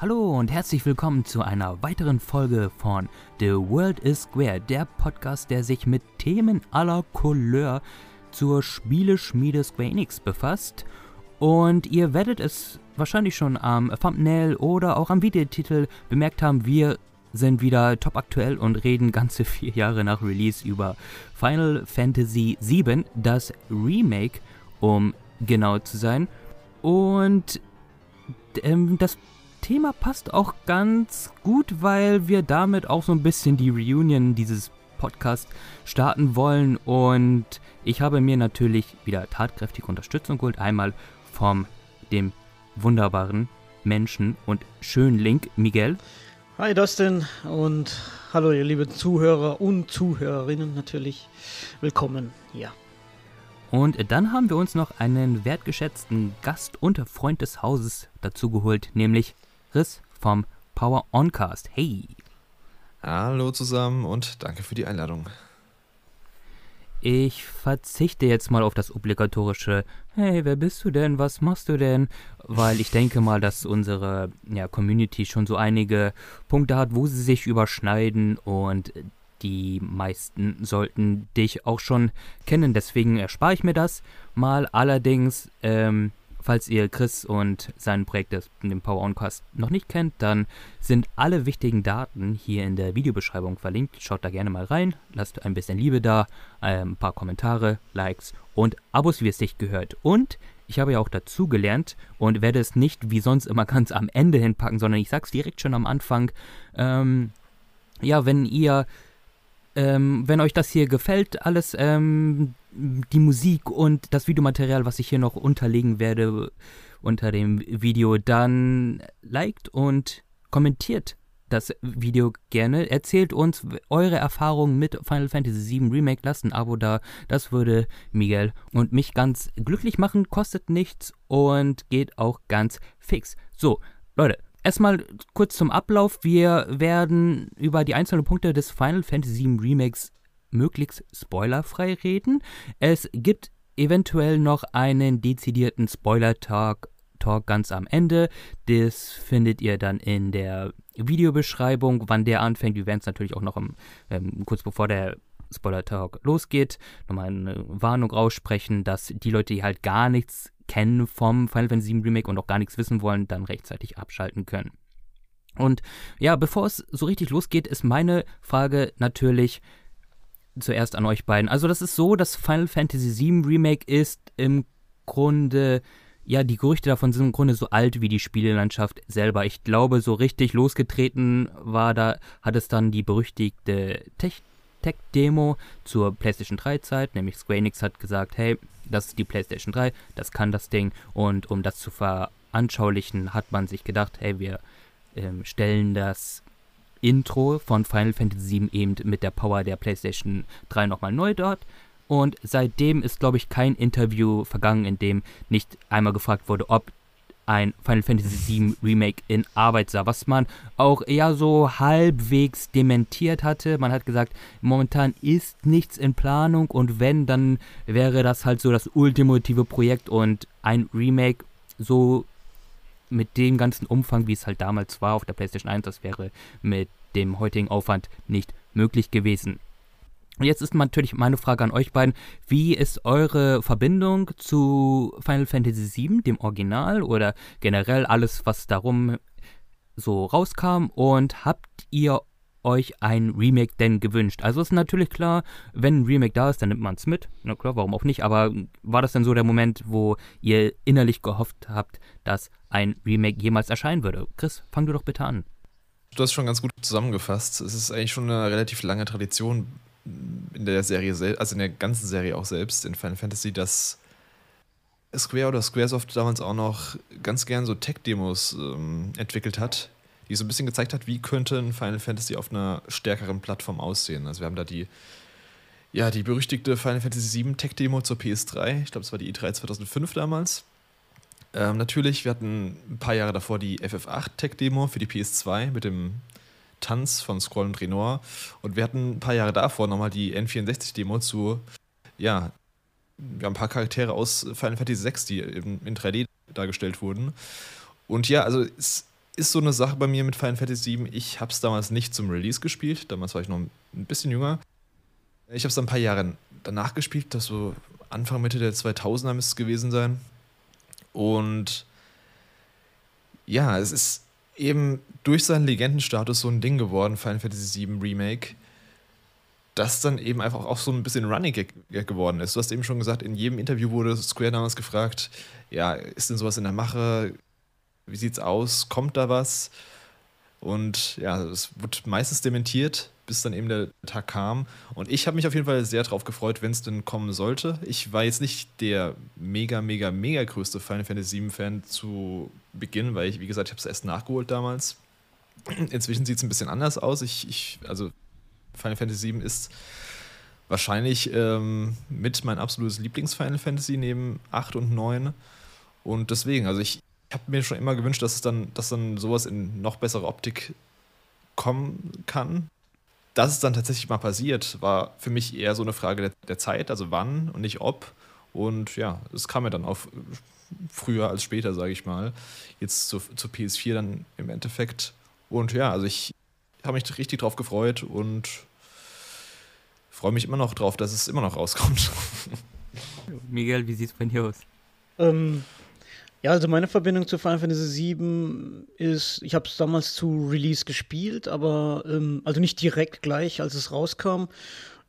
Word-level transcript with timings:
Hallo 0.00 0.38
und 0.38 0.50
herzlich 0.50 0.86
willkommen 0.86 1.26
zu 1.26 1.42
einer 1.42 1.82
weiteren 1.82 2.20
Folge 2.20 2.70
von 2.78 3.10
The 3.38 3.50
World 3.50 4.00
is 4.00 4.22
Square, 4.22 4.62
der 4.62 4.86
Podcast, 4.86 5.50
der 5.50 5.62
sich 5.62 5.86
mit 5.86 6.00
Themen 6.16 6.62
aller 6.70 7.04
Couleur 7.12 7.82
zur 8.30 8.62
Spieleschmiede 8.62 9.62
Square 9.62 9.90
Enix 9.90 10.18
befasst. 10.18 10.86
Und 11.38 11.86
ihr 11.86 12.14
werdet 12.14 12.40
es 12.40 12.80
wahrscheinlich 12.96 13.36
schon 13.36 13.58
am 13.58 13.92
Thumbnail 14.00 14.56
oder 14.56 14.96
auch 14.96 15.10
am 15.10 15.20
Videotitel 15.20 15.86
bemerkt 16.08 16.40
haben, 16.40 16.64
wir 16.64 16.98
sind 17.34 17.60
wieder 17.60 18.00
top 18.00 18.16
aktuell 18.16 18.56
und 18.56 18.76
reden 18.76 19.12
ganze 19.12 19.44
vier 19.44 19.72
Jahre 19.74 20.02
nach 20.02 20.22
Release 20.22 20.66
über 20.66 20.96
Final 21.34 21.84
Fantasy 21.84 22.56
VII, 22.62 23.04
das 23.16 23.52
Remake, 23.70 24.40
um 24.80 25.12
genau 25.42 25.78
zu 25.78 25.98
sein. 25.98 26.26
Und 26.80 27.60
ähm, 28.62 28.96
das 28.96 29.18
Thema 29.60 29.92
passt 29.92 30.34
auch 30.34 30.54
ganz 30.66 31.32
gut, 31.42 31.82
weil 31.82 32.28
wir 32.28 32.42
damit 32.42 32.88
auch 32.88 33.02
so 33.02 33.12
ein 33.12 33.22
bisschen 33.22 33.56
die 33.56 33.70
Reunion 33.70 34.34
dieses 34.34 34.70
Podcasts 34.98 35.50
starten 35.84 36.36
wollen. 36.36 36.76
Und 36.78 37.46
ich 37.84 38.00
habe 38.00 38.20
mir 38.20 38.36
natürlich 38.36 38.96
wieder 39.04 39.28
tatkräftige 39.28 39.86
Unterstützung 39.86 40.38
geholt. 40.38 40.58
Einmal 40.58 40.92
vom 41.32 41.66
dem 42.12 42.32
wunderbaren 42.76 43.48
Menschen 43.84 44.36
und 44.46 44.64
schönen 44.80 45.18
Link 45.18 45.50
Miguel. 45.56 45.96
Hi 46.58 46.74
Dustin 46.74 47.24
und 47.44 47.96
hallo 48.34 48.52
ihr 48.52 48.64
lieben 48.64 48.90
Zuhörer 48.90 49.60
und 49.60 49.90
Zuhörerinnen 49.90 50.74
natürlich. 50.74 51.28
Willkommen 51.80 52.32
hier. 52.52 52.70
Und 53.70 54.10
dann 54.10 54.32
haben 54.32 54.50
wir 54.50 54.56
uns 54.56 54.74
noch 54.74 54.98
einen 54.98 55.44
wertgeschätzten 55.44 56.34
Gast 56.42 56.82
und 56.82 57.00
Freund 57.08 57.40
des 57.40 57.62
Hauses 57.62 58.08
dazu 58.20 58.50
geholt, 58.50 58.90
nämlich 58.94 59.36
Riss 59.74 60.02
vom 60.10 60.46
Power 60.74 61.04
Oncast. 61.12 61.70
Hey! 61.72 62.08
Hallo 63.02 63.50
zusammen 63.52 64.04
und 64.04 64.42
danke 64.42 64.62
für 64.62 64.74
die 64.74 64.86
Einladung. 64.86 65.26
Ich 67.00 67.44
verzichte 67.44 68.26
jetzt 68.26 68.50
mal 68.50 68.62
auf 68.62 68.74
das 68.74 68.94
obligatorische 68.94 69.84
Hey, 70.14 70.44
wer 70.44 70.56
bist 70.56 70.84
du 70.84 70.90
denn? 70.90 71.18
Was 71.18 71.40
machst 71.40 71.68
du 71.68 71.78
denn? 71.78 72.08
Weil 72.42 72.80
ich 72.80 72.90
denke 72.90 73.20
mal, 73.20 73.40
dass 73.40 73.64
unsere 73.64 74.30
ja, 74.46 74.68
Community 74.68 75.24
schon 75.24 75.46
so 75.46 75.56
einige 75.56 76.12
Punkte 76.48 76.76
hat, 76.76 76.94
wo 76.94 77.06
sie 77.06 77.22
sich 77.22 77.46
überschneiden 77.46 78.36
und 78.38 78.92
die 79.42 79.80
meisten 79.80 80.64
sollten 80.64 81.28
dich 81.36 81.64
auch 81.64 81.80
schon 81.80 82.10
kennen. 82.44 82.74
Deswegen 82.74 83.16
erspare 83.16 83.54
ich 83.54 83.64
mir 83.64 83.72
das 83.72 84.02
mal. 84.34 84.66
Allerdings, 84.66 85.50
ähm, 85.62 86.12
falls 86.40 86.68
ihr 86.68 86.88
Chris 86.88 87.24
und 87.24 87.72
sein 87.76 88.04
Projekt, 88.06 88.50
den 88.62 88.80
Power 88.80 89.02
Oncast, 89.02 89.44
noch 89.52 89.70
nicht 89.70 89.88
kennt, 89.88 90.14
dann 90.18 90.46
sind 90.80 91.08
alle 91.16 91.46
wichtigen 91.46 91.82
Daten 91.82 92.34
hier 92.34 92.64
in 92.64 92.76
der 92.76 92.94
Videobeschreibung 92.94 93.58
verlinkt. 93.58 94.02
Schaut 94.02 94.24
da 94.24 94.30
gerne 94.30 94.50
mal 94.50 94.64
rein, 94.64 94.94
lasst 95.12 95.44
ein 95.44 95.54
bisschen 95.54 95.78
Liebe 95.78 96.00
da, 96.00 96.26
ein 96.60 96.96
paar 96.96 97.12
Kommentare, 97.12 97.78
Likes 97.92 98.32
und 98.54 98.76
Abos, 98.92 99.22
wie 99.22 99.28
es 99.28 99.38
sich 99.38 99.58
gehört. 99.58 99.96
Und 100.02 100.38
ich 100.66 100.78
habe 100.78 100.92
ja 100.92 101.00
auch 101.00 101.08
dazu 101.08 101.48
gelernt 101.48 101.96
und 102.18 102.42
werde 102.42 102.60
es 102.60 102.76
nicht 102.76 103.10
wie 103.10 103.20
sonst 103.20 103.46
immer 103.46 103.64
ganz 103.66 103.92
am 103.92 104.08
Ende 104.12 104.38
hinpacken, 104.38 104.78
sondern 104.78 105.00
ich 105.00 105.08
sage 105.08 105.24
es 105.24 105.30
direkt 105.30 105.60
schon 105.60 105.74
am 105.74 105.86
Anfang. 105.86 106.30
Ähm, 106.76 107.30
ja, 108.00 108.24
wenn 108.24 108.44
ihr 108.44 108.86
ähm, 109.76 110.24
wenn 110.26 110.40
euch 110.40 110.52
das 110.52 110.70
hier 110.70 110.86
gefällt, 110.86 111.44
alles, 111.46 111.76
ähm, 111.78 112.54
die 112.72 113.18
Musik 113.18 113.70
und 113.70 114.12
das 114.12 114.28
Videomaterial, 114.28 114.84
was 114.84 114.98
ich 114.98 115.08
hier 115.08 115.18
noch 115.18 115.36
unterlegen 115.36 115.98
werde 115.98 116.52
unter 117.02 117.32
dem 117.32 117.60
Video, 117.66 118.18
dann 118.18 119.02
liked 119.22 119.68
und 119.68 120.22
kommentiert 120.50 121.16
das 121.48 121.74
Video 121.82 122.32
gerne. 122.50 122.90
Erzählt 122.90 123.32
uns 123.32 123.66
eure 123.88 124.16
Erfahrungen 124.16 124.78
mit 124.78 124.98
Final 125.04 125.28
Fantasy 125.28 125.80
VII 125.80 125.88
Remake. 125.90 126.22
Lasst 126.24 126.44
ein 126.44 126.52
Abo 126.52 126.76
da. 126.76 127.00
Das 127.28 127.52
würde 127.52 127.86
Miguel 128.12 128.52
und 128.72 128.92
mich 128.92 129.14
ganz 129.14 129.50
glücklich 129.56 129.98
machen. 129.98 130.28
Kostet 130.30 130.70
nichts 130.70 131.12
und 131.26 131.88
geht 131.90 132.18
auch 132.18 132.40
ganz 132.48 132.78
fix. 132.98 133.36
So, 133.56 133.80
Leute, 134.16 134.38
Erstmal 134.62 135.04
kurz 135.32 135.56
zum 135.56 135.70
Ablauf. 135.70 136.18
Wir 136.22 136.66
werden 136.68 137.48
über 137.56 137.84
die 137.84 137.94
einzelnen 137.94 138.24
Punkte 138.24 138.52
des 138.52 138.70
Final 138.70 139.02
Fantasy 139.02 139.44
VII 139.44 139.58
Remakes 139.60 140.12
möglichst 140.50 141.04
spoilerfrei 141.14 141.94
reden. 141.94 142.42
Es 142.78 143.08
gibt 143.12 143.50
eventuell 143.76 144.38
noch 144.38 144.64
einen 144.72 145.20
dezidierten 145.20 145.88
Spoiler-Talk 145.88 146.88
Talk 147.20 147.46
ganz 147.46 147.70
am 147.70 147.86
Ende. 147.86 148.28
Das 148.66 149.10
findet 149.10 149.60
ihr 149.60 149.78
dann 149.78 150.00
in 150.00 150.32
der 150.32 150.72
Videobeschreibung, 150.96 152.04
wann 152.08 152.24
der 152.24 152.40
anfängt. 152.40 152.74
Wir 152.76 152.86
werden 152.86 153.00
es 153.00 153.06
natürlich 153.06 153.36
auch 153.36 153.42
noch 153.42 153.56
im, 153.56 153.76
ähm, 154.10 154.44
kurz 154.46 154.62
bevor 154.62 154.88
der 154.88 155.16
Spoiler-Talk 155.54 156.20
losgeht, 156.22 156.78
nochmal 157.08 157.28
eine 157.28 157.64
Warnung 157.66 158.12
aussprechen, 158.12 158.84
dass 158.84 159.12
die 159.14 159.30
Leute, 159.30 159.54
die 159.54 159.62
halt 159.62 159.82
gar 159.82 160.08
nichts 160.08 160.52
kennen 160.70 161.08
vom 161.08 161.48
Final 161.48 161.68
Fantasy 161.68 161.94
VII 161.94 162.02
Remake 162.02 162.30
und 162.30 162.38
auch 162.38 162.46
gar 162.46 162.60
nichts 162.60 162.78
wissen 162.78 163.02
wollen, 163.02 163.26
dann 163.26 163.42
rechtzeitig 163.42 163.98
abschalten 163.98 164.46
können. 164.46 164.70
Und 165.56 165.82
ja, 166.20 166.36
bevor 166.36 166.64
es 166.64 166.86
so 166.92 167.06
richtig 167.06 167.30
losgeht, 167.30 167.66
ist 167.66 167.82
meine 167.82 168.24
Frage 168.40 168.92
natürlich 168.98 169.62
zuerst 170.60 170.94
an 170.94 171.06
euch 171.06 171.24
beiden. 171.24 171.48
Also 171.48 171.66
das 171.66 171.82
ist 171.82 171.96
so, 171.96 172.14
dass 172.14 172.36
Final 172.36 172.68
Fantasy 172.68 173.18
VII 173.18 173.42
Remake 173.44 173.92
ist 173.92 174.20
im 174.36 174.64
Grunde 175.06 175.82
ja, 176.24 176.44
die 176.44 176.58
Gerüchte 176.58 176.90
davon 176.90 177.12
sind 177.12 177.26
im 177.26 177.32
Grunde 177.32 177.54
so 177.54 177.70
alt 177.70 178.00
wie 178.00 178.08
die 178.08 178.20
Spielelandschaft 178.20 179.00
selber. 179.08 179.46
Ich 179.46 179.64
glaube, 179.64 180.00
so 180.00 180.14
richtig 180.14 180.52
losgetreten 180.52 181.48
war 181.54 181.92
da, 181.94 182.20
hat 182.42 182.54
es 182.54 182.68
dann 182.68 182.92
die 182.92 183.02
berüchtigte 183.02 184.04
Tech 184.18 184.42
Tech-Demo 184.82 185.56
zur 185.84 186.14
PlayStation 186.14 186.56
3-Zeit, 186.56 187.14
nämlich 187.14 187.36
Square 187.36 187.58
Enix 187.58 187.82
hat 187.82 187.98
gesagt, 187.98 188.38
hey, 188.38 188.58
das 188.90 189.06
ist 189.06 189.18
die 189.18 189.24
PlayStation 189.24 189.72
3, 189.72 189.92
das 190.14 190.32
kann 190.32 190.52
das 190.52 190.68
Ding. 190.68 190.92
Und 191.12 191.50
um 191.50 191.62
das 191.62 191.78
zu 191.78 191.90
veranschaulichen, 191.90 193.34
hat 193.34 193.52
man 193.52 193.66
sich 193.66 193.84
gedacht, 193.84 194.18
hey, 194.20 194.38
wir 194.38 194.60
ähm, 195.16 195.44
stellen 195.44 195.94
das 195.94 196.42
Intro 197.00 197.58
von 197.58 197.84
Final 197.84 198.12
Fantasy 198.12 198.60
VII 198.60 198.68
eben 198.72 198.94
mit 199.04 199.22
der 199.22 199.30
Power 199.30 199.64
der 199.64 199.76
PlayStation 199.76 200.44
3 200.68 200.86
nochmal 200.86 201.12
neu 201.12 201.34
dort. 201.34 201.60
Und 202.08 202.36
seitdem 202.42 203.02
ist, 203.02 203.20
glaube 203.20 203.36
ich, 203.36 203.48
kein 203.48 203.76
Interview 203.76 204.44
vergangen, 204.44 204.84
in 204.84 204.98
dem 204.98 205.22
nicht 205.48 205.78
einmal 205.88 206.12
gefragt 206.12 206.48
wurde, 206.48 206.68
ob 206.68 206.90
ein 207.50 207.74
Final 207.84 208.02
Fantasy 208.04 208.60
VII 208.60 208.76
Remake 208.80 209.24
in 209.26 209.44
Arbeit 209.54 209.90
sah, 209.90 210.06
was 210.06 210.28
man 210.28 210.46
auch 210.76 211.02
eher 211.04 211.34
so 211.34 211.80
halbwegs 211.80 212.70
dementiert 212.70 213.42
hatte. 213.42 213.76
Man 213.76 213.90
hat 213.90 214.06
gesagt, 214.06 214.34
momentan 214.60 215.14
ist 215.20 215.66
nichts 215.66 215.98
in 215.98 216.14
Planung 216.14 216.70
und 216.70 217.00
wenn, 217.00 217.26
dann 217.26 217.58
wäre 217.86 218.22
das 218.22 218.44
halt 218.46 218.60
so 218.60 218.70
das 218.70 218.88
ultimative 218.94 219.64
Projekt 219.64 220.08
und 220.08 220.46
ein 220.62 220.88
Remake 220.94 221.44
so 221.76 222.24
mit 223.08 223.36
dem 223.36 223.58
ganzen 223.58 223.86
Umfang, 223.86 224.28
wie 224.28 224.34
es 224.34 224.46
halt 224.46 224.60
damals 224.60 225.02
war 225.02 225.14
auf 225.14 225.24
der 225.24 225.32
PlayStation 225.32 225.72
1, 225.72 225.84
das 225.84 226.04
wäre 226.04 226.30
mit 226.62 226.88
dem 227.16 227.40
heutigen 227.40 227.66
Aufwand 227.66 228.08
nicht 228.28 228.54
möglich 228.74 229.10
gewesen. 229.10 229.58
Und 230.38 230.46
jetzt 230.46 230.62
ist 230.62 230.74
natürlich 230.74 231.12
meine 231.14 231.36
Frage 231.36 231.64
an 231.64 231.70
euch 231.70 231.92
beiden, 231.92 232.14
wie 232.46 232.74
ist 232.74 233.04
eure 233.04 233.62
Verbindung 233.62 234.30
zu 234.36 235.14
Final 235.20 235.46
Fantasy 235.46 236.08
VII, 236.08 236.22
dem 236.22 236.40
Original 236.40 237.02
oder 237.02 237.34
generell 237.60 238.06
alles, 238.06 238.46
was 238.46 238.66
darum 238.66 239.18
so 239.96 240.24
rauskam 240.24 240.86
und 240.94 241.44
habt 241.44 241.86
ihr 241.90 242.20
euch 242.62 243.02
ein 243.02 243.30
Remake 243.30 243.74
denn 243.78 244.00
gewünscht? 244.00 244.42
Also 244.42 244.60
ist 244.60 244.72
natürlich 244.72 245.10
klar, 245.10 245.42
wenn 245.72 246.00
ein 246.00 246.04
Remake 246.04 246.32
da 246.32 246.50
ist, 246.50 246.62
dann 246.62 246.70
nimmt 246.70 246.80
man 246.80 246.94
es 246.94 247.06
mit. 247.06 247.28
Na 247.42 247.54
klar, 247.54 247.76
warum 247.76 247.94
auch 247.94 248.04
nicht, 248.04 248.22
aber 248.22 248.52
war 248.82 249.02
das 249.02 249.12
denn 249.12 249.24
so 249.24 249.34
der 249.34 249.44
Moment, 249.44 249.82
wo 249.86 250.16
ihr 250.40 250.72
innerlich 250.84 251.22
gehofft 251.22 251.68
habt, 251.68 252.00
dass 252.24 252.50
ein 252.68 252.96
Remake 253.04 253.40
jemals 253.40 253.70
erscheinen 253.70 254.02
würde? 254.02 254.26
Chris, 254.36 254.62
fang 254.70 254.86
du 254.86 254.92
doch 254.92 255.02
bitte 255.02 255.24
an. 255.24 255.44
Du 256.14 256.22
hast 256.22 256.32
schon 256.32 256.46
ganz 256.46 256.60
gut 256.60 256.72
zusammengefasst. 256.80 257.60
Es 257.60 257.72
ist 257.72 257.90
eigentlich 257.90 258.12
schon 258.12 258.24
eine 258.24 258.50
relativ 258.50 258.82
lange 258.82 259.04
Tradition 259.04 259.66
in 260.04 260.66
der 260.66 260.82
Serie 260.82 261.14
selbst, 261.14 261.40
also 261.40 261.54
in 261.54 261.58
der 261.58 261.68
ganzen 261.68 262.06
Serie 262.06 262.36
auch 262.36 262.44
selbst, 262.44 262.84
in 262.84 262.94
Final 262.94 263.16
Fantasy, 263.16 263.52
dass 263.52 263.98
Square 265.16 265.48
oder 265.48 265.62
Squaresoft 265.62 266.14
damals 266.16 266.40
auch 266.40 266.54
noch 266.54 266.96
ganz 267.22 267.46
gern 267.46 267.66
so 267.66 267.74
Tech-Demos 267.74 268.52
ähm, 268.52 269.12
entwickelt 269.16 269.58
hat, 269.58 269.90
die 270.28 270.36
so 270.36 270.44
ein 270.44 270.48
bisschen 270.48 270.66
gezeigt 270.66 270.94
hat, 270.94 271.06
wie 271.06 271.20
könnte 271.20 271.58
ein 271.58 271.72
Final 271.72 271.98
Fantasy 271.98 272.36
auf 272.36 272.50
einer 272.50 272.82
stärkeren 272.88 273.40
Plattform 273.40 273.80
aussehen. 273.80 274.26
Also 274.26 274.40
wir 274.40 274.46
haben 274.46 274.56
da 274.56 274.64
die, 274.64 274.86
ja, 275.92 276.10
die 276.10 276.22
berüchtigte 276.22 276.76
Final 276.76 277.00
Fantasy 277.00 277.44
VII 277.44 277.54
Tech-Demo 277.54 278.02
zur 278.02 278.16
PS3, 278.16 278.82
ich 278.84 278.92
glaube, 278.92 279.04
es 279.04 279.12
war 279.12 279.18
die 279.18 279.32
E3 279.32 279.52
2005 279.52 280.12
damals. 280.12 280.64
Ähm, 281.52 281.76
natürlich, 281.76 282.24
wir 282.24 282.30
hatten 282.30 282.76
ein 282.88 282.98
paar 282.98 283.14
Jahre 283.14 283.32
davor 283.32 283.58
die 283.58 283.80
FF8 283.80 284.36
Tech-Demo 284.36 284.86
für 284.86 285.00
die 285.00 285.06
PS2 285.06 285.72
mit 285.72 285.82
dem 285.82 286.14
Tanz 286.80 287.20
von 287.20 287.40
Scroll 287.40 287.66
und 287.66 287.80
Renoir. 287.80 288.20
Und 288.62 288.76
wir 288.76 288.84
hatten 288.84 289.12
ein 289.12 289.20
paar 289.20 289.34
Jahre 289.34 289.52
davor 289.52 289.86
nochmal 289.86 290.10
die 290.10 290.36
N64-Demo 290.36 291.18
zu, 291.18 291.60
ja, 292.18 292.52
wir 293.18 293.46
haben 293.46 293.52
ein 293.52 293.58
paar 293.58 293.68
Charaktere 293.68 294.12
aus 294.12 294.46
Final 294.54 294.76
Fantasy 294.76 295.04
VI, 295.04 295.12
die 295.28 295.40
in, 295.40 295.80
in 295.84 295.96
3D 295.96 296.26
dargestellt 296.54 297.02
wurden. 297.02 297.34
Und 298.08 298.28
ja, 298.28 298.42
also 298.42 298.64
es 298.78 299.04
ist 299.36 299.52
so 299.52 299.60
eine 299.60 299.72
Sache 299.72 299.96
bei 299.96 300.06
mir 300.06 300.24
mit 300.24 300.36
Final 300.36 300.56
Fantasy 300.56 300.98
VII. 300.98 301.08
Ich 301.12 301.40
habe 301.40 301.52
es 301.52 301.60
damals 301.60 301.90
nicht 301.90 302.14
zum 302.14 302.30
Release 302.30 302.60
gespielt. 302.60 303.10
Damals 303.10 303.34
war 303.34 303.42
ich 303.42 303.48
noch 303.48 303.58
ein 303.58 303.70
bisschen 303.92 304.30
jünger. 304.30 304.58
Ich 305.48 305.64
habe 305.64 305.68
es 305.68 305.74
dann 305.74 305.84
ein 305.84 305.88
paar 305.88 305.98
Jahre 305.98 306.34
danach 306.62 306.94
gespielt, 306.94 307.34
das 307.34 307.46
so 307.46 307.74
Anfang, 308.08 308.42
Mitte 308.42 308.58
der 308.58 308.72
2000er 308.72 309.34
müsste 309.34 309.50
es 309.50 309.56
gewesen 309.56 309.90
sein. 309.90 310.20
Und 311.12 311.86
ja, 313.46 313.78
es 313.78 313.92
ist 313.92 314.22
eben 314.60 315.00
durch 315.24 315.44
seinen 315.44 315.66
Legendenstatus 315.66 316.40
so 316.40 316.48
ein 316.48 316.60
Ding 316.60 316.78
geworden, 316.78 317.16
Final 317.16 317.40
Fantasy 317.40 317.86
VII 317.86 317.98
Remake, 318.00 318.54
das 319.74 320.00
dann 320.00 320.18
eben 320.18 320.40
einfach 320.40 320.64
auch 320.64 320.78
so 320.78 320.92
ein 320.92 321.02
bisschen 321.02 321.24
Running 321.24 321.52
Gag 321.52 321.72
geworden 321.90 322.40
ist. 322.40 322.54
Du 322.54 322.60
hast 322.60 322.72
eben 322.72 322.84
schon 322.84 322.98
gesagt, 322.98 323.22
in 323.22 323.34
jedem 323.34 323.58
Interview 323.58 323.90
wurde 323.90 324.16
Square 324.16 324.52
damals 324.52 324.76
gefragt, 324.76 325.30
ja, 325.70 325.92
ist 325.92 326.30
denn 326.30 326.36
sowas 326.36 326.58
in 326.58 326.64
der 326.64 326.72
Mache? 326.72 327.34
Wie 328.06 328.16
sieht's 328.16 328.38
aus? 328.38 328.88
Kommt 328.88 329.16
da 329.16 329.28
was? 329.28 329.70
Und 330.60 331.16
ja, 331.16 331.42
es 331.44 331.70
wird 331.76 332.06
meistens 332.06 332.42
dementiert, 332.42 333.10
bis 333.24 333.40
dann 333.42 333.54
eben 333.54 333.68
der 333.68 333.88
Tag 334.04 334.26
kam. 334.26 334.66
Und 334.94 335.10
ich 335.10 335.26
habe 335.26 335.36
mich 335.36 335.46
auf 335.46 335.54
jeden 335.54 335.64
Fall 335.64 335.84
sehr 335.84 336.02
darauf 336.02 336.24
gefreut, 336.24 336.60
wenn 336.60 336.72
es 336.72 336.82
denn 336.82 337.04
kommen 337.04 337.32
sollte. 337.32 337.78
Ich 337.84 338.12
war 338.12 338.24
jetzt 338.24 338.42
nicht 338.42 338.68
der 338.80 339.14
mega, 339.36 339.80
mega, 339.80 340.10
mega 340.10 340.44
größte 340.44 340.80
Final 340.80 341.04
Fantasy 341.04 341.40
VII-Fan 341.40 341.84
zu 341.84 342.50
Beginn, 342.72 343.14
weil 343.14 343.28
ich, 343.28 343.40
wie 343.40 343.46
gesagt, 343.46 343.68
ich 343.68 343.72
habe 343.72 343.78
es 343.78 343.86
erst 343.86 344.04
nachgeholt 344.04 344.50
damals. 344.50 344.96
Inzwischen 345.90 346.24
sieht 346.24 346.38
es 346.38 346.42
ein 346.42 346.48
bisschen 346.48 346.68
anders 346.68 346.98
aus. 346.98 347.22
Ich, 347.22 347.48
ich, 347.48 347.78
also 347.86 348.10
Final 348.74 348.96
Fantasy 348.96 349.32
VII 349.32 349.42
ist 349.42 349.70
wahrscheinlich 350.68 351.32
ähm, 351.34 351.96
mit 352.08 352.44
mein 352.44 352.58
absolutes 352.58 352.98
Lieblings-Final 352.98 353.58
Fantasy 353.58 353.96
neben 353.96 354.40
8 354.52 354.76
und 354.76 354.92
9. 354.92 355.34
Und 356.04 356.30
deswegen, 356.30 356.66
also 356.66 356.80
ich, 356.80 357.00
ich 357.28 357.34
habe 357.34 357.50
mir 357.50 357.62
schon 357.62 357.78
immer 357.78 357.94
gewünscht, 357.94 358.22
dass 358.22 358.34
es 358.34 358.40
dann, 358.40 358.72
dass 358.74 358.88
dann 358.88 359.18
sowas 359.18 359.46
in 359.46 359.82
noch 359.82 359.96
bessere 359.96 360.26
Optik 360.26 360.74
kommen 361.56 362.24
kann. 362.26 362.68
Dass 363.34 363.52
es 363.52 363.60
dann 363.60 363.74
tatsächlich 363.74 364.08
mal 364.08 364.18
passiert, 364.18 364.80
war 364.80 365.14
für 365.18 365.30
mich 365.30 365.56
eher 365.56 365.74
so 365.74 365.82
eine 365.82 365.92
Frage 365.92 366.22
der, 366.22 366.32
der 366.48 366.58
Zeit, 366.58 366.90
also 366.90 367.10
wann 367.10 367.50
und 367.50 367.60
nicht 367.60 367.80
ob. 367.80 368.12
Und 368.52 368.96
ja, 368.96 369.20
es 369.32 369.46
kam 369.46 369.64
ja 369.64 369.70
dann 369.70 369.84
auf 369.84 370.08
früher 370.90 371.28
als 371.28 371.42
später, 371.42 371.74
sage 371.74 371.92
ich 371.92 372.06
mal. 372.06 372.32
Jetzt 372.80 373.08
zur, 373.08 373.22
zur 373.36 373.50
PS4 373.50 373.94
dann 373.94 374.24
im 374.36 374.50
Endeffekt. 374.50 375.12
Und 375.48 375.72
ja, 375.72 375.90
also 375.90 376.06
ich 376.06 376.34
habe 376.84 376.94
mich 376.94 377.18
richtig 377.18 377.40
drauf 377.40 377.56
gefreut 377.56 378.02
und 378.02 378.48
freue 380.10 380.32
mich 380.32 380.44
immer 380.44 380.56
noch 380.56 380.74
drauf, 380.74 380.96
dass 380.96 381.12
es 381.12 381.28
immer 381.28 381.40
noch 381.40 381.56
rauskommt. 381.56 382.10
Miguel, 383.50 383.86
wie 383.86 383.94
sieht 383.94 384.10
es 384.10 384.12
bei 384.14 384.24
dir 384.24 384.44
aus? 384.44 384.56
Ähm, 385.18 385.64
ja, 386.42 386.52
also 386.52 386.68
meine 386.68 386.88
Verbindung 386.88 387.26
zu 387.26 387.36
Final 387.36 387.58
Fantasy 387.58 388.16
VII 388.16 388.86
ist, 388.96 389.42
ich 389.42 389.54
habe 389.54 389.68
es 389.68 389.76
damals 389.76 390.14
zu 390.14 390.48
Release 390.48 390.84
gespielt, 390.84 391.48
aber 391.48 392.02
ähm, 392.06 392.40
also 392.44 392.60
nicht 392.60 392.80
direkt 392.80 393.20
gleich, 393.22 393.60
als 393.60 393.74
es 393.74 393.92
rauskam. 393.92 394.44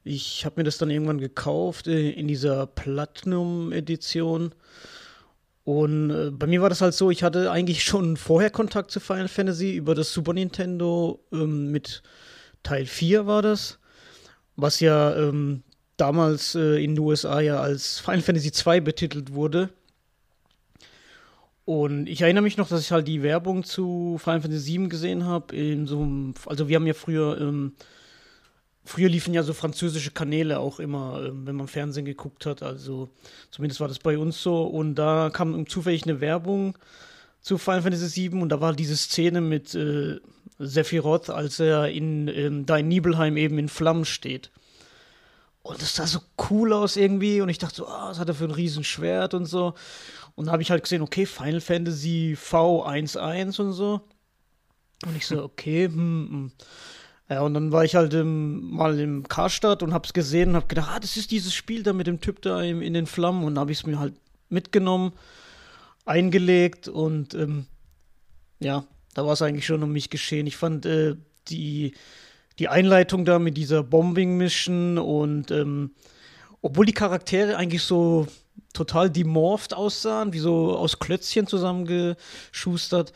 Ich 0.04 0.46
habe 0.46 0.60
mir 0.60 0.64
das 0.64 0.78
dann 0.78 0.90
irgendwann 0.90 1.20
gekauft 1.20 1.88
äh, 1.88 2.10
in 2.12 2.28
dieser 2.28 2.68
Platinum-Edition. 2.68 4.54
Und 5.72 6.10
äh, 6.10 6.32
bei 6.32 6.48
mir 6.48 6.62
war 6.62 6.68
das 6.68 6.82
halt 6.82 6.94
so, 6.94 7.12
ich 7.12 7.24
hatte 7.24 7.50
eigentlich 7.50 7.84
schon 7.86 8.18
vorher 8.18 8.50
Kontakt 8.50 8.92
zu 8.92 9.00
Final 9.00 9.30
Fantasy 9.30 9.74
über 9.74 9.96
das 9.96 10.12
Super 10.12 10.34
Nintendo 10.34 11.24
ähm, 11.32 11.72
mit 11.72 12.04
Teil 12.62 12.86
4 12.86 13.26
war 13.26 13.42
das, 13.42 13.80
was 14.58 14.82
ja 14.82 15.16
ähm, 15.16 15.64
damals 15.96 16.56
äh, 16.56 16.84
in 16.84 16.96
den 16.96 17.00
USA 17.00 17.40
ja 17.40 17.62
als 17.62 18.00
Final 18.00 18.22
Fantasy 18.22 18.52
2 18.52 18.82
betitelt 18.82 19.34
wurde. 19.34 19.70
Und 21.64 22.10
ich 22.10 22.22
erinnere 22.22 22.44
mich 22.44 22.58
noch, 22.58 22.68
dass 22.68 22.82
ich 22.82 22.92
halt 22.92 23.08
die 23.08 23.24
Werbung 23.24 23.64
zu 23.64 24.20
Final 24.22 24.42
Fantasy 24.42 24.74
7 24.74 24.90
gesehen 24.90 25.26
habe. 25.26 25.56
So 25.86 26.34
also 26.48 26.68
wir 26.68 26.76
haben 26.76 26.88
ja 26.88 26.94
früher, 26.94 27.40
ähm, 27.40 27.74
früher 28.92 29.10
liefen 29.10 29.34
ja 29.34 29.42
so 29.44 29.54
französische 29.54 30.12
Kanäle 30.12 30.60
auch 30.60 30.80
immer, 30.80 31.24
ähm, 31.26 31.48
wenn 31.48 31.56
man 31.56 31.68
Fernsehen 31.68 32.06
geguckt 32.06 32.46
hat. 32.46 32.62
Also 32.62 33.10
zumindest 33.50 33.80
war 33.80 33.88
das 33.88 34.00
bei 34.00 34.18
uns 34.18 34.42
so. 34.42 34.64
Und 34.64 34.96
da 34.96 35.30
kam 35.32 35.66
zufällig 35.68 36.04
eine 36.04 36.20
Werbung 36.20 36.78
zu 37.42 37.58
Final 37.58 37.82
Fantasy 37.82 38.08
7 38.08 38.42
und 38.42 38.50
da 38.50 38.60
war 38.60 38.74
diese 38.74 38.98
Szene 38.98 39.40
mit 39.40 39.74
äh, 39.76 40.20
Sephiroth, 40.60 41.30
als 41.30 41.60
er 41.60 41.88
in, 41.88 42.28
ähm, 42.28 42.66
da 42.66 42.78
in 42.78 42.90
Nibelheim 42.90 43.38
eben 43.38 43.58
in 43.58 43.70
Flammen 43.70 44.06
steht. 44.06 44.52
Und 45.64 45.82
das 45.82 45.96
sah 45.96 46.06
so 46.06 46.20
cool 46.50 46.74
aus 46.74 46.98
irgendwie 46.98 47.40
und 47.40 47.50
ich 47.50 47.60
dachte 47.60 47.76
so, 47.76 47.88
ah, 47.88 48.10
was 48.10 48.20
hat 48.20 48.28
er 48.28 48.36
für 48.36 48.46
ein 48.46 48.52
Riesenschwert 48.52 49.34
und 49.34 49.46
so. 49.46 49.74
Und 50.36 50.48
da 50.48 50.52
habe 50.52 50.64
ich 50.64 50.72
halt 50.72 50.84
gesehen, 50.84 51.02
okay, 51.02 51.26
Final 51.26 51.62
Fantasy 51.62 52.38
V11 52.38 53.62
und 53.62 53.72
so. 53.72 54.02
Und 55.06 55.16
ich 55.16 55.26
so, 55.26 55.44
okay, 55.44 55.86
hm, 55.86 56.28
hm. 56.30 56.52
Ja, 57.32 57.44
und 57.44 57.54
dann 57.54 57.72
war 57.72 57.86
ich 57.86 57.96
halt 57.96 58.14
im, 58.14 58.72
mal 58.72 59.00
im 59.00 59.26
Karstadt 59.26 59.84
und 59.84 59.94
hab's 59.94 60.12
gesehen 60.12 60.50
und 60.50 60.56
hab 60.58 60.68
gedacht, 60.68 60.90
ah, 60.92 61.00
das 61.00 61.16
ist 61.16 61.32
dieses 61.32 61.54
Spiel 61.54 61.82
da 61.82 61.94
mit 61.94 62.06
dem 62.06 62.20
Typ 62.20 62.42
da 62.42 62.62
in, 62.62 62.82
in 62.82 62.94
den 62.94 63.06
Flammen. 63.06 63.46
Und 63.46 63.58
habe 63.58 63.72
ich 63.72 63.78
es 63.78 63.86
mir 63.86 64.00
halt 64.00 64.16
mitgenommen, 64.50 65.14
eingelegt 66.04 66.90
und 66.90 67.34
ähm, 67.34 67.68
ja, 68.60 68.84
da 69.14 69.26
war 69.26 69.32
es 69.32 69.42
eigentlich 69.42 69.66
schon 69.66 69.82
um 69.82 69.94
mich 69.94 70.10
geschehen. 70.10 70.46
Ich 70.46 70.58
fand 70.58 70.86
äh, 70.86 71.16
die, 71.48 71.94
die 72.60 72.68
Einleitung 72.68 73.24
da 73.24 73.40
mit 73.40 73.56
dieser 73.56 73.82
Bombing-Mission 73.82 74.98
und 74.98 75.52
ähm, 75.52 75.92
obwohl 76.62 76.86
die 76.86 76.92
Charaktere 76.92 77.56
eigentlich 77.56 77.84
so 77.84 78.28
total 78.74 79.10
demorphed 79.10 79.74
aussahen, 79.74 80.34
wie 80.34 80.40
so 80.40 80.76
aus 80.76 81.00
Klötzchen 81.00 81.48
zusammengeschustert, 81.48 83.14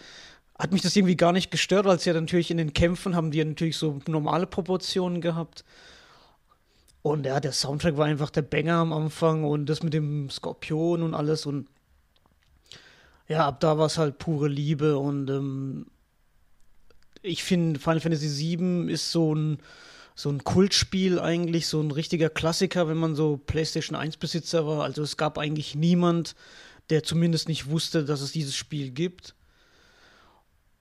hat 0.57 0.71
mich 0.71 0.81
das 0.81 0.95
irgendwie 0.95 1.17
gar 1.17 1.33
nicht 1.33 1.51
gestört, 1.51 1.85
weil 1.85 1.97
es 1.97 2.05
ja 2.05 2.13
natürlich 2.13 2.51
in 2.51 2.57
den 2.57 2.73
Kämpfen 2.73 3.15
haben 3.15 3.31
die 3.31 3.39
ja 3.39 3.45
natürlich 3.45 3.77
so 3.77 3.99
normale 4.07 4.47
Proportionen 4.47 5.21
gehabt. 5.21 5.65
Und 7.01 7.25
ja, 7.25 7.39
der 7.39 7.51
Soundtrack 7.51 7.97
war 7.97 8.05
einfach 8.05 8.29
der 8.31 8.41
Banger 8.41 8.75
am 8.75 8.93
Anfang 8.93 9.43
und 9.43 9.67
das 9.67 9.83
mit 9.83 9.93
dem 9.93 10.29
Skorpion 10.29 11.03
und 11.03 11.13
alles 11.13 11.45
und 11.45 11.67
ja, 13.27 13.47
ab 13.47 13.59
da 13.59 13.77
war 13.77 13.87
es 13.87 13.97
halt 13.97 14.17
pure 14.17 14.47
Liebe 14.47 14.97
und 14.97 15.29
ähm, 15.29 15.87
ich 17.21 17.43
finde 17.43 17.79
Final 17.79 17.99
Fantasy 17.99 18.57
VII 18.57 18.91
ist 18.91 19.11
so 19.11 19.33
ein 19.33 19.59
so 20.15 20.29
ein 20.29 20.45
Kultspiel 20.45 21.19
eigentlich, 21.19 21.67
so 21.67 21.81
ein 21.81 21.91
richtiger 21.91 22.29
Klassiker, 22.29 22.87
wenn 22.87 22.95
man 22.95 23.15
so 23.15 23.37
PlayStation 23.37 23.97
1 23.97 24.15
Besitzer 24.15 24.65
war. 24.65 24.83
Also 24.83 25.03
es 25.03 25.17
gab 25.17 25.37
eigentlich 25.37 25.75
niemand, 25.75 26.35
der 26.89 27.03
zumindest 27.03 27.49
nicht 27.49 27.69
wusste, 27.69 28.05
dass 28.05 28.21
es 28.21 28.31
dieses 28.31 28.55
Spiel 28.55 28.91
gibt. 28.91 29.35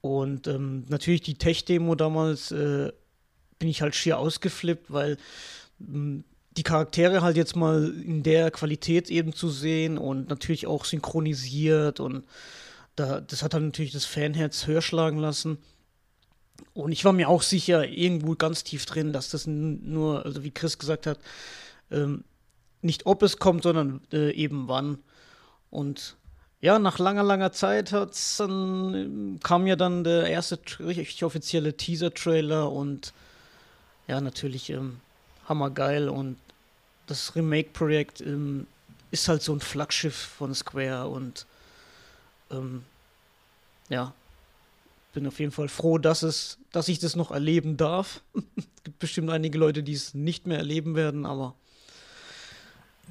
Und 0.05 0.49
ähm, 0.49 0.85
natürlich 0.91 1.23
die 1.23 1.39
Tech-Demo 1.39 1.95
damals 1.95 2.51
äh, 2.51 2.93
bin 3.59 3.71
ich 3.71 3.81
halt 3.81 3.95
schier 3.95 4.19
ausgeflippt, 4.19 4.93
weil 4.93 5.17
ähm, 5.81 6.25
die 6.59 6.63
Charaktere 6.63 7.23
halt 7.23 7.39
jetzt 7.39 7.57
mal 7.57 7.91
in 8.05 8.23
der 8.23 8.51
Qualität 8.51 9.09
eben 9.09 9.33
zu 9.33 9.49
sehen 9.49 9.97
und 9.97 10.29
natürlich 10.29 10.67
auch 10.67 10.85
synchronisiert 10.85 12.01
und 12.01 12.27
da, 12.97 13.23
das 13.23 13.43
hat 13.43 13.55
dann 13.55 13.65
natürlich 13.65 13.93
das 13.93 14.05
Fanherz 14.05 14.67
höher 14.67 14.83
schlagen 14.83 15.17
lassen. 15.17 15.57
Und 16.75 16.93
ich 16.93 17.07
war 17.07 17.15
mir 17.15 17.31
auch 17.31 17.41
sicher, 17.41 17.89
irgendwo 17.89 18.35
ganz 18.35 18.63
tief 18.63 18.85
drin, 18.85 19.15
dass 19.15 19.31
das 19.31 19.47
nur, 19.47 20.27
also 20.27 20.45
wie 20.45 20.51
Chris 20.51 20.79
gesagt 20.79 21.07
hat, 21.07 21.19
ähm, 21.91 22.25
nicht 22.83 23.07
ob 23.07 23.23
es 23.23 23.39
kommt, 23.39 23.63
sondern 23.63 24.03
äh, 24.13 24.33
eben 24.35 24.69
wann. 24.69 24.99
Und 25.71 26.19
ja, 26.65 26.79
nach 26.79 26.99
langer, 26.99 27.23
langer 27.25 27.53
Zeit 27.53 27.93
dann, 27.93 28.95
ähm, 28.95 29.41
kam 29.43 29.67
ja 29.67 29.77
dann 29.77 30.03
der 30.03 30.29
erste 30.29 30.59
richtig 30.81 31.23
offizielle 31.23 31.77
Teaser-Trailer 31.77 32.73
und 32.73 33.13
ja, 34.07 34.19
natürlich 34.23 34.71
ähm, 34.71 34.99
hammergeil. 35.47 36.09
Und 36.09 36.39
das 37.07 37.37
Remake-Projekt 37.37 38.23
ähm, 38.23 38.67
ist 39.11 39.29
halt 39.29 39.43
so 39.43 39.53
ein 39.53 39.61
Flaggschiff 39.61 40.17
von 40.17 40.55
Square 40.55 41.09
und 41.09 41.45
ähm, 42.51 42.87
ja, 43.91 44.15
bin 45.13 45.27
auf 45.27 45.41
jeden 45.41 45.53
Fall 45.53 45.69
froh, 45.69 45.99
dass 45.99 46.23
es, 46.23 46.57
dass 46.73 46.89
ich 46.89 46.99
das 46.99 47.15
noch 47.15 47.31
erleben 47.31 47.77
darf. 47.77 48.23
es 48.57 48.85
gibt 48.85 49.01
bestimmt 49.01 49.29
einige 49.29 49.59
Leute, 49.59 49.83
die 49.83 49.93
es 49.93 50.15
nicht 50.15 50.47
mehr 50.47 50.57
erleben 50.57 50.95
werden, 50.95 51.27
aber 51.27 51.55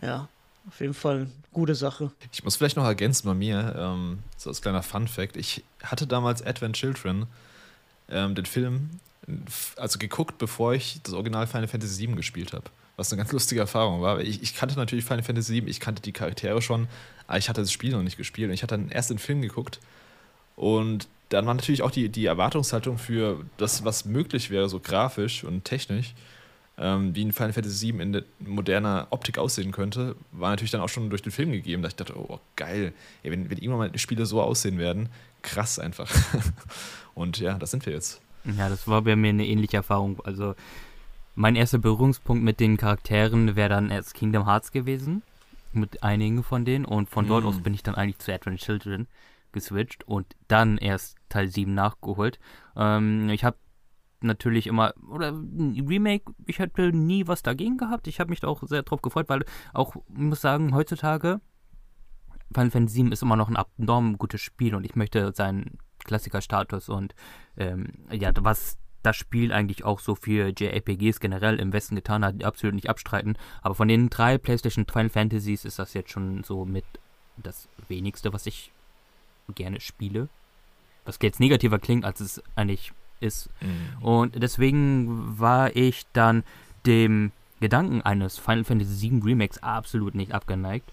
ja, 0.01 0.27
auf 0.67 0.79
jeden 0.79 0.93
Fall 0.93 1.15
eine 1.15 1.31
gute 1.51 1.75
Sache. 1.75 2.11
Ich 2.31 2.43
muss 2.43 2.55
vielleicht 2.55 2.77
noch 2.77 2.85
ergänzen 2.85 3.27
bei 3.27 3.33
mir, 3.33 3.75
ähm, 3.77 4.19
so 4.37 4.49
als 4.49 4.61
kleiner 4.61 4.83
Fun 4.83 5.07
Fact, 5.07 5.37
ich 5.37 5.63
hatte 5.83 6.07
damals 6.07 6.45
Advent 6.45 6.75
Children, 6.75 7.27
ähm, 8.09 8.35
den 8.35 8.45
Film, 8.45 8.89
also 9.77 9.99
geguckt, 9.99 10.37
bevor 10.37 10.73
ich 10.73 10.99
das 11.03 11.13
Original 11.13 11.47
Final 11.47 11.67
Fantasy 11.67 12.07
VII 12.07 12.15
gespielt 12.15 12.53
habe. 12.53 12.65
Was 12.95 13.11
eine 13.11 13.21
ganz 13.21 13.31
lustige 13.31 13.61
Erfahrung 13.61 14.01
war. 14.01 14.19
Ich, 14.19 14.43
ich 14.43 14.55
kannte 14.55 14.75
natürlich 14.75 15.05
Final 15.05 15.23
Fantasy 15.23 15.53
VII, 15.53 15.69
ich 15.69 15.79
kannte 15.79 16.01
die 16.01 16.11
Charaktere 16.11 16.61
schon, 16.61 16.87
aber 17.27 17.37
ich 17.37 17.49
hatte 17.49 17.61
das 17.61 17.71
Spiel 17.71 17.91
noch 17.91 18.03
nicht 18.03 18.17
gespielt. 18.17 18.49
Und 18.49 18.53
ich 18.53 18.61
hatte 18.61 18.77
dann 18.77 18.89
erst 18.89 19.09
den 19.09 19.17
Film 19.17 19.41
geguckt 19.41 19.79
und 20.55 21.07
dann 21.29 21.45
war 21.45 21.53
natürlich 21.53 21.81
auch 21.81 21.91
die, 21.91 22.09
die 22.09 22.25
Erwartungshaltung 22.25 22.97
für 22.97 23.43
das, 23.57 23.83
was 23.83 24.05
möglich 24.05 24.51
wäre, 24.51 24.69
so 24.69 24.79
grafisch 24.79 25.43
und 25.43 25.65
technisch, 25.65 26.13
ähm, 26.77 27.15
wie 27.15 27.23
ein 27.23 27.31
Final 27.31 27.53
Fantasy 27.53 27.93
VII 27.93 28.01
in 28.01 28.23
moderner 28.39 29.07
Optik 29.11 29.37
aussehen 29.37 29.71
könnte, 29.71 30.15
war 30.31 30.49
natürlich 30.49 30.71
dann 30.71 30.81
auch 30.81 30.89
schon 30.89 31.09
durch 31.09 31.21
den 31.21 31.31
Film 31.31 31.51
gegeben. 31.51 31.83
Da 31.83 31.89
ich 31.89 31.95
dachte, 31.95 32.17
oh, 32.17 32.39
geil, 32.55 32.93
Ey, 33.21 33.31
wenn, 33.31 33.49
wenn 33.49 33.57
irgendwann 33.57 33.91
mal 33.91 33.97
Spiele 33.99 34.25
so 34.25 34.41
aussehen 34.41 34.79
werden, 34.79 35.09
krass 35.43 35.77
einfach. 35.77 36.11
Und 37.15 37.39
ja, 37.39 37.57
das 37.59 37.71
sind 37.71 37.85
wir 37.85 37.93
jetzt. 37.93 38.21
Ja, 38.57 38.69
das 38.69 38.87
war 38.87 39.03
bei 39.03 39.15
mir 39.15 39.29
eine 39.29 39.45
ähnliche 39.45 39.77
Erfahrung. 39.77 40.19
Also, 40.23 40.55
mein 41.35 41.55
erster 41.55 41.77
Berührungspunkt 41.77 42.43
mit 42.43 42.59
den 42.59 42.77
Charakteren 42.77 43.55
wäre 43.55 43.69
dann 43.69 43.91
erst 43.91 44.13
Kingdom 44.15 44.45
Hearts 44.45 44.71
gewesen. 44.71 45.21
Mit 45.71 46.03
einigen 46.03 46.43
von 46.43 46.65
denen. 46.65 46.85
Und 46.85 47.09
von 47.09 47.27
dort 47.27 47.43
mm. 47.43 47.47
aus 47.47 47.61
bin 47.61 47.73
ich 47.73 47.81
dann 47.81 47.95
eigentlich 47.95 48.19
zu 48.19 48.31
Advent 48.31 48.59
Children 48.59 49.07
geswitcht 49.53 50.03
und 50.07 50.25
dann 50.47 50.77
erst 50.77 51.15
Teil 51.29 51.47
7 51.47 51.73
nachgeholt. 51.73 52.39
Ähm, 52.75 53.29
ich 53.29 53.43
habe 53.43 53.57
natürlich 54.23 54.67
immer, 54.67 54.93
oder 55.09 55.31
ein 55.31 55.85
Remake, 55.87 56.33
ich 56.45 56.59
hätte 56.59 56.91
nie 56.91 57.27
was 57.27 57.43
dagegen 57.43 57.77
gehabt. 57.77 58.07
Ich 58.07 58.19
habe 58.19 58.29
mich 58.29 58.39
da 58.39 58.47
auch 58.47 58.63
sehr 58.63 58.83
drauf 58.83 59.01
gefreut, 59.01 59.29
weil 59.29 59.45
auch, 59.73 59.95
ich 59.95 60.17
muss 60.17 60.41
sagen, 60.41 60.73
heutzutage, 60.73 61.41
Final 62.53 62.71
Fantasy 62.71 62.95
7 62.97 63.11
ist 63.11 63.23
immer 63.23 63.35
noch 63.35 63.49
ein 63.49 63.57
abnorm 63.57 64.17
gutes 64.17 64.41
Spiel 64.41 64.75
und 64.75 64.85
ich 64.85 64.95
möchte 64.95 65.33
seinen 65.33 65.77
Klassikerstatus 66.03 66.89
und 66.89 67.15
ähm, 67.57 67.87
ja, 68.11 68.31
was 68.39 68.77
das 69.01 69.17
Spiel 69.17 69.51
eigentlich 69.51 69.83
auch 69.83 69.99
so 69.99 70.15
für 70.15 70.53
JRPGs 70.57 71.19
generell 71.19 71.59
im 71.59 71.73
Westen 71.73 71.95
getan 71.95 72.23
hat, 72.23 72.43
absolut 72.43 72.73
nicht 72.73 72.89
abstreiten. 72.89 73.37
Aber 73.61 73.75
von 73.75 73.87
den 73.87 74.09
drei 74.09 74.37
PlayStation 74.37 74.85
Final 74.85 75.09
Fantasies 75.09 75.65
ist 75.65 75.77
das 75.77 75.93
jetzt 75.93 76.11
schon 76.11 76.43
so 76.43 76.65
mit 76.65 76.85
das 77.37 77.67
wenigste, 77.89 78.31
was 78.31 78.45
ich 78.45 78.71
gerne 79.53 79.81
spiele. 79.81 80.29
Was 81.05 81.19
jetzt 81.21 81.41
negativer 81.41 81.79
klingt, 81.79 82.05
als 82.05 82.21
es 82.21 82.41
eigentlich 82.55 82.93
ist. 83.23 83.49
Mhm. 83.61 84.03
Und 84.03 84.41
deswegen 84.41 85.39
war 85.39 85.75
ich 85.75 86.05
dann 86.13 86.43
dem 86.85 87.31
Gedanken 87.59 88.01
eines 88.01 88.37
Final 88.37 88.65
Fantasy 88.65 89.09
VII 89.09 89.21
Remakes 89.23 89.63
absolut 89.63 90.15
nicht 90.15 90.33
abgeneigt. 90.33 90.91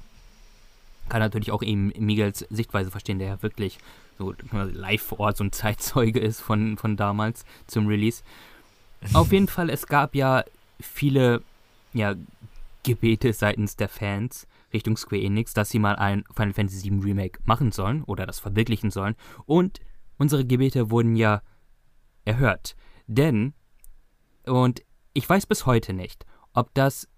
Kann 1.08 1.20
natürlich 1.20 1.50
auch 1.50 1.62
eben 1.62 1.92
Miguels 1.99 2.46
Sichtweise 2.50 2.90
verstehen, 2.90 3.18
der 3.18 3.28
ja 3.28 3.42
wirklich 3.42 3.78
so 4.18 4.34
live 4.52 5.02
vor 5.02 5.20
Ort 5.20 5.37
so 5.38 5.44
ein 5.44 5.52
Zeitzeuge 5.52 6.20
ist 6.20 6.40
von, 6.40 6.76
von 6.76 6.96
damals 6.96 7.44
zum 7.66 7.87
Release. 7.87 8.22
Auf 9.14 9.32
jeden 9.32 9.49
Fall, 9.49 9.70
es 9.70 9.87
gab 9.87 10.14
ja 10.14 10.44
viele 10.78 11.42
ja, 11.92 12.14
Gebete 12.84 13.32
seitens 13.32 13.76
der 13.76 13.88
Fans 13.88 14.46
Richtung 14.72 14.96
Square 14.96 15.22
Enix, 15.22 15.52
dass 15.54 15.70
sie 15.70 15.78
mal 15.78 15.96
ein 15.96 16.25
Final 16.34 16.52
Fantasy 16.52 16.90
VII 16.90 17.00
Remake 17.00 17.40
machen 17.44 17.72
sollen 17.72 18.04
oder 18.04 18.26
das 18.26 18.38
verwirklichen 18.38 18.90
sollen. 18.90 19.16
Und 19.46 19.80
unsere 20.18 20.44
Gebete 20.44 20.90
wurden 20.90 21.16
ja 21.16 21.42
erhört. 22.24 22.76
Denn, 23.06 23.54
und 24.46 24.82
ich 25.12 25.28
weiß 25.28 25.46
bis 25.46 25.66
heute 25.66 25.92
nicht, 25.92 26.24
ob 26.52 26.74
das 26.74 27.08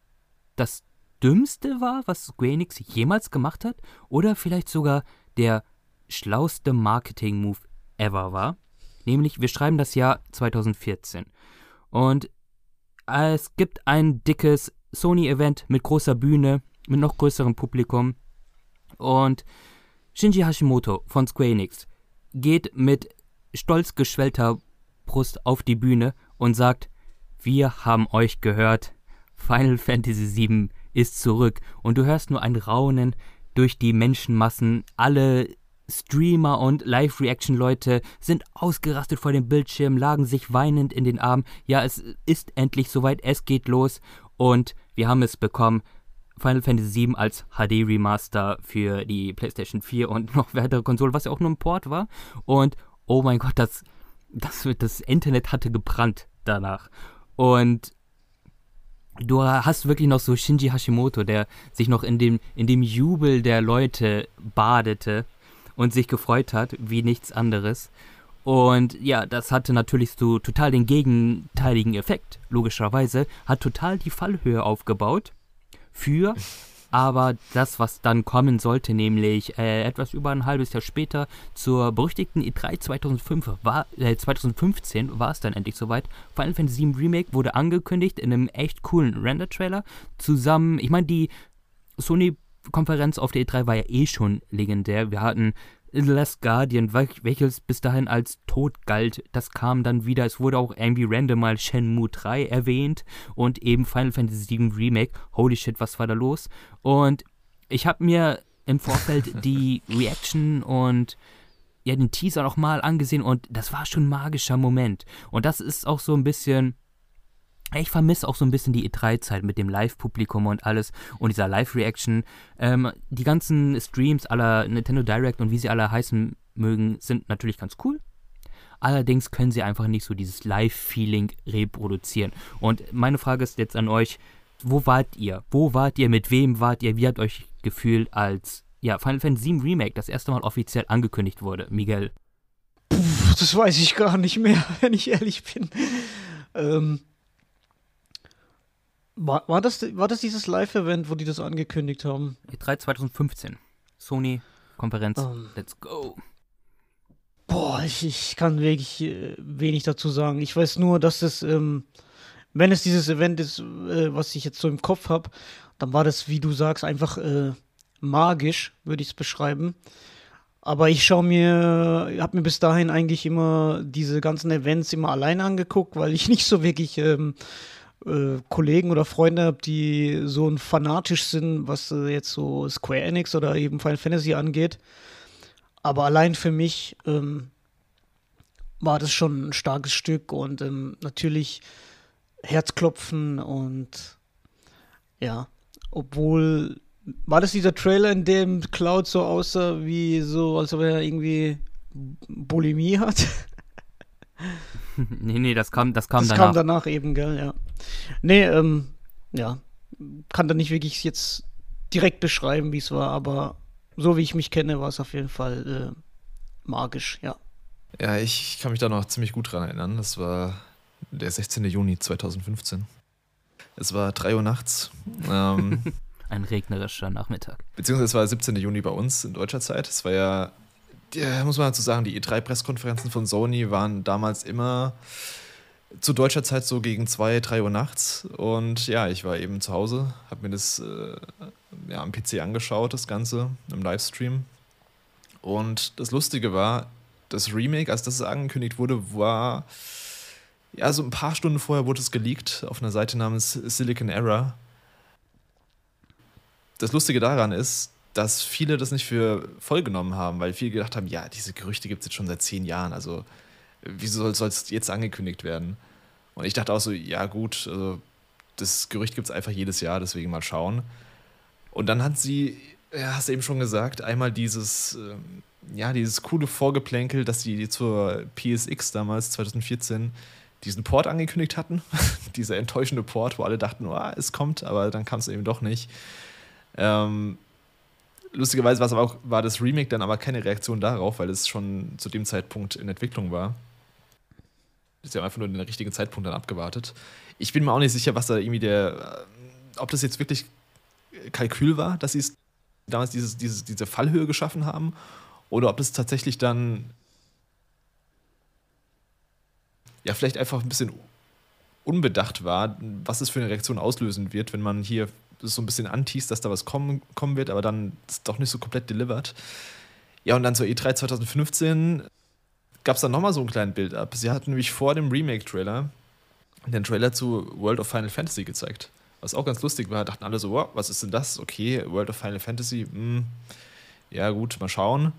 das 0.56 0.84
Dümmste 1.22 1.80
war, 1.80 2.02
was 2.06 2.26
Square 2.26 2.66
jemals 2.78 3.30
gemacht 3.30 3.64
hat, 3.64 3.76
oder 4.08 4.34
vielleicht 4.34 4.68
sogar 4.68 5.04
der 5.36 5.62
schlauste 6.08 6.72
Marketing-Move 6.72 7.58
ever 7.96 8.32
war. 8.32 8.56
Nämlich, 9.04 9.40
wir 9.40 9.48
schreiben 9.48 9.78
das 9.78 9.94
Jahr 9.94 10.22
2014. 10.32 11.26
Und 11.90 12.30
es 13.06 13.54
gibt 13.56 13.86
ein 13.86 14.22
dickes 14.24 14.72
Sony-Event 14.92 15.64
mit 15.68 15.82
großer 15.82 16.14
Bühne, 16.14 16.62
mit 16.88 17.00
noch 17.00 17.16
größerem 17.16 17.54
Publikum. 17.54 18.16
Und 18.98 19.44
Shinji 20.14 20.42
Hashimoto 20.42 21.02
von 21.06 21.26
Square 21.26 21.50
Enix 21.50 21.86
geht 22.34 22.76
mit 22.76 23.08
stolz 23.54 23.94
geschwellter 23.94 24.58
Brust 25.12 25.44
auf 25.44 25.62
die 25.62 25.76
Bühne 25.76 26.14
und 26.38 26.54
sagt, 26.54 26.88
wir 27.42 27.84
haben 27.84 28.06
euch 28.12 28.40
gehört, 28.40 28.94
Final 29.34 29.76
Fantasy 29.76 30.34
VII 30.34 30.70
ist 30.94 31.20
zurück 31.20 31.60
und 31.82 31.98
du 31.98 32.06
hörst 32.06 32.30
nur 32.30 32.40
ein 32.40 32.56
Raunen 32.56 33.14
durch 33.54 33.78
die 33.78 33.92
Menschenmassen, 33.92 34.84
alle 34.96 35.48
Streamer 35.86 36.60
und 36.60 36.86
Live-Reaction-Leute 36.86 38.00
sind 38.20 38.44
ausgerastet 38.54 39.18
vor 39.18 39.32
dem 39.32 39.48
Bildschirm, 39.48 39.98
lagen 39.98 40.24
sich 40.24 40.50
weinend 40.50 40.94
in 40.94 41.04
den 41.04 41.18
Armen. 41.18 41.44
Ja, 41.66 41.84
es 41.84 42.02
ist 42.24 42.56
endlich 42.56 42.88
soweit, 42.88 43.22
es 43.22 43.44
geht 43.44 43.68
los 43.68 44.00
und 44.38 44.74
wir 44.94 45.08
haben 45.08 45.22
es 45.22 45.36
bekommen. 45.36 45.82
Final 46.38 46.62
Fantasy 46.62 47.08
VII 47.08 47.16
als 47.16 47.44
HD 47.50 47.86
Remaster 47.86 48.56
für 48.62 49.04
die 49.04 49.34
PlayStation 49.34 49.82
4 49.82 50.08
und 50.08 50.34
noch 50.34 50.54
weitere 50.54 50.82
Konsolen, 50.82 51.12
was 51.12 51.24
ja 51.24 51.32
auch 51.32 51.40
nur 51.40 51.50
ein 51.50 51.58
Port 51.58 51.90
war. 51.90 52.08
Und 52.46 52.76
oh 53.04 53.20
mein 53.20 53.38
Gott, 53.38 53.52
das 53.56 53.84
das, 54.32 54.68
das 54.78 55.00
Internet 55.00 55.52
hatte 55.52 55.70
gebrannt 55.70 56.26
danach. 56.44 56.90
Und 57.36 57.92
du 59.20 59.42
hast 59.42 59.86
wirklich 59.86 60.08
noch 60.08 60.20
so 60.20 60.36
Shinji 60.36 60.70
Hashimoto, 60.70 61.24
der 61.24 61.46
sich 61.72 61.88
noch 61.88 62.02
in 62.02 62.18
dem, 62.18 62.40
in 62.54 62.66
dem 62.66 62.82
Jubel 62.82 63.42
der 63.42 63.60
Leute 63.60 64.28
badete 64.54 65.24
und 65.76 65.92
sich 65.92 66.08
gefreut 66.08 66.52
hat, 66.52 66.76
wie 66.78 67.02
nichts 67.02 67.32
anderes. 67.32 67.90
Und 68.44 69.00
ja, 69.00 69.24
das 69.24 69.52
hatte 69.52 69.72
natürlich 69.72 70.12
so 70.18 70.38
total 70.38 70.72
den 70.72 70.86
gegenteiligen 70.86 71.94
Effekt, 71.94 72.40
logischerweise. 72.50 73.26
Hat 73.46 73.60
total 73.60 73.98
die 73.98 74.10
Fallhöhe 74.10 74.62
aufgebaut 74.64 75.32
für 75.92 76.34
aber 76.92 77.36
das, 77.54 77.78
was 77.78 78.02
dann 78.02 78.24
kommen 78.24 78.58
sollte, 78.58 78.92
nämlich 78.94 79.58
äh, 79.58 79.82
etwas 79.82 80.12
über 80.12 80.30
ein 80.30 80.44
halbes 80.44 80.72
Jahr 80.72 80.82
später 80.82 81.26
zur 81.54 81.90
berüchtigten 81.92 82.42
E3 82.42 82.78
2005 82.78 83.50
war, 83.62 83.86
äh, 83.96 84.14
2015 84.14 85.18
war 85.18 85.30
es 85.30 85.40
dann 85.40 85.54
endlich 85.54 85.74
soweit. 85.74 86.04
Final 86.36 86.54
Fantasy 86.54 86.86
VII 86.86 86.94
Remake 86.96 87.32
wurde 87.32 87.54
angekündigt 87.54 88.20
in 88.20 88.32
einem 88.32 88.48
echt 88.48 88.82
coolen 88.82 89.22
Render-Trailer. 89.22 89.84
Zusammen, 90.18 90.78
ich 90.78 90.90
meine, 90.90 91.06
die 91.06 91.30
Sony-Konferenz 91.96 93.18
auf 93.18 93.32
der 93.32 93.42
E3 93.42 93.66
war 93.66 93.74
ja 93.76 93.84
eh 93.86 94.06
schon 94.06 94.42
legendär. 94.50 95.10
Wir 95.10 95.22
hatten 95.22 95.54
The 95.92 96.00
Last 96.00 96.40
Guardian, 96.40 96.92
welches 96.92 97.60
bis 97.60 97.80
dahin 97.80 98.08
als 98.08 98.38
tot 98.46 98.86
galt, 98.86 99.22
das 99.32 99.50
kam 99.50 99.82
dann 99.82 100.06
wieder. 100.06 100.24
Es 100.24 100.40
wurde 100.40 100.58
auch 100.58 100.74
irgendwie 100.76 101.06
random 101.08 101.40
mal 101.40 101.58
Shenmue 101.58 102.08
3 102.08 102.46
erwähnt 102.46 103.04
und 103.34 103.62
eben 103.62 103.84
Final 103.84 104.12
Fantasy 104.12 104.58
VII 104.58 104.72
Remake. 104.74 105.12
Holy 105.34 105.56
shit, 105.56 105.80
was 105.80 105.98
war 105.98 106.06
da 106.06 106.14
los? 106.14 106.48
Und 106.80 107.24
ich 107.68 107.86
habe 107.86 108.04
mir 108.04 108.42
im 108.64 108.78
Vorfeld 108.78 109.32
die 109.44 109.82
Reaction 109.88 110.62
und 110.62 111.16
ja, 111.84 111.96
den 111.96 112.10
Teaser 112.10 112.42
nochmal 112.42 112.80
angesehen 112.80 113.22
und 113.22 113.46
das 113.50 113.72
war 113.72 113.84
schon 113.86 114.04
ein 114.04 114.08
magischer 114.08 114.56
Moment. 114.56 115.04
Und 115.30 115.44
das 115.44 115.60
ist 115.60 115.86
auch 115.86 115.98
so 115.98 116.14
ein 116.14 116.24
bisschen 116.24 116.76
ich 117.80 117.90
vermisse 117.90 118.28
auch 118.28 118.34
so 118.34 118.44
ein 118.44 118.50
bisschen 118.50 118.72
die 118.72 118.88
E3-Zeit 118.88 119.42
mit 119.42 119.58
dem 119.58 119.68
Live-Publikum 119.68 120.46
und 120.46 120.64
alles 120.64 120.92
und 121.18 121.30
dieser 121.30 121.48
Live-Reaction. 121.48 122.24
Ähm, 122.58 122.92
die 123.10 123.24
ganzen 123.24 123.80
Streams 123.80 124.26
aller 124.26 124.68
Nintendo 124.68 125.02
Direct 125.02 125.40
und 125.40 125.50
wie 125.50 125.58
sie 125.58 125.68
alle 125.68 125.90
heißen 125.90 126.36
mögen, 126.54 126.96
sind 127.00 127.28
natürlich 127.28 127.58
ganz 127.58 127.76
cool. 127.84 128.00
Allerdings 128.80 129.30
können 129.30 129.52
sie 129.52 129.62
einfach 129.62 129.86
nicht 129.86 130.04
so 130.04 130.12
dieses 130.12 130.44
Live-Feeling 130.44 131.32
reproduzieren. 131.46 132.32
Und 132.58 132.92
meine 132.92 133.18
Frage 133.18 133.44
ist 133.44 133.58
jetzt 133.58 133.76
an 133.76 133.88
euch: 133.88 134.18
Wo 134.62 134.84
wart 134.86 135.16
ihr? 135.16 135.44
Wo 135.50 135.72
wart 135.72 135.98
ihr? 135.98 136.08
Mit 136.08 136.30
wem 136.30 136.58
wart 136.58 136.82
ihr? 136.82 136.96
Wie 136.96 137.06
habt 137.06 137.20
euch 137.20 137.46
gefühlt, 137.62 138.12
als 138.12 138.64
ja, 138.80 138.98
Final 138.98 139.20
Fantasy 139.20 139.52
VII 139.52 139.60
Remake 139.60 139.94
das 139.94 140.08
erste 140.08 140.32
Mal 140.32 140.40
offiziell 140.40 140.84
angekündigt 140.88 141.42
wurde? 141.42 141.68
Miguel. 141.70 142.10
Puh, 142.88 142.98
das 143.38 143.54
weiß 143.54 143.78
ich 143.78 143.94
gar 143.94 144.18
nicht 144.18 144.38
mehr, 144.38 144.62
wenn 144.80 144.92
ich 144.92 145.08
ehrlich 145.08 145.44
bin. 145.44 145.70
Ähm, 146.54 147.00
war, 149.26 149.44
war, 149.46 149.60
das, 149.60 149.82
war 149.96 150.08
das 150.08 150.20
dieses 150.20 150.46
Live-Event, 150.46 151.08
wo 151.08 151.14
die 151.14 151.24
das 151.24 151.40
angekündigt 151.40 152.04
haben? 152.04 152.36
E3 152.50 152.78
2015. 152.78 153.56
Sony-Konferenz. 153.98 155.18
Um, 155.18 155.32
ähm. 155.32 155.50
Let's 155.54 155.78
go. 155.78 156.16
Boah, 157.46 157.82
ich, 157.84 158.04
ich 158.04 158.36
kann 158.36 158.60
wirklich 158.60 159.00
äh, 159.02 159.34
wenig 159.38 159.84
dazu 159.84 160.08
sagen. 160.08 160.40
Ich 160.40 160.56
weiß 160.56 160.78
nur, 160.78 160.98
dass 160.98 161.22
es, 161.22 161.42
ähm, 161.42 161.84
wenn 162.52 162.72
es 162.72 162.82
dieses 162.82 163.08
Event 163.08 163.40
ist, 163.40 163.58
äh, 163.60 164.14
was 164.14 164.34
ich 164.34 164.44
jetzt 164.44 164.60
so 164.60 164.68
im 164.68 164.82
Kopf 164.82 165.08
habe, 165.08 165.30
dann 165.78 165.92
war 165.92 166.04
das, 166.04 166.28
wie 166.28 166.40
du 166.40 166.52
sagst, 166.52 166.84
einfach 166.84 167.18
äh, 167.18 167.52
magisch, 168.00 168.74
würde 168.84 169.02
ich 169.02 169.08
es 169.08 169.14
beschreiben. 169.14 169.74
Aber 170.60 170.88
ich 170.88 171.04
schaue 171.04 171.24
mir, 171.24 172.16
habe 172.20 172.36
mir 172.36 172.42
bis 172.42 172.60
dahin 172.60 172.88
eigentlich 172.88 173.26
immer 173.26 173.82
diese 173.84 174.20
ganzen 174.20 174.50
Events 174.50 174.92
immer 174.92 175.10
alleine 175.10 175.44
angeguckt, 175.44 175.96
weil 175.96 176.12
ich 176.12 176.28
nicht 176.30 176.46
so 176.46 176.62
wirklich 176.62 176.98
ähm, 176.98 177.34
äh, 178.06 178.40
Kollegen 178.48 178.90
oder 178.90 179.04
Freunde 179.04 179.42
habe, 179.42 179.58
die 179.64 180.22
so 180.24 180.56
fanatisch 180.56 181.24
sind, 181.24 181.68
was 181.68 181.90
äh, 181.90 182.08
jetzt 182.08 182.30
so 182.30 182.68
Square 182.68 183.00
Enix 183.00 183.34
oder 183.34 183.54
eben 183.56 183.80
Final 183.80 183.96
Fantasy 183.96 184.34
angeht. 184.34 184.78
Aber 185.82 186.04
allein 186.04 186.34
für 186.34 186.50
mich 186.50 186.96
ähm, 187.06 187.50
war 188.80 188.98
das 188.98 189.12
schon 189.12 189.48
ein 189.48 189.52
starkes 189.52 189.92
Stück 189.92 190.32
und 190.32 190.60
ähm, 190.60 190.96
natürlich 191.02 191.60
Herzklopfen 192.42 193.38
und 193.38 194.18
ja, 195.20 195.48
obwohl 195.90 196.80
war 197.26 197.40
das 197.40 197.52
dieser 197.52 197.74
Trailer, 197.74 198.12
in 198.12 198.24
dem 198.24 198.60
Cloud 198.70 199.06
so 199.06 199.22
aussah, 199.22 199.84
wie 199.84 200.20
so, 200.20 200.58
als 200.58 200.72
ob 200.72 200.80
er 200.80 201.00
irgendwie 201.00 201.58
Bulimie 202.28 202.98
hat? 202.98 203.26
nee, 204.96 205.38
nee, 205.38 205.54
das 205.54 205.70
kam, 205.70 205.92
das 205.92 206.08
kam 206.08 206.20
das 206.20 206.28
danach. 206.28 206.52
Das 206.52 206.56
kam 206.56 206.66
danach 206.66 206.86
eben, 206.86 207.14
gell, 207.14 207.36
ja. 207.38 207.54
Nee, 208.22 208.44
ähm, 208.44 208.88
ja, 209.32 209.58
kann 210.28 210.48
da 210.48 210.54
nicht 210.54 210.70
wirklich 210.70 211.04
jetzt 211.04 211.44
direkt 211.92 212.20
beschreiben, 212.20 212.72
wie 212.72 212.78
es 212.78 212.90
war, 212.90 213.10
aber 213.10 213.56
so 213.96 214.16
wie 214.16 214.22
ich 214.22 214.34
mich 214.34 214.50
kenne, 214.50 214.80
war 214.80 214.88
es 214.88 215.00
auf 215.00 215.12
jeden 215.12 215.28
Fall 215.28 215.92
äh, 215.94 216.00
magisch, 216.64 217.18
ja. 217.22 217.36
Ja, 218.00 218.16
ich 218.16 218.58
kann 218.60 218.72
mich 218.72 218.80
da 218.80 218.88
noch 218.88 219.04
ziemlich 219.04 219.32
gut 219.32 219.52
dran 219.52 219.64
erinnern. 219.64 219.96
Das 219.96 220.16
war 220.16 220.54
der 221.10 221.30
16. 221.30 221.64
Juni 221.64 221.98
2015. 221.98 222.86
Es 223.76 223.92
war 223.92 224.12
3 224.12 224.36
Uhr 224.36 224.42
nachts. 224.42 224.90
Ähm, 225.28 225.82
Ein 226.28 226.44
regnerischer 226.44 227.10
Nachmittag. 227.10 227.62
Beziehungsweise 227.76 228.04
es 228.06 228.14
war 228.14 228.26
17. 228.26 228.56
Juni 228.56 228.80
bei 228.80 228.90
uns 228.90 229.24
in 229.24 229.34
deutscher 229.34 229.60
Zeit. 229.60 229.88
Es 229.88 230.04
war 230.04 230.12
ja, 230.12 230.52
ja 231.14 231.44
muss 231.44 231.58
man 231.58 231.68
dazu 231.68 231.82
sagen, 231.82 232.04
die 232.04 232.20
E3-Presskonferenzen 232.20 233.10
von 233.10 233.26
Sony 233.26 233.70
waren 233.70 234.04
damals 234.04 234.44
immer 234.44 234.92
zu 236.00 236.12
deutscher 236.12 236.42
Zeit 236.42 236.64
so 236.66 236.80
gegen 236.80 237.06
2, 237.06 237.40
3 237.40 237.62
Uhr 237.62 237.70
nachts. 237.70 238.26
Und 238.36 238.86
ja, 238.86 239.08
ich 239.08 239.24
war 239.24 239.36
eben 239.36 239.60
zu 239.60 239.72
Hause, 239.72 240.14
habe 240.30 240.42
mir 240.42 240.50
das 240.50 240.78
äh, 240.78 241.16
ja, 241.88 242.02
am 242.02 242.12
PC 242.12 242.40
angeschaut, 242.40 242.92
das 242.94 243.06
Ganze, 243.06 243.50
im 243.70 243.82
Livestream. 243.82 244.44
Und 245.42 245.98
das 245.98 246.10
Lustige 246.10 246.52
war, 246.52 246.86
das 247.28 247.54
Remake, 247.54 247.90
als 247.90 248.02
das 248.02 248.22
angekündigt 248.22 248.78
wurde, 248.78 249.14
war 249.14 249.64
ja 250.74 250.92
so 250.92 251.02
ein 251.02 251.10
paar 251.10 251.34
Stunden 251.34 251.58
vorher 251.58 251.86
wurde 251.86 252.00
es 252.00 252.10
geleakt 252.10 252.64
auf 252.68 252.80
einer 252.80 252.90
Seite 252.90 253.18
namens 253.18 253.52
Silicon 253.52 254.08
Era. 254.08 254.54
Das 256.78 256.92
Lustige 256.92 257.20
daran 257.20 257.52
ist, 257.52 257.90
dass 258.14 258.42
viele 258.42 258.76
das 258.76 258.90
nicht 258.90 259.04
für 259.04 259.48
voll 259.58 259.82
genommen 259.82 260.14
haben, 260.14 260.40
weil 260.40 260.52
viele 260.52 260.70
gedacht 260.70 260.96
haben, 260.96 261.06
ja, 261.06 261.28
diese 261.28 261.52
Gerüchte 261.52 261.88
gibt 261.88 262.00
es 262.00 262.06
jetzt 262.06 262.14
schon 262.14 262.26
seit 262.26 262.42
zehn 262.42 262.64
Jahren, 262.64 262.92
also 262.92 263.24
wieso 263.82 264.32
soll 264.32 264.48
es 264.48 264.70
jetzt 264.70 264.90
angekündigt 264.90 265.44
werden? 265.44 265.76
Und 266.34 266.44
ich 266.44 266.52
dachte 266.52 266.72
auch 266.72 266.80
so, 266.80 266.92
ja 266.92 267.26
gut, 267.26 267.66
also 267.68 268.00
das 268.56 268.88
Gerücht 268.88 269.14
gibt 269.14 269.26
es 269.26 269.30
einfach 269.30 269.50
jedes 269.50 269.80
Jahr, 269.80 270.00
deswegen 270.00 270.30
mal 270.30 270.42
schauen. 270.42 270.82
Und 271.70 271.86
dann 271.86 272.02
hat 272.02 272.18
sie, 272.18 272.58
ja, 272.92 273.16
hast 273.16 273.28
du 273.28 273.32
eben 273.32 273.42
schon 273.42 273.58
gesagt, 273.58 274.02
einmal 274.02 274.30
dieses, 274.30 274.94
ähm, 274.94 275.42
ja, 275.74 275.92
dieses 275.92 276.22
coole 276.22 276.46
Vorgeplänkel, 276.46 277.24
dass 277.24 277.42
sie 277.42 277.68
zur 277.68 278.24
PSX 278.36 278.92
damals, 278.92 279.30
2014, 279.32 280.12
diesen 280.64 280.84
Port 280.84 281.06
angekündigt 281.06 281.56
hatten. 281.56 281.82
Dieser 282.36 282.56
enttäuschende 282.56 283.02
Port, 283.02 283.38
wo 283.38 283.42
alle 283.42 283.58
dachten, 283.58 283.86
oh, 283.86 284.12
es 284.16 284.32
kommt, 284.32 284.62
aber 284.62 284.90
dann 284.90 285.04
kam 285.04 285.18
es 285.18 285.28
eben 285.28 285.44
doch 285.44 285.60
nicht. 285.60 285.90
Ähm, 286.76 287.36
lustigerweise 288.32 288.80
war, 288.80 288.98
auch, 288.98 289.16
war 289.22 289.42
das 289.42 289.60
Remake 289.60 289.88
dann 289.88 290.02
aber 290.02 290.16
keine 290.16 290.44
Reaktion 290.44 290.80
darauf, 290.80 291.18
weil 291.18 291.30
es 291.30 291.46
schon 291.46 291.98
zu 291.98 292.08
dem 292.08 292.24
Zeitpunkt 292.24 292.76
in 292.76 292.88
Entwicklung 292.88 293.30
war. 293.30 293.54
Sie 295.02 295.18
haben 295.18 295.24
einfach 295.24 295.38
nur 295.38 295.48
den 295.48 295.60
richtigen 295.60 295.92
Zeitpunkt 295.92 296.26
dann 296.26 296.34
abgewartet. 296.34 296.94
Ich 297.38 297.52
bin 297.52 297.64
mir 297.64 297.72
auch 297.72 297.78
nicht 297.78 297.92
sicher, 297.92 298.14
was 298.14 298.28
da 298.28 298.36
irgendwie 298.36 298.60
der, 298.60 299.26
äh, 299.74 299.78
ob 299.78 299.90
das 299.90 300.02
jetzt 300.02 300.18
wirklich 300.18 300.44
Kalkül 301.32 301.76
war, 301.76 301.98
dass 301.98 302.12
sie 302.12 302.24
damals 302.86 303.10
dieses, 303.10 303.36
dieses, 303.36 303.64
diese 303.64 303.86
Fallhöhe 303.86 304.26
geschaffen 304.26 304.64
haben 304.64 304.94
oder 305.50 305.68
ob 305.68 305.80
es 305.80 305.92
tatsächlich 305.92 306.38
dann 306.38 306.90
ja 310.04 310.14
vielleicht 310.14 310.38
einfach 310.38 310.62
ein 310.62 310.68
bisschen 310.68 310.92
unbedacht 311.84 312.44
war, 312.44 312.76
was 313.04 313.20
es 313.20 313.30
für 313.30 313.40
eine 313.40 313.48
Reaktion 313.48 313.78
auslösen 313.78 314.32
wird, 314.32 314.52
wenn 314.52 314.62
man 314.62 314.82
hier 314.82 315.08
so 315.42 315.62
ein 315.62 315.66
bisschen 315.66 315.86
anteast, 315.86 316.30
dass 316.30 316.40
da 316.40 316.50
was 316.50 316.64
kommen, 316.64 317.02
kommen 317.14 317.36
wird, 317.36 317.50
aber 317.50 317.62
dann 317.62 317.92
ist 318.08 318.26
doch 318.28 318.38
nicht 318.38 318.50
so 318.50 318.58
komplett 318.58 318.88
delivered. 318.88 319.34
Ja, 320.24 320.36
und 320.36 320.42
dann 320.42 320.54
zur 320.54 320.66
E3 320.66 320.94
2015 320.94 322.04
gab 322.84 322.96
es 322.96 323.02
dann 323.02 323.12
nochmal 323.12 323.32
so 323.32 323.40
ein 323.40 323.50
kleines 323.50 323.74
Bild-up. 323.74 324.14
Sie 324.14 324.30
hatten 324.30 324.50
nämlich 324.50 324.70
vor 324.70 324.94
dem 324.94 325.10
Remake-Trailer 325.10 325.90
den 326.66 326.84
Trailer 326.84 327.12
zu 327.12 327.50
World 327.60 327.80
of 327.80 327.88
Final 327.88 328.08
Fantasy 328.08 328.44
gezeigt. 328.44 328.90
Was 329.20 329.34
auch 329.34 329.44
ganz 329.44 329.62
lustig 329.62 329.90
war, 329.90 330.04
dachten 330.04 330.24
alle 330.24 330.38
so, 330.38 330.50
wow, 330.50 330.68
was 330.74 330.90
ist 330.90 331.02
denn 331.02 331.10
das? 331.10 331.38
Okay, 331.38 331.84
World 331.86 332.10
of 332.10 332.16
Final 332.16 332.40
Fantasy, 332.40 332.86
mh, 332.90 332.92
hm, 332.92 333.24
ja 334.10 334.30
gut, 334.30 334.58
mal 334.60 334.68
schauen. 334.68 335.12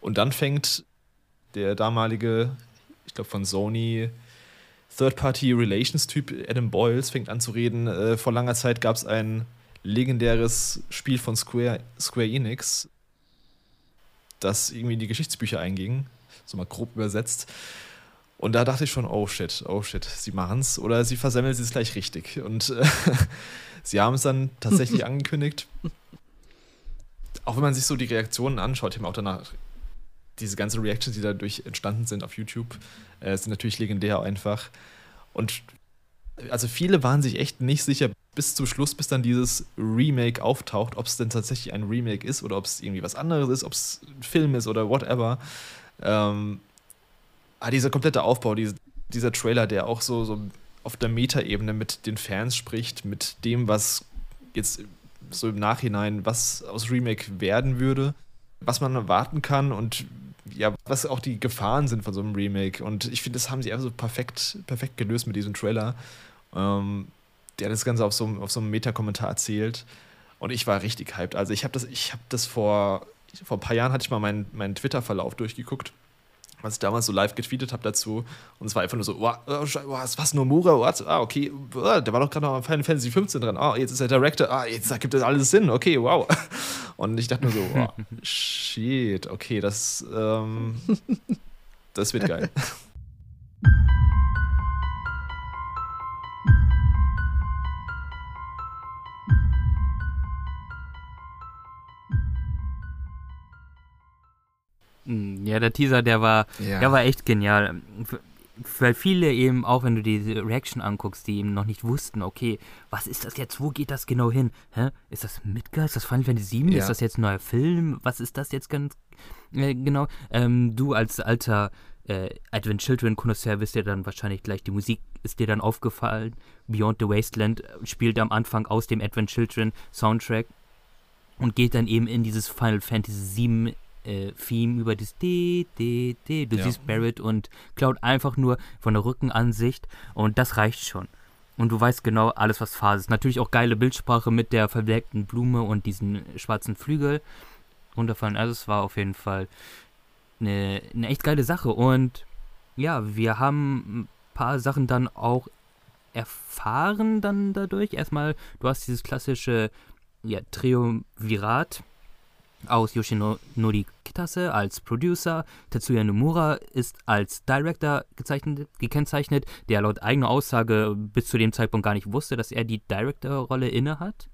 Und 0.00 0.18
dann 0.18 0.32
fängt 0.32 0.84
der 1.54 1.74
damalige, 1.74 2.50
ich 3.06 3.14
glaube 3.14 3.30
von 3.30 3.44
Sony, 3.44 4.10
Third-Party-Relations-Typ 4.96 6.48
Adam 6.48 6.70
Boyles 6.70 7.10
fängt 7.10 7.28
an 7.28 7.40
zu 7.40 7.50
reden. 7.50 7.86
Äh, 7.86 8.16
vor 8.16 8.32
langer 8.32 8.54
Zeit 8.54 8.80
gab 8.80 8.96
es 8.96 9.04
ein 9.04 9.46
legendäres 9.82 10.82
Spiel 10.90 11.18
von 11.18 11.36
Square, 11.36 11.80
Square 12.00 12.28
Enix, 12.28 12.88
das 14.40 14.70
irgendwie 14.70 14.94
in 14.94 15.00
die 15.00 15.06
Geschichtsbücher 15.06 15.60
einging, 15.60 16.06
so 16.46 16.56
mal 16.56 16.66
grob 16.66 16.94
übersetzt. 16.94 17.52
Und 18.38 18.52
da 18.52 18.64
dachte 18.64 18.84
ich 18.84 18.90
schon, 18.90 19.06
oh 19.06 19.26
shit, 19.26 19.64
oh 19.66 19.82
shit, 19.82 20.04
sie 20.04 20.32
machen 20.32 20.60
es 20.60 20.78
oder 20.78 21.04
sie 21.04 21.16
versemmeln 21.16 21.52
es 21.52 21.70
gleich 21.70 21.94
richtig. 21.94 22.40
Und 22.40 22.70
äh, 22.70 22.84
sie 23.82 24.00
haben 24.00 24.14
es 24.14 24.22
dann 24.22 24.50
tatsächlich 24.60 25.04
angekündigt. 25.06 25.66
Auch 27.44 27.56
wenn 27.56 27.62
man 27.62 27.74
sich 27.74 27.84
so 27.84 27.96
die 27.96 28.06
Reaktionen 28.06 28.58
anschaut, 28.58 28.94
ich 28.94 28.98
habe 28.98 29.08
auch 29.08 29.14
danach 29.14 29.52
diese 30.40 30.56
ganzen 30.56 30.80
Reactions, 30.80 31.16
die 31.16 31.22
dadurch 31.22 31.62
entstanden 31.64 32.06
sind 32.06 32.24
auf 32.24 32.36
YouTube, 32.36 32.76
äh, 33.20 33.36
sind 33.36 33.50
natürlich 33.50 33.78
legendär 33.78 34.20
einfach. 34.20 34.70
Und 35.32 35.62
also 36.50 36.66
viele 36.68 37.02
waren 37.02 37.22
sich 37.22 37.38
echt 37.38 37.60
nicht 37.60 37.84
sicher 37.84 38.10
bis 38.34 38.54
zum 38.54 38.66
Schluss, 38.66 38.94
bis 38.94 39.06
dann 39.06 39.22
dieses 39.22 39.66
Remake 39.78 40.42
auftaucht, 40.42 40.96
ob 40.96 41.06
es 41.06 41.16
denn 41.16 41.30
tatsächlich 41.30 41.72
ein 41.72 41.84
Remake 41.84 42.26
ist 42.26 42.42
oder 42.42 42.56
ob 42.56 42.64
es 42.64 42.80
irgendwie 42.80 43.02
was 43.02 43.14
anderes 43.14 43.48
ist, 43.48 43.64
ob 43.64 43.72
es 43.72 44.00
ein 44.08 44.22
Film 44.22 44.54
ist 44.54 44.66
oder 44.66 44.88
whatever. 44.88 45.38
Ähm, 46.02 46.60
aber 47.60 47.70
dieser 47.70 47.90
komplette 47.90 48.22
Aufbau, 48.22 48.54
diese, 48.54 48.74
dieser 49.08 49.30
Trailer, 49.30 49.66
der 49.66 49.86
auch 49.86 50.00
so, 50.00 50.24
so 50.24 50.40
auf 50.82 50.96
der 50.96 51.08
Metaebene 51.08 51.72
mit 51.72 52.06
den 52.06 52.16
Fans 52.16 52.56
spricht, 52.56 53.04
mit 53.04 53.36
dem, 53.44 53.68
was 53.68 54.04
jetzt 54.54 54.82
so 55.30 55.48
im 55.48 55.58
Nachhinein, 55.58 56.26
was 56.26 56.62
aus 56.64 56.90
Remake 56.90 57.40
werden 57.40 57.78
würde, 57.78 58.14
was 58.66 58.80
man 58.80 58.94
erwarten 58.94 59.42
kann 59.42 59.72
und 59.72 60.06
ja, 60.54 60.74
was 60.84 61.06
auch 61.06 61.20
die 61.20 61.40
Gefahren 61.40 61.88
sind 61.88 62.04
von 62.04 62.12
so 62.12 62.20
einem 62.20 62.34
Remake. 62.34 62.84
Und 62.84 63.06
ich 63.12 63.22
finde, 63.22 63.36
das 63.38 63.50
haben 63.50 63.62
sie 63.62 63.72
einfach 63.72 63.84
so 63.84 63.90
perfekt, 63.90 64.58
perfekt 64.66 64.96
gelöst 64.96 65.26
mit 65.26 65.36
diesem 65.36 65.54
Trailer, 65.54 65.94
ähm, 66.54 67.08
der 67.58 67.70
das 67.70 67.84
Ganze 67.84 68.04
auf 68.04 68.12
so, 68.12 68.26
auf 68.40 68.50
so 68.50 68.60
einem 68.60 68.70
Meta-Kommentar 68.70 69.28
erzählt. 69.28 69.84
Und 70.38 70.50
ich 70.50 70.66
war 70.66 70.82
richtig 70.82 71.16
hyped. 71.16 71.34
Also 71.34 71.52
ich 71.52 71.64
habe 71.64 71.72
das, 71.72 71.84
ich 71.84 72.12
habe 72.12 72.22
das 72.28 72.46
vor, 72.46 73.06
vor 73.44 73.56
ein 73.56 73.60
paar 73.60 73.74
Jahren 73.74 73.92
hatte 73.92 74.02
ich 74.02 74.10
mal 74.10 74.20
meinen, 74.20 74.46
meinen 74.52 74.74
Twitter-Verlauf 74.74 75.34
durchgeguckt 75.34 75.92
was 76.64 76.74
ich 76.74 76.78
damals 76.80 77.06
so 77.06 77.12
live 77.12 77.34
getweetet 77.34 77.72
habe 77.72 77.82
dazu. 77.82 78.24
Und 78.58 78.66
es 78.66 78.74
war 78.74 78.82
einfach 78.82 78.96
nur 78.96 79.04
so, 79.04 79.20
wow, 79.20 79.38
was, 79.46 80.18
was 80.18 80.34
Nomura, 80.34 80.76
what? 80.78 81.06
Ah, 81.06 81.20
okay, 81.20 81.52
der 81.74 82.12
war 82.12 82.20
doch 82.20 82.30
gerade 82.30 82.46
noch 82.46 82.54
am 82.54 82.62
Final 82.62 82.82
Fantasy 82.82 83.10
15 83.10 83.40
dran. 83.40 83.56
Ah, 83.56 83.76
jetzt 83.76 83.90
ist 83.92 84.00
er 84.00 84.08
Director. 84.08 84.50
Ah, 84.50 84.66
jetzt 84.66 84.90
ergibt 84.90 85.14
das 85.14 85.22
alles 85.22 85.50
Sinn. 85.50 85.70
Okay, 85.70 86.00
wow. 86.00 86.26
Und 86.96 87.18
ich 87.18 87.28
dachte 87.28 87.44
nur 87.44 87.52
so, 87.52 87.60
wow, 87.74 87.92
shit, 88.22 89.26
okay, 89.26 89.60
das, 89.60 90.04
ähm, 90.14 90.76
das 91.92 92.12
wird 92.12 92.26
geil. 92.26 92.50
ja, 105.06 105.60
der 105.60 105.72
Teaser, 105.72 106.02
der 106.02 106.20
war, 106.20 106.46
ja. 106.58 106.80
der 106.80 106.92
war 106.92 107.02
echt 107.02 107.26
genial. 107.26 107.80
Weil 108.78 108.94
viele 108.94 109.32
eben, 109.32 109.64
auch 109.64 109.82
wenn 109.82 109.96
du 109.96 110.02
diese 110.02 110.46
Reaction 110.46 110.80
anguckst, 110.80 111.26
die 111.26 111.38
eben 111.38 111.54
noch 111.54 111.64
nicht 111.64 111.82
wussten, 111.82 112.22
okay, 112.22 112.58
was 112.88 113.08
ist 113.08 113.24
das 113.24 113.36
jetzt, 113.36 113.60
wo 113.60 113.70
geht 113.70 113.90
das 113.90 114.06
genau 114.06 114.30
hin? 114.30 114.52
Hä? 114.70 114.90
Ist 115.10 115.24
das 115.24 115.44
Midgar? 115.44 115.86
Ist 115.86 115.96
das 115.96 116.04
Final 116.04 116.24
Fantasy 116.24 116.62
VII? 116.62 116.72
Ja. 116.72 116.78
Ist 116.78 116.88
das 116.88 117.00
jetzt 117.00 117.18
ein 117.18 117.22
neuer 117.22 117.40
Film? 117.40 117.98
Was 118.04 118.20
ist 118.20 118.36
das 118.36 118.52
jetzt 118.52 118.70
ganz 118.70 118.96
äh, 119.52 119.74
genau? 119.74 120.06
Ähm, 120.30 120.76
du 120.76 120.92
als 120.92 121.18
alter 121.18 121.72
äh, 122.06 122.30
Advent 122.52 122.80
Children 122.80 123.16
Connoisseur 123.16 123.58
wirst 123.60 123.74
dir 123.74 123.82
dann 123.82 124.06
wahrscheinlich 124.06 124.42
gleich, 124.42 124.62
die 124.62 124.70
Musik 124.70 125.00
ist 125.22 125.40
dir 125.40 125.46
dann 125.46 125.60
aufgefallen. 125.60 126.36
Beyond 126.68 126.98
the 127.00 127.08
Wasteland 127.08 127.62
spielt 127.82 128.18
am 128.18 128.30
Anfang 128.30 128.66
aus 128.66 128.86
dem 128.86 129.00
Advent 129.00 129.30
Children 129.30 129.72
Soundtrack 129.92 130.46
und 131.38 131.56
geht 131.56 131.74
dann 131.74 131.88
eben 131.88 132.06
in 132.06 132.22
dieses 132.22 132.48
Final 132.48 132.80
Fantasy 132.80 133.48
VII 133.48 133.74
äh, 134.04 134.32
Theme 134.32 134.80
über 134.80 134.96
das 134.96 135.16
D, 135.16 135.66
D, 135.78 136.16
D. 136.28 136.46
Du 136.46 136.56
ja. 136.56 136.64
siehst 136.64 136.86
Barrett 136.86 137.20
und 137.20 137.50
Cloud 137.74 138.02
einfach 138.02 138.36
nur 138.36 138.58
von 138.80 138.94
der 138.94 139.04
Rückenansicht 139.04 139.88
und 140.14 140.38
das 140.38 140.56
reicht 140.56 140.84
schon. 140.84 141.08
Und 141.56 141.68
du 141.70 141.80
weißt 141.80 142.02
genau 142.02 142.30
alles, 142.30 142.60
was 142.60 142.74
Phase 142.74 143.02
ist. 143.02 143.10
Natürlich 143.10 143.38
auch 143.38 143.50
geile 143.50 143.76
Bildsprache 143.76 144.30
mit 144.30 144.52
der 144.52 144.68
verwelkten 144.68 145.26
Blume 145.26 145.62
und 145.62 145.86
diesen 145.86 146.24
schwarzen 146.36 146.74
Flügel 146.74 147.20
runterfallen. 147.96 148.36
Also 148.36 148.52
es 148.52 148.66
war 148.66 148.82
auf 148.82 148.96
jeden 148.96 149.14
Fall 149.14 149.46
eine, 150.40 150.82
eine 150.92 151.08
echt 151.08 151.22
geile 151.22 151.44
Sache. 151.44 151.70
Und 151.70 152.26
ja, 152.76 153.16
wir 153.16 153.38
haben 153.38 153.76
ein 154.00 154.08
paar 154.34 154.58
Sachen 154.58 154.88
dann 154.88 155.06
auch 155.08 155.46
erfahren 156.12 157.20
dann 157.20 157.52
dadurch. 157.52 157.92
Erstmal, 157.92 158.34
du 158.60 158.68
hast 158.68 158.86
dieses 158.86 159.02
klassische 159.02 159.70
ja, 160.24 160.40
Triumvirat 160.50 161.84
aus 162.68 162.94
Yoshinori 162.94 163.86
Kitase 164.04 164.52
als 164.52 164.80
Producer. 164.80 165.44
Tetsuya 165.70 166.04
Nomura 166.04 166.54
ist 166.72 166.96
als 167.06 167.44
Director 167.44 168.04
gekennzeichnet, 168.78 169.46
der 169.68 169.82
laut 169.82 170.02
eigener 170.02 170.28
Aussage 170.28 170.94
bis 170.96 171.26
zu 171.26 171.38
dem 171.38 171.52
Zeitpunkt 171.52 171.84
gar 171.84 171.94
nicht 171.94 172.12
wusste, 172.12 172.36
dass 172.36 172.52
er 172.52 172.64
die 172.64 172.80
Director-Rolle 172.90 173.68
innehat. 173.68 174.28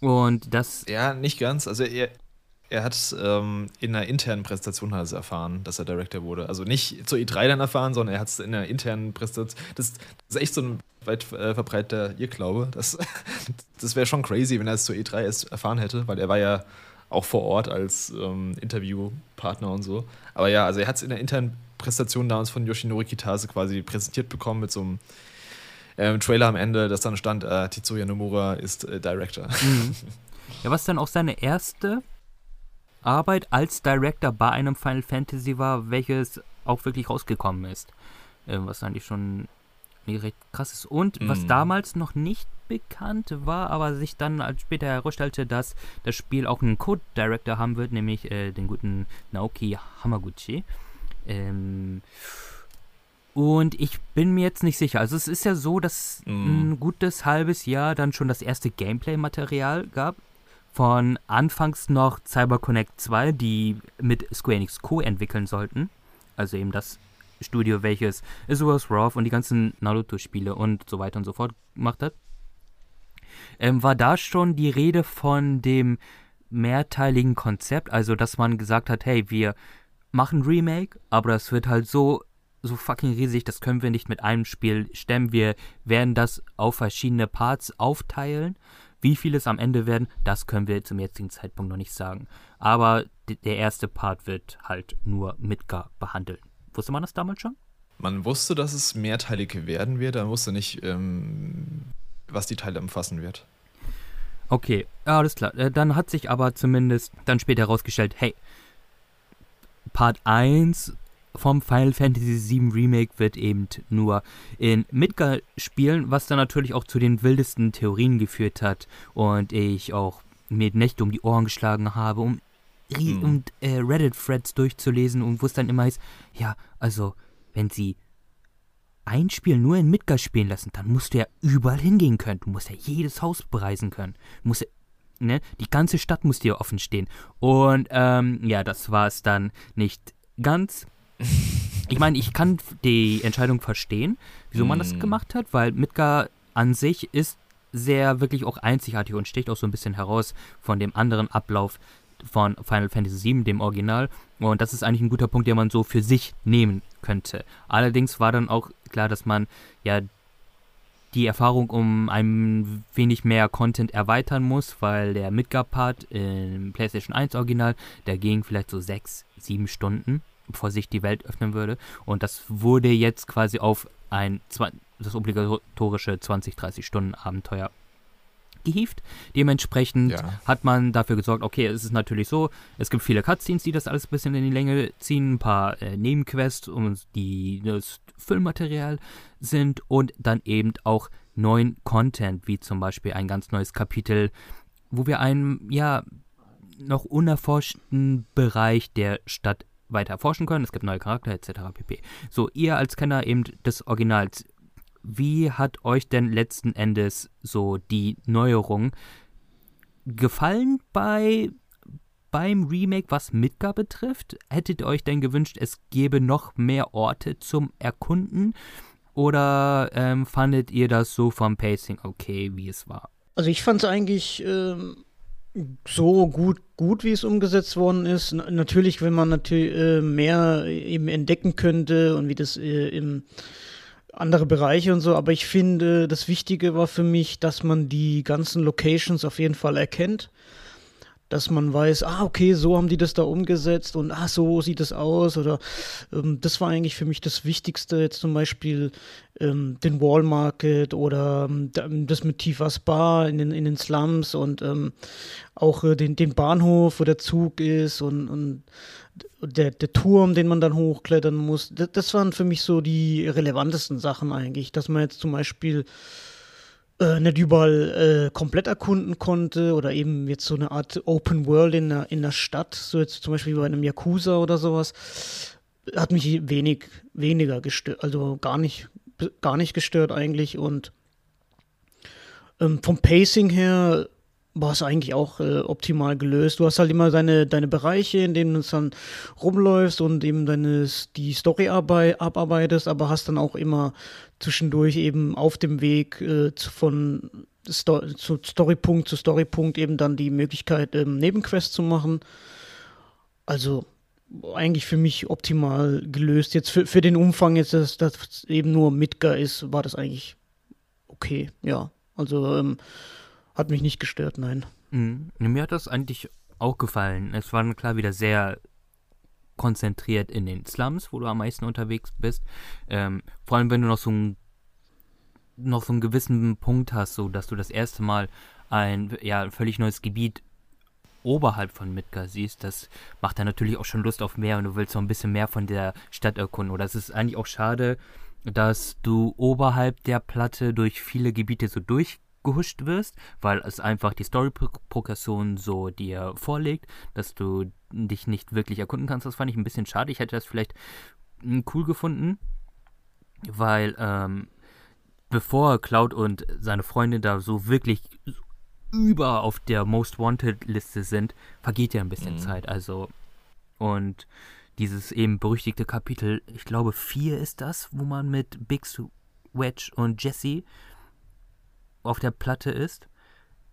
Und 0.00 0.52
das. 0.52 0.84
Ja, 0.88 1.14
nicht 1.14 1.38
ganz. 1.38 1.68
Also 1.68 1.84
er, 1.84 2.10
er 2.68 2.82
hat 2.82 3.14
ähm, 3.20 3.68
in 3.80 3.94
einer 3.94 4.06
internen 4.06 4.42
Präsentation 4.42 4.94
hat 4.94 5.10
er 5.12 5.16
erfahren, 5.16 5.62
dass 5.64 5.78
er 5.78 5.84
Director 5.84 6.22
wurde. 6.22 6.48
Also 6.48 6.64
nicht 6.64 7.08
zur 7.08 7.18
E3 7.18 7.48
dann 7.48 7.60
erfahren, 7.60 7.94
sondern 7.94 8.14
er 8.14 8.20
hat 8.20 8.28
es 8.28 8.40
in 8.40 8.54
einer 8.54 8.66
internen 8.66 9.12
Präsentation. 9.12 9.64
Das, 9.74 9.92
das, 9.92 10.36
ist 10.36 10.42
echt 10.42 10.54
so 10.54 10.62
ein 10.62 10.80
weit 11.04 11.32
äh, 11.32 11.54
verbreiteter 11.54 12.18
Irrglaube. 12.18 12.68
Das, 12.72 12.98
das 13.80 13.96
wäre 13.96 14.06
schon 14.06 14.22
crazy, 14.22 14.58
wenn 14.58 14.66
er 14.66 14.74
es 14.74 14.84
zur 14.84 14.96
E3 14.96 15.24
erst 15.24 15.52
erfahren 15.52 15.78
hätte, 15.78 16.06
weil 16.08 16.18
er 16.18 16.28
war 16.28 16.38
ja 16.38 16.64
auch 17.08 17.24
vor 17.24 17.42
Ort 17.42 17.68
als 17.68 18.10
ähm, 18.10 18.56
Interviewpartner 18.60 19.70
und 19.70 19.82
so. 19.82 20.04
Aber 20.34 20.48
ja, 20.48 20.66
also 20.66 20.80
er 20.80 20.88
hat 20.88 20.96
es 20.96 21.02
in 21.02 21.10
der 21.10 21.20
internen 21.20 21.56
Präsentation 21.78 22.28
damals 22.28 22.50
von 22.50 22.66
Yoshinori 22.66 23.04
Kitase 23.04 23.48
quasi 23.48 23.82
präsentiert 23.82 24.28
bekommen 24.28 24.60
mit 24.60 24.72
so 24.72 24.80
einem 24.80 24.98
ähm, 25.98 26.20
Trailer 26.20 26.46
am 26.46 26.56
Ende, 26.56 26.88
das 26.88 27.00
dann 27.00 27.16
stand, 27.16 27.44
äh, 27.44 27.68
Tetsuya 27.68 28.04
Nomura 28.04 28.54
ist 28.54 28.84
äh, 28.84 29.00
Director. 29.00 29.48
Mhm. 29.62 29.94
Ja, 30.62 30.70
was 30.70 30.84
dann 30.84 30.98
auch 30.98 31.08
seine 31.08 31.42
erste 31.42 32.02
Arbeit 33.02 33.52
als 33.52 33.82
Director 33.82 34.32
bei 34.32 34.50
einem 34.50 34.74
Final 34.74 35.02
Fantasy 35.02 35.58
war, 35.58 35.90
welches 35.90 36.40
auch 36.64 36.84
wirklich 36.84 37.08
rausgekommen 37.08 37.70
ist. 37.70 37.90
Äh, 38.46 38.58
was 38.60 38.82
eigentlich 38.82 39.04
schon 39.04 39.48
recht 40.14 40.36
krass 40.52 40.72
ist. 40.72 40.86
Und 40.86 41.20
mm. 41.20 41.28
was 41.28 41.40
mhm. 41.40 41.48
damals 41.48 41.96
noch 41.96 42.14
nicht 42.14 42.48
bekannt 42.68 43.34
war, 43.44 43.70
aber 43.70 43.96
sich 43.96 44.16
dann 44.16 44.42
später 44.58 44.86
herausstellte, 44.86 45.46
dass 45.46 45.74
das 46.04 46.14
Spiel 46.14 46.46
auch 46.46 46.62
einen 46.62 46.78
Code-Director 46.78 47.58
haben 47.58 47.76
wird, 47.76 47.90
nämlich 47.90 48.30
äh, 48.30 48.52
den 48.52 48.68
guten 48.68 49.06
Naoki 49.32 49.78
Hamaguchi. 50.04 50.62
Ähm, 51.26 52.02
und 53.34 53.78
ich 53.78 54.00
bin 54.14 54.32
mir 54.32 54.44
jetzt 54.44 54.62
nicht 54.62 54.78
sicher. 54.78 55.00
Also 55.00 55.16
es 55.16 55.28
ist 55.28 55.44
ja 55.44 55.54
so, 55.54 55.80
dass 55.80 56.22
mm. 56.24 56.30
ein 56.70 56.80
gutes 56.80 57.24
halbes 57.24 57.66
Jahr 57.66 57.94
dann 57.94 58.12
schon 58.12 58.28
das 58.28 58.42
erste 58.42 58.70
Gameplay-Material 58.70 59.88
gab 59.88 60.16
von 60.76 61.18
anfangs 61.26 61.88
noch 61.88 62.20
CyberConnect 62.22 63.00
2, 63.00 63.32
die 63.32 63.78
mit 63.98 64.26
Square 64.34 64.56
Enix 64.56 64.80
Co. 64.80 65.00
entwickeln 65.00 65.46
sollten. 65.46 65.88
Also 66.36 66.58
eben 66.58 66.70
das 66.70 66.98
Studio, 67.40 67.82
welches 67.82 68.22
Azure's 68.48 68.90
Wrath 68.90 69.16
und 69.16 69.24
die 69.24 69.30
ganzen 69.30 69.74
Naruto-Spiele 69.80 70.54
und 70.54 70.88
so 70.88 70.98
weiter 70.98 71.18
und 71.18 71.24
so 71.24 71.32
fort 71.32 71.52
gemacht 71.74 72.02
hat. 72.02 72.14
Ähm, 73.58 73.82
war 73.82 73.94
da 73.94 74.16
schon 74.16 74.56
die 74.56 74.70
Rede 74.70 75.02
von 75.02 75.60
dem 75.60 75.98
mehrteiligen 76.48 77.34
Konzept, 77.34 77.92
also 77.92 78.14
dass 78.14 78.38
man 78.38 78.56
gesagt 78.56 78.88
hat, 78.88 79.04
hey, 79.04 79.30
wir 79.30 79.54
machen 80.12 80.42
Remake, 80.42 80.98
aber 81.10 81.30
das 81.30 81.52
wird 81.52 81.66
halt 81.66 81.86
so 81.86 82.22
so 82.62 82.74
fucking 82.74 83.12
riesig, 83.12 83.44
das 83.44 83.60
können 83.60 83.82
wir 83.82 83.90
nicht 83.90 84.08
mit 84.08 84.24
einem 84.24 84.44
Spiel 84.44 84.88
stemmen. 84.92 85.30
Wir 85.30 85.54
werden 85.84 86.14
das 86.14 86.42
auf 86.56 86.76
verschiedene 86.76 87.28
Parts 87.28 87.78
aufteilen 87.78 88.56
wie 89.00 89.16
viele 89.16 89.36
es 89.36 89.46
am 89.46 89.58
Ende 89.58 89.86
werden, 89.86 90.08
das 90.24 90.46
können 90.46 90.66
wir 90.66 90.82
zum 90.84 90.98
jetzigen 90.98 91.30
Zeitpunkt 91.30 91.70
noch 91.70 91.76
nicht 91.76 91.92
sagen. 91.92 92.26
Aber 92.58 93.04
der 93.28 93.56
erste 93.56 93.88
Part 93.88 94.26
wird 94.26 94.58
halt 94.62 94.96
nur 95.04 95.36
Midgar 95.38 95.90
behandeln. 95.98 96.40
Wusste 96.76 96.92
man 96.92 97.02
das 97.02 97.14
damals 97.14 97.40
schon? 97.40 97.56
Man 97.98 98.24
wusste, 98.24 98.54
dass 98.54 98.72
es 98.72 98.94
mehrteilig 98.94 99.66
werden 99.66 99.98
wird, 99.98 100.16
man 100.16 100.28
wusste 100.28 100.52
nicht, 100.52 100.82
ähm, 100.84 101.84
was 102.28 102.46
die 102.46 102.56
Teile 102.56 102.80
umfassen 102.80 103.22
wird. 103.22 103.46
Okay, 104.48 104.86
alles 105.04 105.34
klar. 105.34 105.54
Äh, 105.56 105.70
dann 105.70 105.96
hat 105.96 106.10
sich 106.10 106.30
aber 106.30 106.54
zumindest 106.54 107.12
dann 107.24 107.40
später 107.40 107.62
herausgestellt, 107.62 108.14
hey, 108.18 108.34
Part 109.92 110.20
1 110.24 110.94
vom 111.34 111.60
Final 111.60 111.92
Fantasy 111.92 112.60
VII 112.60 112.70
Remake 112.72 113.12
wird 113.18 113.36
eben 113.36 113.68
nur 113.88 114.22
in 114.58 114.84
Midgar 114.90 115.38
spielen, 115.56 116.10
was 116.10 116.26
dann 116.26 116.38
natürlich 116.38 116.74
auch 116.74 116.84
zu 116.84 116.98
den 116.98 117.22
wildesten 117.22 117.72
Theorien 117.72 118.18
geführt 118.18 118.62
hat 118.62 118.88
und 119.14 119.52
ich 119.52 119.92
auch 119.92 120.22
mir 120.48 120.70
Nächte 120.72 121.02
um 121.02 121.10
die 121.10 121.20
Ohren 121.20 121.44
geschlagen 121.44 121.94
habe, 121.94 122.20
um, 122.20 122.40
mhm. 122.90 123.22
um 123.22 123.44
äh, 123.60 123.78
Reddit-Threads 123.78 124.54
durchzulesen 124.54 125.22
und 125.22 125.42
wo 125.42 125.46
es 125.46 125.52
dann 125.52 125.68
immer 125.68 125.84
heißt, 125.84 126.00
ja, 126.34 126.56
also, 126.78 127.14
wenn 127.54 127.70
sie 127.70 127.96
ein 129.04 129.30
Spiel 129.30 129.56
nur 129.56 129.76
in 129.76 129.88
Midgar 129.88 130.18
spielen 130.18 130.48
lassen, 130.48 130.70
dann 130.72 130.88
musst 130.88 131.14
du 131.14 131.18
ja 131.18 131.26
überall 131.40 131.78
hingehen 131.78 132.18
können. 132.18 132.40
Du 132.40 132.50
musst 132.50 132.70
ja 132.70 132.76
jedes 132.76 133.22
Haus 133.22 133.42
bereisen 133.42 133.90
können. 133.90 134.14
Du 134.42 134.48
musst 134.48 134.62
ja, 134.62 134.68
ne, 135.20 135.40
die 135.60 135.70
ganze 135.70 135.98
Stadt 135.98 136.24
muss 136.24 136.40
dir 136.40 136.60
offen 136.60 136.78
stehen. 136.78 137.08
Und 137.38 137.88
ähm, 137.90 138.40
ja, 138.42 138.64
das 138.64 138.90
war 138.90 139.06
es 139.06 139.22
dann 139.22 139.52
nicht 139.74 140.14
ganz. 140.40 140.86
Ich 141.88 142.00
meine, 142.00 142.18
ich 142.18 142.32
kann 142.32 142.58
die 142.82 143.22
Entscheidung 143.22 143.60
verstehen, 143.60 144.18
wieso 144.50 144.64
man 144.64 144.80
das 144.80 144.94
mhm. 144.94 144.98
gemacht 144.98 145.36
hat, 145.36 145.46
weil 145.52 145.70
Midgar 145.70 146.30
an 146.52 146.74
sich 146.74 147.14
ist 147.14 147.38
sehr 147.70 148.20
wirklich 148.20 148.44
auch 148.44 148.56
einzigartig 148.56 149.14
und 149.14 149.28
sticht 149.28 149.48
auch 149.50 149.56
so 149.56 149.68
ein 149.68 149.70
bisschen 149.70 149.94
heraus 149.94 150.34
von 150.60 150.80
dem 150.80 150.96
anderen 150.96 151.30
Ablauf 151.30 151.78
von 152.24 152.56
Final 152.62 152.88
Fantasy 152.88 153.34
VII, 153.34 153.44
dem 153.44 153.60
Original. 153.60 154.08
Und 154.38 154.60
das 154.60 154.72
ist 154.72 154.82
eigentlich 154.82 155.00
ein 155.00 155.08
guter 155.08 155.28
Punkt, 155.28 155.46
den 155.46 155.56
man 155.56 155.70
so 155.70 155.82
für 155.82 156.02
sich 156.02 156.34
nehmen 156.44 156.82
könnte. 157.02 157.44
Allerdings 157.68 158.20
war 158.20 158.32
dann 158.32 158.48
auch 158.48 158.70
klar, 158.90 159.08
dass 159.08 159.26
man 159.26 159.46
ja 159.84 160.00
die 161.14 161.26
Erfahrung 161.26 161.70
um 161.70 162.08
ein 162.10 162.84
wenig 162.94 163.24
mehr 163.24 163.48
Content 163.48 163.94
erweitern 163.94 164.42
muss, 164.42 164.76
weil 164.80 165.14
der 165.14 165.30
Midgar-Part 165.30 166.04
im 166.10 166.72
PlayStation 166.74 167.14
1 167.14 167.34
Original, 167.34 167.74
der 168.06 168.18
ging 168.18 168.44
vielleicht 168.44 168.70
so 168.70 168.80
sechs, 168.80 169.24
sieben 169.38 169.66
Stunden 169.66 170.22
vor 170.52 170.70
sich 170.70 170.88
die 170.88 171.02
Welt 171.02 171.24
öffnen 171.24 171.54
würde. 171.54 171.78
Und 172.04 172.22
das 172.22 172.44
wurde 172.48 172.90
jetzt 172.90 173.26
quasi 173.26 173.58
auf 173.58 173.88
ein 174.10 174.40
das 174.98 175.14
obligatorische 175.14 176.20
20, 176.20 176.54
30 176.54 176.86
Stunden 176.86 177.14
Abenteuer 177.14 177.70
gehievt. 178.66 179.02
Dementsprechend 179.34 180.12
ja. 180.12 180.40
hat 180.44 180.64
man 180.64 180.92
dafür 180.92 181.16
gesorgt, 181.16 181.42
okay, 181.42 181.66
es 181.66 181.84
ist 181.84 181.92
natürlich 181.92 182.28
so, 182.28 182.50
es 182.76 182.90
gibt 182.90 183.02
viele 183.02 183.22
Cutscenes, 183.22 183.62
die 183.62 183.72
das 183.72 183.86
alles 183.86 184.04
ein 184.06 184.10
bisschen 184.10 184.34
in 184.34 184.44
die 184.44 184.50
Länge 184.50 184.92
ziehen, 184.98 185.34
ein 185.34 185.38
paar 185.38 185.80
äh, 185.80 185.96
Nebenquests, 185.96 186.70
die 187.14 187.62
das 187.64 188.00
Füllmaterial 188.18 188.98
sind 189.40 189.80
und 189.88 190.12
dann 190.18 190.42
eben 190.44 190.74
auch 190.84 191.08
neuen 191.34 191.76
Content, 191.84 192.46
wie 192.46 192.58
zum 192.60 192.80
Beispiel 192.80 193.12
ein 193.12 193.28
ganz 193.28 193.50
neues 193.50 193.72
Kapitel, 193.72 194.30
wo 194.90 195.06
wir 195.06 195.20
einen, 195.20 195.70
ja, 195.70 196.02
noch 196.78 197.04
unerforschten 197.04 198.26
Bereich 198.34 198.92
der 198.92 199.20
Stadt 199.24 199.64
weiter 199.88 200.14
erforschen 200.14 200.46
können. 200.46 200.64
Es 200.64 200.72
gibt 200.72 200.84
neue 200.84 200.98
Charakter 200.98 201.30
etc. 201.30 201.60
pp. 201.72 202.00
So, 202.30 202.50
ihr 202.52 202.76
als 202.76 202.96
Kenner 202.96 203.26
eben 203.26 203.44
des 203.64 203.86
Originals, 203.86 204.44
wie 205.06 205.50
hat 205.50 205.84
euch 205.84 206.08
denn 206.08 206.32
letzten 206.32 206.74
Endes 206.74 207.30
so 207.42 207.78
die 207.78 208.16
Neuerung 208.26 208.92
gefallen 210.04 210.78
bei 210.92 211.50
beim 212.30 212.64
Remake, 212.64 213.06
was 213.08 213.32
Midgar 213.32 213.72
betrifft? 213.72 214.36
Hättet 214.50 214.82
ihr 214.82 214.86
euch 214.86 215.02
denn 215.02 215.20
gewünscht, 215.20 215.56
es 215.58 215.78
gäbe 215.90 216.20
noch 216.20 216.54
mehr 216.56 216.92
Orte 216.92 217.38
zum 217.38 217.72
Erkunden? 217.78 218.52
Oder 219.14 219.90
ähm, 219.94 220.26
fandet 220.26 220.70
ihr 220.70 220.88
das 220.88 221.14
so 221.14 221.30
vom 221.30 221.56
Pacing 221.56 221.98
okay, 222.02 222.50
wie 222.54 222.68
es 222.68 222.88
war? 222.88 223.08
Also 223.34 223.48
ich 223.48 223.62
fand 223.62 223.82
es 223.82 223.88
eigentlich 223.88 224.44
ähm, 224.44 225.04
so 225.88 226.26
gut, 226.26 226.60
gut 226.76 227.04
wie 227.04 227.12
es 227.12 227.24
umgesetzt 227.24 227.76
worden 227.76 228.04
ist. 228.04 228.32
N 228.32 228.42
natürlich, 228.54 229.00
wenn 229.00 229.14
man 229.14 229.30
natürlich 229.30 229.74
äh, 229.74 230.02
mehr 230.02 230.66
eben 230.66 231.08
entdecken 231.08 231.56
könnte 231.56 232.16
und 232.16 232.28
wie 232.28 232.34
das 232.34 232.58
äh, 232.58 232.88
im 232.88 233.22
andere 234.16 234.46
Bereiche 234.46 234.92
und 234.92 235.00
so, 235.00 235.14
aber 235.14 235.32
ich 235.32 235.46
finde, 235.46 236.08
das 236.08 236.26
Wichtige 236.26 236.74
war 236.74 236.86
für 236.86 237.02
mich, 237.02 237.38
dass 237.38 237.62
man 237.62 237.88
die 237.88 238.24
ganzen 238.24 238.62
Locations 238.62 239.24
auf 239.24 239.38
jeden 239.38 239.54
Fall 239.54 239.76
erkennt 239.76 240.30
dass 241.28 241.50
man 241.50 241.72
weiß, 241.72 242.04
ah, 242.04 242.22
okay, 242.22 242.54
so 242.54 242.76
haben 242.76 242.88
die 242.88 242.96
das 242.96 243.14
da 243.14 243.22
umgesetzt 243.22 243.96
und 243.96 244.12
ah, 244.12 244.28
so 244.28 244.60
sieht 244.60 244.80
es 244.80 244.92
aus. 244.92 245.36
Oder 245.36 245.58
ähm, 246.12 246.38
das 246.40 246.60
war 246.60 246.68
eigentlich 246.68 246.94
für 246.94 247.04
mich 247.04 247.20
das 247.20 247.44
Wichtigste, 247.44 247.96
jetzt 247.96 248.20
zum 248.20 248.32
Beispiel 248.32 248.92
ähm, 249.40 249.78
den 249.82 250.00
Wall 250.00 250.22
Market 250.22 250.94
oder 250.94 251.48
ähm, 251.50 251.70
das 252.06 252.22
mit 252.22 252.38
Tifa 252.38 252.70
Spa 252.70 253.26
in 253.26 253.38
den, 253.38 253.50
in 253.50 253.64
den 253.64 253.76
Slums 253.76 254.34
und 254.34 254.62
ähm, 254.62 254.92
auch 255.54 255.82
äh, 255.82 255.96
den, 255.96 256.14
den 256.14 256.34
Bahnhof, 256.34 257.00
wo 257.00 257.04
der 257.04 257.18
Zug 257.18 257.60
ist 257.60 258.02
und, 258.02 258.28
und 258.28 258.62
der, 259.40 259.70
der 259.70 259.92
Turm, 259.92 260.34
den 260.34 260.46
man 260.46 260.60
dann 260.60 260.74
hochklettern 260.74 261.34
muss. 261.34 261.70
Das, 261.74 261.90
das 261.92 262.14
waren 262.14 262.32
für 262.32 262.44
mich 262.44 262.62
so 262.62 262.80
die 262.80 263.26
relevantesten 263.28 263.98
Sachen 263.98 264.32
eigentlich, 264.32 264.72
dass 264.72 264.88
man 264.88 265.02
jetzt 265.02 265.20
zum 265.20 265.32
Beispiel 265.32 265.84
äh, 267.00 267.20
nicht 267.20 267.38
überall 267.38 268.26
äh, 268.26 268.30
komplett 268.32 268.66
erkunden 268.66 269.18
konnte 269.18 269.74
oder 269.74 269.92
eben 269.92 270.28
jetzt 270.28 270.46
so 270.46 270.54
eine 270.54 270.70
Art 270.70 271.02
Open 271.04 271.46
World 271.46 271.74
in 271.74 271.88
der, 271.90 272.10
in 272.10 272.22
der 272.22 272.32
Stadt, 272.32 272.74
so 272.74 272.98
jetzt 272.98 273.22
zum 273.22 273.32
Beispiel 273.32 273.56
bei 273.56 273.66
einem 273.66 273.82
Yakuza 273.82 274.38
oder 274.38 274.58
sowas, 274.58 274.92
hat 275.94 276.10
mich 276.12 276.48
wenig, 276.48 276.84
weniger 277.12 277.60
gestört, 277.60 278.02
also 278.02 278.38
gar 278.40 278.58
nicht, 278.58 278.88
gar 279.40 279.56
nicht 279.56 279.74
gestört 279.74 280.10
eigentlich 280.10 280.58
und 280.58 280.92
ähm, 282.60 282.82
vom 282.82 282.98
Pacing 282.98 283.50
her 283.50 284.08
war 284.58 284.72
es 284.72 284.82
eigentlich 284.82 285.12
auch 285.12 285.38
äh, 285.38 285.60
optimal 285.60 286.16
gelöst. 286.16 286.60
Du 286.60 286.64
hast 286.64 286.78
halt 286.78 286.90
immer 286.90 287.10
deine, 287.10 287.46
deine 287.46 287.68
Bereiche, 287.68 288.18
in 288.18 288.32
denen 288.32 288.54
du 288.54 288.62
dann 288.62 288.90
rumläufst 289.42 290.00
und 290.00 290.24
eben 290.24 290.46
deine, 290.46 290.88
die 291.16 291.34
Story 291.34 291.68
abarbeitest, 291.68 292.88
aber 292.88 293.10
hast 293.10 293.28
dann 293.28 293.36
auch 293.36 293.54
immer 293.54 293.92
zwischendurch 294.38 294.96
eben 294.96 295.36
auf 295.36 295.58
dem 295.58 295.80
Weg 295.80 296.20
äh, 296.22 296.52
von 296.58 297.30
Sto 297.68 298.00
zu 298.12 298.38
Storypunkt 298.42 299.08
zu 299.08 299.16
Storypunkt 299.16 299.76
eben 299.76 299.96
dann 299.96 300.16
die 300.16 300.30
Möglichkeit, 300.30 300.94
ähm, 300.94 301.18
Nebenquests 301.18 301.72
zu 301.72 301.82
machen. 301.82 302.20
Also 303.44 303.84
eigentlich 304.54 304.86
für 304.86 304.96
mich 304.96 305.28
optimal 305.28 306.02
gelöst. 306.10 306.54
Jetzt 306.54 306.70
für, 306.70 306.86
für 306.86 307.00
den 307.00 307.16
Umfang, 307.16 307.56
jetzt, 307.56 307.74
dass 307.74 307.98
das 307.98 308.44
eben 308.48 308.72
nur 308.72 308.90
Midgar 308.90 309.36
ist, 309.36 309.70
war 309.72 309.82
das 309.82 309.94
eigentlich 309.94 310.36
okay, 311.08 311.50
ja. 311.62 311.90
Also 312.14 312.56
ähm, 312.56 312.78
hat 313.56 313.70
mich 313.70 313.82
nicht 313.82 313.98
gestört, 313.98 314.38
nein. 314.38 314.64
Mhm. 314.90 315.32
Mir 315.38 315.62
hat 315.62 315.72
das 315.72 315.88
eigentlich 315.88 316.30
auch 316.58 316.78
gefallen. 316.78 317.34
Es 317.34 317.52
war 317.52 317.74
klar 317.74 317.96
wieder 317.96 318.12
sehr 318.12 318.58
konzentriert 319.56 320.30
in 320.30 320.46
den 320.46 320.66
Slums, 320.66 321.12
wo 321.12 321.18
du 321.18 321.26
am 321.26 321.38
meisten 321.38 321.64
unterwegs 321.64 322.12
bist. 322.18 322.44
Ähm, 322.88 323.22
vor 323.44 323.58
allem, 323.58 323.70
wenn 323.70 323.82
du 323.82 323.88
noch 323.88 323.98
so 323.98 324.10
ein 324.10 324.36
noch 325.58 325.82
so 325.82 325.92
einen 325.94 326.02
gewissen 326.02 326.58
Punkt 326.58 326.92
hast, 326.92 327.14
so 327.14 327.30
dass 327.30 327.46
du 327.46 327.56
das 327.56 327.70
erste 327.70 328.02
Mal 328.02 328.28
ein 328.68 329.16
ja 329.22 329.50
völlig 329.50 329.78
neues 329.78 330.02
Gebiet 330.02 330.42
oberhalb 331.22 331.72
von 331.72 331.94
Midgar 331.94 332.28
siehst, 332.28 332.62
das 332.62 332.90
macht 333.22 333.38
dann 333.38 333.46
natürlich 333.46 333.78
auch 333.78 333.86
schon 333.86 334.02
Lust 334.02 334.20
auf 334.20 334.36
mehr 334.36 334.58
und 334.58 334.64
du 334.64 334.76
willst 334.76 334.92
so 334.92 334.98
ein 334.98 335.08
bisschen 335.08 335.32
mehr 335.32 335.48
von 335.48 335.66
der 335.66 335.94
Stadt 336.10 336.36
erkunden. 336.36 336.72
Oder 336.72 336.84
es 336.84 336.94
ist 336.94 337.10
eigentlich 337.10 337.36
auch 337.36 337.46
schade, 337.46 337.96
dass 338.44 338.96
du 339.02 339.34
oberhalb 339.38 340.04
der 340.04 340.20
Platte 340.20 340.74
durch 340.74 341.00
viele 341.00 341.32
Gebiete 341.32 341.68
so 341.68 341.80
durch 341.80 342.20
gehuscht 342.46 342.86
wirst, 342.86 343.16
weil 343.40 343.58
es 343.58 343.80
einfach 343.80 344.14
die 344.14 344.24
Story-Progression 344.24 345.56
so 345.56 345.90
dir 345.90 346.32
vorlegt, 346.36 346.86
dass 347.12 347.34
du 347.34 347.72
dich 347.90 348.26
nicht 348.26 348.54
wirklich 348.54 348.78
erkunden 348.78 349.08
kannst. 349.08 349.26
Das 349.26 349.34
fand 349.34 349.50
ich 349.50 349.56
ein 349.56 349.64
bisschen 349.64 349.84
schade. 349.84 350.12
Ich 350.12 350.20
hätte 350.20 350.36
das 350.36 350.46
vielleicht 350.46 350.74
hm, 351.42 351.64
cool 351.74 351.84
gefunden, 351.84 352.38
weil 353.48 353.94
ähm, 353.98 354.48
bevor 355.28 355.80
Cloud 355.80 356.14
und 356.14 356.46
seine 356.60 356.84
Freunde 356.84 357.20
da 357.20 357.40
so 357.40 357.66
wirklich 357.66 358.00
über 358.92 359.42
auf 359.42 359.58
der 359.58 359.84
Most 359.84 360.18
Wanted 360.18 360.64
Liste 360.66 361.02
sind, 361.02 361.34
vergeht 361.60 361.94
ja 361.94 362.00
ein 362.00 362.08
bisschen 362.08 362.34
mhm. 362.34 362.38
Zeit. 362.38 362.68
Also 362.68 363.08
und 363.78 364.28
dieses 364.78 365.10
eben 365.10 365.40
berüchtigte 365.40 365.84
Kapitel, 365.84 366.42
ich 366.46 366.64
glaube 366.64 366.92
4 366.92 367.38
ist 367.38 367.60
das, 367.60 367.88
wo 367.90 368.04
man 368.04 368.30
mit 368.30 368.68
Big 368.68 368.86
Wedge 369.52 369.90
und 369.96 370.22
Jesse 370.22 370.62
auf 372.06 372.18
der 372.18 372.30
Platte 372.30 372.70
ist. 372.70 373.08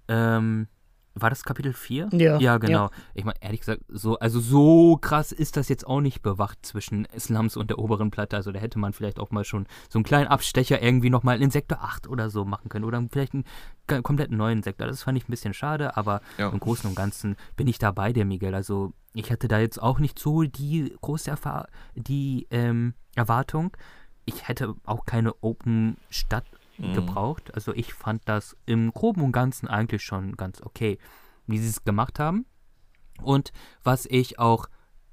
Ähm, 0.08 0.67
war 1.15 1.30
das 1.30 1.43
Kapitel 1.43 1.74
4? 1.74 2.10
Ja. 2.13 2.39
Ja, 2.39 2.58
genau. 2.58 2.86
Ja. 2.86 2.89
Ich 3.13 3.24
meine, 3.24 3.38
ehrlich 3.41 3.60
gesagt, 3.60 3.84
so, 3.88 4.17
also 4.17 4.39
so 4.39 4.98
krass 4.98 5.32
ist 5.32 5.58
das 5.58 5.69
jetzt 5.69 5.86
auch 5.86 6.02
nicht 6.02 6.24
bewacht 6.24 6.65
zwischen 6.65 7.08
Slums 7.17 7.56
und 7.56 7.69
der 7.69 7.78
oberen 7.78 8.10
Platte. 8.10 8.36
Also 8.36 8.52
da 8.52 8.60
hätte 8.60 8.80
man 8.80 8.93
vielleicht 8.93 9.19
auch 9.19 9.30
mal 9.30 9.43
schon 9.43 9.67
so 9.89 10.00
einen 10.00 10.06
kleinen 10.06 10.28
Abstecher 10.28 10.82
irgendwie 10.82 11.12
nochmal 11.12 11.41
in 11.41 11.52
Sektor 11.52 11.84
8 11.84 12.08
oder 12.08 12.30
so 12.30 12.46
machen 12.46 12.69
können. 12.69 12.86
Oder 12.86 13.04
vielleicht 13.12 13.34
einen 13.34 13.46
komplett 14.04 14.32
neuen 14.32 14.63
Sektor. 14.63 14.88
Das 14.88 15.04
fand 15.04 15.17
ich 15.17 15.28
ein 15.28 15.32
bisschen 15.32 15.54
schade, 15.54 15.96
aber 15.98 16.22
ja. 16.39 16.50
im 16.50 16.60
Großen 16.60 16.89
und 16.89 16.96
Ganzen 16.96 17.36
bin 17.56 17.67
ich 17.67 17.78
dabei, 17.78 18.12
der 18.12 18.26
Miguel. 18.26 18.56
Also 18.56 18.93
ich 19.13 19.32
hatte 19.32 19.48
da 19.48 19.60
jetzt 19.60 19.82
auch 19.82 20.00
nicht 20.00 20.17
so 20.17 20.41
die 20.41 20.96
große 21.02 21.30
Erfahrung, 21.30 21.67
die 21.93 22.48
ähm, 22.50 22.96
Erwartung. 23.15 23.78
Ich 24.26 24.48
hätte 24.48 24.74
auch 24.86 25.06
keine 25.06 25.36
Open 25.43 25.98
Stadt 26.10 26.46
mhm. 26.89 26.93
gebraucht. 26.93 27.54
Also 27.54 27.74
ich 27.74 27.93
fand 27.93 28.22
das 28.26 28.58
im 28.65 28.91
Groben 28.91 29.22
und 29.22 29.32
Ganzen 29.32 29.67
eigentlich 29.67 30.04
schon 30.04 30.36
ganz 30.36 30.62
okay, 30.62 30.98
wie 31.48 31.58
sie 31.58 31.69
es 31.69 31.84
gemacht 31.84 32.19
haben. 32.19 32.46
Und 33.22 33.52
was 33.84 34.06
ich 34.06 34.39
auch 34.39 34.67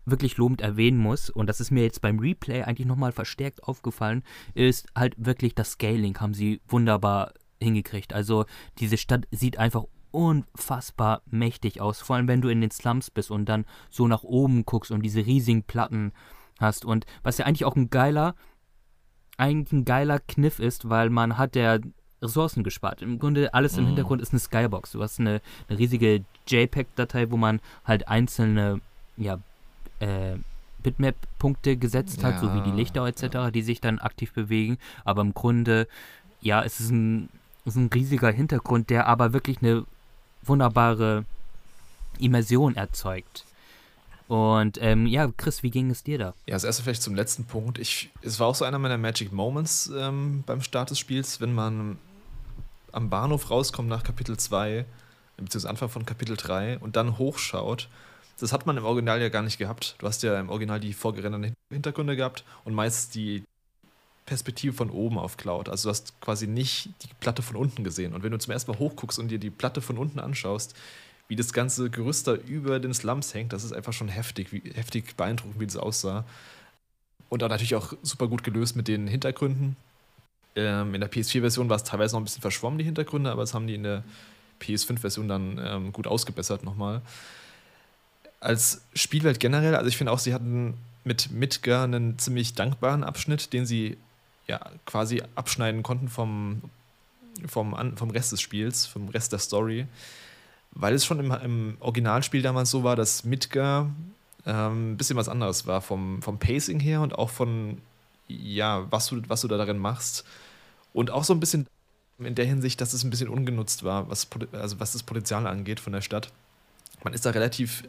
wirklich 0.07 0.37
lobend 0.37 0.61
erwähnen 0.61 0.99
muss, 0.99 1.31
und 1.31 1.47
das 1.47 1.61
ist 1.61 1.71
mir 1.71 1.83
jetzt 1.83 2.01
beim 2.01 2.19
Replay 2.19 2.63
eigentlich 2.63 2.87
nochmal 2.87 3.13
verstärkt 3.13 3.65
aufgefallen, 3.65 4.23
ist 4.55 4.89
halt 4.97 5.15
wirklich 5.19 5.55
das 5.55 5.73
Scaling 5.73 6.19
haben 6.19 6.35
sie 6.35 6.61
wunderbar 6.67 7.35
hingekriegt. 7.61 8.13
Also 8.13 8.47
diese 8.79 8.97
Stadt 8.97 9.27
sieht 9.31 9.59
einfach 9.59 9.85
unfassbar 10.11 11.23
mächtig 11.27 11.81
aus, 11.81 12.01
vor 12.01 12.17
allem 12.17 12.29
wenn 12.29 12.41
du 12.41 12.49
in 12.49 12.61
den 12.61 12.71
Slums 12.71 13.11
bist 13.11 13.31
und 13.31 13.49
dann 13.49 13.65
so 13.91 14.09
nach 14.09 14.25
oben 14.25 14.65
guckst 14.65 14.91
und 14.91 15.03
diese 15.03 15.25
riesigen 15.25 15.63
Platten 15.63 16.13
hast. 16.59 16.85
Und 16.85 17.07
was 17.23 17.39
ja 17.39 17.47
eigentlich 17.47 17.65
auch 17.65 17.77
ein 17.77 17.91
geiler 17.91 18.35
eigentlich 19.41 19.73
ein 19.73 19.85
geiler 19.85 20.21
Kniff 20.21 20.59
ist, 20.59 20.89
weil 20.89 21.11
man 21.11 21.39
hat 21.39 21.57
ja 21.57 21.79
Ressourcen 22.23 22.63
gespart. 22.63 23.03
Im 23.03 23.19
Grunde 23.19 23.55
alles 23.55 23.77
im 23.77 23.85
mhm. 23.85 23.89
Hintergrund 23.89 24.23
ist 24.23 24.33
eine 24.33 24.41
Skybox. 24.41 24.93
Du 24.93 25.03
hast 25.03 25.19
eine, 25.19 25.41
eine 25.69 25.79
riesige 25.79 26.25
JPEG-Datei, 26.47 27.31
wo 27.31 27.37
man 27.37 27.61
halt 27.85 28.09
einzelne 28.09 28.81
ja, 29.17 29.39
äh, 30.01 30.37
Bitmap-Punkte 30.83 31.77
gesetzt 31.77 32.23
hat, 32.23 32.35
ja. 32.35 32.41
so 32.41 32.55
wie 32.55 32.63
die 32.63 32.77
Lichter 32.77 33.05
etc., 33.07 33.23
ja. 33.35 33.51
die 33.51 33.63
sich 33.63 33.81
dann 33.81 33.99
aktiv 33.99 34.33
bewegen. 34.33 34.79
Aber 35.05 35.23
im 35.23 35.35
Grunde, 35.35 35.89
ja, 36.41 36.63
es 36.63 36.81
ist 36.81 36.91
ein, 36.91 37.29
es 37.65 37.75
ist 37.75 37.83
ein 37.83 37.91
riesiger 37.93 38.31
Hintergrund, 38.31 38.91
der 38.91 39.07
aber 39.07 39.33
wirklich 39.33 39.59
eine 39.63 39.85
wunderbare 40.43 41.25
Immersion 42.19 42.77
erzeugt. 42.77 43.45
Und 44.31 44.79
ähm, 44.81 45.07
ja, 45.07 45.29
Chris, 45.37 45.65
wie 45.65 45.73
ging 45.73 45.91
es 45.91 46.05
dir 46.05 46.17
da? 46.17 46.35
Ja, 46.47 46.55
als 46.55 46.63
erstes 46.63 46.85
vielleicht 46.85 47.03
zum 47.03 47.17
letzten 47.17 47.47
Punkt. 47.47 47.81
Ich, 47.81 48.11
es 48.23 48.39
war 48.39 48.47
auch 48.47 48.55
so 48.55 48.65
einer 48.65 48.79
meiner 48.79 48.97
Magic 48.97 49.33
Moments 49.33 49.91
ähm, 49.93 50.45
beim 50.47 50.63
Start 50.63 50.89
des 50.91 51.01
Spiels, 51.01 51.41
wenn 51.41 51.53
man 51.53 51.99
am 52.93 53.11
Bahnhof 53.11 53.51
rauskommt 53.51 53.89
nach 53.89 54.05
Kapitel 54.05 54.37
2, 54.37 54.85
beziehungsweise 55.37 55.69
Anfang 55.69 55.89
von 55.89 56.07
Kapitel 56.07 56.37
3 56.37 56.79
und 56.79 56.95
dann 56.95 57.19
hochschaut. 57.19 57.89
Das 58.39 58.53
hat 58.53 58.67
man 58.67 58.77
im 58.77 58.85
Original 58.85 59.21
ja 59.21 59.31
gar 59.31 59.43
nicht 59.43 59.59
gehabt. 59.59 59.97
Du 59.99 60.07
hast 60.07 60.23
ja 60.23 60.39
im 60.39 60.49
Original 60.49 60.79
die 60.79 60.93
vorgerenderten 60.93 61.57
Hintergründe 61.69 62.15
gehabt 62.15 62.45
und 62.65 62.73
meist 62.73 63.17
die 63.17 63.43
Perspektive 64.27 64.75
von 64.75 64.91
oben 64.91 65.19
auf 65.19 65.39
Cloud. 65.39 65.69
Also 65.69 65.89
du 65.89 65.91
hast 65.91 66.21
quasi 66.21 66.47
nicht 66.47 66.91
die 67.03 67.09
Platte 67.19 67.43
von 67.43 67.57
unten 67.57 67.83
gesehen. 67.83 68.15
Und 68.15 68.23
wenn 68.23 68.31
du 68.31 68.39
zum 68.39 68.53
ersten 68.53 68.71
Mal 68.71 68.79
hochguckst 68.79 69.19
und 69.19 69.27
dir 69.27 69.41
die 69.41 69.51
Platte 69.51 69.81
von 69.81 69.99
unten 69.99 70.21
anschaust, 70.21 70.77
wie 71.31 71.37
das 71.37 71.53
ganze 71.53 71.91
Gerüst 71.91 72.27
da 72.27 72.35
über 72.35 72.81
den 72.81 72.93
Slums 72.93 73.33
hängt, 73.35 73.53
das 73.53 73.63
ist 73.63 73.73
einfach 73.73 73.93
schon 73.93 74.09
heftig, 74.09 74.53
wie, 74.53 74.63
heftig 74.75 75.17
beeindruckend, 75.17 75.61
wie 75.61 75.67
das 75.67 75.77
aussah. 75.77 76.25
Und 77.29 77.45
auch 77.45 77.49
natürlich 77.49 77.77
auch 77.77 77.93
super 78.03 78.27
gut 78.27 78.43
gelöst 78.43 78.75
mit 78.75 78.89
den 78.89 79.07
Hintergründen. 79.07 79.77
Ähm, 80.57 80.93
in 80.93 81.01
der 81.01 81.09
PS4-Version 81.09 81.69
war 81.69 81.77
es 81.77 81.85
teilweise 81.85 82.17
noch 82.17 82.21
ein 82.21 82.25
bisschen 82.25 82.43
verschwommen, 82.43 82.81
die 82.81 82.85
Hintergründe, 82.85 83.31
aber 83.31 83.43
das 83.43 83.55
haben 83.55 83.69
die 83.69 83.77
in 83.77 83.85
der 83.85 84.03
PS5-Version 84.61 85.29
dann 85.29 85.61
ähm, 85.65 85.93
gut 85.93 86.09
ausgebessert 86.09 86.65
nochmal. 86.65 87.01
Als 88.41 88.83
Spielwelt 88.95 89.39
generell, 89.39 89.77
also 89.77 89.87
ich 89.87 89.97
finde 89.97 90.11
auch, 90.11 90.19
sie 90.19 90.35
hatten 90.35 90.75
mit 91.05 91.31
Midgar 91.31 91.85
einen 91.85 92.19
ziemlich 92.19 92.55
dankbaren 92.55 93.05
Abschnitt, 93.05 93.53
den 93.53 93.67
sie 93.67 93.99
ja 94.49 94.59
quasi 94.85 95.23
abschneiden 95.37 95.85
konnten 95.85 96.09
vom, 96.09 96.63
vom, 97.47 97.97
vom 97.97 98.11
Rest 98.11 98.33
des 98.33 98.41
Spiels, 98.41 98.87
vom 98.87 99.11
Rest 99.11 99.31
der 99.31 99.39
Story 99.39 99.87
weil 100.73 100.95
es 100.95 101.05
schon 101.05 101.21
im, 101.21 101.31
im 101.31 101.77
Originalspiel 101.81 102.43
damals 102.43 102.71
so 102.71 102.85
war, 102.85 102.97
dass 102.97 103.25
Midgar 103.25 103.91
ähm, 104.47 104.93
ein 104.93 104.97
bisschen 104.97 105.17
was 105.17 105.29
anderes 105.29 105.67
war 105.67 105.81
vom, 105.81 106.23
vom 106.23 106.39
Pacing 106.39 106.81
her 106.81 107.01
und 107.01 107.19
auch 107.19 107.31
von, 107.31 107.79
ja, 108.29 108.87
was 108.91 109.07
du, 109.07 109.23
was 109.29 109.41
du 109.43 109.49
da 109.49 109.57
darin 109.57 109.79
machst. 109.79 110.25
Und 110.93 111.11
auch 111.11 111.25
so 111.25 111.35
ein 111.35 111.41
bisschen 111.41 111.67
in 112.19 112.35
der 112.35 112.45
Hinsicht, 112.45 112.81
dass 112.81 112.93
es 112.93 113.05
ein 113.05 113.11
bisschen 113.11 113.29
ungenutzt 113.29 113.85
war, 113.85 114.09
was, 114.09 114.29
also 114.53 114.81
was 114.81 114.93
das 114.93 115.03
Potenzial 115.03 115.47
angeht 115.47 115.81
von 115.81 115.93
der 115.93 116.01
Stadt. 116.01 116.33
Man 117.03 117.15
ist 117.15 117.25
da 117.25 117.31
relativ 117.31 117.85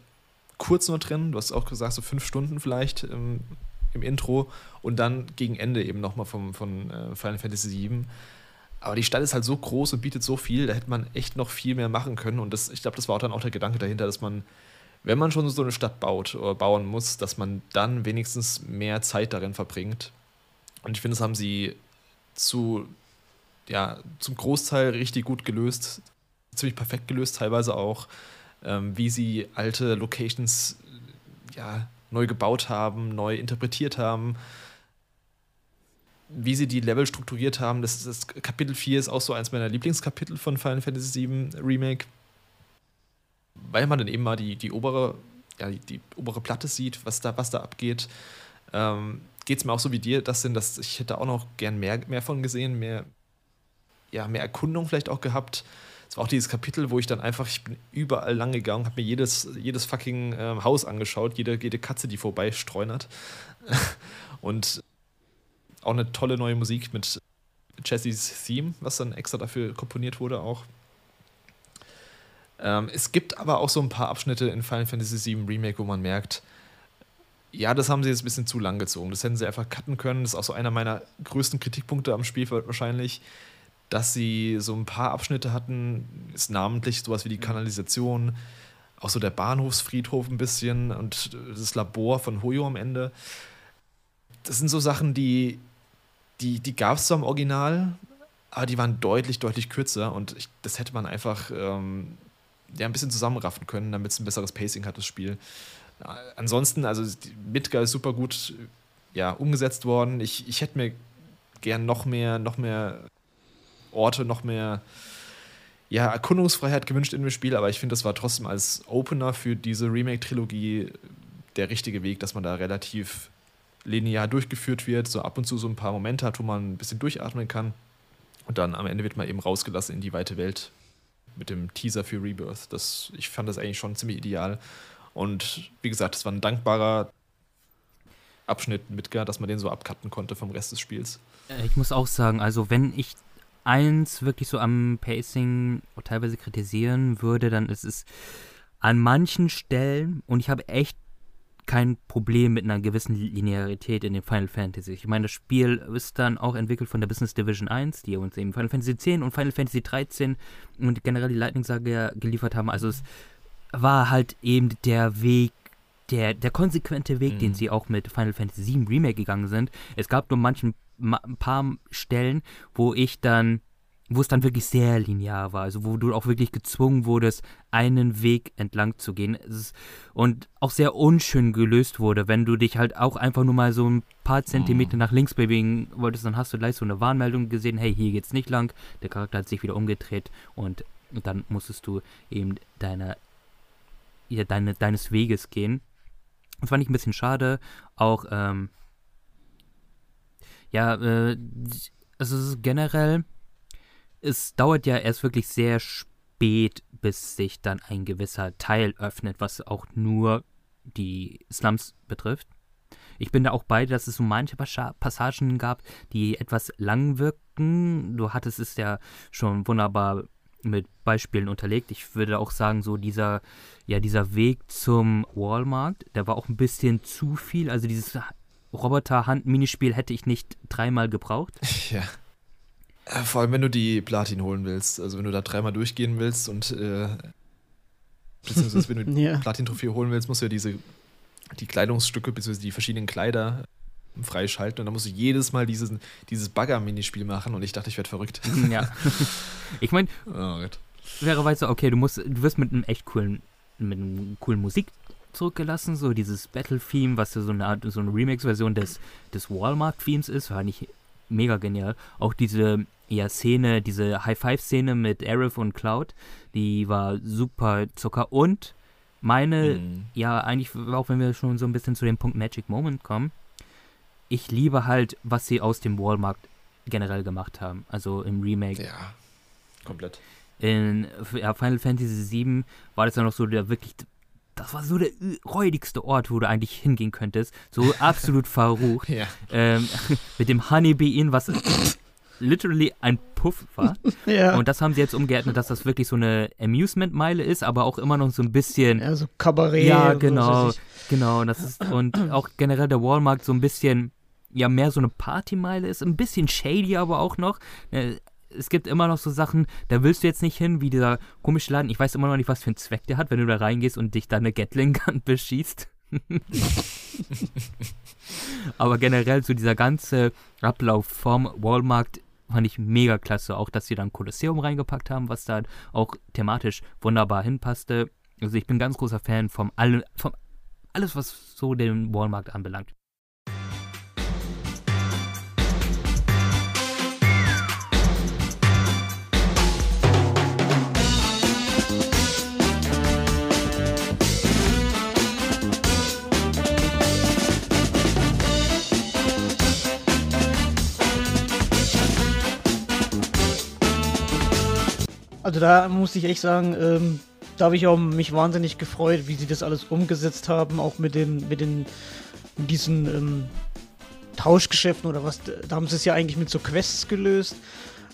kurz 0.57 0.87
nur 0.87 0.99
drin, 0.99 1.31
du 1.31 1.37
hast 1.37 1.51
auch 1.51 1.65
gesagt, 1.65 1.93
so 1.93 2.01
fünf 2.01 2.25
Stunden 2.25 2.59
vielleicht 2.59 3.03
im, 3.03 3.41
im 3.93 4.03
Intro 4.03 4.49
und 4.81 4.97
dann 4.97 5.25
gegen 5.35 5.55
Ende 5.55 5.83
eben 5.83 5.99
nochmal 5.99 6.25
von 6.25 6.53
äh, 6.53 7.15
Final 7.15 7.39
Fantasy 7.39 7.71
VII. 7.71 8.05
Aber 8.81 8.95
die 8.95 9.03
Stadt 9.03 9.21
ist 9.21 9.35
halt 9.35 9.45
so 9.45 9.55
groß 9.55 9.93
und 9.93 10.01
bietet 10.01 10.23
so 10.23 10.35
viel, 10.35 10.65
da 10.65 10.73
hätte 10.73 10.89
man 10.89 11.07
echt 11.13 11.37
noch 11.37 11.49
viel 11.49 11.75
mehr 11.75 11.87
machen 11.87 12.15
können. 12.15 12.39
Und 12.39 12.51
das, 12.51 12.69
ich 12.69 12.81
glaube, 12.81 12.97
das 12.97 13.07
war 13.07 13.15
auch 13.15 13.19
dann 13.19 13.31
auch 13.31 13.39
der 13.39 13.51
Gedanke 13.51 13.77
dahinter, 13.77 14.07
dass 14.07 14.21
man, 14.21 14.43
wenn 15.03 15.19
man 15.19 15.31
schon 15.31 15.47
so 15.49 15.61
eine 15.61 15.71
Stadt 15.71 15.99
baut 15.99 16.33
oder 16.33 16.55
bauen 16.55 16.85
muss, 16.85 17.17
dass 17.17 17.37
man 17.37 17.61
dann 17.73 18.05
wenigstens 18.05 18.63
mehr 18.63 19.03
Zeit 19.03 19.33
darin 19.33 19.53
verbringt. 19.53 20.11
Und 20.81 20.97
ich 20.97 21.01
finde, 21.01 21.13
das 21.13 21.21
haben 21.21 21.35
sie 21.35 21.75
zu, 22.33 22.87
ja, 23.67 23.99
zum 24.17 24.35
Großteil 24.35 24.89
richtig 24.89 25.25
gut 25.25 25.45
gelöst, 25.45 26.01
ziemlich 26.55 26.75
perfekt 26.75 27.07
gelöst, 27.07 27.35
teilweise 27.35 27.75
auch, 27.75 28.07
ähm, 28.63 28.97
wie 28.97 29.11
sie 29.11 29.47
alte 29.53 29.93
Locations 29.93 30.79
ja, 31.55 31.87
neu 32.09 32.25
gebaut 32.25 32.67
haben, 32.69 33.13
neu 33.13 33.35
interpretiert 33.35 33.99
haben 33.99 34.35
wie 36.33 36.55
sie 36.55 36.67
die 36.67 36.79
Level 36.79 37.05
strukturiert 37.05 37.59
haben. 37.59 37.81
Das, 37.81 38.03
das 38.03 38.27
Kapitel 38.27 38.75
4 38.75 38.99
ist 38.99 39.09
auch 39.09 39.21
so 39.21 39.33
eins 39.33 39.51
meiner 39.51 39.69
Lieblingskapitel 39.69 40.37
von 40.37 40.57
Final 40.57 40.81
Fantasy 40.81 41.27
VII 41.27 41.49
Remake. 41.61 42.05
Weil 43.55 43.87
man 43.87 43.99
dann 43.99 44.07
eben 44.07 44.23
mal 44.23 44.35
die, 44.35 44.55
die 44.55 44.71
obere, 44.71 45.15
ja, 45.59 45.69
die, 45.69 45.79
die 45.79 46.01
obere 46.15 46.41
Platte 46.41 46.67
sieht, 46.67 47.05
was 47.05 47.19
da, 47.21 47.37
was 47.37 47.49
da 47.49 47.59
abgeht. 47.59 48.07
Ähm, 48.73 49.21
Geht 49.45 49.57
es 49.57 49.65
mir 49.65 49.73
auch 49.73 49.79
so 49.79 49.91
wie 49.91 49.99
dir, 49.99 50.21
das 50.21 50.43
sind, 50.43 50.53
dass 50.53 50.77
ich 50.77 50.99
hätte 50.99 51.17
auch 51.17 51.25
noch 51.25 51.47
gern 51.57 51.79
mehr, 51.79 51.99
mehr 52.07 52.21
von 52.21 52.43
gesehen, 52.43 52.77
mehr, 52.77 53.05
ja, 54.11 54.27
mehr 54.27 54.41
Erkundung 54.41 54.87
vielleicht 54.87 55.09
auch 55.09 55.19
gehabt. 55.19 55.65
Es 56.07 56.17
war 56.17 56.25
auch 56.25 56.27
dieses 56.27 56.47
Kapitel, 56.47 56.91
wo 56.91 56.99
ich 56.99 57.07
dann 57.07 57.21
einfach, 57.21 57.47
ich 57.47 57.63
bin 57.63 57.77
überall 57.91 58.35
lang 58.35 58.51
gegangen, 58.51 58.85
habe 58.85 59.01
mir 59.01 59.07
jedes, 59.07 59.47
jedes 59.57 59.85
fucking 59.85 60.35
ähm, 60.37 60.63
Haus 60.63 60.85
angeschaut, 60.85 61.37
jede, 61.37 61.57
jede 61.61 61.79
Katze, 61.79 62.07
die 62.07 62.17
vorbeistreunert. 62.17 63.07
Und 64.41 64.83
auch 65.81 65.91
eine 65.91 66.11
tolle 66.11 66.37
neue 66.37 66.55
Musik 66.55 66.93
mit 66.93 67.21
Jessys 67.83 68.45
Theme, 68.45 68.73
was 68.79 68.97
dann 68.97 69.13
extra 69.13 69.37
dafür 69.37 69.73
komponiert 69.73 70.19
wurde 70.19 70.39
auch. 70.39 70.65
Ähm, 72.59 72.89
es 72.93 73.11
gibt 73.11 73.37
aber 73.39 73.59
auch 73.59 73.69
so 73.69 73.81
ein 73.81 73.89
paar 73.89 74.09
Abschnitte 74.09 74.47
in 74.47 74.61
Final 74.63 74.85
Fantasy 74.85 75.35
VII 75.35 75.45
Remake, 75.47 75.79
wo 75.79 75.83
man 75.83 76.01
merkt, 76.01 76.43
ja, 77.51 77.73
das 77.73 77.89
haben 77.89 78.03
sie 78.03 78.09
jetzt 78.09 78.21
ein 78.21 78.25
bisschen 78.25 78.47
zu 78.47 78.59
lang 78.59 78.79
gezogen. 78.79 79.09
Das 79.09 79.23
hätten 79.23 79.35
sie 79.35 79.45
einfach 79.45 79.67
cutten 79.67 79.97
können. 79.97 80.23
Das 80.23 80.33
ist 80.33 80.39
auch 80.39 80.43
so 80.43 80.53
einer 80.53 80.71
meiner 80.71 81.01
größten 81.23 81.59
Kritikpunkte 81.59 82.13
am 82.13 82.23
Spiel 82.23 82.49
wahrscheinlich, 82.49 83.21
dass 83.89 84.13
sie 84.13 84.57
so 84.59 84.73
ein 84.73 84.85
paar 84.85 85.11
Abschnitte 85.11 85.51
hatten, 85.51 86.31
ist 86.33 86.49
namentlich 86.49 87.03
sowas 87.03 87.25
wie 87.25 87.29
die 87.29 87.39
Kanalisation, 87.39 88.37
auch 88.99 89.09
so 89.09 89.19
der 89.19 89.31
Bahnhofsfriedhof 89.31 90.29
ein 90.29 90.37
bisschen 90.37 90.91
und 90.91 91.31
das 91.49 91.75
Labor 91.75 92.19
von 92.19 92.41
Hoyo 92.41 92.65
am 92.65 92.77
Ende. 92.77 93.11
Das 94.43 94.59
sind 94.59 94.69
so 94.69 94.79
Sachen, 94.79 95.13
die, 95.13 95.59
die, 96.41 96.59
die 96.59 96.75
gab 96.75 96.97
es 96.97 97.07
zwar 97.07 97.17
im 97.17 97.23
Original, 97.23 97.93
aber 98.49 98.65
die 98.65 98.77
waren 98.77 98.99
deutlich, 98.99 99.39
deutlich 99.39 99.69
kürzer 99.69 100.13
und 100.13 100.35
ich, 100.37 100.49
das 100.61 100.79
hätte 100.79 100.93
man 100.93 101.05
einfach 101.05 101.51
ähm, 101.51 102.17
ja, 102.77 102.85
ein 102.85 102.91
bisschen 102.91 103.11
zusammenraffen 103.11 103.67
können, 103.67 103.91
damit 103.91 104.11
es 104.11 104.19
ein 104.19 104.25
besseres 104.25 104.51
Pacing 104.51 104.85
hat, 104.85 104.97
das 104.97 105.05
Spiel. 105.05 105.37
Ansonsten, 106.35 106.85
also 106.85 107.03
Midgar 107.51 107.83
ist 107.83 107.91
super 107.91 108.13
gut 108.13 108.53
ja, 109.13 109.31
umgesetzt 109.31 109.85
worden. 109.85 110.19
Ich, 110.19 110.47
ich 110.47 110.61
hätte 110.61 110.77
mir 110.77 110.93
gern 111.61 111.85
noch 111.85 112.05
mehr, 112.05 112.39
noch 112.39 112.57
mehr 112.57 112.99
Orte, 113.91 114.25
noch 114.25 114.43
mehr 114.43 114.81
ja, 115.89 116.07
Erkundungsfreiheit 116.07 116.87
gewünscht 116.87 117.13
in 117.13 117.21
dem 117.21 117.29
Spiel, 117.29 117.55
aber 117.55 117.69
ich 117.69 117.79
finde, 117.79 117.93
das 117.93 118.05
war 118.05 118.15
trotzdem 118.15 118.47
als 118.47 118.83
Opener 118.87 119.33
für 119.33 119.55
diese 119.55 119.87
Remake-Trilogie 119.87 120.91
der 121.57 121.69
richtige 121.69 122.01
Weg, 122.01 122.19
dass 122.19 122.33
man 122.33 122.43
da 122.43 122.55
relativ 122.55 123.29
linear 123.83 124.27
durchgeführt 124.27 124.87
wird, 124.87 125.07
so 125.07 125.21
ab 125.21 125.37
und 125.37 125.45
zu 125.45 125.57
so 125.57 125.67
ein 125.67 125.75
paar 125.75 125.91
Momente 125.91 126.25
hat, 126.25 126.39
wo 126.39 126.43
man 126.43 126.73
ein 126.73 126.77
bisschen 126.77 126.99
durchatmen 126.99 127.47
kann. 127.47 127.73
Und 128.47 128.57
dann 128.57 128.75
am 128.75 128.85
Ende 128.85 129.03
wird 129.03 129.17
man 129.17 129.27
eben 129.27 129.39
rausgelassen 129.39 129.95
in 129.95 130.01
die 130.01 130.13
weite 130.13 130.37
Welt 130.37 130.71
mit 131.35 131.49
dem 131.49 131.73
Teaser 131.73 132.03
für 132.03 132.21
Rebirth. 132.21 132.71
Das, 132.71 133.11
ich 133.15 133.29
fand 133.29 133.47
das 133.47 133.57
eigentlich 133.57 133.79
schon 133.79 133.95
ziemlich 133.95 134.17
ideal. 134.17 134.59
Und 135.13 135.71
wie 135.81 135.89
gesagt, 135.89 136.15
es 136.15 136.25
war 136.25 136.31
ein 136.31 136.41
dankbarer 136.41 137.11
Abschnitt 138.47 138.89
mit, 138.89 139.13
dass 139.13 139.39
man 139.39 139.47
den 139.47 139.59
so 139.59 139.69
abcutten 139.69 140.09
konnte 140.09 140.35
vom 140.35 140.51
Rest 140.51 140.71
des 140.71 140.79
Spiels. 140.79 141.19
Äh, 141.47 141.65
ich 141.65 141.75
muss 141.75 141.91
auch 141.91 142.07
sagen, 142.07 142.41
also 142.41 142.69
wenn 142.69 142.93
ich 142.97 143.15
eins 143.63 144.23
wirklich 144.23 144.49
so 144.49 144.59
am 144.59 144.97
Pacing 144.99 145.81
teilweise 146.03 146.37
kritisieren 146.37 147.21
würde, 147.21 147.49
dann 147.49 147.69
ist 147.69 147.85
es 147.85 148.05
an 148.79 148.97
manchen 148.97 149.49
Stellen, 149.49 150.23
und 150.25 150.39
ich 150.39 150.49
habe 150.49 150.67
echt 150.67 150.97
kein 151.65 151.97
Problem 152.07 152.53
mit 152.53 152.63
einer 152.63 152.79
gewissen 152.79 153.15
Linearität 153.15 154.03
in 154.03 154.13
den 154.13 154.23
Final 154.23 154.47
Fantasy. 154.47 154.93
Ich 154.93 155.07
meine, 155.07 155.23
das 155.23 155.31
Spiel 155.31 155.77
ist 155.93 156.19
dann 156.19 156.37
auch 156.37 156.55
entwickelt 156.55 156.89
von 156.89 157.01
der 157.01 157.07
Business 157.07 157.33
Division 157.33 157.67
1, 157.67 158.03
die 158.03 158.17
uns 158.17 158.37
eben 158.37 158.53
Final 158.53 158.69
Fantasy 158.69 158.97
10 158.97 159.23
und 159.23 159.33
Final 159.33 159.51
Fantasy 159.51 159.81
13 159.81 160.35
und 160.79 161.03
generell 161.03 161.29
die 161.29 161.35
Lightning 161.35 161.63
Saga 161.63 162.11
geliefert 162.15 162.55
haben. 162.55 162.69
Also 162.69 162.89
es 162.89 163.03
war 163.71 164.09
halt 164.09 164.35
eben 164.41 164.69
der 164.85 165.21
Weg, 165.21 165.53
der, 166.09 166.33
der 166.33 166.51
konsequente 166.51 167.19
Weg, 167.19 167.35
mhm. 167.35 167.39
den 167.39 167.53
sie 167.53 167.69
auch 167.69 167.89
mit 167.89 168.11
Final 168.11 168.33
Fantasy 168.33 168.63
7 168.63 168.87
Remake 168.87 169.15
gegangen 169.15 169.47
sind. 169.47 169.71
Es 169.95 170.09
gab 170.09 170.29
nur 170.29 170.37
manchen, 170.37 170.73
ein 170.99 171.37
paar 171.37 171.65
Stellen, 171.89 172.41
wo 172.75 172.93
ich 172.93 173.19
dann 173.19 173.61
wo 174.13 174.21
es 174.21 174.27
dann 174.27 174.43
wirklich 174.43 174.65
sehr 174.65 174.99
linear 174.99 175.53
war, 175.53 175.63
also 175.63 175.85
wo 175.85 175.97
du 175.97 176.13
auch 176.13 176.25
wirklich 176.25 176.51
gezwungen 176.51 177.05
wurdest, 177.05 177.43
einen 177.71 178.21
Weg 178.21 178.51
entlang 178.57 178.97
zu 178.97 179.13
gehen. 179.13 179.37
und 180.13 180.49
auch 180.59 180.71
sehr 180.71 180.95
unschön 180.95 181.53
gelöst 181.53 181.99
wurde, 181.99 182.27
wenn 182.27 182.45
du 182.45 182.57
dich 182.57 182.77
halt 182.77 182.97
auch 182.97 183.15
einfach 183.15 183.43
nur 183.43 183.53
mal 183.53 183.71
so 183.71 183.89
ein 183.89 184.03
paar 184.23 184.43
Zentimeter 184.43 184.97
mhm. 184.97 184.99
nach 184.99 185.11
links 185.11 185.33
bewegen 185.33 185.87
wolltest, 185.95 186.25
dann 186.25 186.35
hast 186.35 186.51
du 186.53 186.57
gleich 186.57 186.75
so 186.75 186.85
eine 186.85 186.99
Warnmeldung 186.99 187.47
gesehen, 187.49 187.77
hey, 187.77 187.93
hier 187.93 188.11
geht's 188.11 188.33
nicht 188.33 188.49
lang, 188.49 188.73
der 189.01 189.09
Charakter 189.09 189.39
hat 189.39 189.49
sich 189.49 189.63
wieder 189.63 189.75
umgedreht 189.75 190.29
und 190.55 190.83
dann 191.23 191.45
musstest 191.49 191.87
du 191.87 192.01
eben 192.29 192.55
deine 192.79 193.15
ja, 194.31 194.45
deine, 194.45 194.73
deines 194.73 195.11
Weges 195.11 195.49
gehen. 195.49 195.81
Das 196.61 196.69
fand 196.69 196.81
ich 196.81 196.89
ein 196.89 196.93
bisschen 196.93 197.13
schade. 197.13 197.59
Auch, 197.95 198.25
ähm, 198.31 198.69
ja, 200.71 200.95
äh, 200.95 201.37
also 202.17 202.55
generell, 202.61 203.25
es 204.21 204.55
dauert 204.55 204.85
ja 204.85 204.97
erst 204.97 205.23
wirklich 205.23 205.47
sehr 205.47 205.79
spät, 205.79 206.83
bis 207.01 207.35
sich 207.35 207.61
dann 207.61 207.81
ein 207.87 208.05
gewisser 208.05 208.57
Teil 208.57 208.93
öffnet, 208.97 209.37
was 209.39 209.61
auch 209.61 209.85
nur 209.93 210.43
die 210.83 211.39
Slums 211.51 211.95
betrifft. 212.07 212.47
Ich 213.19 213.31
bin 213.31 213.43
da 213.43 213.51
auch 213.51 213.63
bei, 213.63 213.85
dass 213.85 214.07
es 214.07 214.15
so 214.15 214.23
manche 214.23 214.55
Passagen 214.55 215.57
gab, 215.57 215.83
die 216.11 216.39
etwas 216.39 216.71
lang 216.77 217.19
wirkten. 217.19 218.17
Du 218.17 218.31
hattest 218.33 218.59
es 218.59 218.77
ja 218.77 218.97
schon 219.29 219.67
wunderbar 219.67 220.23
mit 220.63 220.87
Beispielen 221.03 221.47
unterlegt. 221.47 221.91
Ich 221.91 222.15
würde 222.15 222.39
auch 222.39 222.51
sagen, 222.51 222.81
so 222.81 222.97
dieser, 222.97 223.41
ja, 223.85 223.99
dieser 223.99 224.33
Weg 224.33 224.71
zum 224.71 225.25
Walmart, 225.33 226.03
der 226.15 226.27
war 226.27 226.35
auch 226.35 226.49
ein 226.49 226.57
bisschen 226.57 227.03
zu 227.03 227.35
viel. 227.35 227.69
Also 227.69 227.87
dieses 227.87 228.17
Roboter-Hand-Minispiel 228.73 229.93
hätte 229.93 230.13
ich 230.13 230.25
nicht 230.25 230.57
dreimal 230.69 231.09
gebraucht. 231.09 231.59
Ja. 231.91 232.03
Äh, 233.05 233.23
vor 233.23 233.41
allem, 233.41 233.51
wenn 233.51 233.61
du 233.61 233.69
die 233.69 234.01
Platin 234.01 234.41
holen 234.41 234.65
willst. 234.65 234.99
Also 234.99 235.17
wenn 235.17 235.25
du 235.25 235.31
da 235.31 235.41
dreimal 235.41 235.73
durchgehen 235.73 236.19
willst 236.19 236.49
und 236.49 236.71
äh, 236.71 237.07
beziehungsweise 238.45 238.89
wenn 238.89 238.97
du 238.97 239.05
die 239.13 239.21
ja. 239.21 239.37
Platin-Trophäe 239.39 239.93
holen 239.93 240.11
willst, 240.11 240.27
musst 240.27 240.41
du 240.41 240.45
ja 240.45 240.49
diese 240.49 240.75
die 241.59 241.65
Kleidungsstücke 241.65 242.31
beziehungsweise 242.31 242.61
die 242.61 242.71
verschiedenen 242.71 243.07
Kleider 243.07 243.65
freischalten 244.21 244.81
und 244.81 244.85
dann 244.85 244.93
musst 244.93 245.05
du 245.05 245.09
jedes 245.09 245.53
Mal 245.53 245.65
dieses, 245.65 245.91
dieses 246.29 246.49
Bagger-Minispiel 246.49 247.25
machen 247.25 247.55
und 247.55 247.63
ich 247.63 247.71
dachte, 247.71 247.89
ich 247.89 247.97
werde 247.97 248.09
verrückt. 248.09 248.41
Ja. 248.69 248.89
ich 249.79 249.91
meine, 249.91 250.07
oh 250.27 250.59
wäre 251.21 251.45
weit 251.45 251.59
so, 251.59 251.69
okay, 251.69 251.89
du 251.89 251.97
musst, 251.97 252.17
du 252.17 252.41
wirst 252.41 252.57
mit 252.57 252.71
einem 252.71 252.83
echt 252.83 253.05
coolen, 253.05 253.41
mit 253.77 253.97
einem 253.97 254.37
coolen 254.39 254.61
Musik 254.61 254.87
zurückgelassen, 255.33 255.95
so 255.95 256.13
dieses 256.13 256.47
Battle-Theme, 256.47 257.15
was 257.15 257.33
ja 257.35 257.41
so 257.41 257.51
eine 257.51 257.65
Art, 257.65 257.83
so 257.85 258.01
eine 258.01 258.13
Remix-Version 258.13 258.75
des, 258.75 258.99
des 259.33 259.49
Walmart-Themes 259.49 260.27
ist, 260.29 260.51
war 260.51 260.63
nicht 260.63 260.89
mega 261.31 261.57
genial. 261.57 261.95
Auch 262.19 262.33
diese 262.33 262.85
ja, 263.07 263.27
Szene, 263.29 263.81
diese 263.81 264.25
High-Five-Szene 264.25 264.95
mit 264.95 265.27
Arif 265.27 265.57
und 265.57 265.73
Cloud, 265.73 266.13
die 266.53 266.87
war 266.87 267.17
super 267.23 267.87
Zucker 267.95 268.31
und 268.31 268.73
meine, 269.21 269.75
mhm. 269.75 270.05
ja, 270.13 270.39
eigentlich, 270.39 270.75
auch 270.75 271.09
wenn 271.09 271.19
wir 271.19 271.33
schon 271.33 271.57
so 271.57 271.65
ein 271.65 271.73
bisschen 271.73 271.95
zu 271.95 272.05
dem 272.05 272.17
Punkt 272.17 272.35
Magic 272.35 272.69
Moment 272.69 273.03
kommen, 273.03 273.31
ich 274.29 274.49
liebe 274.49 274.85
halt, 274.85 275.17
was 275.23 275.45
sie 275.45 275.61
aus 275.61 275.79
dem 275.79 275.99
Walmart 275.99 276.37
generell 276.85 277.23
gemacht 277.23 277.61
haben. 277.61 277.85
Also 277.89 278.23
im 278.23 278.41
Remake. 278.41 278.83
Ja, 278.83 279.13
komplett. 279.85 280.19
In 280.59 281.07
ja, 281.33 281.53
Final 281.53 281.79
Fantasy 281.79 282.45
VII 282.45 282.63
war 282.95 283.05
das 283.05 283.15
ja 283.15 283.23
noch 283.23 283.33
so 283.33 283.45
der 283.45 283.67
wirklich. 283.67 283.93
Das 284.55 284.73
war 284.73 284.83
so 284.83 284.97
der 284.97 285.09
räudigste 285.45 286.03
Ort, 286.03 286.29
wo 286.29 286.39
du 286.39 286.47
eigentlich 286.47 286.71
hingehen 286.73 287.11
könntest. 287.11 287.53
So 287.71 287.93
absolut 287.99 288.47
verrucht. 288.47 289.09
Ja. 289.09 289.27
Ähm, 289.51 289.87
mit 290.37 290.49
dem 290.49 290.69
Honeybee 290.69 291.17
Inn, 291.19 291.31
was 291.31 291.51
literally 292.39 292.93
ein 293.01 293.19
Puff 293.35 293.65
war. 293.75 293.95
Ja. 294.25 294.55
Und 294.55 294.67
das 294.67 294.81
haben 294.81 294.93
sie 294.93 295.01
jetzt 295.01 295.15
umgeordnet, 295.15 295.57
dass 295.57 295.67
das 295.67 295.85
wirklich 295.85 296.07
so 296.07 296.15
eine 296.15 296.49
Amusement-Meile 296.59 297.43
ist, 297.43 297.63
aber 297.63 297.85
auch 297.85 297.97
immer 297.97 298.17
noch 298.17 298.29
so 298.29 298.43
ein 298.43 298.51
bisschen. 298.51 298.99
Ja, 298.99 299.15
so 299.15 299.25
Kabarett. 299.37 299.83
Ja, 299.85 300.13
genau. 300.13 300.69
So, 300.69 300.77
genau. 301.09 301.43
Das 301.43 301.59
ist, 301.61 301.83
und 301.85 302.31
auch 302.31 302.49
generell 302.57 302.87
der 302.87 303.01
Walmart 303.01 303.43
so 303.43 303.51
ein 303.51 303.61
bisschen 303.61 304.11
ja 304.53 304.69
mehr 304.69 304.91
so 304.91 304.99
eine 304.99 305.09
Partymeile 305.09 305.87
ist, 305.87 306.03
ein 306.03 306.15
bisschen 306.15 306.47
shady 306.47 306.97
aber 306.97 307.19
auch 307.19 307.37
noch. 307.37 307.59
Es 308.57 308.69
gibt 308.69 308.87
immer 308.87 309.07
noch 309.07 309.17
so 309.17 309.29
Sachen, 309.29 309.67
da 309.87 310.03
willst 310.03 310.23
du 310.23 310.27
jetzt 310.27 310.41
nicht 310.41 310.57
hin, 310.57 310.81
wie 310.81 310.89
dieser 310.89 311.19
komische 311.41 311.73
Laden. 311.73 311.89
Ich 311.89 311.99
weiß 311.99 312.15
immer 312.15 312.27
noch 312.27 312.37
nicht, 312.37 312.49
was 312.49 312.63
für 312.63 312.67
einen 312.67 312.77
Zweck 312.77 313.05
der 313.07 313.17
hat, 313.17 313.31
wenn 313.31 313.39
du 313.39 313.45
da 313.45 313.57
reingehst 313.57 313.97
und 313.97 314.15
dich 314.15 314.27
da 314.27 314.37
eine 314.37 314.53
Gatling-Gun 314.53 315.21
beschießt. 315.25 315.89
aber 318.77 318.97
generell 318.97 319.43
so 319.43 319.53
dieser 319.53 319.75
ganze 319.75 320.33
Ablauf 320.61 321.05
vom 321.05 321.49
Walmart 321.57 322.19
fand 322.49 322.67
ich 322.67 322.77
mega 322.77 323.17
klasse. 323.17 323.55
Auch, 323.55 323.69
dass 323.69 323.87
sie 323.87 323.95
dann 323.95 324.11
Kolosseum 324.11 324.59
reingepackt 324.59 325.09
haben, 325.09 325.29
was 325.29 325.45
da 325.45 325.61
auch 325.93 326.15
thematisch 326.33 326.81
wunderbar 326.99 327.43
hinpasste. 327.43 328.09
Also 328.41 328.57
ich 328.57 328.67
bin 328.67 328.79
ganz 328.79 328.97
großer 328.97 329.19
Fan 329.19 329.49
vom, 329.49 329.71
alle, 329.75 330.03
vom 330.15 330.33
alles, 330.93 331.15
was 331.15 331.55
so 331.55 331.75
den 331.75 332.13
Walmart 332.13 332.53
anbelangt. 332.53 332.91
Also 355.51 355.59
da 355.59 355.89
muss 355.89 356.15
ich 356.15 356.23
echt 356.23 356.39
sagen, 356.39 356.77
ähm, 356.79 357.19
da 357.57 357.65
habe 357.65 357.75
ich 357.75 357.85
auch 357.85 357.97
mich 357.97 358.31
wahnsinnig 358.31 358.77
gefreut, 358.77 359.23
wie 359.25 359.35
sie 359.35 359.47
das 359.47 359.63
alles 359.63 359.83
umgesetzt 359.83 360.47
haben, 360.47 360.79
auch 360.79 360.97
mit 360.97 361.13
den, 361.13 361.49
mit 361.49 361.59
den, 361.59 361.85
mit 362.55 362.71
diesen 362.71 363.05
ähm, 363.05 363.43
Tauschgeschäften 364.37 365.09
oder 365.09 365.25
was. 365.25 365.41
Da 365.67 365.75
haben 365.75 365.87
sie 365.87 365.97
es 365.97 366.05
ja 366.05 366.13
eigentlich 366.13 366.37
mit 366.37 366.49
so 366.49 366.57
Quests 366.59 367.09
gelöst. 367.09 367.57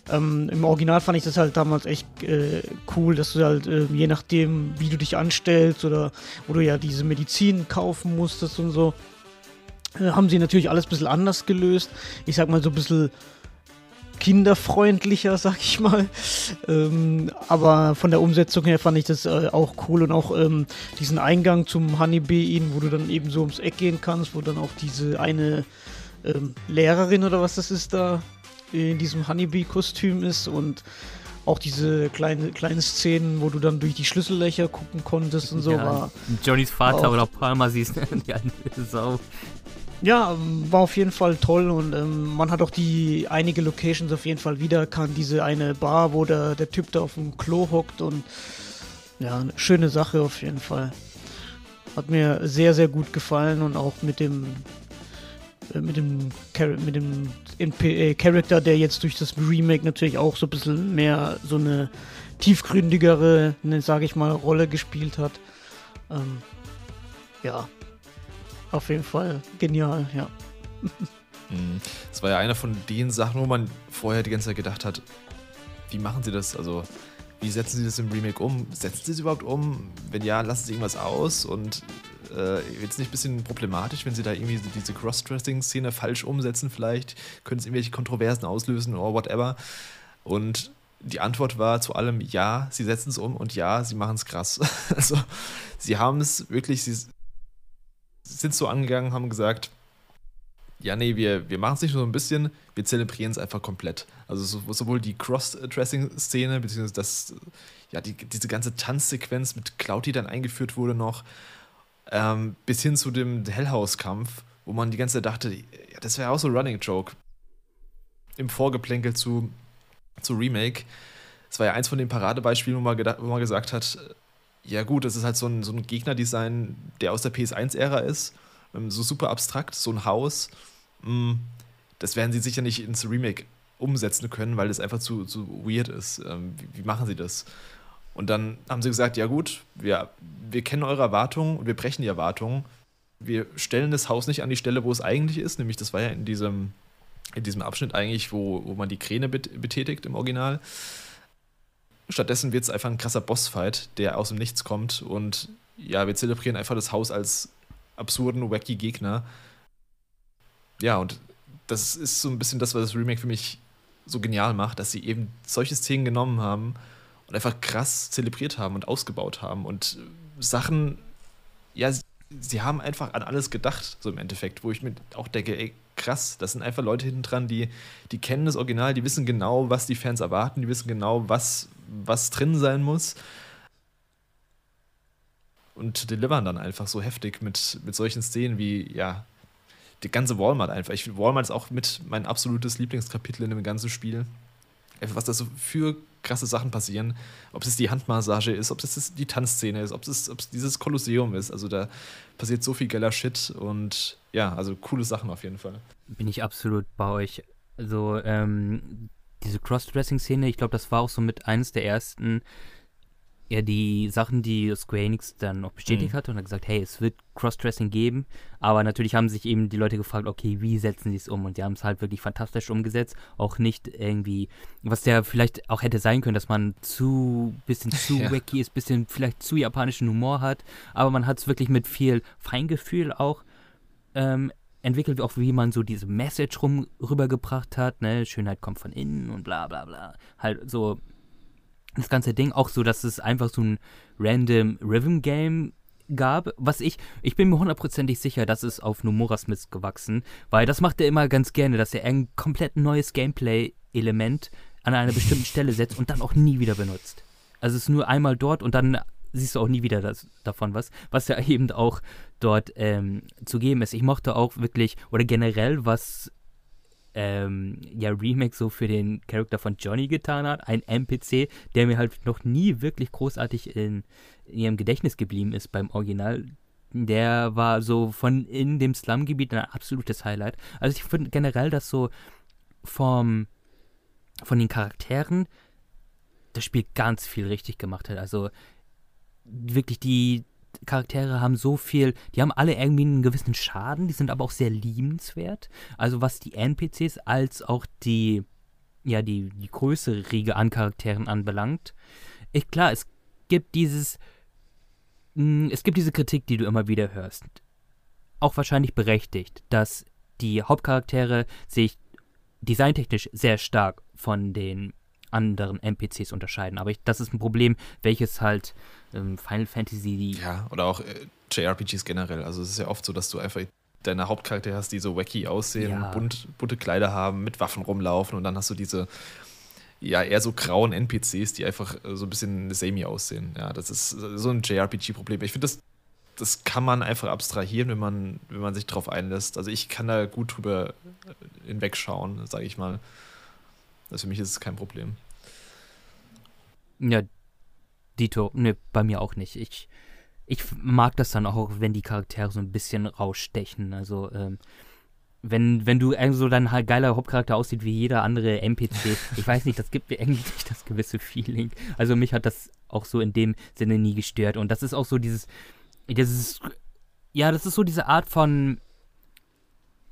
Ähm, 0.09 0.49
Im 0.51 0.63
Original 0.63 0.99
fand 0.99 1.15
ich 1.15 1.25
das 1.25 1.37
halt 1.37 1.55
damals 1.57 1.85
echt 1.85 2.07
äh, 2.23 2.63
cool, 2.95 3.13
dass 3.13 3.33
du 3.33 3.45
halt 3.45 3.67
äh, 3.67 3.85
je 3.93 4.07
nachdem, 4.07 4.73
wie 4.79 4.89
du 4.89 4.97
dich 4.97 5.15
anstellst 5.15 5.85
oder 5.85 6.11
wo 6.47 6.53
du 6.53 6.61
ja 6.61 6.79
diese 6.79 7.03
Medizin 7.03 7.67
kaufen 7.67 8.15
musstest 8.15 8.57
und 8.57 8.71
so, 8.71 8.95
äh, 9.99 10.09
haben 10.09 10.29
sie 10.29 10.39
natürlich 10.39 10.71
alles 10.71 10.87
ein 10.87 10.89
bisschen 10.89 11.05
anders 11.05 11.45
gelöst. 11.45 11.91
Ich 12.25 12.35
sag 12.35 12.49
mal 12.49 12.63
so 12.63 12.71
ein 12.71 12.75
bisschen 12.75 13.11
kinderfreundlicher, 14.19 15.37
sag 15.37 15.57
ich 15.59 15.79
mal. 15.79 16.07
Ähm, 16.67 17.31
aber 17.47 17.95
von 17.95 18.11
der 18.11 18.21
Umsetzung 18.21 18.65
her 18.65 18.79
fand 18.79 18.97
ich 18.97 19.05
das 19.05 19.25
äh, 19.25 19.49
auch 19.51 19.73
cool 19.87 20.03
und 20.03 20.11
auch 20.11 20.37
ähm, 20.37 20.65
diesen 20.99 21.19
Eingang 21.19 21.67
zum 21.67 21.99
Honeybee 21.99 22.55
Inn, 22.55 22.71
wo 22.73 22.79
du 22.79 22.89
dann 22.89 23.09
eben 23.09 23.29
so 23.29 23.41
ums 23.41 23.59
Eck 23.59 23.77
gehen 23.77 23.99
kannst, 24.01 24.35
wo 24.35 24.41
dann 24.41 24.57
auch 24.57 24.69
diese 24.81 25.19
eine 25.19 25.65
ähm, 26.23 26.55
Lehrerin 26.67 27.23
oder 27.23 27.41
was 27.41 27.55
das 27.55 27.71
ist 27.71 27.93
da 27.93 28.21
in 28.71 28.97
diesem 28.97 29.27
Honeybee-Kostüm 29.27 30.23
ist 30.23 30.47
und 30.47 30.83
auch 31.47 31.59
diese 31.59 32.09
kleine, 32.09 32.51
kleine 32.51 32.81
Szenen, 32.81 33.39
wo 33.39 33.49
du 33.49 33.59
dann 33.59 33.79
durch 33.79 33.93
die 33.93 34.03
Schlüssellöcher 34.03 34.67
gucken 34.67 35.03
konntest 35.05 35.53
und 35.53 35.61
so 35.61 35.71
ja, 35.71 35.85
war. 35.85 36.11
Johnnys 36.43 36.69
Vater 36.69 37.09
oder 37.09 37.25
Palmer 37.25 37.69
siehst, 37.69 37.95
die 37.95 38.33
alte 38.33 38.83
Sau. 38.89 39.19
Ja, 40.01 40.35
war 40.69 40.81
auf 40.81 40.95
jeden 40.95 41.11
Fall 41.11 41.37
toll 41.37 41.71
und 41.71 41.93
ähm, 41.93 42.35
man 42.35 42.51
hat 42.51 42.61
auch 42.61 42.69
die 42.69 43.27
einige 43.29 43.61
Locations 43.61 44.11
auf 44.11 44.27
jeden 44.27 44.39
Fall 44.39 44.59
wiedererkannt. 44.59 45.17
Diese 45.17 45.43
eine 45.43 45.73
Bar, 45.73 46.13
wo 46.13 46.23
der, 46.23 46.53
der 46.53 46.69
Typ 46.69 46.91
da 46.91 46.99
auf 46.99 47.15
dem 47.15 47.35
Klo 47.37 47.67
hockt 47.71 48.01
und 48.01 48.23
ja, 49.19 49.39
eine 49.39 49.53
schöne 49.55 49.89
Sache 49.89 50.21
auf 50.21 50.41
jeden 50.43 50.59
Fall. 50.59 50.91
Hat 51.95 52.11
mir 52.11 52.41
sehr, 52.43 52.75
sehr 52.75 52.87
gut 52.87 53.11
gefallen 53.11 53.63
und 53.63 53.75
auch 53.75 53.93
mit 54.03 54.19
dem 54.19 54.45
äh, 55.73 55.81
mit 55.81 55.97
dem, 55.97 56.29
mit 56.85 56.95
dem 56.95 57.33
äh, 57.81 58.13
Charakter, 58.13 58.61
der 58.61 58.77
jetzt 58.77 59.01
durch 59.01 59.17
das 59.17 59.35
Remake 59.37 59.83
natürlich 59.83 60.19
auch 60.19 60.35
so 60.37 60.45
ein 60.45 60.49
bisschen 60.49 60.93
mehr 60.93 61.37
so 61.43 61.55
eine 61.55 61.89
tiefgründigere, 62.39 63.55
ne, 63.63 63.81
sage 63.81 64.05
ich 64.05 64.15
mal, 64.15 64.31
Rolle 64.31 64.67
gespielt 64.67 65.17
hat. 65.17 65.31
Ähm, 66.11 66.37
ja, 67.41 67.67
auf 68.71 68.89
jeden 68.89 69.03
Fall 69.03 69.41
genial, 69.59 70.09
ja. 70.13 70.29
Mhm. 71.49 71.79
Das 72.11 72.21
war 72.23 72.29
ja 72.29 72.37
einer 72.37 72.55
von 72.55 72.75
den 72.89 73.11
Sachen, 73.11 73.41
wo 73.41 73.45
man 73.45 73.69
vorher 73.89 74.23
die 74.23 74.29
ganze 74.29 74.47
Zeit 74.47 74.57
gedacht 74.57 74.85
hat, 74.85 75.01
wie 75.89 75.99
machen 75.99 76.23
sie 76.23 76.31
das? 76.31 76.55
Also, 76.55 76.83
wie 77.39 77.49
setzen 77.49 77.77
sie 77.77 77.85
das 77.85 77.99
im 77.99 78.11
Remake 78.11 78.43
um? 78.43 78.67
Setzen 78.73 79.05
sie 79.05 79.11
es 79.13 79.19
überhaupt 79.19 79.43
um? 79.43 79.91
Wenn 80.11 80.23
ja, 80.23 80.41
lassen 80.41 80.65
sie 80.65 80.73
irgendwas 80.73 80.97
aus? 80.97 81.45
Und 81.45 81.83
äh, 82.35 82.59
jetzt 82.81 82.99
nicht 82.99 83.09
ein 83.09 83.11
bisschen 83.11 83.43
problematisch, 83.43 84.05
wenn 84.05 84.15
sie 84.15 84.23
da 84.23 84.33
irgendwie 84.33 84.59
diese 84.75 84.93
Cross-Dressing-Szene 84.93 85.91
falsch 85.91 86.23
umsetzen, 86.23 86.69
vielleicht? 86.69 87.15
Können 87.43 87.59
es 87.59 87.65
irgendwelche 87.65 87.91
Kontroversen 87.91 88.45
auslösen 88.45 88.95
oder 88.95 89.13
whatever? 89.13 89.55
Und 90.23 90.71
die 90.99 91.19
Antwort 91.19 91.57
war 91.57 91.79
zu 91.79 91.93
allem 91.93 92.21
ja, 92.21 92.67
sie 92.71 92.83
setzen 92.83 93.09
es 93.09 93.17
um 93.17 93.35
und 93.35 93.55
ja, 93.55 93.83
sie 93.83 93.95
machen 93.95 94.15
es 94.15 94.25
krass. 94.25 94.59
also, 94.95 95.17
sie 95.77 95.97
haben 95.97 96.19
es 96.19 96.49
wirklich, 96.49 96.83
sie 96.83 96.97
sind 98.27 98.53
so 98.53 98.67
angegangen, 98.67 99.13
haben 99.13 99.29
gesagt, 99.29 99.71
ja, 100.79 100.95
nee, 100.95 101.15
wir, 101.15 101.49
wir 101.49 101.57
machen 101.57 101.73
es 101.75 101.81
nicht 101.81 101.93
nur 101.93 102.03
so 102.03 102.07
ein 102.07 102.11
bisschen, 102.11 102.51
wir 102.75 102.85
zelebrieren 102.85 103.31
es 103.31 103.37
einfach 103.37 103.61
komplett. 103.61 104.05
Also 104.27 104.43
so, 104.43 104.73
sowohl 104.73 105.01
die 105.01 105.17
Cross-Dressing-Szene, 105.17 106.59
beziehungsweise 106.59 106.93
das, 106.93 107.33
ja, 107.91 108.01
die, 108.01 108.13
diese 108.13 108.47
ganze 108.47 108.75
Tanzsequenz 108.75 109.55
mit 109.55 109.79
Cloud, 109.79 110.05
die 110.05 110.11
dann 110.11 110.27
eingeführt 110.27 110.77
wurde 110.77 110.93
noch, 110.93 111.23
ähm, 112.11 112.55
bis 112.65 112.81
hin 112.83 112.95
zu 112.95 113.09
dem 113.11 113.43
Hellhouse-Kampf, 113.45 114.43
wo 114.65 114.73
man 114.73 114.91
die 114.91 114.97
ganze 114.97 115.13
Zeit 115.13 115.25
dachte, 115.25 115.53
ja, 115.53 115.99
das 115.99 116.17
wäre 116.17 116.29
auch 116.29 116.39
so 116.39 116.47
ein 116.47 116.55
Running-Joke. 116.55 117.13
Im 118.35 118.49
Vorgeplänkel 118.49 119.15
zu, 119.15 119.49
zu 120.21 120.35
Remake. 120.35 120.83
Das 121.49 121.59
war 121.59 121.65
ja 121.65 121.73
eins 121.73 121.87
von 121.87 121.97
den 121.97 122.07
Paradebeispielen, 122.07 122.77
wo 122.77 122.83
man, 122.83 122.97
gedacht, 122.97 123.17
wo 123.19 123.25
man 123.25 123.39
gesagt 123.39 123.73
hat, 123.73 123.97
ja 124.67 124.83
gut, 124.83 125.05
das 125.05 125.15
ist 125.15 125.23
halt 125.23 125.37
so 125.37 125.47
ein, 125.47 125.63
so 125.63 125.71
ein 125.71 125.87
Gegnerdesign, 125.87 126.75
der 127.01 127.13
aus 127.13 127.21
der 127.21 127.33
PS1-Ära 127.33 127.99
ist. 127.99 128.35
Ähm, 128.75 128.91
so 128.91 129.01
super 129.01 129.29
abstrakt, 129.29 129.73
so 129.73 129.91
ein 129.91 130.05
Haus. 130.05 130.49
Mm, 131.01 131.33
das 131.99 132.15
werden 132.15 132.33
sie 132.33 132.39
sicher 132.39 132.61
nicht 132.61 132.83
ins 132.83 133.09
Remake 133.09 133.45
umsetzen 133.79 134.29
können, 134.29 134.57
weil 134.57 134.67
das 134.67 134.79
einfach 134.79 134.99
zu, 134.99 135.23
zu 135.25 135.47
weird 135.65 135.87
ist. 135.87 136.19
Ähm, 136.19 136.55
wie, 136.73 136.83
machen 136.83 137.07
sie 137.07 137.15
das? 137.15 137.45
Und 138.13 138.29
dann 138.29 138.57
haben 138.69 138.81
sie 138.81 138.89
gesagt, 138.89 139.15
ja 139.15 139.27
gut, 139.27 139.61
wir, 139.75 140.09
wir 140.51 140.63
kennen 140.63 140.83
eure 140.83 141.03
Erwartungen 141.03 141.57
und 141.57 141.65
wir 141.65 141.75
brechen 141.75 142.01
die 142.01 142.07
Erwartungen. 142.07 142.65
Wir 143.19 143.45
stellen 143.55 143.91
das 143.91 144.09
Haus 144.09 144.27
nicht 144.27 144.43
an 144.43 144.49
die 144.49 144.57
Stelle, 144.57 144.83
wo 144.83 144.91
es 144.91 145.01
eigentlich 145.01 145.37
ist, 145.37 145.59
nämlich 145.59 145.77
das 145.77 145.93
war 145.93 146.01
ja 146.01 146.09
in 146.09 146.25
diesem, 146.25 146.73
in 147.35 147.43
diesem 147.43 147.61
Abschnitt 147.61 147.95
eigentlich, 147.95 148.31
wo, 148.33 148.63
wo 148.65 148.73
man 148.73 148.89
die 148.89 148.97
Kräne 148.97 149.29
betätigt 149.29 150.05
im 150.05 150.15
Original. 150.15 150.59
Stattdessen 152.09 152.53
wird 152.53 152.63
es 152.63 152.69
einfach 152.69 152.89
ein 152.89 152.97
krasser 152.97 153.21
Bossfight, 153.21 153.89
der 153.97 154.17
aus 154.17 154.29
dem 154.29 154.37
Nichts 154.37 154.63
kommt. 154.63 155.01
Und 155.01 155.49
ja, 155.75 156.07
wir 156.07 156.15
zelebrieren 156.15 156.55
einfach 156.55 156.75
das 156.75 156.91
Haus 156.91 157.11
als 157.11 157.49
absurden, 157.95 158.49
wacky 158.49 158.75
Gegner. 158.75 159.25
Ja, 160.81 160.97
und 160.97 161.19
das 161.67 161.95
ist 161.95 162.21
so 162.21 162.29
ein 162.29 162.39
bisschen 162.39 162.59
das, 162.59 162.73
was 162.73 162.81
das 162.83 162.95
Remake 162.95 163.19
für 163.19 163.27
mich 163.27 163.59
so 164.05 164.19
genial 164.19 164.53
macht, 164.53 164.79
dass 164.79 164.91
sie 164.91 165.03
eben 165.03 165.31
solche 165.45 165.75
Szenen 165.75 166.05
genommen 166.05 166.39
haben 166.39 166.75
und 167.27 167.35
einfach 167.35 167.59
krass 167.59 168.09
zelebriert 168.09 168.57
haben 168.57 168.75
und 168.75 168.87
ausgebaut 168.87 169.41
haben 169.41 169.65
und 169.65 169.97
Sachen, 170.39 170.97
ja, 171.73 171.91
sie, 172.39 172.61
haben 172.61 172.79
einfach 172.79 173.13
an 173.13 173.23
alles 173.23 173.49
gedacht, 173.49 173.97
so 173.99 174.09
im 174.09 174.17
Endeffekt, 174.17 174.63
wo 174.63 174.71
ich 174.71 174.81
mir 174.81 174.93
auch 175.15 175.27
denke, 175.27 175.57
ey, 175.57 175.73
krass. 175.95 176.37
Das 176.37 176.53
sind 176.53 176.61
einfach 176.61 176.83
Leute 176.83 177.05
hinten 177.05 177.23
dran, 177.23 177.47
die, 177.47 177.69
die 178.11 178.19
kennen 178.19 178.45
das 178.45 178.55
Original, 178.55 178.93
die 178.93 179.03
wissen 179.03 179.25
genau, 179.25 179.69
was 179.69 179.87
die 179.87 179.95
Fans 179.95 180.21
erwarten, 180.21 180.61
die 180.61 180.67
wissen 180.67 180.87
genau, 180.87 181.27
was, 181.27 181.69
was 181.87 182.29
drin 182.29 182.55
sein 182.55 182.83
muss. 182.83 183.15
Und 185.75 186.09
delivern 186.09 186.45
dann 186.45 186.57
einfach 186.57 186.87
so 186.87 187.01
heftig 187.01 187.41
mit, 187.41 187.79
mit 187.83 187.95
solchen 187.95 188.21
Szenen 188.21 188.57
wie, 188.57 188.91
ja, 188.91 189.25
die 190.03 190.11
ganze 190.11 190.37
Walmart 190.37 190.69
einfach. 190.69 190.93
Ich 190.93 191.03
finde, 191.03 191.19
Walmart 191.19 191.45
ist 191.45 191.51
auch 191.51 191.69
mit 191.69 192.01
mein 192.07 192.25
absolutes 192.25 192.79
Lieblingskapitel 192.79 193.43
in 193.43 193.51
dem 193.51 193.63
ganzen 193.63 193.89
Spiel. 193.89 194.25
Was 194.99 195.25
da 195.25 195.33
so 195.33 195.45
für 195.55 195.95
krasse 196.23 196.45
Sachen 196.45 196.71
passieren. 196.71 197.15
Ob 197.53 197.63
es 197.63 197.75
die 197.75 197.89
Handmassage 197.89 198.51
ist, 198.51 198.71
ob 198.71 198.83
es 198.83 199.13
die 199.15 199.25
Tanzszene 199.25 199.81
ist, 199.81 199.91
ob 199.91 200.07
es, 200.07 200.29
ob 200.29 200.39
es 200.39 200.49
dieses 200.49 200.77
Kolosseum 200.79 201.33
ist. 201.33 201.51
Also 201.51 201.67
da 201.67 201.87
passiert 202.37 202.63
so 202.63 202.73
viel 202.73 202.87
geiler 202.87 203.11
Shit 203.11 203.51
und 203.51 204.17
ja, 204.33 204.53
also 204.53 204.75
coole 204.75 205.03
Sachen 205.03 205.29
auf 205.29 205.43
jeden 205.43 205.57
Fall. 205.57 205.79
Bin 206.07 206.27
ich 206.27 206.43
absolut 206.43 206.85
bei 206.97 207.09
euch. 207.09 207.43
Also 207.77 208.19
ähm, 208.23 209.09
diese 209.43 209.59
Cross-Dressing-Szene, 209.59 210.47
ich 210.47 210.57
glaube, 210.57 210.71
das 210.71 210.91
war 210.91 211.01
auch 211.01 211.09
so 211.09 211.21
mit 211.21 211.45
eines 211.45 211.71
der 211.71 211.85
ersten 211.85 212.41
ja 213.49 213.61
die 213.61 214.09
Sachen, 214.09 214.41
die 214.41 214.73
Square 214.75 215.03
Enix 215.03 215.35
dann 215.37 215.61
noch 215.61 215.71
bestätigt 215.71 216.13
mhm. 216.13 216.17
hatte 216.17 216.31
und 216.31 216.37
hat 216.37 216.45
gesagt, 216.45 216.67
hey, 216.67 216.81
es 216.81 216.99
wird 216.99 217.15
Crossdressing 217.35 217.89
geben, 217.89 218.25
aber 218.59 218.83
natürlich 218.83 219.15
haben 219.15 219.29
sich 219.29 219.45
eben 219.45 219.69
die 219.69 219.77
Leute 219.77 219.97
gefragt, 219.97 220.27
okay, 220.27 220.59
wie 220.59 220.77
setzen 220.77 221.11
sie 221.11 221.17
es 221.17 221.29
um 221.29 221.45
und 221.45 221.57
die 221.57 221.63
haben 221.63 221.73
es 221.73 221.83
halt 221.83 222.01
wirklich 222.01 222.21
fantastisch 222.21 222.69
umgesetzt, 222.69 223.15
auch 223.37 223.57
nicht 223.57 223.87
irgendwie, 223.87 224.49
was 224.83 225.01
der 225.01 225.23
vielleicht 225.23 225.69
auch 225.69 225.81
hätte 225.81 225.99
sein 225.99 226.21
können, 226.21 226.33
dass 226.33 226.49
man 226.49 226.75
zu, 226.81 227.55
bisschen 227.65 227.91
zu 227.91 228.17
ja. 228.17 228.31
wacky 228.31 228.59
ist, 228.59 228.73
bisschen 228.73 229.07
vielleicht 229.07 229.41
zu 229.41 229.55
japanischen 229.55 230.09
Humor 230.09 230.41
hat, 230.41 230.63
aber 230.93 231.11
man 231.11 231.25
hat 231.25 231.39
es 231.39 231.47
wirklich 231.47 231.69
mit 231.69 231.87
viel 231.87 232.23
Feingefühl 232.39 233.13
auch 233.13 233.43
ähm, 234.15 234.51
entwickelt, 234.81 235.21
auch 235.21 235.37
wie 235.37 235.51
man 235.51 235.71
so 235.71 235.83
diese 235.83 236.05
Message 236.05 236.61
rum, 236.61 236.87
rübergebracht 237.01 237.77
hat, 237.77 238.01
ne, 238.01 238.25
Schönheit 238.25 238.61
kommt 238.61 238.79
von 238.79 238.91
innen 238.91 239.29
und 239.29 239.43
bla 239.43 239.67
bla 239.67 239.85
bla, 239.85 240.15
halt 240.37 240.69
so 240.69 240.99
das 241.95 242.09
ganze 242.09 242.33
Ding 242.33 242.51
auch 242.51 242.69
so, 242.69 242.83
dass 242.83 243.03
es 243.03 243.19
einfach 243.19 243.49
so 243.49 243.61
ein 243.61 243.79
random 244.19 244.77
Rhythm 244.81 245.21
Game 245.21 245.73
gab, 246.15 246.49
was 246.57 246.79
ich, 246.79 246.97
ich 247.21 247.35
bin 247.35 247.49
mir 247.49 247.59
hundertprozentig 247.59 248.19
sicher, 248.19 248.45
dass 248.45 248.63
es 248.63 248.79
auf 248.79 249.03
Nomura 249.03 249.37
Smith 249.37 249.69
gewachsen, 249.69 250.23
weil 250.49 250.65
das 250.65 250.79
macht 250.79 251.01
er 251.01 251.07
immer 251.07 251.27
ganz 251.27 251.53
gerne, 251.53 251.77
dass 251.77 251.93
er 251.93 252.05
ein 252.05 252.29
komplett 252.35 252.77
neues 252.77 253.13
Gameplay-Element 253.13 254.51
an 254.83 254.93
einer 254.93 255.11
bestimmten 255.11 255.45
Stelle 255.45 255.73
setzt 255.73 255.99
und 255.99 256.09
dann 256.09 256.21
auch 256.21 256.35
nie 256.35 256.59
wieder 256.59 256.75
benutzt. 256.75 257.23
Also 257.59 257.75
es 257.75 257.83
ist 257.83 257.89
nur 257.89 258.07
einmal 258.07 258.37
dort 258.37 258.63
und 258.63 258.75
dann 258.75 258.99
siehst 259.37 259.55
du 259.55 259.59
auch 259.59 259.67
nie 259.67 259.83
wieder 259.83 260.01
das, 260.01 260.27
davon 260.43 260.73
was, 260.73 260.91
was 261.11 261.27
ja 261.27 261.39
eben 261.47 261.71
auch 261.71 262.01
dort 262.39 262.71
ähm, 262.75 263.23
zu 263.45 263.59
geben 263.59 263.81
ist. 263.81 263.93
Ich 263.93 264.03
mochte 264.03 264.35
auch 264.35 264.57
wirklich, 264.57 264.97
oder 265.11 265.23
generell, 265.23 265.85
was 265.85 266.31
ähm, 267.17 267.81
ja, 267.95 268.11
Remake 268.11 268.55
so 268.55 268.69
für 268.69 268.87
den 268.87 269.21
Charakter 269.25 269.57
von 269.57 269.75
Johnny 269.79 270.07
getan 270.07 270.45
hat. 270.45 270.67
Ein 270.67 270.83
NPC, 270.83 271.49
der 271.73 271.87
mir 271.87 271.97
halt 271.97 272.23
noch 272.27 272.43
nie 272.43 272.81
wirklich 272.81 273.11
großartig 273.11 273.75
in, 273.75 274.03
in 274.45 274.59
ihrem 274.59 274.77
Gedächtnis 274.77 275.17
geblieben 275.17 275.51
ist 275.51 275.71
beim 275.71 275.89
Original. 275.89 276.45
Der 276.91 277.55
war 277.55 277.81
so 277.81 278.11
von 278.11 278.45
in 278.45 278.77
dem 278.77 278.93
Slum-Gebiet 278.93 279.51
ein 279.53 279.65
absolutes 279.65 280.25
Highlight. 280.25 280.57
Also 280.79 280.95
ich 280.95 281.03
finde 281.03 281.31
generell, 281.31 281.71
dass 281.71 281.89
so 281.89 282.11
vom, 282.83 283.47
von 284.43 284.59
den 284.59 284.67
Charakteren 284.67 285.47
das 286.53 286.65
Spiel 286.65 286.85
ganz 286.93 287.25
viel 287.25 287.47
richtig 287.47 287.79
gemacht 287.79 288.09
hat. 288.09 288.19
Also 288.19 288.51
wirklich 289.49 289.99
die 289.99 290.45
Charaktere 290.85 291.41
haben 291.41 291.55
so 291.55 291.77
viel, 291.77 292.13
die 292.35 292.41
haben 292.41 292.51
alle 292.51 292.75
irgendwie 292.75 293.03
einen 293.03 293.23
gewissen 293.23 293.53
Schaden, 293.53 294.07
die 294.07 294.13
sind 294.13 294.29
aber 294.29 294.45
auch 294.45 294.51
sehr 294.51 294.69
liebenswert. 294.69 295.69
Also 295.97 296.21
was 296.21 296.39
die 296.39 296.53
NPCs 296.53 297.17
als 297.19 297.61
auch 297.61 297.85
die, 298.03 298.43
ja, 299.03 299.21
die, 299.21 299.49
die 299.49 299.67
größere 299.67 300.31
Riege 300.31 300.55
an 300.55 300.69
Charakteren 300.69 301.27
anbelangt. 301.27 301.93
Ich, 302.51 302.67
klar, 302.67 302.91
es 302.91 303.05
gibt 303.47 303.75
dieses, 303.75 304.19
mh, 305.35 305.69
es 305.71 305.83
gibt 305.83 305.97
diese 305.97 306.11
Kritik, 306.11 306.45
die 306.47 306.57
du 306.57 306.65
immer 306.65 306.87
wieder 306.87 307.13
hörst. 307.13 307.45
Auch 308.39 308.55
wahrscheinlich 308.57 308.93
berechtigt, 308.93 309.63
dass 309.69 310.05
die 310.41 310.61
Hauptcharaktere 310.61 311.45
sich 311.67 311.97
designtechnisch 312.61 313.29
sehr 313.33 313.57
stark 313.57 314.03
von 314.15 314.53
den 314.53 314.93
anderen 315.37 315.81
NPCs 315.81 316.31
unterscheiden. 316.31 316.79
Aber 316.79 316.91
ich, 316.91 316.99
das 317.03 317.19
ist 317.19 317.33
ein 317.33 317.39
Problem, 317.39 317.75
welches 318.01 318.41
halt 318.41 318.73
ähm, 319.13 319.37
Final 319.37 319.67
Fantasy. 319.67 320.37
Ja, 320.41 320.67
oder 320.71 320.85
auch 320.85 320.99
äh, 320.99 321.27
JRPGs 321.51 322.03
generell. 322.03 322.43
Also 322.43 322.61
es 322.61 322.69
ist 322.69 322.79
ja 322.79 322.87
oft 322.87 323.05
so, 323.05 323.13
dass 323.13 323.29
du 323.29 323.39
einfach 323.39 323.61
deine 324.03 324.27
Hauptcharaktere 324.27 324.75
hast, 324.75 324.91
die 324.91 324.99
so 324.99 325.15
wacky 325.15 325.47
aussehen, 325.47 325.91
ja. 325.91 326.11
bunt, 326.11 326.47
bunte 326.57 326.77
Kleider 326.77 327.11
haben, 327.11 327.43
mit 327.43 327.59
Waffen 327.59 327.83
rumlaufen 327.83 328.37
und 328.37 328.43
dann 328.43 328.55
hast 328.55 328.69
du 328.69 328.75
diese 328.75 329.07
ja 329.99 330.21
eher 330.21 330.41
so 330.41 330.53
grauen 330.53 330.93
NPCs, 330.93 331.53
die 331.53 331.65
einfach 331.65 331.95
äh, 332.03 332.15
so 332.15 332.25
ein 332.25 332.29
bisschen 332.29 332.73
semi 332.73 333.05
aussehen. 333.05 333.55
Ja, 333.57 333.73
das 333.73 333.89
ist 333.89 334.13
äh, 334.13 334.37
so 334.37 334.49
ein 334.49 334.61
JRPG-Problem. 334.61 335.41
Ich 335.41 335.51
finde, 335.51 335.65
das, 335.65 335.79
das 336.35 336.63
kann 336.63 336.83
man 336.83 337.01
einfach 337.01 337.29
abstrahieren, 337.29 337.89
wenn 337.89 337.97
man, 337.97 338.39
wenn 338.49 338.59
man 338.59 338.75
sich 338.75 338.85
drauf 338.85 339.09
einlässt. 339.09 339.57
Also 339.57 339.71
ich 339.71 339.89
kann 339.89 340.07
da 340.07 340.25
gut 340.25 340.55
drüber 340.55 340.93
äh, 341.25 341.67
hinwegschauen, 341.67 342.45
sage 342.45 342.65
ich 342.65 342.77
mal. 342.77 342.99
Also 344.11 344.23
für 344.23 344.27
mich 344.27 344.39
ist 344.39 344.49
es 344.49 344.59
kein 344.59 344.75
Problem. 344.75 345.15
Ja, 346.99 347.21
Dito, 348.19 348.51
ne, 348.53 348.75
bei 348.91 349.03
mir 349.03 349.21
auch 349.21 349.35
nicht. 349.35 349.55
Ich, 349.55 349.87
ich 350.45 350.63
mag 350.75 351.15
das 351.15 351.31
dann 351.31 351.45
auch, 351.45 351.71
wenn 351.79 351.93
die 351.93 352.01
Charaktere 352.01 352.51
so 352.51 352.59
ein 352.59 352.71
bisschen 352.71 353.05
rausstechen. 353.05 353.93
Also, 353.93 354.31
ähm, 354.31 354.57
wenn, 355.43 355.85
wenn 355.85 355.99
du 355.99 356.13
so 356.31 356.49
dein 356.49 356.71
halt 356.71 356.87
geiler 356.87 357.15
Hauptcharakter 357.15 357.55
aussieht 357.55 357.83
wie 357.83 357.91
jeder 357.91 358.23
andere 358.23 358.61
NPC, 358.61 359.17
ich 359.37 359.47
weiß 359.47 359.65
nicht, 359.65 359.79
das 359.79 359.91
gibt 359.91 360.09
mir 360.09 360.19
irgendwie 360.19 360.41
nicht 360.41 360.69
das 360.69 360.85
gewisse 360.85 361.19
Feeling. 361.19 361.71
Also 361.97 362.15
mich 362.15 362.33
hat 362.33 362.45
das 362.45 362.71
auch 362.87 363.05
so 363.05 363.19
in 363.19 363.33
dem 363.33 363.55
Sinne 363.75 363.97
nie 363.97 364.15
gestört. 364.15 364.57
Und 364.57 364.71
das 364.71 364.83
ist 364.83 364.93
auch 364.93 365.05
so 365.05 365.17
dieses, 365.17 365.47
dieses, 366.09 366.59
ja, 367.33 367.51
das 367.51 367.65
ist 367.65 367.75
so 367.75 367.83
diese 367.83 368.07
Art 368.07 368.27
von 368.27 368.79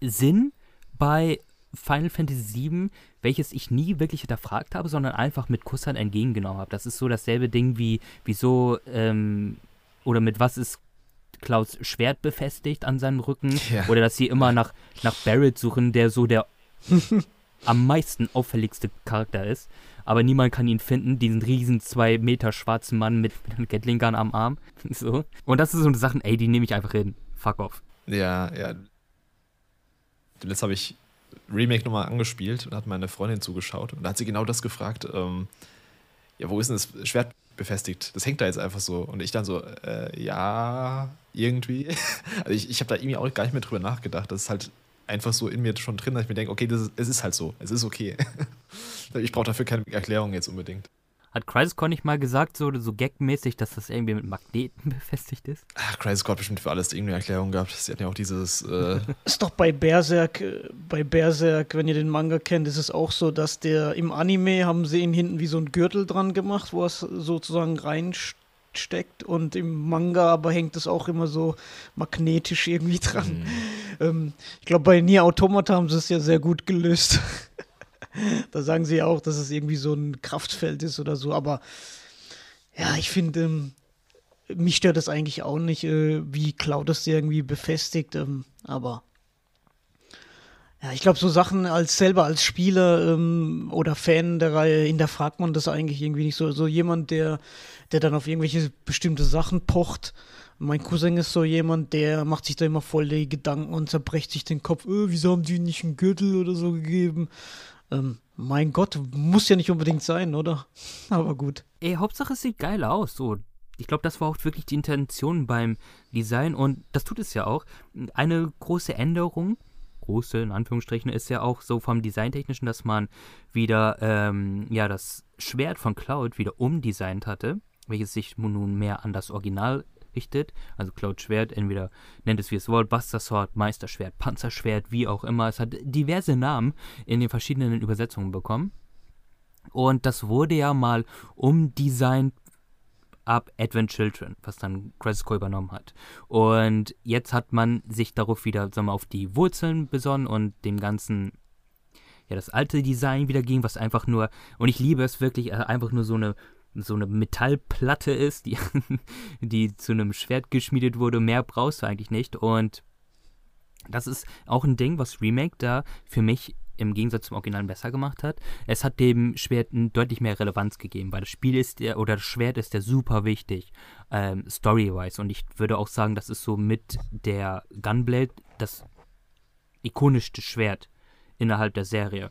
Sinn 0.02 0.54
bei 0.98 1.40
Final 1.74 2.10
Fantasy 2.10 2.70
VII, 2.72 2.90
welches 3.26 3.51
ich 3.51 3.71
nie 3.71 3.99
wirklich 3.99 4.21
hinterfragt 4.21 4.76
habe, 4.76 4.88
sondern 4.88 5.11
einfach 5.11 5.49
mit 5.49 5.65
Kusshand 5.65 5.97
entgegengenommen 5.97 6.59
habe. 6.59 6.71
Das 6.71 6.86
ist 6.86 6.97
so 6.97 7.09
dasselbe 7.09 7.49
Ding 7.49 7.78
wie, 7.78 7.99
wieso, 8.23 8.78
ähm, 8.88 9.57
oder 10.05 10.21
mit 10.21 10.39
was 10.39 10.57
ist 10.57 10.80
Clouds 11.41 11.78
Schwert 11.82 12.21
befestigt 12.21 12.86
an 12.86 12.99
seinem 12.99 13.19
Rücken, 13.19 13.59
ja. 13.69 13.86
oder 13.89 13.99
dass 13.99 14.15
sie 14.15 14.28
immer 14.28 14.53
nach, 14.53 14.73
nach 15.03 15.15
Barrett 15.26 15.57
suchen, 15.57 15.91
der 15.91 16.09
so 16.09 16.28
der 16.28 16.45
am 17.65 17.86
meisten 17.86 18.30
auffälligste 18.34 18.89
Charakter 19.03 19.45
ist. 19.45 19.69
Aber 20.05 20.21
niemand 20.21 20.53
kann 20.53 20.67
ihn 20.67 20.80
finden, 20.80 21.17
diesen 21.17 21.41
riesen 21.41 21.82
zwei 21.82 22.19
Meter 22.19 22.51
schwarzen 22.51 22.99
Mann 22.99 23.21
mit, 23.21 23.34
mit 23.47 23.57
einem 23.57 23.67
Gatling 23.67 23.99
Gun 23.99 24.15
am 24.15 24.34
Arm. 24.34 24.59
so. 24.91 25.26
Und 25.45 25.59
das 25.59 25.71
sind 25.71 25.82
so 25.82 25.88
eine 25.88 25.97
Sachen, 25.97 26.21
ey, 26.21 26.38
die 26.38 26.47
nehme 26.47 26.63
ich 26.63 26.73
einfach 26.73 26.91
hin. 26.91 27.15
Fuck 27.36 27.59
off. 27.59 27.82
Ja, 28.05 28.53
ja. 28.55 28.76
Jetzt 30.43 30.61
habe 30.61 30.73
ich 30.73 30.95
Remake 31.54 31.86
nochmal 31.86 32.08
angespielt 32.08 32.66
und 32.66 32.74
hat 32.74 32.88
meine 32.88 33.08
Freundin 33.08 33.41
zugeschaut 33.41 33.93
und 33.93 34.04
da 34.04 34.10
hat 34.10 34.18
sie 34.18 34.26
genau 34.26 34.46
das 34.46 34.62
gefragt. 34.62 35.08
Ähm, 35.14 35.48
ja, 36.38 36.50
wo 36.50 36.60
ist 36.60 36.70
denn 36.70 36.76
das 36.76 37.08
Schwert 37.08 37.34
befestigt? 37.56 38.16
Das 38.16 38.26
hängt 38.26 38.41
da 38.41 38.46
jetzt 38.46 38.60
einfach 38.60 38.80
so. 38.80 39.02
Und 39.02 39.22
ich 39.22 39.32
dann 39.32 39.46
so, 39.46 39.64
äh, 39.64 40.22
ja, 40.22 41.10
irgendwie. 41.34 41.88
also 42.43 42.52
ich, 42.52 42.70
ich 42.70 42.80
habe 42.82 42.89
da 42.89 42.96
irgendwie 42.96 43.18
auch 43.18 43.34
gar 43.34 43.43
nicht 43.43 43.54
mehr 43.54 43.62
drüber 43.62 43.80
nachgedacht. 43.80 44.32
Das 44.32 44.43
ist 44.43 44.50
halt 44.50 44.72
einfach 45.08 45.34
so 45.34 45.48
in 45.48 45.62
mir 45.62 45.76
schon 45.78 45.98
drin, 45.98 46.14
dass 46.14 46.24
ich 46.24 46.30
mir 46.30 46.36
denke, 46.36 46.52
okay, 46.52 46.68
das 46.68 46.82
ist, 46.82 46.91
es 46.96 47.08
ist 47.08 47.24
halt 47.24 47.34
so. 47.34 47.54
Es 47.60 47.72
ist 47.72 47.84
okay. 47.84 48.18
ich 49.14 49.32
brauche 49.32 49.46
dafür 49.46 49.66
keine 49.66 49.84
Erklärung 49.91 50.34
jetzt 50.34 50.48
unbedingt. 50.48 50.89
Hat 51.36 51.48
Crisiscore 51.48 51.90
nicht 51.90 52.06
mal 52.06 52.18
gesagt, 52.18 52.56
so, 52.56 52.72
so 52.80 52.94
gagmäßig, 52.94 53.58
dass 53.58 53.76
das 53.76 53.90
irgendwie 53.90 54.14
mit 54.14 54.26
Magneten 54.26 54.90
befestigt 54.98 55.50
ist? 55.50 55.66
Ach, 55.76 56.00
Crisiscore 56.00 56.32
hat 56.32 56.38
bestimmt 56.38 56.62
für 56.62 56.70
alles 56.72 56.94
irgendeine 56.94 57.18
Erklärung 57.18 57.52
gehabt. 57.52 57.72
Sie 57.72 57.92
hatten 57.92 58.04
ja 58.04 58.08
auch 58.08 58.14
dieses. 58.14 58.62
Äh 58.62 59.02
ist 59.26 59.42
doch 59.42 59.50
bei 59.50 59.74
Berserk, 59.74 60.40
äh, 60.40 60.70
bei 60.88 61.04
Berserk, 61.04 61.76
wenn 61.76 61.90
ihr 61.90 61.94
den 61.94 62.08
Manga 62.08 62.40
kennt, 62.40 62.70
ist 62.70 62.78
es 62.78 62.90
auch 62.90 63.12
so, 63.12 63.32
dass 63.32 63.60
der 63.60 63.96
im 63.96 64.14
Anime 64.14 64.66
haben 64.66 64.86
sie 64.86 65.02
ihn 65.02 65.12
hinten 65.12 65.40
wie 65.40 65.48
so 65.48 65.58
ein 65.58 65.74
Gürtel 65.74 66.06
dran 66.06 66.34
gemacht, 66.34 66.72
wo 66.72 66.86
es 66.86 67.02
sozusagen 67.02 67.78
reinsteckt 67.78 69.24
und 69.24 69.58
im 69.58 69.90
Manga 69.90 70.32
aber 70.32 70.54
hängt 70.54 70.78
es 70.78 70.88
auch 70.88 71.10
immer 71.10 71.28
so 71.28 71.56
magnetisch 71.98 72.66
irgendwie 72.70 73.00
dran. 73.00 73.40
Mhm. 73.40 73.46
Ähm, 74.00 74.34
ich 74.62 74.68
glaube, 74.68 74.86
bei 74.86 75.02
Nier 75.02 75.26
Automata 75.26 75.76
haben 75.76 75.90
sie 75.90 75.98
es 75.98 76.08
ja 76.08 76.22
sehr 76.22 76.40
gut 76.40 76.66
gelöst. 76.66 77.20
da 78.51 78.61
sagen 78.61 78.86
sie 78.86 78.97
ja 78.97 79.05
auch, 79.05 79.22
dass 79.22 79.38
es 79.38 79.51
irgendwie 79.51 79.76
so 79.76 79.93
ein 79.93 80.22
Kraftfeld 80.22 80.84
ist 80.84 80.99
oder 80.99 81.16
so, 81.16 81.34
aber 81.34 81.61
ja, 82.78 82.95
ich 82.97 83.09
finde, 83.09 83.43
ähm, 83.43 83.74
mich 84.47 84.76
stört 84.76 84.97
das 84.97 85.09
eigentlich 85.09 85.43
auch 85.43 85.59
nicht, 85.59 85.84
äh, 85.84 86.22
wie 86.32 86.53
Cloud 86.53 86.89
das 86.89 87.07
irgendwie 87.07 87.41
befestigt, 87.41 88.16
ähm, 88.16 88.45
aber 88.63 89.03
ja, 90.86 90.91
ich 90.91 91.01
glaube, 91.01 91.18
so 91.18 91.30
Sachen 91.30 91.66
als 91.66 91.97
selber 91.97 92.26
als 92.26 92.43
Spieler 92.43 93.13
ähm, 93.13 93.70
oder 93.72 93.95
Fan 93.95 94.38
der 94.38 94.53
Reihe 94.53 94.86
hinterfragt 94.86 95.39
man 95.39 95.51
das 95.51 95.68
eigentlich 95.68 95.99
irgendwie 95.99 96.26
nicht 96.26 96.36
so. 96.36 96.51
So 96.51 96.68
jemand, 96.68 97.09
der, 97.09 97.39
der 97.91 97.99
dann 97.99 98.13
auf 98.13 98.28
irgendwelche 98.28 98.72
bestimmte 98.86 99.24
Sachen 99.24 99.61
pocht. 99.61 100.13
Mein 100.59 100.84
Cousin 100.84 101.18
ist 101.18 101.32
so 101.32 101.43
jemand, 101.43 101.93
der 101.93 102.24
macht 102.24 102.45
sich 102.45 102.55
da 102.55 102.66
immer 102.66 102.82
voll 102.82 103.07
die 103.07 103.28
Gedanken 103.28 103.74
und 103.74 103.89
zerbrecht 103.89 104.32
sich 104.32 104.43
den 104.45 104.61
Kopf, 104.61 104.86
äh, 104.86 105.09
wieso 105.09 105.32
haben 105.32 105.41
die 105.41 105.57
nicht 105.57 105.84
einen 105.84 105.97
Gürtel 105.97 106.36
oder 106.36 106.53
so 106.53 106.74
gegeben? 106.74 107.30
Ähm, 107.92 108.20
mein 108.36 108.74
Gott, 108.74 109.00
muss 109.16 109.50
ja 109.50 109.56
nicht 109.56 109.72
unbedingt 109.72 110.04
sein, 110.04 110.36
oder? 110.36 110.68
Aber 111.10 111.36
gut. 111.36 111.66
Ey, 111.80 111.96
Hauptsache 111.96 112.34
es 112.34 112.42
sieht 112.42 112.58
geil 112.58 112.84
aus. 112.84 113.16
So, 113.16 113.38
ich 113.78 113.88
glaube, 113.88 114.04
das 114.04 114.22
war 114.22 114.30
auch 114.30 114.38
wirklich 114.44 114.66
die 114.66 114.76
Intention 114.76 115.48
beim 115.48 115.78
Design 116.14 116.56
und 116.56 116.84
das 116.92 117.04
tut 117.04 117.20
es 117.20 117.34
ja 117.34 117.46
auch. 117.48 117.66
Eine 118.14 118.52
große 118.60 118.94
Änderung, 118.96 119.58
große 120.02 120.40
in 120.40 120.52
Anführungsstrichen, 120.52 121.12
ist 121.12 121.30
ja 121.30 121.42
auch 121.42 121.62
so 121.62 121.80
vom 121.80 122.02
Designtechnischen, 122.02 122.66
dass 122.66 122.86
man 122.86 123.10
wieder 123.52 123.98
ähm, 124.02 124.68
ja 124.70 124.88
das 124.88 125.24
Schwert 125.38 125.80
von 125.80 125.96
Cloud 125.96 126.38
wieder 126.38 126.60
umdesignt 126.60 127.28
hatte, 127.28 127.60
welches 127.88 128.14
sich 128.14 128.38
nun 128.38 128.76
mehr 128.76 129.04
an 129.04 129.14
das 129.14 129.32
Original 129.32 129.86
richtet. 130.16 130.53
Also 130.78 130.91
Cloud 130.91 131.22
Schwert, 131.22 131.51
entweder 131.51 131.89
nennt 132.24 132.39
es 132.39 132.51
wie 132.51 132.55
es 132.55 132.70
wollt, 132.70 132.89
Buster 132.89 133.20
Sword, 133.20 133.55
Meisterschwert, 133.55 134.18
Panzerschwert, 134.18 134.91
wie 134.91 135.07
auch 135.07 135.24
immer. 135.24 135.47
Es 135.47 135.59
hat 135.59 135.76
diverse 135.82 136.36
Namen 136.36 136.74
in 137.05 137.20
den 137.20 137.30
verschiedenen 137.30 137.82
Übersetzungen 137.82 138.32
bekommen. 138.32 138.72
Und 139.72 140.05
das 140.05 140.28
wurde 140.28 140.55
ja 140.55 140.74
mal 140.74 141.05
umdesignt 141.36 142.34
ab 143.26 143.51
Advent 143.57 143.89
Children, 143.89 144.36
was 144.43 144.55
dann 144.57 144.93
Crisis 144.99 145.24
Core 145.24 145.38
übernommen 145.38 145.72
hat. 145.72 145.93
Und 146.28 146.95
jetzt 147.03 147.34
hat 147.34 147.51
man 147.51 147.84
sich 147.88 148.13
darauf 148.13 148.45
wieder, 148.45 148.70
sagen 148.72 148.88
wir, 148.88 148.93
auf 148.93 149.05
die 149.05 149.36
Wurzeln 149.36 149.88
besonnen 149.88 150.28
und 150.28 150.53
dem 150.63 150.80
ganzen, 150.80 151.32
ja, 152.30 152.36
das 152.36 152.49
alte 152.49 152.84
Design 152.84 153.28
wieder 153.28 153.41
ging, 153.41 153.63
was 153.63 153.78
einfach 153.78 154.07
nur, 154.07 154.30
und 154.59 154.70
ich 154.70 154.80
liebe 154.80 155.03
es 155.03 155.22
wirklich, 155.22 155.51
äh, 155.51 155.55
einfach 155.55 155.91
nur 155.91 156.03
so 156.03 156.16
eine 156.16 156.36
so 156.76 156.95
eine 156.95 157.07
Metallplatte 157.07 158.11
ist, 158.11 158.45
die, 158.45 158.57
die 159.41 159.76
zu 159.76 159.91
einem 159.91 160.13
Schwert 160.13 160.51
geschmiedet 160.51 160.99
wurde. 160.99 161.19
Mehr 161.19 161.43
brauchst 161.43 161.82
du 161.82 161.88
eigentlich 161.88 162.11
nicht. 162.11 162.36
Und 162.36 162.84
das 163.89 164.07
ist 164.07 164.26
auch 164.45 164.63
ein 164.63 164.78
Ding, 164.78 164.97
was 164.97 165.21
Remake 165.21 165.55
da 165.57 165.84
für 166.09 166.21
mich 166.21 166.55
im 166.78 166.93
Gegensatz 166.93 167.28
zum 167.28 167.36
Original 167.36 167.63
besser 167.63 167.91
gemacht 167.91 168.23
hat. 168.23 168.39
Es 168.67 168.84
hat 168.84 168.99
dem 168.99 169.38
Schwert 169.38 169.69
deutlich 169.71 170.21
mehr 170.21 170.39
Relevanz 170.39 170.78
gegeben, 170.78 171.11
weil 171.11 171.21
das 171.21 171.30
Spiel 171.30 171.55
ist 171.55 171.80
der, 171.80 171.97
oder 171.97 172.15
das 172.15 172.23
Schwert 172.23 172.57
ist 172.57 172.73
ja 172.73 172.82
super 172.82 173.23
wichtig, 173.23 173.71
ähm, 174.11 174.43
story-wise. 174.49 175.21
Und 175.21 175.30
ich 175.30 175.45
würde 175.55 175.78
auch 175.78 175.88
sagen, 175.88 176.15
das 176.15 176.30
ist 176.30 176.43
so 176.43 176.57
mit 176.57 176.97
der 177.11 177.63
Gunblade 177.82 178.34
das 178.57 178.84
ikonischste 179.84 180.41
Schwert 180.41 180.89
innerhalb 181.38 181.73
der 181.73 181.86
Serie. 181.86 182.30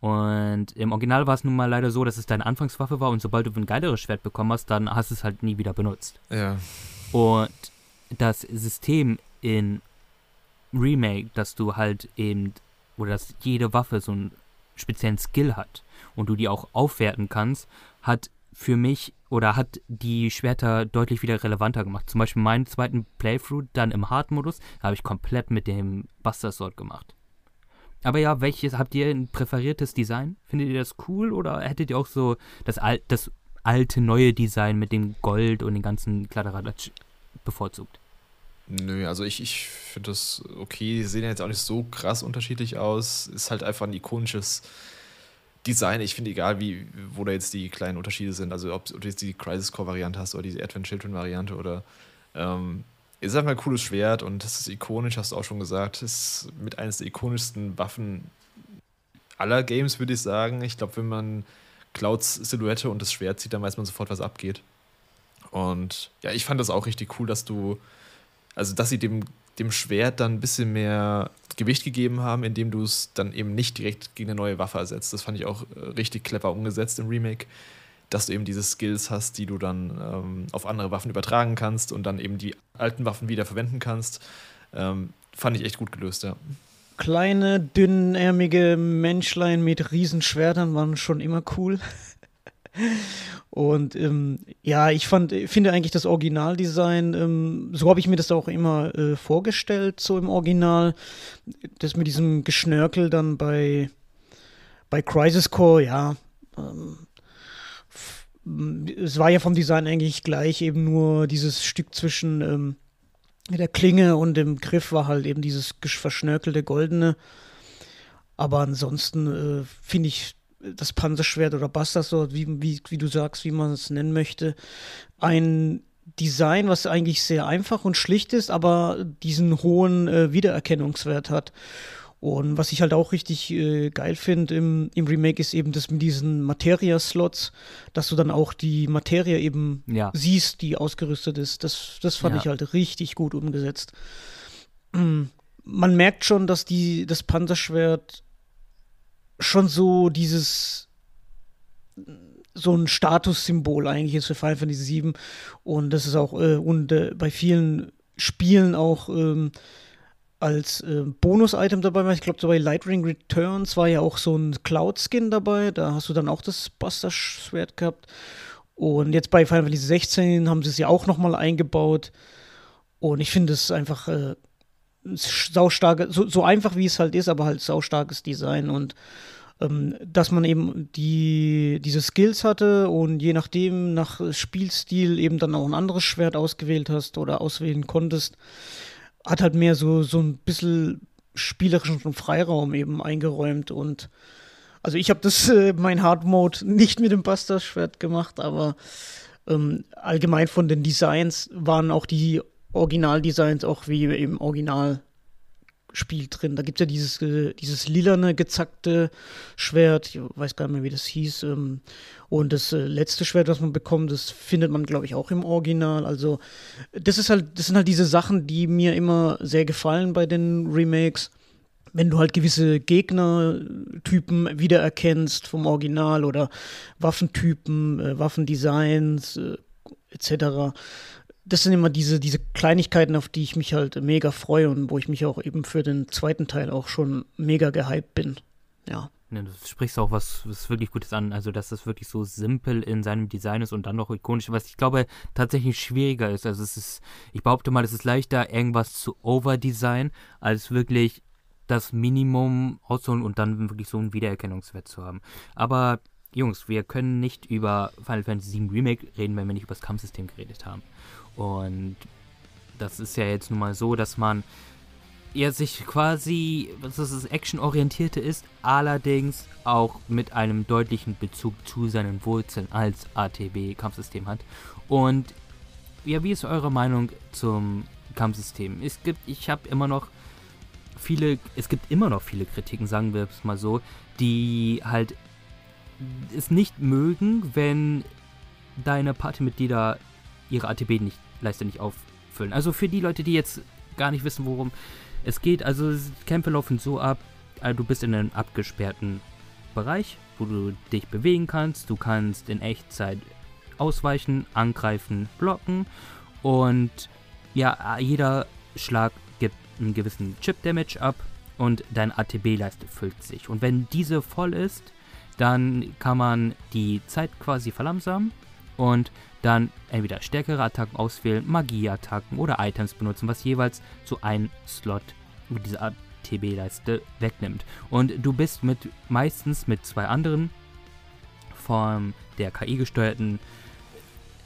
Und 0.00 0.72
im 0.76 0.92
Original 0.92 1.26
war 1.26 1.34
es 1.34 1.44
nun 1.44 1.56
mal 1.56 1.68
leider 1.68 1.90
so, 1.90 2.04
dass 2.04 2.16
es 2.16 2.26
deine 2.26 2.44
Anfangswaffe 2.44 3.00
war 3.00 3.10
und 3.10 3.22
sobald 3.22 3.46
du 3.46 3.52
ein 3.56 3.66
geileres 3.66 4.00
Schwert 4.00 4.22
bekommen 4.22 4.52
hast, 4.52 4.70
dann 4.70 4.94
hast 4.94 5.10
du 5.10 5.14
es 5.14 5.24
halt 5.24 5.42
nie 5.42 5.58
wieder 5.58 5.72
benutzt. 5.72 6.20
Ja. 6.30 6.56
Und 7.12 7.50
das 8.18 8.42
System 8.42 9.18
in 9.40 9.80
Remake, 10.72 11.30
dass 11.34 11.54
du 11.54 11.76
halt 11.76 12.08
eben, 12.16 12.52
oder 12.96 13.12
dass 13.12 13.34
jede 13.40 13.72
Waffe 13.72 14.00
so 14.00 14.12
einen 14.12 14.32
speziellen 14.74 15.18
Skill 15.18 15.56
hat 15.56 15.82
und 16.14 16.28
du 16.28 16.36
die 16.36 16.48
auch 16.48 16.68
aufwerten 16.72 17.28
kannst, 17.28 17.66
hat 18.02 18.30
für 18.52 18.76
mich 18.76 19.12
oder 19.28 19.56
hat 19.56 19.80
die 19.88 20.30
Schwerter 20.30 20.84
deutlich 20.84 21.22
wieder 21.22 21.42
relevanter 21.42 21.84
gemacht. 21.84 22.08
Zum 22.08 22.18
Beispiel 22.18 22.42
meinen 22.42 22.66
zweiten 22.66 23.06
Playthrough 23.18 23.64
dann 23.72 23.90
im 23.90 24.08
Hard-Modus 24.08 24.60
habe 24.82 24.94
ich 24.94 25.02
komplett 25.02 25.50
mit 25.50 25.66
dem 25.66 26.04
Buster 26.22 26.52
Sword 26.52 26.76
gemacht 26.76 27.15
Aber 28.02 28.18
ja, 28.18 28.40
welches 28.40 28.74
habt 28.74 28.94
ihr 28.94 29.06
ein 29.06 29.28
präferiertes 29.28 29.94
Design? 29.94 30.36
Findet 30.46 30.68
ihr 30.68 30.78
das 30.78 30.94
cool 31.08 31.32
oder 31.32 31.60
hättet 31.60 31.90
ihr 31.90 31.98
auch 31.98 32.06
so 32.06 32.36
das, 32.64 32.78
Al 32.78 33.00
das 33.08 33.30
alte, 33.62 34.00
neue 34.00 34.32
Design 34.32 34.78
mit 34.78 34.92
dem 34.92 35.16
Gold 35.22 35.62
und 35.62 35.74
den 35.74 35.82
ganzen 35.82 36.28
Kladderadatsch 36.28 36.90
bevorzugt? 37.44 37.98
Nö, 38.68 39.06
also 39.06 39.24
ich, 39.24 39.40
ich 39.40 39.68
finde 39.68 40.10
das 40.10 40.42
okay. 40.58 40.98
Die 40.98 41.04
sehen 41.04 41.22
ja 41.22 41.28
jetzt 41.28 41.40
auch 41.40 41.48
nicht 41.48 41.58
so 41.58 41.84
krass 41.84 42.22
unterschiedlich 42.22 42.76
aus. 42.76 43.28
Ist 43.28 43.50
halt 43.50 43.62
einfach 43.62 43.86
ein 43.86 43.92
ikonisches 43.92 44.62
Design. 45.66 46.00
Ich 46.00 46.14
finde, 46.14 46.30
egal 46.30 46.58
wie, 46.60 46.86
wo 47.14 47.24
da 47.24 47.32
jetzt 47.32 47.54
die 47.54 47.68
kleinen 47.68 47.96
Unterschiede 47.96 48.32
sind, 48.32 48.52
also 48.52 48.72
ob, 48.74 48.90
ob 48.92 49.00
du 49.00 49.08
jetzt 49.08 49.22
die 49.22 49.34
Crisis 49.34 49.72
Core-Variante 49.72 50.18
hast 50.18 50.34
oder 50.34 50.42
die 50.42 50.62
Advent 50.62 50.86
Children-Variante 50.86 51.54
oder 51.54 51.84
ähm, 52.34 52.84
ist 53.20 53.34
einfach 53.34 53.52
ein 53.52 53.56
cooles 53.56 53.82
Schwert 53.82 54.22
und 54.22 54.44
das 54.44 54.60
ist 54.60 54.68
ikonisch, 54.68 55.16
hast 55.16 55.32
du 55.32 55.36
auch 55.36 55.44
schon 55.44 55.58
gesagt. 55.58 56.02
Ist 56.02 56.48
mit 56.60 56.78
eines 56.78 56.98
der 56.98 57.06
ikonischsten 57.06 57.76
Waffen 57.78 58.30
aller 59.38 59.62
Games, 59.62 59.98
würde 59.98 60.12
ich 60.12 60.20
sagen. 60.20 60.62
Ich 60.62 60.76
glaube, 60.76 60.96
wenn 60.96 61.08
man 61.08 61.44
Clouds 61.92 62.34
Silhouette 62.34 62.90
und 62.90 63.00
das 63.00 63.12
Schwert 63.12 63.40
sieht, 63.40 63.52
dann 63.52 63.62
weiß 63.62 63.76
man 63.76 63.86
sofort, 63.86 64.10
was 64.10 64.20
abgeht. 64.20 64.60
Und 65.50 66.10
ja, 66.22 66.32
ich 66.32 66.44
fand 66.44 66.60
das 66.60 66.70
auch 66.70 66.86
richtig 66.86 67.18
cool, 67.18 67.26
dass 67.26 67.44
du 67.44 67.78
also, 68.56 68.74
dass 68.74 68.88
sie 68.88 68.98
dem, 68.98 69.20
dem 69.60 69.70
Schwert 69.70 70.18
dann 70.18 70.34
ein 70.34 70.40
bisschen 70.40 70.72
mehr 70.72 71.30
Gewicht 71.56 71.84
gegeben 71.84 72.20
haben, 72.20 72.42
indem 72.42 72.70
du 72.72 72.82
es 72.82 73.10
dann 73.14 73.32
eben 73.32 73.54
nicht 73.54 73.78
direkt 73.78 74.16
gegen 74.16 74.30
eine 74.30 74.36
neue 74.36 74.58
Waffe 74.58 74.78
ersetzt. 74.78 75.12
Das 75.12 75.22
fand 75.22 75.38
ich 75.38 75.46
auch 75.46 75.64
äh, 75.76 75.90
richtig 75.90 76.24
clever 76.24 76.50
umgesetzt 76.50 76.98
im 76.98 77.06
Remake, 77.06 77.46
dass 78.10 78.26
du 78.26 78.32
eben 78.32 78.44
diese 78.44 78.62
Skills 78.62 79.10
hast, 79.10 79.38
die 79.38 79.46
du 79.46 79.58
dann 79.58 79.90
ähm, 79.90 80.46
auf 80.52 80.66
andere 80.66 80.90
Waffen 80.90 81.10
übertragen 81.10 81.54
kannst 81.54 81.92
und 81.92 82.04
dann 82.04 82.18
eben 82.18 82.38
die 82.38 82.54
alten 82.74 83.04
Waffen 83.04 83.28
wieder 83.28 83.44
verwenden 83.44 83.78
kannst. 83.78 84.24
Ähm, 84.72 85.10
fand 85.34 85.56
ich 85.56 85.64
echt 85.64 85.78
gut 85.78 85.92
gelöst, 85.92 86.22
ja. 86.22 86.36
Kleine, 86.96 87.60
dünnärmige 87.60 88.76
Menschlein 88.78 89.62
mit 89.62 89.92
Riesenschwertern 89.92 90.74
waren 90.74 90.96
schon 90.96 91.20
immer 91.20 91.42
cool. 91.56 91.78
Und 93.50 93.96
ähm, 93.96 94.40
ja, 94.62 94.90
ich 94.90 95.08
fand, 95.08 95.32
finde 95.32 95.72
eigentlich 95.72 95.92
das 95.92 96.04
Originaldesign, 96.04 97.14
ähm, 97.14 97.70
so 97.72 97.88
habe 97.88 98.00
ich 98.00 98.06
mir 98.06 98.16
das 98.16 98.30
auch 98.30 98.48
immer 98.48 98.94
äh, 98.94 99.16
vorgestellt, 99.16 99.98
so 99.98 100.18
im 100.18 100.28
Original. 100.28 100.94
Das 101.78 101.96
mit 101.96 102.06
diesem 102.06 102.44
Geschnörkel 102.44 103.08
dann 103.08 103.38
bei, 103.38 103.88
bei 104.90 105.00
Crisis 105.00 105.50
Core, 105.50 105.84
ja. 105.84 106.16
Ähm, 106.58 107.05
es 108.96 109.18
war 109.18 109.30
ja 109.30 109.40
vom 109.40 109.54
Design 109.54 109.86
eigentlich 109.86 110.22
gleich, 110.22 110.62
eben 110.62 110.84
nur 110.84 111.26
dieses 111.26 111.64
Stück 111.64 111.94
zwischen 111.94 112.40
ähm, 112.42 112.76
der 113.50 113.68
Klinge 113.68 114.16
und 114.16 114.34
dem 114.34 114.58
Griff 114.58 114.92
war 114.92 115.06
halt 115.06 115.26
eben 115.26 115.42
dieses 115.42 115.74
verschnörkelte 115.82 116.62
Goldene. 116.62 117.16
Aber 118.36 118.60
ansonsten 118.60 119.60
äh, 119.60 119.64
finde 119.82 120.08
ich 120.08 120.36
das 120.60 120.92
Panzerschwert 120.92 121.54
oder 121.54 121.68
Bastard 121.68 122.12
wie, 122.32 122.46
wie, 122.62 122.80
wie 122.88 122.98
du 122.98 123.06
sagst, 123.06 123.44
wie 123.44 123.50
man 123.50 123.72
es 123.72 123.90
nennen 123.90 124.12
möchte, 124.12 124.54
ein 125.18 125.82
Design, 126.18 126.68
was 126.68 126.86
eigentlich 126.86 127.22
sehr 127.22 127.46
einfach 127.46 127.84
und 127.84 127.96
schlicht 127.96 128.32
ist, 128.32 128.50
aber 128.50 129.04
diesen 129.22 129.62
hohen 129.62 130.08
äh, 130.08 130.32
Wiedererkennungswert 130.32 131.30
hat. 131.30 131.52
Und 132.18 132.56
was 132.56 132.72
ich 132.72 132.80
halt 132.80 132.94
auch 132.94 133.12
richtig 133.12 133.50
äh, 133.50 133.90
geil 133.90 134.16
finde 134.16 134.54
im, 134.54 134.90
im 134.94 135.06
Remake 135.06 135.40
ist 135.40 135.52
eben 135.52 135.72
das 135.72 135.90
mit 135.90 136.00
diesen 136.00 136.42
Materia-Slots, 136.42 137.52
dass 137.92 138.08
du 138.08 138.16
dann 138.16 138.30
auch 138.30 138.52
die 138.54 138.88
Materie 138.88 139.38
eben 139.38 139.84
ja. 139.86 140.10
siehst, 140.14 140.62
die 140.62 140.76
ausgerüstet 140.76 141.36
ist. 141.36 141.62
Das, 141.62 141.98
das 142.00 142.16
fand 142.16 142.34
ja. 142.36 142.40
ich 142.40 142.46
halt 142.48 142.72
richtig 142.72 143.14
gut 143.14 143.34
umgesetzt. 143.34 143.92
Man 144.92 145.96
merkt 145.96 146.24
schon, 146.24 146.46
dass 146.46 146.64
die, 146.64 147.06
das 147.06 147.22
Panzerschwert 147.22 148.22
schon 149.38 149.68
so 149.68 150.08
dieses 150.08 150.88
so 152.54 152.74
ein 152.74 152.86
Statussymbol 152.86 153.86
eigentlich 153.86 154.14
ist 154.14 154.26
für 154.26 154.34
Final 154.34 154.56
Fantasy 154.56 155.02
VII 155.02 155.12
und 155.62 155.90
das 155.90 156.06
ist 156.06 156.14
auch 156.14 156.32
äh, 156.40 156.56
und 156.56 156.90
äh, 156.90 157.12
bei 157.14 157.30
vielen 157.30 157.92
Spielen 158.16 158.74
auch 158.74 159.10
ähm, 159.10 159.52
als 160.38 160.80
äh, 160.82 161.02
Bonus-Item 161.20 161.80
dabei 161.80 162.12
Ich 162.12 162.20
glaube, 162.20 162.40
so 162.40 162.48
bei 162.48 162.58
Lightring 162.58 163.04
Returns 163.04 163.76
war 163.76 163.88
ja 163.88 164.00
auch 164.00 164.18
so 164.18 164.36
ein 164.36 164.62
Cloud-Skin 164.62 165.30
dabei. 165.30 165.70
Da 165.70 165.94
hast 165.94 166.08
du 166.08 166.12
dann 166.12 166.28
auch 166.28 166.42
das 166.42 166.70
Buster-Schwert 166.70 167.76
gehabt. 167.76 168.06
Und 168.74 169.14
jetzt 169.14 169.30
bei 169.30 169.46
Final 169.46 169.64
Fantasy 169.64 169.86
16 169.86 170.48
haben 170.48 170.62
sie 170.62 170.68
es 170.68 170.78
ja 170.78 170.88
auch 170.88 171.06
nochmal 171.06 171.34
eingebaut. 171.34 172.12
Und 172.98 173.20
ich 173.20 173.30
finde 173.30 173.54
es 173.54 173.70
einfach 173.70 174.08
äh, 174.08 174.34
saustarke, 175.14 176.08
so, 176.10 176.28
so 176.28 176.42
einfach 176.42 176.76
wie 176.76 176.86
es 176.86 176.98
halt 176.98 177.14
ist, 177.14 177.28
aber 177.28 177.44
halt 177.44 177.60
saustarkes 177.60 178.22
Design 178.22 178.70
und 178.70 178.94
ähm, 179.60 179.94
dass 180.04 180.30
man 180.30 180.44
eben 180.44 180.90
die, 180.96 181.80
diese 181.82 182.02
Skills 182.02 182.44
hatte 182.44 182.90
und 182.90 183.20
je 183.20 183.32
nachdem, 183.32 183.94
nach 183.94 184.20
Spielstil 184.32 185.18
eben 185.18 185.38
dann 185.38 185.54
auch 185.54 185.66
ein 185.66 185.74
anderes 185.74 186.04
Schwert 186.04 186.36
ausgewählt 186.36 186.90
hast 186.90 187.16
oder 187.16 187.40
auswählen 187.40 187.86
konntest, 187.86 188.36
hat 189.26 189.42
halt 189.42 189.54
mehr 189.54 189.74
so, 189.74 190.02
so 190.02 190.20
ein 190.20 190.38
bisschen 190.38 191.06
spielerischen 191.34 192.12
Freiraum 192.12 192.72
eben 192.74 193.02
eingeräumt 193.02 193.70
und 193.70 194.08
also 194.82 194.98
ich 194.98 195.10
habe 195.10 195.20
das, 195.20 195.48
äh, 195.48 195.74
mein 195.76 196.02
Hard 196.02 196.24
Mode 196.24 196.60
nicht 196.64 197.00
mit 197.00 197.10
dem 197.10 197.24
Buster-Schwert 197.24 197.98
gemacht, 197.98 198.38
aber 198.38 198.76
ähm, 199.48 199.84
allgemein 199.96 200.46
von 200.46 200.68
den 200.68 200.84
Designs 200.84 201.50
waren 201.52 201.90
auch 201.90 202.06
die 202.06 202.40
Originaldesigns 202.72 203.64
auch 203.64 203.88
wie 203.88 204.04
im 204.04 204.40
Original 204.40 205.02
Spiel 205.96 206.26
drin. 206.28 206.56
Da 206.56 206.62
gibt 206.62 206.78
es 206.78 206.80
ja 206.80 206.86
dieses, 206.86 207.22
äh, 207.22 207.54
dieses 207.54 207.88
lilane, 207.88 208.34
gezackte 208.34 209.10
Schwert, 209.56 210.14
ich 210.14 210.20
weiß 210.34 210.54
gar 210.54 210.66
nicht 210.66 210.74
mehr, 210.74 210.82
wie 210.82 210.90
das 210.90 211.06
hieß. 211.06 211.44
Ähm, 211.44 211.80
und 212.28 212.52
das 212.52 212.74
äh, 212.74 212.86
letzte 212.86 213.24
Schwert, 213.24 213.48
was 213.48 213.60
man 213.60 213.72
bekommt, 213.72 214.12
das 214.12 214.30
findet 214.30 214.70
man, 214.70 214.84
glaube 214.84 215.06
ich, 215.06 215.14
auch 215.14 215.30
im 215.30 215.42
Original. 215.42 216.04
Also, 216.04 216.38
das 216.92 217.16
ist 217.16 217.30
halt, 217.30 217.58
das 217.58 217.68
sind 217.68 217.76
halt 217.76 217.88
diese 217.88 218.04
Sachen, 218.04 218.46
die 218.46 218.66
mir 218.66 218.94
immer 218.94 219.38
sehr 219.40 219.64
gefallen 219.64 220.12
bei 220.12 220.26
den 220.26 220.66
Remakes. 220.66 221.30
Wenn 221.94 222.10
du 222.10 222.18
halt 222.18 222.34
gewisse 222.34 222.78
Gegnertypen 222.78 224.50
wiedererkennst 224.58 225.46
vom 225.46 225.64
Original 225.64 226.26
oder 226.26 226.50
Waffentypen, 226.98 228.00
äh, 228.00 228.18
Waffendesigns 228.18 229.38
äh, 229.38 229.56
etc 230.10 230.74
das 231.46 231.62
sind 231.62 231.72
immer 231.72 231.90
diese, 231.90 232.18
diese 232.18 232.40
Kleinigkeiten, 232.54 233.14
auf 233.14 233.28
die 233.28 233.44
ich 233.44 233.56
mich 233.56 233.72
halt 233.72 234.02
mega 234.02 234.32
freue 234.32 234.68
und 234.68 234.90
wo 234.90 234.98
ich 234.98 235.08
mich 235.08 235.24
auch 235.24 235.42
eben 235.42 235.64
für 235.64 235.82
den 235.82 236.08
zweiten 236.08 236.48
Teil 236.48 236.70
auch 236.70 236.88
schon 236.88 237.24
mega 237.36 237.70
gehypt 237.70 238.14
bin. 238.14 238.36
Ja. 238.88 239.10
Ja, 239.30 239.42
du 239.42 239.50
sprichst 239.64 239.98
auch 239.98 240.12
was, 240.12 240.42
was 240.44 240.70
wirklich 240.70 240.92
Gutes 240.92 241.12
an, 241.12 241.32
also 241.32 241.50
dass 241.50 241.70
das 241.70 241.84
wirklich 241.84 242.06
so 242.06 242.22
simpel 242.22 242.82
in 242.84 243.02
seinem 243.02 243.28
Design 243.28 243.60
ist 243.60 243.72
und 243.72 243.86
dann 243.86 243.96
noch 243.96 244.10
ikonisch, 244.10 244.50
was 244.50 244.66
ich 244.66 244.76
glaube 244.76 245.06
tatsächlich 245.34 245.80
schwieriger 245.80 246.30
ist. 246.30 246.46
Also 246.46 246.62
es 246.62 246.76
ist, 246.76 247.00
ich 247.32 247.42
behaupte 247.42 247.72
mal, 247.72 247.82
es 247.82 247.92
ist 247.92 248.04
leichter, 248.04 248.52
irgendwas 248.52 248.92
zu 248.92 249.16
overdesign, 249.22 250.12
als 250.38 250.70
wirklich 250.70 251.22
das 251.66 251.92
Minimum 251.92 252.78
auszuholen 252.84 253.24
und 253.24 253.40
dann 253.40 253.68
wirklich 253.68 253.88
so 253.88 253.98
einen 253.98 254.12
Wiedererkennungswert 254.12 254.86
zu 254.86 255.04
haben. 255.04 255.20
Aber 255.56 255.98
Jungs, 256.32 256.68
wir 256.68 256.84
können 256.84 257.18
nicht 257.18 257.46
über 257.46 257.92
Final 257.96 258.22
Fantasy 258.22 258.60
VII 258.60 258.68
Remake 258.68 259.08
reden, 259.18 259.36
wenn 259.36 259.48
wir 259.48 259.54
nicht 259.54 259.64
über 259.64 259.74
das 259.74 259.82
Kampfsystem 259.82 260.28
geredet 260.28 260.66
haben. 260.66 260.82
Und 261.36 261.96
das 262.78 263.00
ist 263.00 263.16
ja 263.16 263.24
jetzt 263.24 263.50
nun 263.50 263.60
mal 263.60 263.74
so, 263.74 263.94
dass 263.96 264.16
man 264.18 264.42
ja 265.34 265.52
sich 265.52 265.84
quasi, 265.86 266.70
dass 266.80 266.98
es 266.98 267.26
actionorientierte 267.26 268.20
ist, 268.20 268.44
allerdings 268.62 269.46
auch 269.64 270.00
mit 270.08 270.32
einem 270.32 270.66
deutlichen 270.66 271.16
Bezug 271.18 271.54
zu 271.66 271.88
seinen 271.88 272.24
Wurzeln 272.24 272.68
als 272.70 273.06
ATB-Kampfsystem 273.14 274.26
hat. 274.26 274.40
Und 274.88 275.34
ja, 276.04 276.22
wie 276.22 276.30
ist 276.30 276.44
eure 276.44 276.72
Meinung 276.72 277.10
zum 277.32 277.84
Kampfsystem? 278.14 278.80
Es 278.82 279.02
gibt, 279.02 279.18
ich 279.26 279.50
habe 279.50 279.68
immer 279.68 279.88
noch 279.88 280.08
viele, 280.96 281.38
es 281.54 281.68
gibt 281.68 281.90
immer 281.90 282.08
noch 282.08 282.22
viele 282.22 282.46
Kritiken, 282.46 282.86
sagen 282.86 283.12
wir 283.12 283.24
es 283.30 283.44
mal 283.44 283.58
so, 283.58 283.80
die 284.18 284.80
halt 284.84 285.14
es 286.34 286.50
nicht 286.50 286.78
mögen, 286.78 287.50
wenn 287.54 288.04
deine 288.84 289.14
Partymitglieder 289.14 289.98
ihre 290.50 290.68
ATB 290.68 291.00
nicht 291.00 291.18
Leiste 291.40 291.64
nicht 291.64 291.80
auffüllen. 291.80 292.52
Also 292.52 292.72
für 292.72 292.88
die 292.88 293.00
Leute, 293.00 293.22
die 293.22 293.32
jetzt 293.32 293.60
gar 293.96 294.10
nicht 294.10 294.24
wissen, 294.24 294.44
worum 294.46 294.70
es 295.24 295.40
geht, 295.40 295.62
also 295.62 295.92
Kämpfe 296.26 296.50
laufen 296.50 296.78
so 296.78 297.00
ab, 297.00 297.18
also 297.60 297.78
du 297.78 297.84
bist 297.84 298.02
in 298.02 298.14
einem 298.14 298.30
abgesperrten 298.34 299.20
Bereich, 299.74 300.18
wo 300.38 300.44
du 300.44 300.72
dich 300.92 301.08
bewegen 301.08 301.46
kannst. 301.46 301.90
Du 301.90 301.96
kannst 301.96 302.48
in 302.48 302.60
Echtzeit 302.60 303.18
ausweichen, 303.78 304.46
angreifen, 304.54 305.28
blocken 305.38 305.86
und 306.42 307.08
ja, 307.54 307.98
jeder 307.98 308.46
Schlag 308.74 309.12
gibt 309.38 309.54
einen 309.80 309.94
gewissen 309.94 310.36
Chip-Damage 310.40 311.00
ab 311.00 311.16
und 311.58 311.84
deine 311.90 312.16
ATB-Leiste 312.16 312.86
füllt 312.86 313.22
sich. 313.22 313.48
Und 313.48 313.62
wenn 313.62 313.88
diese 313.92 314.22
voll 314.22 314.54
ist, 314.54 314.92
dann 315.38 315.94
kann 315.98 316.18
man 316.18 316.54
die 316.72 317.00
Zeit 317.06 317.30
quasi 317.40 317.70
verlangsamen 317.70 318.32
und 318.76 319.10
dann 319.46 319.70
entweder 319.90 320.20
stärkere 320.22 320.60
Attacken 320.60 320.96
auswählen, 320.96 321.46
Magieattacken 321.46 322.38
oder 322.38 322.56
Items 322.58 322.94
benutzen, 322.94 323.28
was 323.28 323.44
jeweils 323.44 323.80
zu 324.04 324.20
einem 324.22 324.50
Slot, 324.66 325.02
wo 325.48 325.58
diese 325.58 325.80
ATB-Leiste 325.80 327.00
wegnimmt. 327.20 327.64
Und 327.88 328.12
du 328.18 328.32
bist 328.32 328.64
mit 328.64 328.78
meistens 329.08 329.68
mit 329.68 329.86
zwei 329.86 330.06
anderen 330.06 330.50
von 331.54 332.12
der 332.38 332.50
KI 332.50 332.76
gesteuerten 332.76 333.38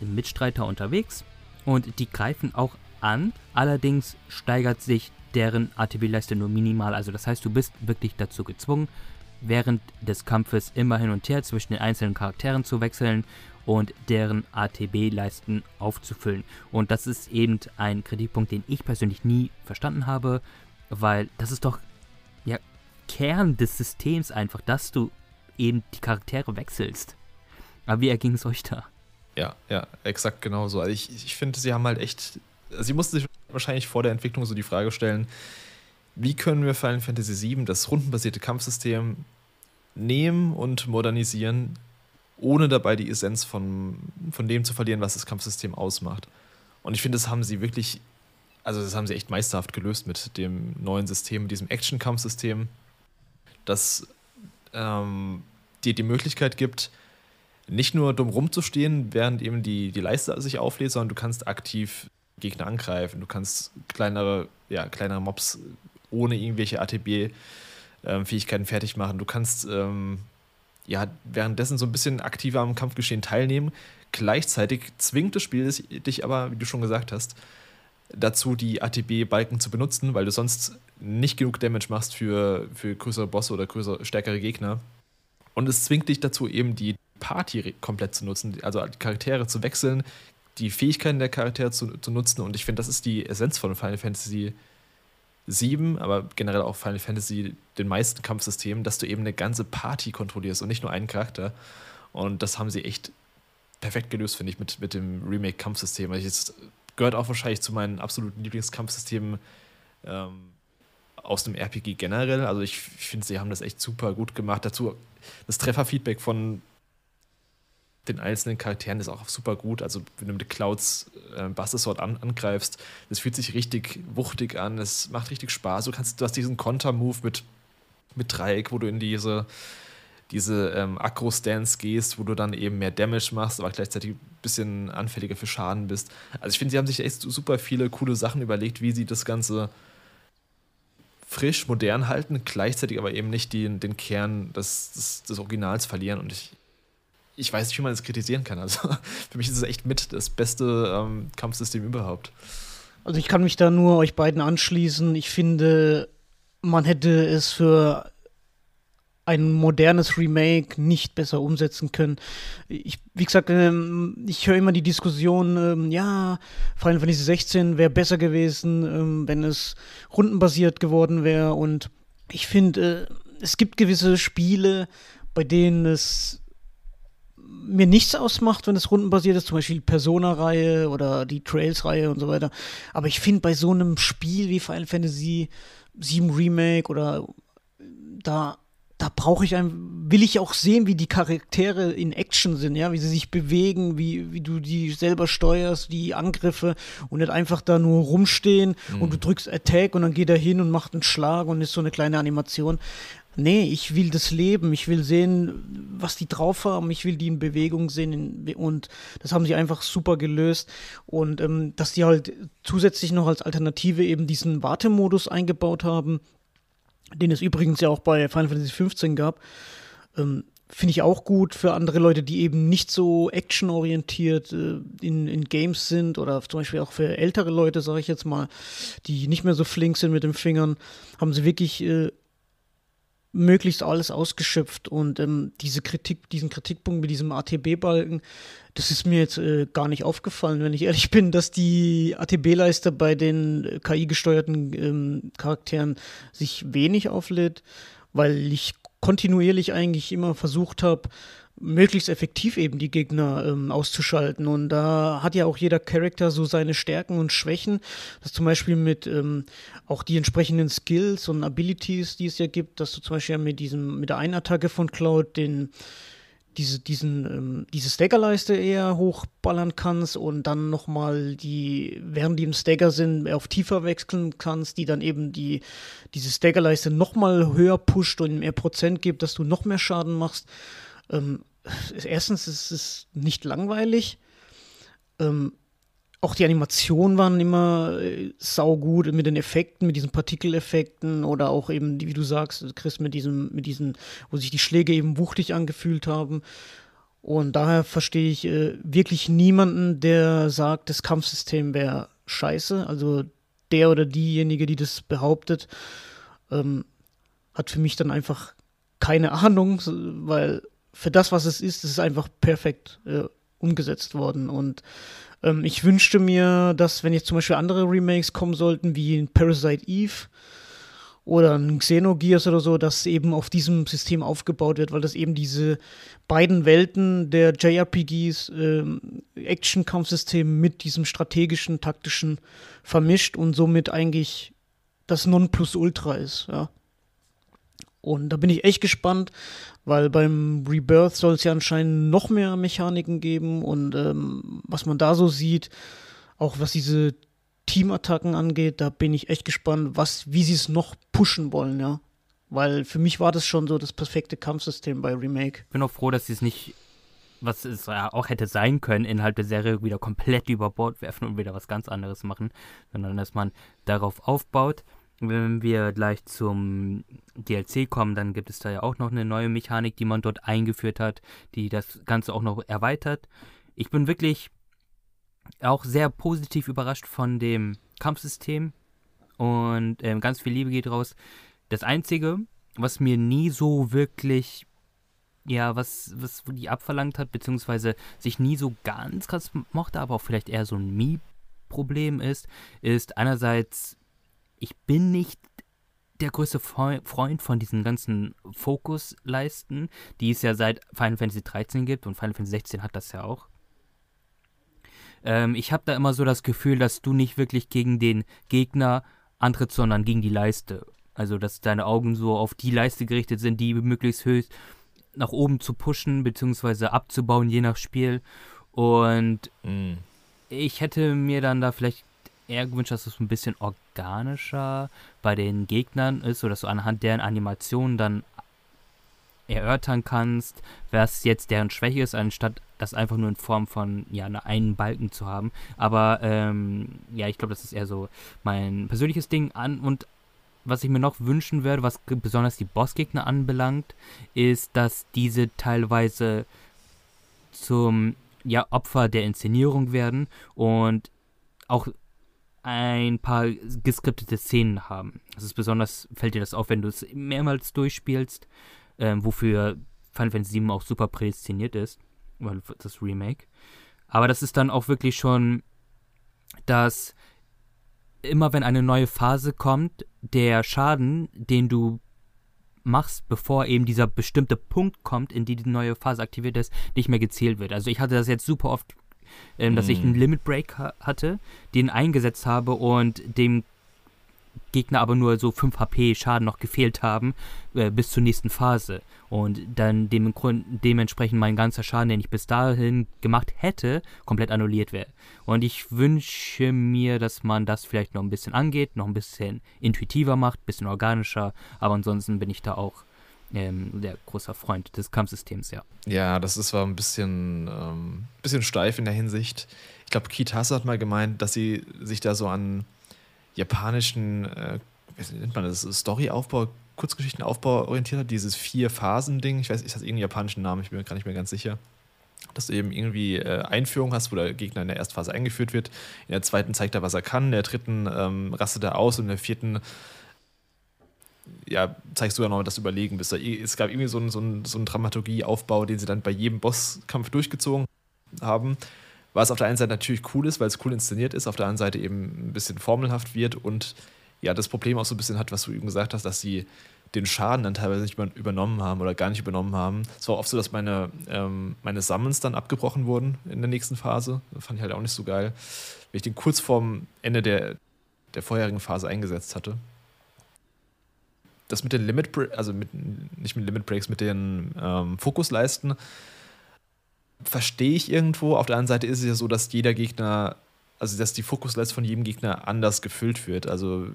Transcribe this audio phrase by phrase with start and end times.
[0.00, 1.24] Mitstreiter unterwegs
[1.64, 3.32] und die greifen auch an.
[3.54, 6.94] Allerdings steigert sich deren ATB-Leiste nur minimal.
[6.94, 8.88] Also das heißt, du bist wirklich dazu gezwungen,
[9.40, 13.24] während des Kampfes immer hin und her zwischen den einzelnen Charakteren zu wechseln
[13.66, 16.44] und deren ATB-Leisten aufzufüllen.
[16.72, 20.40] Und das ist eben ein Kritikpunkt, den ich persönlich nie verstanden habe,
[20.88, 21.78] weil das ist doch
[22.44, 22.58] ja
[23.08, 25.10] Kern des Systems einfach, dass du
[25.58, 27.16] eben die Charaktere wechselst.
[27.86, 28.84] Aber wie erging es euch da?
[29.36, 30.80] Ja, ja, exakt genauso.
[30.80, 32.40] Also ich, ich finde, sie haben halt echt,
[32.80, 35.26] sie mussten sich wahrscheinlich vor der Entwicklung so die Frage stellen,
[36.16, 39.24] wie können wir Final Fantasy VII, das rundenbasierte Kampfsystem,
[39.94, 41.78] nehmen und modernisieren,
[42.40, 43.96] ohne dabei die Essenz von,
[44.32, 46.28] von dem zu verlieren, was das Kampfsystem ausmacht.
[46.82, 48.00] Und ich finde, das haben sie wirklich,
[48.64, 52.68] also das haben sie echt meisterhaft gelöst mit dem neuen System, mit diesem Action-Kampfsystem,
[53.64, 54.06] das
[54.72, 55.42] ähm,
[55.84, 56.90] dir die Möglichkeit gibt,
[57.68, 62.10] nicht nur dumm rumzustehen, während eben die, die Leiste sich auflädt, sondern du kannst aktiv
[62.40, 63.20] Gegner angreifen.
[63.20, 65.58] Du kannst kleinere, ja, kleinere Mobs
[66.10, 69.18] ohne irgendwelche ATB-Fähigkeiten ähm, fertig machen.
[69.18, 70.18] Du kannst ähm,
[70.90, 73.72] ja währenddessen so ein bisschen aktiver am Kampfgeschehen teilnehmen.
[74.10, 77.36] Gleichzeitig zwingt das Spiel dich aber, wie du schon gesagt hast,
[78.12, 83.28] dazu, die ATB-Balken zu benutzen, weil du sonst nicht genug Damage machst für, für größere
[83.28, 84.80] Bosse oder größere, stärkere Gegner.
[85.54, 90.02] Und es zwingt dich dazu, eben die Party komplett zu nutzen, also Charaktere zu wechseln,
[90.58, 92.40] die Fähigkeiten der Charaktere zu, zu nutzen.
[92.40, 94.54] Und ich finde, das ist die Essenz von Final Fantasy
[95.50, 100.12] VII, aber generell auch Final Fantasy, den meisten Kampfsystemen, dass du eben eine ganze Party
[100.12, 101.52] kontrollierst und nicht nur einen Charakter.
[102.12, 103.12] Und das haben sie echt
[103.80, 106.12] perfekt gelöst, finde ich, mit, mit dem Remake-Kampfsystem.
[106.12, 106.54] Es
[106.96, 109.38] gehört auch wahrscheinlich zu meinen absoluten Lieblingskampfsystemen
[110.04, 110.40] ähm,
[111.16, 112.44] aus dem RPG generell.
[112.44, 114.64] Also ich, ich finde, sie haben das echt super gut gemacht.
[114.64, 114.94] Dazu
[115.46, 116.62] das Trefferfeedback von
[118.12, 119.82] den einzelnen Charakteren ist auch super gut.
[119.82, 124.58] Also, wenn du mit Clouds äh, Buster Sword an, angreifst, das fühlt sich richtig wuchtig
[124.58, 125.84] an, es macht richtig Spaß.
[125.84, 127.44] Du, kannst, du hast diesen Konter-Move mit,
[128.14, 129.46] mit Dreieck, wo du in diese,
[130.30, 134.90] diese ähm, Akro-Stance gehst, wo du dann eben mehr Damage machst, aber gleichzeitig ein bisschen
[134.90, 136.10] anfälliger für Schaden bist.
[136.40, 139.24] Also, ich finde, sie haben sich echt super viele coole Sachen überlegt, wie sie das
[139.24, 139.70] Ganze
[141.30, 146.18] frisch, modern halten, gleichzeitig aber eben nicht den, den Kern des, des, des Originals verlieren.
[146.18, 146.50] Und ich,
[147.40, 148.58] ich weiß nicht, wie man das kritisieren kann.
[148.58, 148.80] Also
[149.30, 152.32] für mich ist es echt mit das beste ähm, Kampfsystem überhaupt.
[153.02, 155.14] Also ich kann mich da nur euch beiden anschließen.
[155.14, 156.08] Ich finde,
[156.60, 158.12] man hätte es für
[159.24, 162.16] ein modernes Remake nicht besser umsetzen können.
[162.68, 166.38] Ich, wie gesagt, ähm, ich höre immer die Diskussion, ähm, ja,
[166.76, 169.76] Final Fantasy 16 wäre besser gewesen, ähm, wenn es
[170.16, 171.54] rundenbasiert geworden wäre.
[171.54, 171.90] Und
[172.32, 174.88] ich finde, äh, es gibt gewisse Spiele,
[175.32, 176.40] bei denen es
[177.66, 182.20] mir nichts ausmacht, wenn es rundenbasiert ist, zum Beispiel die Persona-Reihe oder die Trails-Reihe und
[182.20, 182.50] so weiter.
[182.92, 185.48] Aber ich finde, bei so einem Spiel wie Final Fantasy
[185.98, 187.26] 7 Remake oder
[188.22, 188.58] da,
[188.98, 189.72] da brauche ich ein,
[190.10, 193.96] will ich auch sehen, wie die Charaktere in Action sind, ja, wie sie sich bewegen,
[193.96, 196.74] wie, wie du die selber steuerst, die Angriffe
[197.08, 199.02] und nicht einfach da nur rumstehen mhm.
[199.02, 201.72] und du drückst Attack und dann geht er hin und macht einen Schlag und ist
[201.72, 202.78] so eine kleine Animation.
[203.36, 207.28] Nee, ich will das Leben, ich will sehen, was die drauf haben, ich will die
[207.28, 208.88] in Bewegung sehen und
[209.20, 210.68] das haben sie einfach super gelöst.
[211.06, 212.32] Und ähm, dass die halt
[212.64, 216.20] zusätzlich noch als Alternative eben diesen Wartemodus eingebaut haben,
[217.14, 219.40] den es übrigens ja auch bei Final Fantasy 15 gab,
[220.16, 225.26] ähm, finde ich auch gut für andere Leute, die eben nicht so actionorientiert äh, in,
[225.28, 228.48] in Games sind oder zum Beispiel auch für ältere Leute, sage ich jetzt mal,
[229.06, 230.76] die nicht mehr so flink sind mit den Fingern,
[231.18, 232.10] haben sie wirklich äh,
[233.32, 238.22] möglichst alles ausgeschöpft und ähm, diese Kritik, diesen Kritikpunkt mit diesem ATB-Balken,
[238.74, 242.92] das ist mir jetzt äh, gar nicht aufgefallen, wenn ich ehrlich bin, dass die ATB-Leiste
[242.92, 245.96] bei den äh, KI-gesteuerten ähm, Charakteren
[246.32, 247.62] sich wenig auflädt,
[248.12, 251.08] weil ich kontinuierlich eigentlich immer versucht habe,
[251.60, 254.46] möglichst effektiv eben die Gegner ähm, auszuschalten.
[254.46, 257.80] Und da hat ja auch jeder Charakter so seine Stärken und Schwächen.
[258.22, 259.44] Das zum Beispiel mit ähm,
[259.90, 263.58] auch die entsprechenden Skills und Abilities, die es ja gibt, dass du zum Beispiel mit
[263.58, 265.70] diesem, mit der Einattacke von Cloud den
[266.56, 272.52] diese, diesen, ähm, diese Staggerleiste eher hochballern kannst und dann nochmal die, während die im
[272.52, 275.60] Stagger sind, auf tiefer wechseln kannst, die dann eben die,
[276.14, 280.48] diese Staggerleiste nochmal höher pusht und mehr Prozent gibt, dass du noch mehr Schaden machst.
[281.10, 281.44] Ähm,
[282.04, 284.18] erstens ist es nicht langweilig.
[285.20, 285.52] Ähm,
[286.22, 291.70] auch die Animationen waren immer äh, saugut mit den Effekten, mit diesen Partikeleffekten oder auch
[291.70, 293.96] eben, wie du sagst, Chris, mit diesem, mit diesen,
[294.30, 296.42] wo sich die Schläge eben wuchtig angefühlt haben.
[297.22, 302.86] Und daher verstehe ich äh, wirklich niemanden, der sagt, das Kampfsystem wäre scheiße.
[302.86, 303.24] Also
[303.72, 305.68] der oder diejenige, die das behauptet,
[306.50, 306.84] ähm,
[307.54, 308.54] hat für mich dann einfach
[309.00, 310.62] keine Ahnung, weil
[310.92, 313.24] für das, was es ist, ist es einfach perfekt äh,
[313.58, 314.50] umgesetzt worden.
[314.50, 314.82] Und
[315.42, 319.28] ähm, ich wünschte mir, dass, wenn jetzt zum Beispiel andere Remakes kommen sollten, wie in
[319.28, 320.28] Parasite Eve
[321.24, 325.34] oder ein Xenogears oder so, dass eben auf diesem System aufgebaut wird, weil das eben
[325.34, 325.78] diese
[326.26, 332.38] beiden Welten der JRPGs, ähm, Action-Kampfsystem mit diesem strategischen, taktischen
[332.82, 334.52] vermischt und somit eigentlich
[335.06, 336.70] das Nonplusultra ist, ja.
[338.02, 339.30] Und da bin ich echt gespannt,
[339.90, 344.98] weil beim Rebirth soll es ja anscheinend noch mehr Mechaniken geben und ähm, was man
[344.98, 345.68] da so sieht,
[346.38, 347.16] auch was diese
[347.66, 352.00] Teamattacken angeht, da bin ich echt gespannt, was, wie sie es noch pushen wollen, ja.
[352.50, 355.62] Weil für mich war das schon so das perfekte Kampfsystem bei Remake.
[355.66, 356.74] Ich bin auch froh, dass sie es nicht,
[357.40, 361.36] was es auch hätte sein können, innerhalb der Serie wieder komplett über Bord werfen und
[361.36, 362.50] wieder was ganz anderes machen,
[362.92, 363.50] sondern dass man
[363.86, 364.84] darauf aufbaut.
[365.22, 367.04] Wenn wir gleich zum
[367.34, 370.44] DLC kommen, dann gibt es da ja auch noch eine neue Mechanik, die man dort
[370.44, 371.20] eingeführt hat,
[371.54, 373.28] die das Ganze auch noch erweitert.
[373.74, 374.50] Ich bin wirklich
[375.60, 378.72] auch sehr positiv überrascht von dem Kampfsystem
[379.36, 381.14] und ähm, ganz viel Liebe geht raus.
[381.68, 382.38] Das Einzige,
[382.76, 384.66] was mir nie so wirklich,
[385.46, 390.22] ja, was, was die abverlangt hat, beziehungsweise sich nie so ganz krass mochte, aber auch
[390.22, 392.48] vielleicht eher so ein Mii-Problem ist,
[392.80, 393.98] ist einerseits
[394.60, 395.40] ich bin nicht
[396.20, 399.88] der größte Freund von diesen ganzen Fokusleisten,
[400.20, 403.24] die es ja seit Final Fantasy 13 gibt und Final Fantasy 16 hat das ja
[403.24, 403.48] auch.
[405.24, 409.02] Ähm, ich habe da immer so das Gefühl, dass du nicht wirklich gegen den Gegner
[409.38, 410.86] antrittst, sondern gegen die Leiste.
[411.14, 414.52] Also, dass deine Augen so auf die Leiste gerichtet sind, die möglichst höchst
[415.14, 416.86] nach oben zu pushen bzw.
[416.86, 418.22] abzubauen, je nach Spiel.
[418.72, 419.94] Und mm.
[420.48, 422.04] ich hätte mir dann da vielleicht
[422.50, 424.90] eher gewünscht, dass es ein bisschen organischer
[425.22, 428.24] bei den Gegnern ist, sodass du anhand deren Animationen dann
[429.48, 434.26] erörtern kannst, was jetzt deren Schwäche ist, anstatt das einfach nur in Form von ja
[434.26, 435.52] einen Balken zu haben.
[435.76, 438.08] Aber ähm, ja, ich glaube, das ist eher so
[438.42, 440.06] mein persönliches Ding an und
[440.64, 443.94] was ich mir noch wünschen würde, was besonders die Bossgegner anbelangt,
[444.34, 446.44] ist, dass diese teilweise
[447.50, 451.10] zum ja, Opfer der Inszenierung werden und
[451.66, 451.88] auch
[452.62, 455.20] ein paar geskriptete Szenen haben.
[455.34, 458.46] Das ist besonders, fällt dir das auf, wenn du es mehrmals durchspielst,
[458.98, 459.76] ähm, wofür
[460.12, 461.98] Final Fantasy VII auch super prädestiniert ist,
[462.38, 463.46] weil das Remake.
[464.08, 465.62] Aber das ist dann auch wirklich schon,
[466.66, 467.14] dass
[468.22, 472.00] immer wenn eine neue Phase kommt, der Schaden, den du
[472.82, 477.08] machst, bevor eben dieser bestimmte Punkt kommt, in die die neue Phase aktiviert ist, nicht
[477.08, 477.72] mehr gezählt wird.
[477.72, 478.94] Also ich hatte das jetzt super oft
[479.58, 480.18] ähm, dass ich einen mhm.
[480.18, 481.38] Limit Break ha hatte,
[481.74, 483.64] den eingesetzt habe und dem
[484.72, 487.34] Gegner aber nur so 5 HP Schaden noch gefehlt haben
[487.74, 489.02] äh, bis zur nächsten Phase.
[489.28, 490.32] Und dann dem,
[490.82, 495.06] dementsprechend mein ganzer Schaden, den ich bis dahin gemacht hätte, komplett annulliert wäre.
[495.44, 499.60] Und ich wünsche mir, dass man das vielleicht noch ein bisschen angeht, noch ein bisschen
[499.80, 501.52] intuitiver macht, ein bisschen organischer.
[501.78, 503.04] Aber ansonsten bin ich da auch
[503.54, 505.82] ähm, der großer Freund des Kampfsystems, ja.
[506.06, 509.68] Ja, das ist zwar ein bisschen, ähm, bisschen steif in der Hinsicht.
[510.04, 512.84] Ich glaube, Kitase hat mal gemeint, dass sie sich da so an
[513.54, 514.78] japanischen, äh,
[515.16, 519.60] wie nennt man das, Storyaufbau, Kurzgeschichtenaufbau orientiert hat, dieses Vier-Phasen-Ding.
[519.60, 521.78] Ich weiß, ist das irgendeinen japanischen Namen, ich bin mir gar nicht mehr ganz sicher
[522.54, 525.72] dass du eben irgendwie äh, Einführung hast, wo der Gegner in der ersten Phase eingeführt
[525.72, 525.88] wird.
[526.26, 527.46] In der zweiten zeigt er, was er kann.
[527.46, 529.80] In der dritten ähm, rastet er aus und in der vierten
[531.68, 533.32] ja, zeigst du ja noch das Überlegen bist.
[533.32, 536.60] Es gab irgendwie so einen, so einen, so einen Dramaturgieaufbau, den sie dann bei jedem
[536.60, 537.86] Bosskampf durchgezogen
[538.40, 538.76] haben.
[539.32, 541.66] Was auf der einen Seite natürlich cool ist, weil es cool inszeniert ist, auf der
[541.66, 543.94] anderen Seite eben ein bisschen formelhaft wird und
[544.40, 546.66] ja, das Problem auch so ein bisschen hat, was du eben gesagt hast, dass sie
[547.14, 550.02] den Schaden dann teilweise nicht übernommen haben oder gar nicht übernommen haben.
[550.18, 553.96] Es war oft so, dass meine, ähm, meine Summons dann abgebrochen wurden in der nächsten
[553.96, 554.40] Phase.
[554.52, 555.52] Das fand ich halt auch nicht so geil.
[556.10, 557.76] Wenn ich den kurz vorm Ende der,
[558.34, 559.76] der vorherigen Phase eingesetzt hatte
[561.72, 565.94] das mit den Limit, also mit, nicht mit Limit Breaks, mit den ähm, Fokusleisten,
[567.42, 568.56] verstehe ich irgendwo.
[568.56, 570.56] Auf der anderen Seite ist es ja so, dass jeder Gegner,
[570.98, 573.68] also dass die Fokusleiste von jedem Gegner anders gefüllt wird.
[573.68, 574.08] Also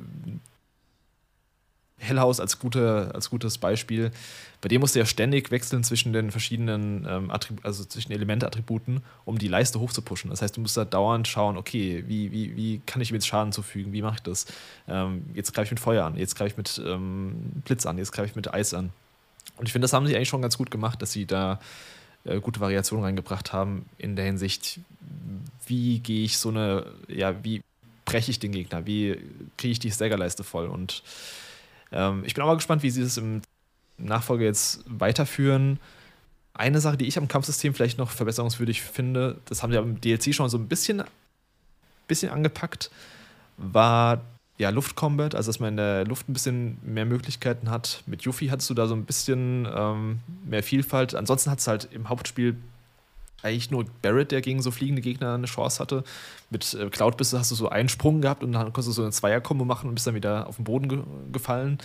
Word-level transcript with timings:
Hellhaus 1.98 2.40
als, 2.40 2.60
gute, 2.60 3.12
als 3.14 3.30
gutes 3.30 3.58
Beispiel. 3.58 4.12
Bei 4.66 4.70
dem 4.70 4.82
musst 4.82 4.96
du 4.96 5.00
ja 5.00 5.06
ständig 5.06 5.52
wechseln 5.52 5.84
zwischen 5.84 6.12
den 6.12 6.32
verschiedenen 6.32 7.06
ähm, 7.08 7.32
also 7.62 7.86
zwischen 7.86 8.12
Elementattributen, 8.12 9.04
um 9.24 9.38
die 9.38 9.48
Leiste 9.48 9.80
hochzupuschen. 9.80 10.32
Das 10.32 10.42
heißt, 10.42 10.58
du 10.58 10.62
musst 10.62 10.76
da 10.76 10.86
dauernd 10.86 11.28
schauen, 11.28 11.56
okay, 11.56 12.04
wie, 12.08 12.32
wie, 12.32 12.58
wie 12.58 12.82
kann 12.88 13.00
ich 13.00 13.12
ihm 13.12 13.14
jetzt 13.14 13.28
Schaden 13.28 13.52
zufügen? 13.52 13.94
Wie 13.94 14.02
mache 14.02 14.16
ich 14.16 14.22
das? 14.24 14.48
Ähm, 14.88 15.24
jetzt 15.36 15.54
greife 15.54 15.66
ich 15.66 15.72
mit 15.74 15.80
Feuer 15.80 16.04
an, 16.04 16.18
jetzt 16.18 16.34
greife 16.34 16.50
ich 16.50 16.58
mit 16.58 16.82
ähm, 16.84 17.62
Blitz 17.64 17.86
an, 17.86 18.00
jetzt 18.00 18.12
greife 18.12 18.30
ich 18.30 18.36
mit 18.36 18.52
Eis 18.56 18.74
an. 18.74 18.92
Und 19.58 19.68
ich 19.68 19.72
finde, 19.72 19.84
das 19.84 19.94
haben 19.94 20.08
sie 20.08 20.16
eigentlich 20.16 20.30
schon 20.30 20.42
ganz 20.42 20.58
gut 20.58 20.72
gemacht, 20.72 21.00
dass 21.00 21.12
sie 21.12 21.28
da 21.28 21.60
äh, 22.24 22.40
gute 22.40 22.60
Variationen 22.60 23.06
reingebracht 23.06 23.54
haben 23.54 23.86
in 24.00 24.16
der 24.16 24.26
Hinsicht, 24.26 24.80
wie 25.68 26.00
gehe 26.00 26.26
ich 26.26 26.40
so 26.40 26.50
eine, 26.50 26.88
ja, 27.08 27.36
wie 27.44 27.62
breche 28.06 28.32
ich 28.32 28.40
den 28.40 28.52
Gegner, 28.52 28.88
wie 28.88 29.16
kriege 29.58 29.74
ich 29.74 29.80
die 29.80 29.92
Staggerleiste 29.92 30.44
voll 30.44 30.66
und 30.66 31.04
ähm, 31.92 32.24
ich 32.26 32.34
bin 32.34 32.44
auch 32.44 32.48
mal 32.48 32.56
gespannt, 32.56 32.82
wie 32.82 32.90
sie 32.90 33.04
das 33.04 33.18
im 33.18 33.44
Nachfolger 33.98 34.46
jetzt 34.46 34.84
weiterführen. 34.88 35.80
Eine 36.54 36.80
Sache, 36.80 36.98
die 36.98 37.06
ich 37.06 37.18
am 37.18 37.28
Kampfsystem 37.28 37.74
vielleicht 37.74 37.98
noch 37.98 38.12
verbesserungswürdig 38.12 38.82
finde, 38.82 39.38
das 39.46 39.62
haben 39.62 39.72
sie 39.72 39.78
im 39.78 40.00
DLC 40.00 40.34
schon 40.34 40.50
so 40.50 40.58
ein 40.58 40.68
bisschen, 40.68 41.04
bisschen 42.08 42.32
angepackt, 42.32 42.92
war 43.58 44.22
ja, 44.58 44.70
Luftcombat, 44.70 45.36
also 45.36 45.50
dass 45.50 45.60
man 45.60 45.70
in 45.70 45.78
der 45.78 46.06
Luft 46.06 46.30
ein 46.30 46.34
bisschen 46.34 46.78
mehr 46.82 47.06
Möglichkeiten 47.06 47.70
hat. 47.70 48.04
Mit 48.06 48.22
Yuffie 48.22 48.52
hattest 48.52 48.70
du 48.70 48.74
da 48.74 48.88
so 48.88 48.96
ein 48.96 49.04
bisschen 49.04 49.68
ähm, 49.74 50.20
mehr 50.46 50.64
Vielfalt. 50.64 51.14
Ansonsten 51.14 51.52
hat 51.52 51.60
es 51.60 51.68
halt 51.68 51.90
im 51.92 52.08
Hauptspiel 52.08 52.56
eigentlich 53.44 53.70
nur 53.70 53.86
Barrett, 54.02 54.32
der 54.32 54.42
gegen 54.42 54.62
so 54.62 54.72
fliegende 54.72 55.02
Gegner 55.02 55.36
eine 55.36 55.46
Chance 55.46 55.80
hatte. 55.80 56.04
Mit 56.50 56.74
äh, 56.74 56.90
Cloud 56.90 57.18
bist 57.18 57.34
du, 57.34 57.38
hast 57.38 57.52
du 57.52 57.56
so 57.56 57.70
einen 57.70 57.90
Sprung 57.90 58.22
gehabt 58.22 58.44
und 58.44 58.54
dann 58.54 58.64
konntest 58.64 58.88
du 58.88 58.92
so 58.94 59.02
eine 59.02 59.12
Zweier-Kombo 59.12 59.66
machen 59.66 59.90
und 59.90 59.96
bist 59.96 60.08
dann 60.08 60.16
wieder 60.16 60.48
auf 60.48 60.56
den 60.56 60.64
Boden 60.64 60.88
ge 60.88 61.00
gefallen. 61.34 61.78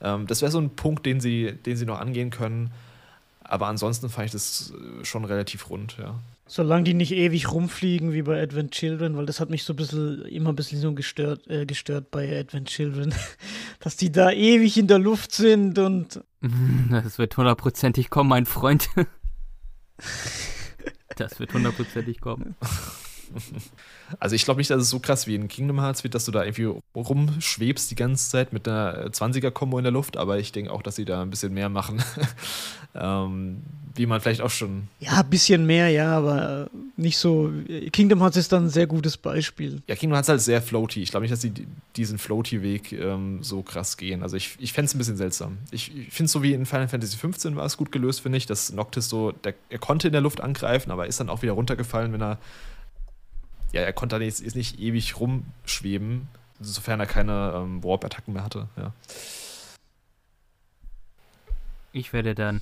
Ähm, 0.00 0.26
das 0.26 0.42
wäre 0.42 0.50
so 0.50 0.58
ein 0.60 0.70
Punkt, 0.70 1.06
den 1.06 1.20
sie, 1.20 1.52
den 1.52 1.76
sie 1.76 1.86
noch 1.86 2.00
angehen 2.00 2.30
können. 2.30 2.70
Aber 3.42 3.66
ansonsten 3.66 4.08
fand 4.08 4.26
ich 4.26 4.32
das 4.32 4.72
äh, 4.72 5.04
schon 5.04 5.24
relativ 5.24 5.70
rund, 5.70 5.96
ja. 5.98 6.18
Solange 6.46 6.82
die 6.82 6.94
nicht 6.94 7.12
ewig 7.12 7.52
rumfliegen 7.52 8.12
wie 8.12 8.22
bei 8.22 8.42
Advent 8.42 8.72
Children, 8.72 9.16
weil 9.16 9.24
das 9.24 9.38
hat 9.38 9.50
mich 9.50 9.62
so 9.62 9.72
ein 9.72 9.76
bisschen, 9.76 10.22
immer 10.22 10.50
ein 10.50 10.56
bisschen 10.56 10.80
so 10.80 10.92
gestört, 10.94 11.48
äh, 11.48 11.64
gestört 11.64 12.10
bei 12.10 12.40
Advent 12.40 12.68
Children, 12.68 13.14
dass 13.80 13.96
die 13.96 14.10
da 14.10 14.32
ewig 14.32 14.76
in 14.76 14.86
der 14.88 14.98
Luft 14.98 15.32
sind 15.32 15.78
und. 15.78 16.20
Das 16.90 17.18
wird 17.18 17.36
hundertprozentig 17.36 18.10
kommen, 18.10 18.30
mein 18.30 18.46
Freund. 18.46 18.88
Das 21.16 21.38
wird 21.38 21.52
hundertprozentig 21.52 22.18
kommen. 22.22 22.56
Also 24.18 24.34
ich 24.34 24.44
glaube 24.44 24.58
nicht, 24.58 24.70
dass 24.70 24.82
es 24.82 24.90
so 24.90 24.98
krass 24.98 25.26
wie 25.26 25.34
in 25.34 25.48
Kingdom 25.48 25.80
Hearts 25.80 26.02
wird, 26.02 26.14
dass 26.14 26.24
du 26.24 26.32
da 26.32 26.44
irgendwie 26.44 26.80
rumschwebst 26.94 27.90
die 27.90 27.94
ganze 27.94 28.30
Zeit 28.30 28.52
mit 28.52 28.66
einer 28.66 29.06
20er-Kombo 29.08 29.78
in 29.78 29.84
der 29.84 29.92
Luft, 29.92 30.16
aber 30.16 30.38
ich 30.38 30.52
denke 30.52 30.72
auch, 30.72 30.82
dass 30.82 30.96
sie 30.96 31.04
da 31.04 31.22
ein 31.22 31.30
bisschen 31.30 31.54
mehr 31.54 31.68
machen. 31.68 32.02
ähm, 32.94 33.62
wie 33.94 34.06
man 34.06 34.20
vielleicht 34.20 34.40
auch 34.40 34.50
schon. 34.50 34.88
Ja, 35.00 35.20
ein 35.20 35.30
bisschen 35.30 35.66
mehr, 35.66 35.88
ja, 35.88 36.16
aber 36.16 36.70
nicht 36.96 37.18
so. 37.18 37.52
Kingdom 37.92 38.20
Hearts 38.20 38.36
ist 38.36 38.52
dann 38.52 38.66
ein 38.66 38.68
sehr 38.70 38.86
gutes 38.86 39.16
Beispiel. 39.16 39.82
Ja, 39.88 39.96
Kingdom 39.96 40.14
Hearts 40.14 40.28
ist 40.28 40.32
halt 40.32 40.40
sehr 40.40 40.62
floaty. 40.62 41.02
Ich 41.02 41.10
glaube 41.10 41.22
nicht, 41.22 41.32
dass 41.32 41.40
sie 41.40 41.52
diesen 41.96 42.18
floaty-Weg 42.18 42.92
ähm, 42.92 43.42
so 43.42 43.62
krass 43.62 43.96
gehen. 43.96 44.22
Also 44.22 44.36
ich, 44.36 44.56
ich 44.58 44.72
fände 44.72 44.86
es 44.86 44.94
ein 44.94 44.98
bisschen 44.98 45.16
seltsam. 45.16 45.58
Ich, 45.70 45.94
ich 45.94 46.12
finde 46.12 46.26
es 46.26 46.32
so 46.32 46.42
wie 46.42 46.52
in 46.52 46.66
Final 46.66 46.88
Fantasy 46.88 47.16
XV 47.16 47.56
war 47.56 47.66
es 47.66 47.76
gut 47.76 47.90
gelöst, 47.92 48.20
finde 48.20 48.38
ich, 48.38 48.46
dass 48.46 48.72
Noctis 48.72 49.08
so, 49.08 49.32
der, 49.32 49.54
er 49.68 49.78
konnte 49.78 50.06
in 50.06 50.12
der 50.12 50.22
Luft 50.22 50.40
angreifen, 50.40 50.90
aber 50.90 51.06
ist 51.06 51.20
dann 51.20 51.28
auch 51.28 51.42
wieder 51.42 51.52
runtergefallen, 51.52 52.12
wenn 52.12 52.22
er. 52.22 52.38
Ja, 53.72 53.82
er 53.82 53.92
konnte 53.92 54.16
dann 54.16 54.22
jetzt 54.22 54.42
nicht, 54.42 54.56
nicht 54.56 54.80
ewig 54.80 55.18
rumschweben, 55.20 56.28
sofern 56.60 57.00
er 57.00 57.06
keine 57.06 57.52
ähm, 57.54 57.82
Warp-Attacken 57.84 58.34
mehr 58.34 58.44
hatte, 58.44 58.68
ja. 58.76 58.92
Ich 61.92 62.12
werde 62.12 62.34
dann. 62.34 62.60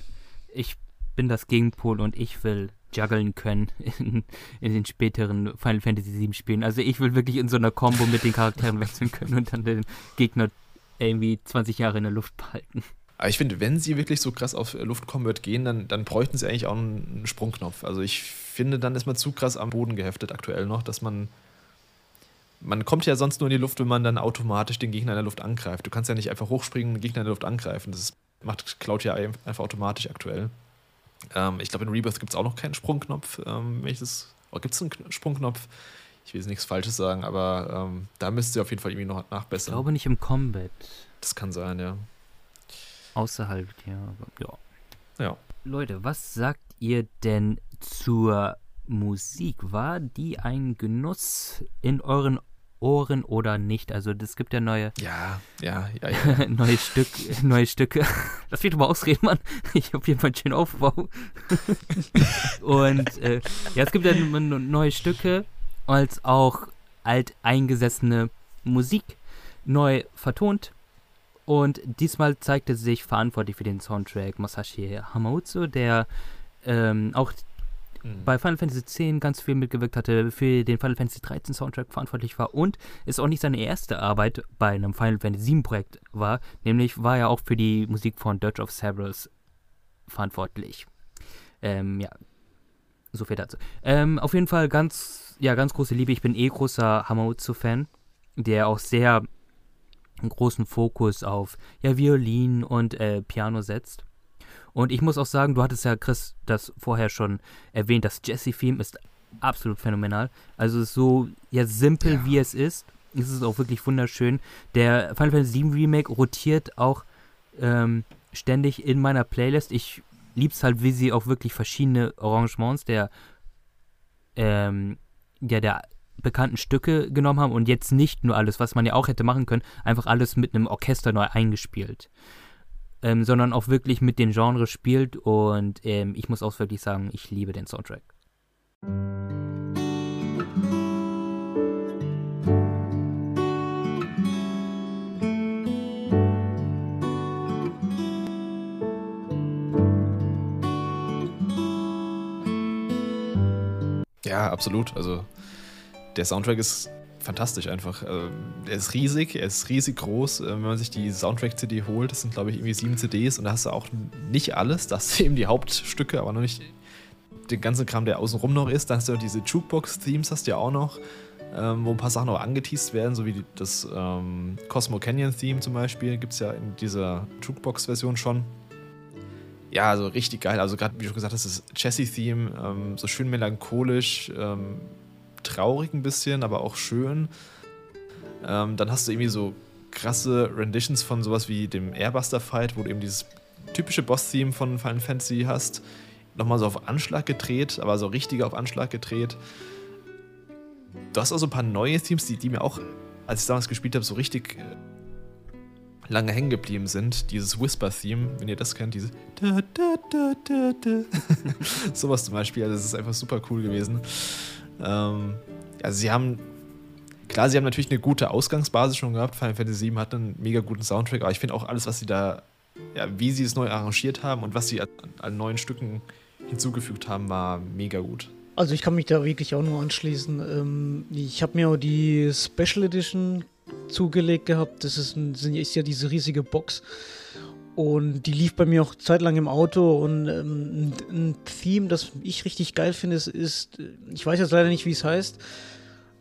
Ich 0.53 0.75
bin 1.15 1.27
das 1.27 1.47
Gegenpol 1.47 2.01
und 2.01 2.17
ich 2.17 2.43
will 2.43 2.69
juggeln 2.95 3.35
können 3.35 3.67
in, 3.99 4.23
in, 4.61 4.73
den 4.73 4.85
späteren 4.85 5.55
Final 5.57 5.81
Fantasy 5.81 6.19
VII 6.19 6.33
Spielen. 6.33 6.63
Also 6.63 6.81
ich 6.81 6.99
will 6.99 7.13
wirklich 7.13 7.37
in 7.37 7.49
so 7.49 7.57
einer 7.57 7.71
Combo 7.71 8.05
mit 8.05 8.23
den 8.23 8.33
Charakteren 8.33 8.79
wechseln 8.79 9.11
können 9.11 9.35
und 9.35 9.53
dann 9.53 9.63
den 9.63 9.85
Gegner 10.15 10.49
irgendwie 10.97 11.39
20 11.43 11.77
Jahre 11.77 11.97
in 11.97 12.03
der 12.03 12.11
Luft 12.11 12.35
behalten. 12.37 12.83
Aber 13.17 13.29
ich 13.29 13.37
finde, 13.37 13.59
wenn 13.59 13.79
sie 13.79 13.97
wirklich 13.97 14.21
so 14.21 14.31
krass 14.31 14.55
auf 14.55 14.73
Luftcombat 14.73 15.43
gehen, 15.43 15.65
dann, 15.65 15.87
dann 15.87 16.05
bräuchten 16.05 16.37
sie 16.37 16.47
eigentlich 16.47 16.67
auch 16.67 16.77
einen 16.77 17.23
Sprungknopf. 17.25 17.83
Also 17.83 18.01
ich 18.01 18.33
finde, 18.59 18.77
dann 18.77 18.93
ist 18.93 19.05
man 19.05 19.15
zu 19.15 19.31
krass 19.31 19.55
am 19.55 19.69
Boden 19.69 19.95
geheftet 19.95 20.33
aktuell 20.33 20.65
noch, 20.65 20.83
dass 20.83 21.01
man 21.01 21.29
man 22.59 22.83
kommt 22.83 23.05
ja 23.05 23.15
sonst 23.15 23.39
nur 23.39 23.47
in 23.47 23.51
die 23.51 23.57
Luft, 23.57 23.79
wenn 23.79 23.87
man 23.87 24.03
dann 24.03 24.17
automatisch 24.17 24.77
den 24.77 24.91
Gegner 24.91 25.13
in 25.13 25.15
der 25.15 25.23
Luft 25.23 25.39
angreift. 25.39 25.85
Du 25.85 25.89
kannst 25.89 26.09
ja 26.09 26.15
nicht 26.15 26.29
einfach 26.29 26.49
hochspringen 26.49 26.89
und 26.89 26.95
den 26.95 27.01
Gegner 27.01 27.21
in 27.21 27.25
der 27.25 27.31
Luft 27.31 27.45
angreifen. 27.45 27.93
Das 27.93 28.17
macht 28.43 28.81
Cloud 28.81 29.05
ja 29.05 29.13
einfach 29.13 29.63
automatisch 29.63 30.09
aktuell. 30.09 30.49
Ähm, 31.35 31.61
ich 31.61 31.69
glaube, 31.69 31.85
in 31.85 31.91
Rebirth 31.91 32.19
gibt 32.19 32.33
es 32.33 32.35
auch 32.35 32.43
noch 32.43 32.57
keinen 32.57 32.73
Sprungknopf. 32.73 33.39
Ähm, 33.45 33.85
oh, 34.51 34.59
gibt 34.59 34.73
es 34.73 34.81
einen 34.81 34.91
Sprungknopf? 35.09 35.69
Ich 36.25 36.33
will 36.33 36.41
jetzt 36.41 36.49
nichts 36.49 36.65
Falsches 36.65 36.97
sagen, 36.97 37.23
aber 37.23 37.87
ähm, 37.87 38.09
da 38.19 38.29
müsst 38.29 38.57
ihr 38.57 38.61
auf 38.61 38.71
jeden 38.71 38.81
Fall 38.81 38.91
irgendwie 38.91 39.07
noch 39.07 39.23
nachbessern. 39.31 39.71
Ich 39.71 39.75
glaube 39.75 39.93
nicht 39.93 40.05
im 40.05 40.19
Combat. 40.19 40.69
Das 41.21 41.35
kann 41.35 41.53
sein, 41.53 41.79
ja. 41.79 41.95
Außerhalb, 43.13 43.69
ja. 43.85 43.99
ja. 44.41 44.57
Ja. 45.17 45.37
Leute, 45.63 46.03
was 46.03 46.33
sagt 46.33 46.59
ihr 46.79 47.07
denn 47.23 47.59
zur 47.79 48.57
Musik? 48.87 49.57
War 49.61 49.99
die 49.99 50.39
ein 50.39 50.77
Genuss 50.77 51.63
in 51.81 52.01
euren 52.01 52.39
Ohren 52.79 53.23
oder 53.23 53.57
nicht. 53.57 53.91
Also 53.91 54.11
es 54.11 54.35
gibt 54.35 54.53
ja 54.53 54.59
neue. 54.59 54.93
Ja, 54.99 55.41
ja, 55.61 55.89
ja, 56.01 56.09
ja. 56.39 56.47
neue 56.47 56.77
Stück, 56.77 57.07
neue 57.43 57.65
Stücke. 57.65 58.05
Lass 58.49 58.63
mich 58.63 58.71
doch 58.71 58.79
mal 58.79 58.85
ausreden, 58.85 59.19
Mann. 59.25 59.39
Ich 59.73 59.93
habe 59.93 60.05
jeden 60.05 60.19
Fall 60.19 60.29
einen 60.29 60.35
schönen 60.35 60.55
Aufbau. 60.55 61.09
und 62.61 63.17
äh, 63.19 63.41
ja, 63.75 63.83
es 63.83 63.91
gibt 63.91 64.05
ja 64.05 64.13
neue 64.13 64.91
Stücke 64.91 65.45
als 65.87 66.23
auch 66.23 66.67
alteingesessene 67.03 68.29
Musik 68.63 69.03
neu 69.65 70.03
vertont. 70.15 70.73
Und 71.45 71.81
diesmal 71.83 72.37
zeigte 72.39 72.75
sich 72.75 73.03
verantwortlich 73.03 73.55
für 73.55 73.63
den 73.63 73.79
Soundtrack 73.79 74.37
Masashi 74.37 74.99
Hamauzu, 75.13 75.65
der 75.65 76.05
ähm, 76.69 77.11
auch 77.15 77.33
mhm. 78.03 78.23
bei 78.23 78.37
Final 78.37 78.57
Fantasy 78.57 79.09
X 79.09 79.19
ganz 79.19 79.41
viel 79.41 79.55
mitgewirkt 79.55 79.97
hatte, 79.97 80.31
für 80.31 80.63
den 80.63 80.77
Final 80.77 80.95
Fantasy 80.95 81.19
13 81.19 81.53
Soundtrack 81.53 81.91
verantwortlich 81.91 82.37
war 82.37 82.53
und 82.53 82.77
es 83.05 83.19
auch 83.19 83.27
nicht 83.27 83.41
seine 83.41 83.57
erste 83.57 83.99
Arbeit 83.99 84.43
bei 84.59 84.69
einem 84.69 84.93
Final 84.93 85.19
Fantasy 85.19 85.45
7 85.45 85.63
Projekt 85.63 85.99
war, 86.11 86.39
nämlich 86.63 87.01
war 87.01 87.17
er 87.17 87.29
auch 87.29 87.41
für 87.43 87.57
die 87.57 87.87
Musik 87.87 88.19
von 88.19 88.39
Dirge 88.39 88.61
of 88.61 88.71
Cerberus 88.71 89.29
verantwortlich. 90.07 90.85
Ähm, 91.61 91.99
ja, 91.99 92.09
so 93.11 93.25
viel 93.25 93.35
dazu. 93.35 93.57
Ähm, 93.83 94.19
auf 94.19 94.33
jeden 94.33 94.47
Fall 94.47 94.69
ganz, 94.69 95.35
ja, 95.39 95.55
ganz 95.55 95.73
große 95.73 95.95
Liebe. 95.95 96.11
Ich 96.11 96.21
bin 96.21 96.35
eh 96.35 96.47
großer 96.47 97.09
Hamauzu-Fan, 97.09 97.87
der 98.35 98.67
auch 98.67 98.79
sehr 98.79 99.23
großen 100.21 100.65
Fokus 100.65 101.23
auf 101.23 101.57
ja, 101.81 101.97
Violin 101.97 102.63
und 102.63 102.93
äh, 102.93 103.21
Piano 103.21 103.61
setzt. 103.61 104.03
Und 104.73 104.91
ich 104.91 105.01
muss 105.01 105.17
auch 105.17 105.25
sagen, 105.25 105.55
du 105.55 105.63
hattest 105.63 105.85
ja, 105.85 105.95
Chris, 105.95 106.35
das 106.45 106.73
vorher 106.77 107.09
schon 107.09 107.39
erwähnt, 107.73 108.05
das 108.05 108.21
Jesse-Theme 108.23 108.79
ist 108.79 108.97
absolut 109.39 109.79
phänomenal. 109.79 110.29
Also 110.57 110.79
es 110.79 110.89
ist 110.89 110.93
so 110.93 111.29
ja 111.51 111.65
simpel, 111.65 112.13
ja. 112.13 112.25
wie 112.25 112.37
es 112.37 112.53
ist. 112.53 112.85
Es 113.15 113.29
ist 113.29 113.43
auch 113.43 113.57
wirklich 113.57 113.85
wunderschön. 113.85 114.39
Der 114.75 115.15
Final 115.15 115.31
Fantasy 115.31 115.63
VII 115.63 115.71
Remake 115.71 116.11
rotiert 116.11 116.77
auch 116.77 117.05
ähm, 117.59 118.03
ständig 118.33 118.85
in 118.85 119.01
meiner 119.01 119.23
Playlist. 119.23 119.71
Ich 119.71 120.03
lieb's 120.35 120.63
halt, 120.63 120.83
wie 120.83 120.91
sie 120.91 121.11
auch 121.11 121.25
wirklich 121.25 121.53
verschiedene 121.53 122.13
Arrangements 122.17 122.85
der 122.85 123.09
ähm, 124.35 124.97
ja, 125.41 125.59
der 125.59 125.81
bekannten 126.21 126.57
Stücke 126.57 127.11
genommen 127.11 127.39
haben 127.39 127.53
und 127.53 127.67
jetzt 127.67 127.91
nicht 127.91 128.23
nur 128.23 128.35
alles, 128.35 128.59
was 128.59 128.75
man 128.75 128.85
ja 128.85 128.93
auch 128.93 129.07
hätte 129.07 129.23
machen 129.23 129.45
können, 129.45 129.63
einfach 129.83 130.05
alles 130.05 130.35
mit 130.35 130.53
einem 130.53 130.67
Orchester 130.67 131.13
neu 131.13 131.25
eingespielt 131.31 132.09
ähm, 133.01 133.23
sondern 133.23 133.53
auch 133.53 133.67
wirklich 133.67 134.01
mit 134.01 134.19
den 134.19 134.31
Genres 134.31 134.69
spielt. 134.69 135.15
Und 135.15 135.81
ähm, 135.83 136.13
ich 136.15 136.29
muss 136.29 136.43
auch 136.43 136.57
wirklich 136.59 136.81
sagen, 136.81 137.09
ich 137.13 137.31
liebe 137.31 137.51
den 137.51 137.67
Soundtrack. 137.67 138.03
Ja, 154.25 154.51
absolut. 154.51 154.95
Also 154.95 155.25
der 156.15 156.25
Soundtrack 156.25 156.57
ist 156.59 156.89
fantastisch 157.29 157.67
einfach. 157.67 158.01
Ähm, 158.01 158.31
er 158.65 158.77
ist 158.77 158.95
riesig, 158.95 159.35
er 159.35 159.45
ist 159.45 159.69
riesig 159.69 159.97
groß. 159.97 160.39
Äh, 160.39 160.47
wenn 160.47 160.61
man 160.61 160.79
sich 160.79 160.89
die 160.89 161.11
Soundtrack-CD 161.11 161.83
holt, 161.83 162.11
das 162.11 162.21
sind 162.21 162.33
glaube 162.33 162.49
ich 162.49 162.55
irgendwie 162.55 162.73
sieben 162.73 162.97
CDs 162.97 163.37
und 163.37 163.43
da 163.45 163.51
hast 163.51 163.67
du 163.67 163.69
auch 163.69 163.85
nicht 164.31 164.57
alles. 164.57 164.87
Da 164.87 164.95
hast 164.95 165.19
du 165.19 165.25
eben 165.25 165.35
die 165.35 165.45
Hauptstücke, 165.45 166.19
aber 166.19 166.33
noch 166.33 166.41
nicht 166.41 166.63
den 167.51 167.61
ganzen 167.61 167.85
Kram, 167.85 168.05
der 168.05 168.17
außenrum 168.17 168.51
noch 168.51 168.67
ist. 168.67 168.89
Da 168.89 168.95
hast 168.95 169.09
du 169.09 169.13
auch 169.13 169.19
diese 169.19 169.41
Jukebox-Themes, 169.45 170.31
hast 170.31 170.47
du 170.47 170.51
ja 170.51 170.57
auch 170.57 170.71
noch. 170.71 170.97
ähm, 171.55 171.85
wo 171.85 171.91
ein 171.91 171.97
paar 171.97 172.09
Sachen 172.09 172.29
auch 172.29 172.39
angeteased 172.39 172.95
werden, 172.95 173.13
so 173.13 173.27
wie 173.27 173.43
das 173.55 173.87
ähm, 173.93 174.57
Cosmo 174.67 174.99
Canyon 174.99 175.35
Theme 175.35 175.59
zum 175.59 175.73
Beispiel, 175.73 176.17
gibt 176.17 176.33
es 176.33 176.39
ja 176.39 176.51
in 176.51 176.75
dieser 176.77 177.27
Jukebox-Version 177.43 178.17
schon. 178.17 178.43
Ja, 179.71 179.91
also 179.91 180.07
richtig 180.07 180.41
geil. 180.41 180.59
Also 180.59 180.77
gerade, 180.77 180.95
wie 180.99 181.05
du 181.05 181.13
gesagt 181.13 181.33
hast, 181.33 181.45
das 181.45 181.63
Jessie-Theme, 181.75 182.51
ähm, 182.63 182.97
so 182.97 183.05
schön 183.05 183.29
melancholisch, 183.29 184.31
ähm, 184.35 184.81
traurig 185.43 185.93
ein 185.93 186.03
bisschen, 186.03 186.43
aber 186.43 186.61
auch 186.61 186.75
schön. 186.75 187.27
Ähm, 188.45 188.77
dann 188.77 188.91
hast 188.91 189.07
du 189.07 189.11
irgendwie 189.11 189.29
so 189.29 189.53
krasse 189.91 190.51
Renditions 190.55 191.03
von 191.03 191.23
sowas 191.23 191.49
wie 191.49 191.67
dem 191.67 191.93
Airbuster-Fight, 191.93 192.77
wo 192.77 192.83
du 192.83 192.89
eben 192.89 192.99
dieses 192.99 193.25
typische 193.73 194.03
Boss-Theme 194.03 194.51
von 194.51 194.79
Final 194.79 194.99
Fantasy 194.99 195.43
hast. 195.47 195.81
Nochmal 196.35 196.59
so 196.59 196.65
auf 196.65 196.87
Anschlag 196.87 197.25
gedreht, 197.25 197.79
aber 197.79 197.97
so 197.97 198.07
richtig 198.07 198.43
auf 198.43 198.53
Anschlag 198.53 198.89
gedreht. 198.89 199.37
Du 201.13 201.21
hast 201.21 201.31
auch 201.31 201.37
so 201.37 201.47
ein 201.47 201.51
paar 201.51 201.63
neue 201.63 201.99
Themes, 201.99 202.25
die, 202.25 202.37
die 202.37 202.49
mir 202.49 202.61
auch, 202.61 202.79
als 203.27 203.41
ich 203.41 203.47
damals 203.47 203.67
gespielt 203.67 203.95
habe, 203.95 204.05
so 204.05 204.13
richtig 204.15 204.57
äh, 204.57 204.63
lange 206.07 206.31
hängen 206.31 206.49
geblieben 206.49 206.87
sind. 206.87 207.31
Dieses 207.31 207.59
Whisper-Theme, 207.59 208.39
wenn 208.39 208.47
ihr 208.47 208.55
das 208.55 208.75
kennt, 208.75 208.93
diese 208.93 209.11
da, 209.41 209.59
da, 209.73 209.95
da, 210.11 210.33
da, 210.47 210.73
da. 210.81 211.03
sowas 211.93 212.25
zum 212.25 212.33
Beispiel. 212.33 212.63
Also, 212.63 212.75
das 212.75 212.85
ist 212.85 212.95
einfach 212.95 213.13
super 213.13 213.41
cool 213.49 213.61
gewesen. 213.61 214.01
Ähm, 214.83 215.35
also, 215.83 215.99
sie 215.99 216.11
haben, 216.11 216.39
klar, 217.27 217.49
sie 217.49 217.57
haben 217.57 217.63
natürlich 217.63 217.89
eine 217.91 217.99
gute 217.99 218.31
Ausgangsbasis 218.31 218.97
schon 218.97 219.13
gehabt. 219.13 219.35
Final 219.35 219.55
Fantasy 219.55 219.91
VII 219.91 219.97
hat 219.97 220.13
einen 220.13 220.35
mega 220.39 220.59
guten 220.61 220.83
Soundtrack, 220.83 221.21
aber 221.21 221.31
ich 221.31 221.39
finde 221.39 221.53
auch 221.53 221.67
alles, 221.67 221.87
was 221.87 221.99
sie 221.99 222.05
da, 222.05 222.43
ja, 222.95 223.07
wie 223.17 223.31
sie 223.31 223.43
es 223.43 223.55
neu 223.55 223.69
arrangiert 223.69 224.23
haben 224.23 224.43
und 224.43 224.53
was 224.53 224.67
sie 224.67 224.81
an, 224.81 224.87
an 225.19 225.37
neuen 225.37 225.57
Stücken 225.57 226.01
hinzugefügt 226.47 227.07
haben, 227.07 227.29
war 227.29 227.59
mega 227.59 227.99
gut. 227.99 228.29
Also 228.55 228.73
ich 228.73 228.81
kann 228.81 228.95
mich 228.95 229.05
da 229.05 229.23
wirklich 229.23 229.55
auch 229.55 229.61
nur 229.61 229.81
anschließen. 229.81 230.39
Ähm, 230.39 231.05
ich 231.11 231.41
habe 231.41 231.53
mir 231.55 231.69
auch 231.69 231.77
die 231.77 232.29
Special 232.33 232.85
Edition 232.85 233.45
zugelegt 233.87 234.47
gehabt. 234.47 234.83
Das 234.83 234.97
ist, 234.97 235.15
ein, 235.15 235.33
ist, 235.33 235.75
ja 235.75 235.81
diese 235.81 236.11
riesige 236.11 236.43
Box. 236.43 236.83
Und 237.79 238.23
die 238.23 238.33
lief 238.33 238.55
bei 238.55 238.65
mir 238.65 238.81
auch 238.81 238.93
zeitlang 238.93 239.37
im 239.37 239.47
Auto. 239.47 240.03
Und 240.03 240.27
ähm, 240.27 240.91
ein, 241.09 241.35
Theme, 241.45 241.87
das 241.87 242.11
ich 242.21 242.43
richtig 242.43 242.75
geil 242.75 242.91
finde, 242.91 243.15
ist, 243.15 243.77
ich 244.13 244.25
weiß 244.25 244.37
jetzt 244.37 244.51
leider 244.51 244.67
nicht, 244.67 244.85
wie 244.85 244.91
es 244.91 245.05
heißt, 245.05 245.37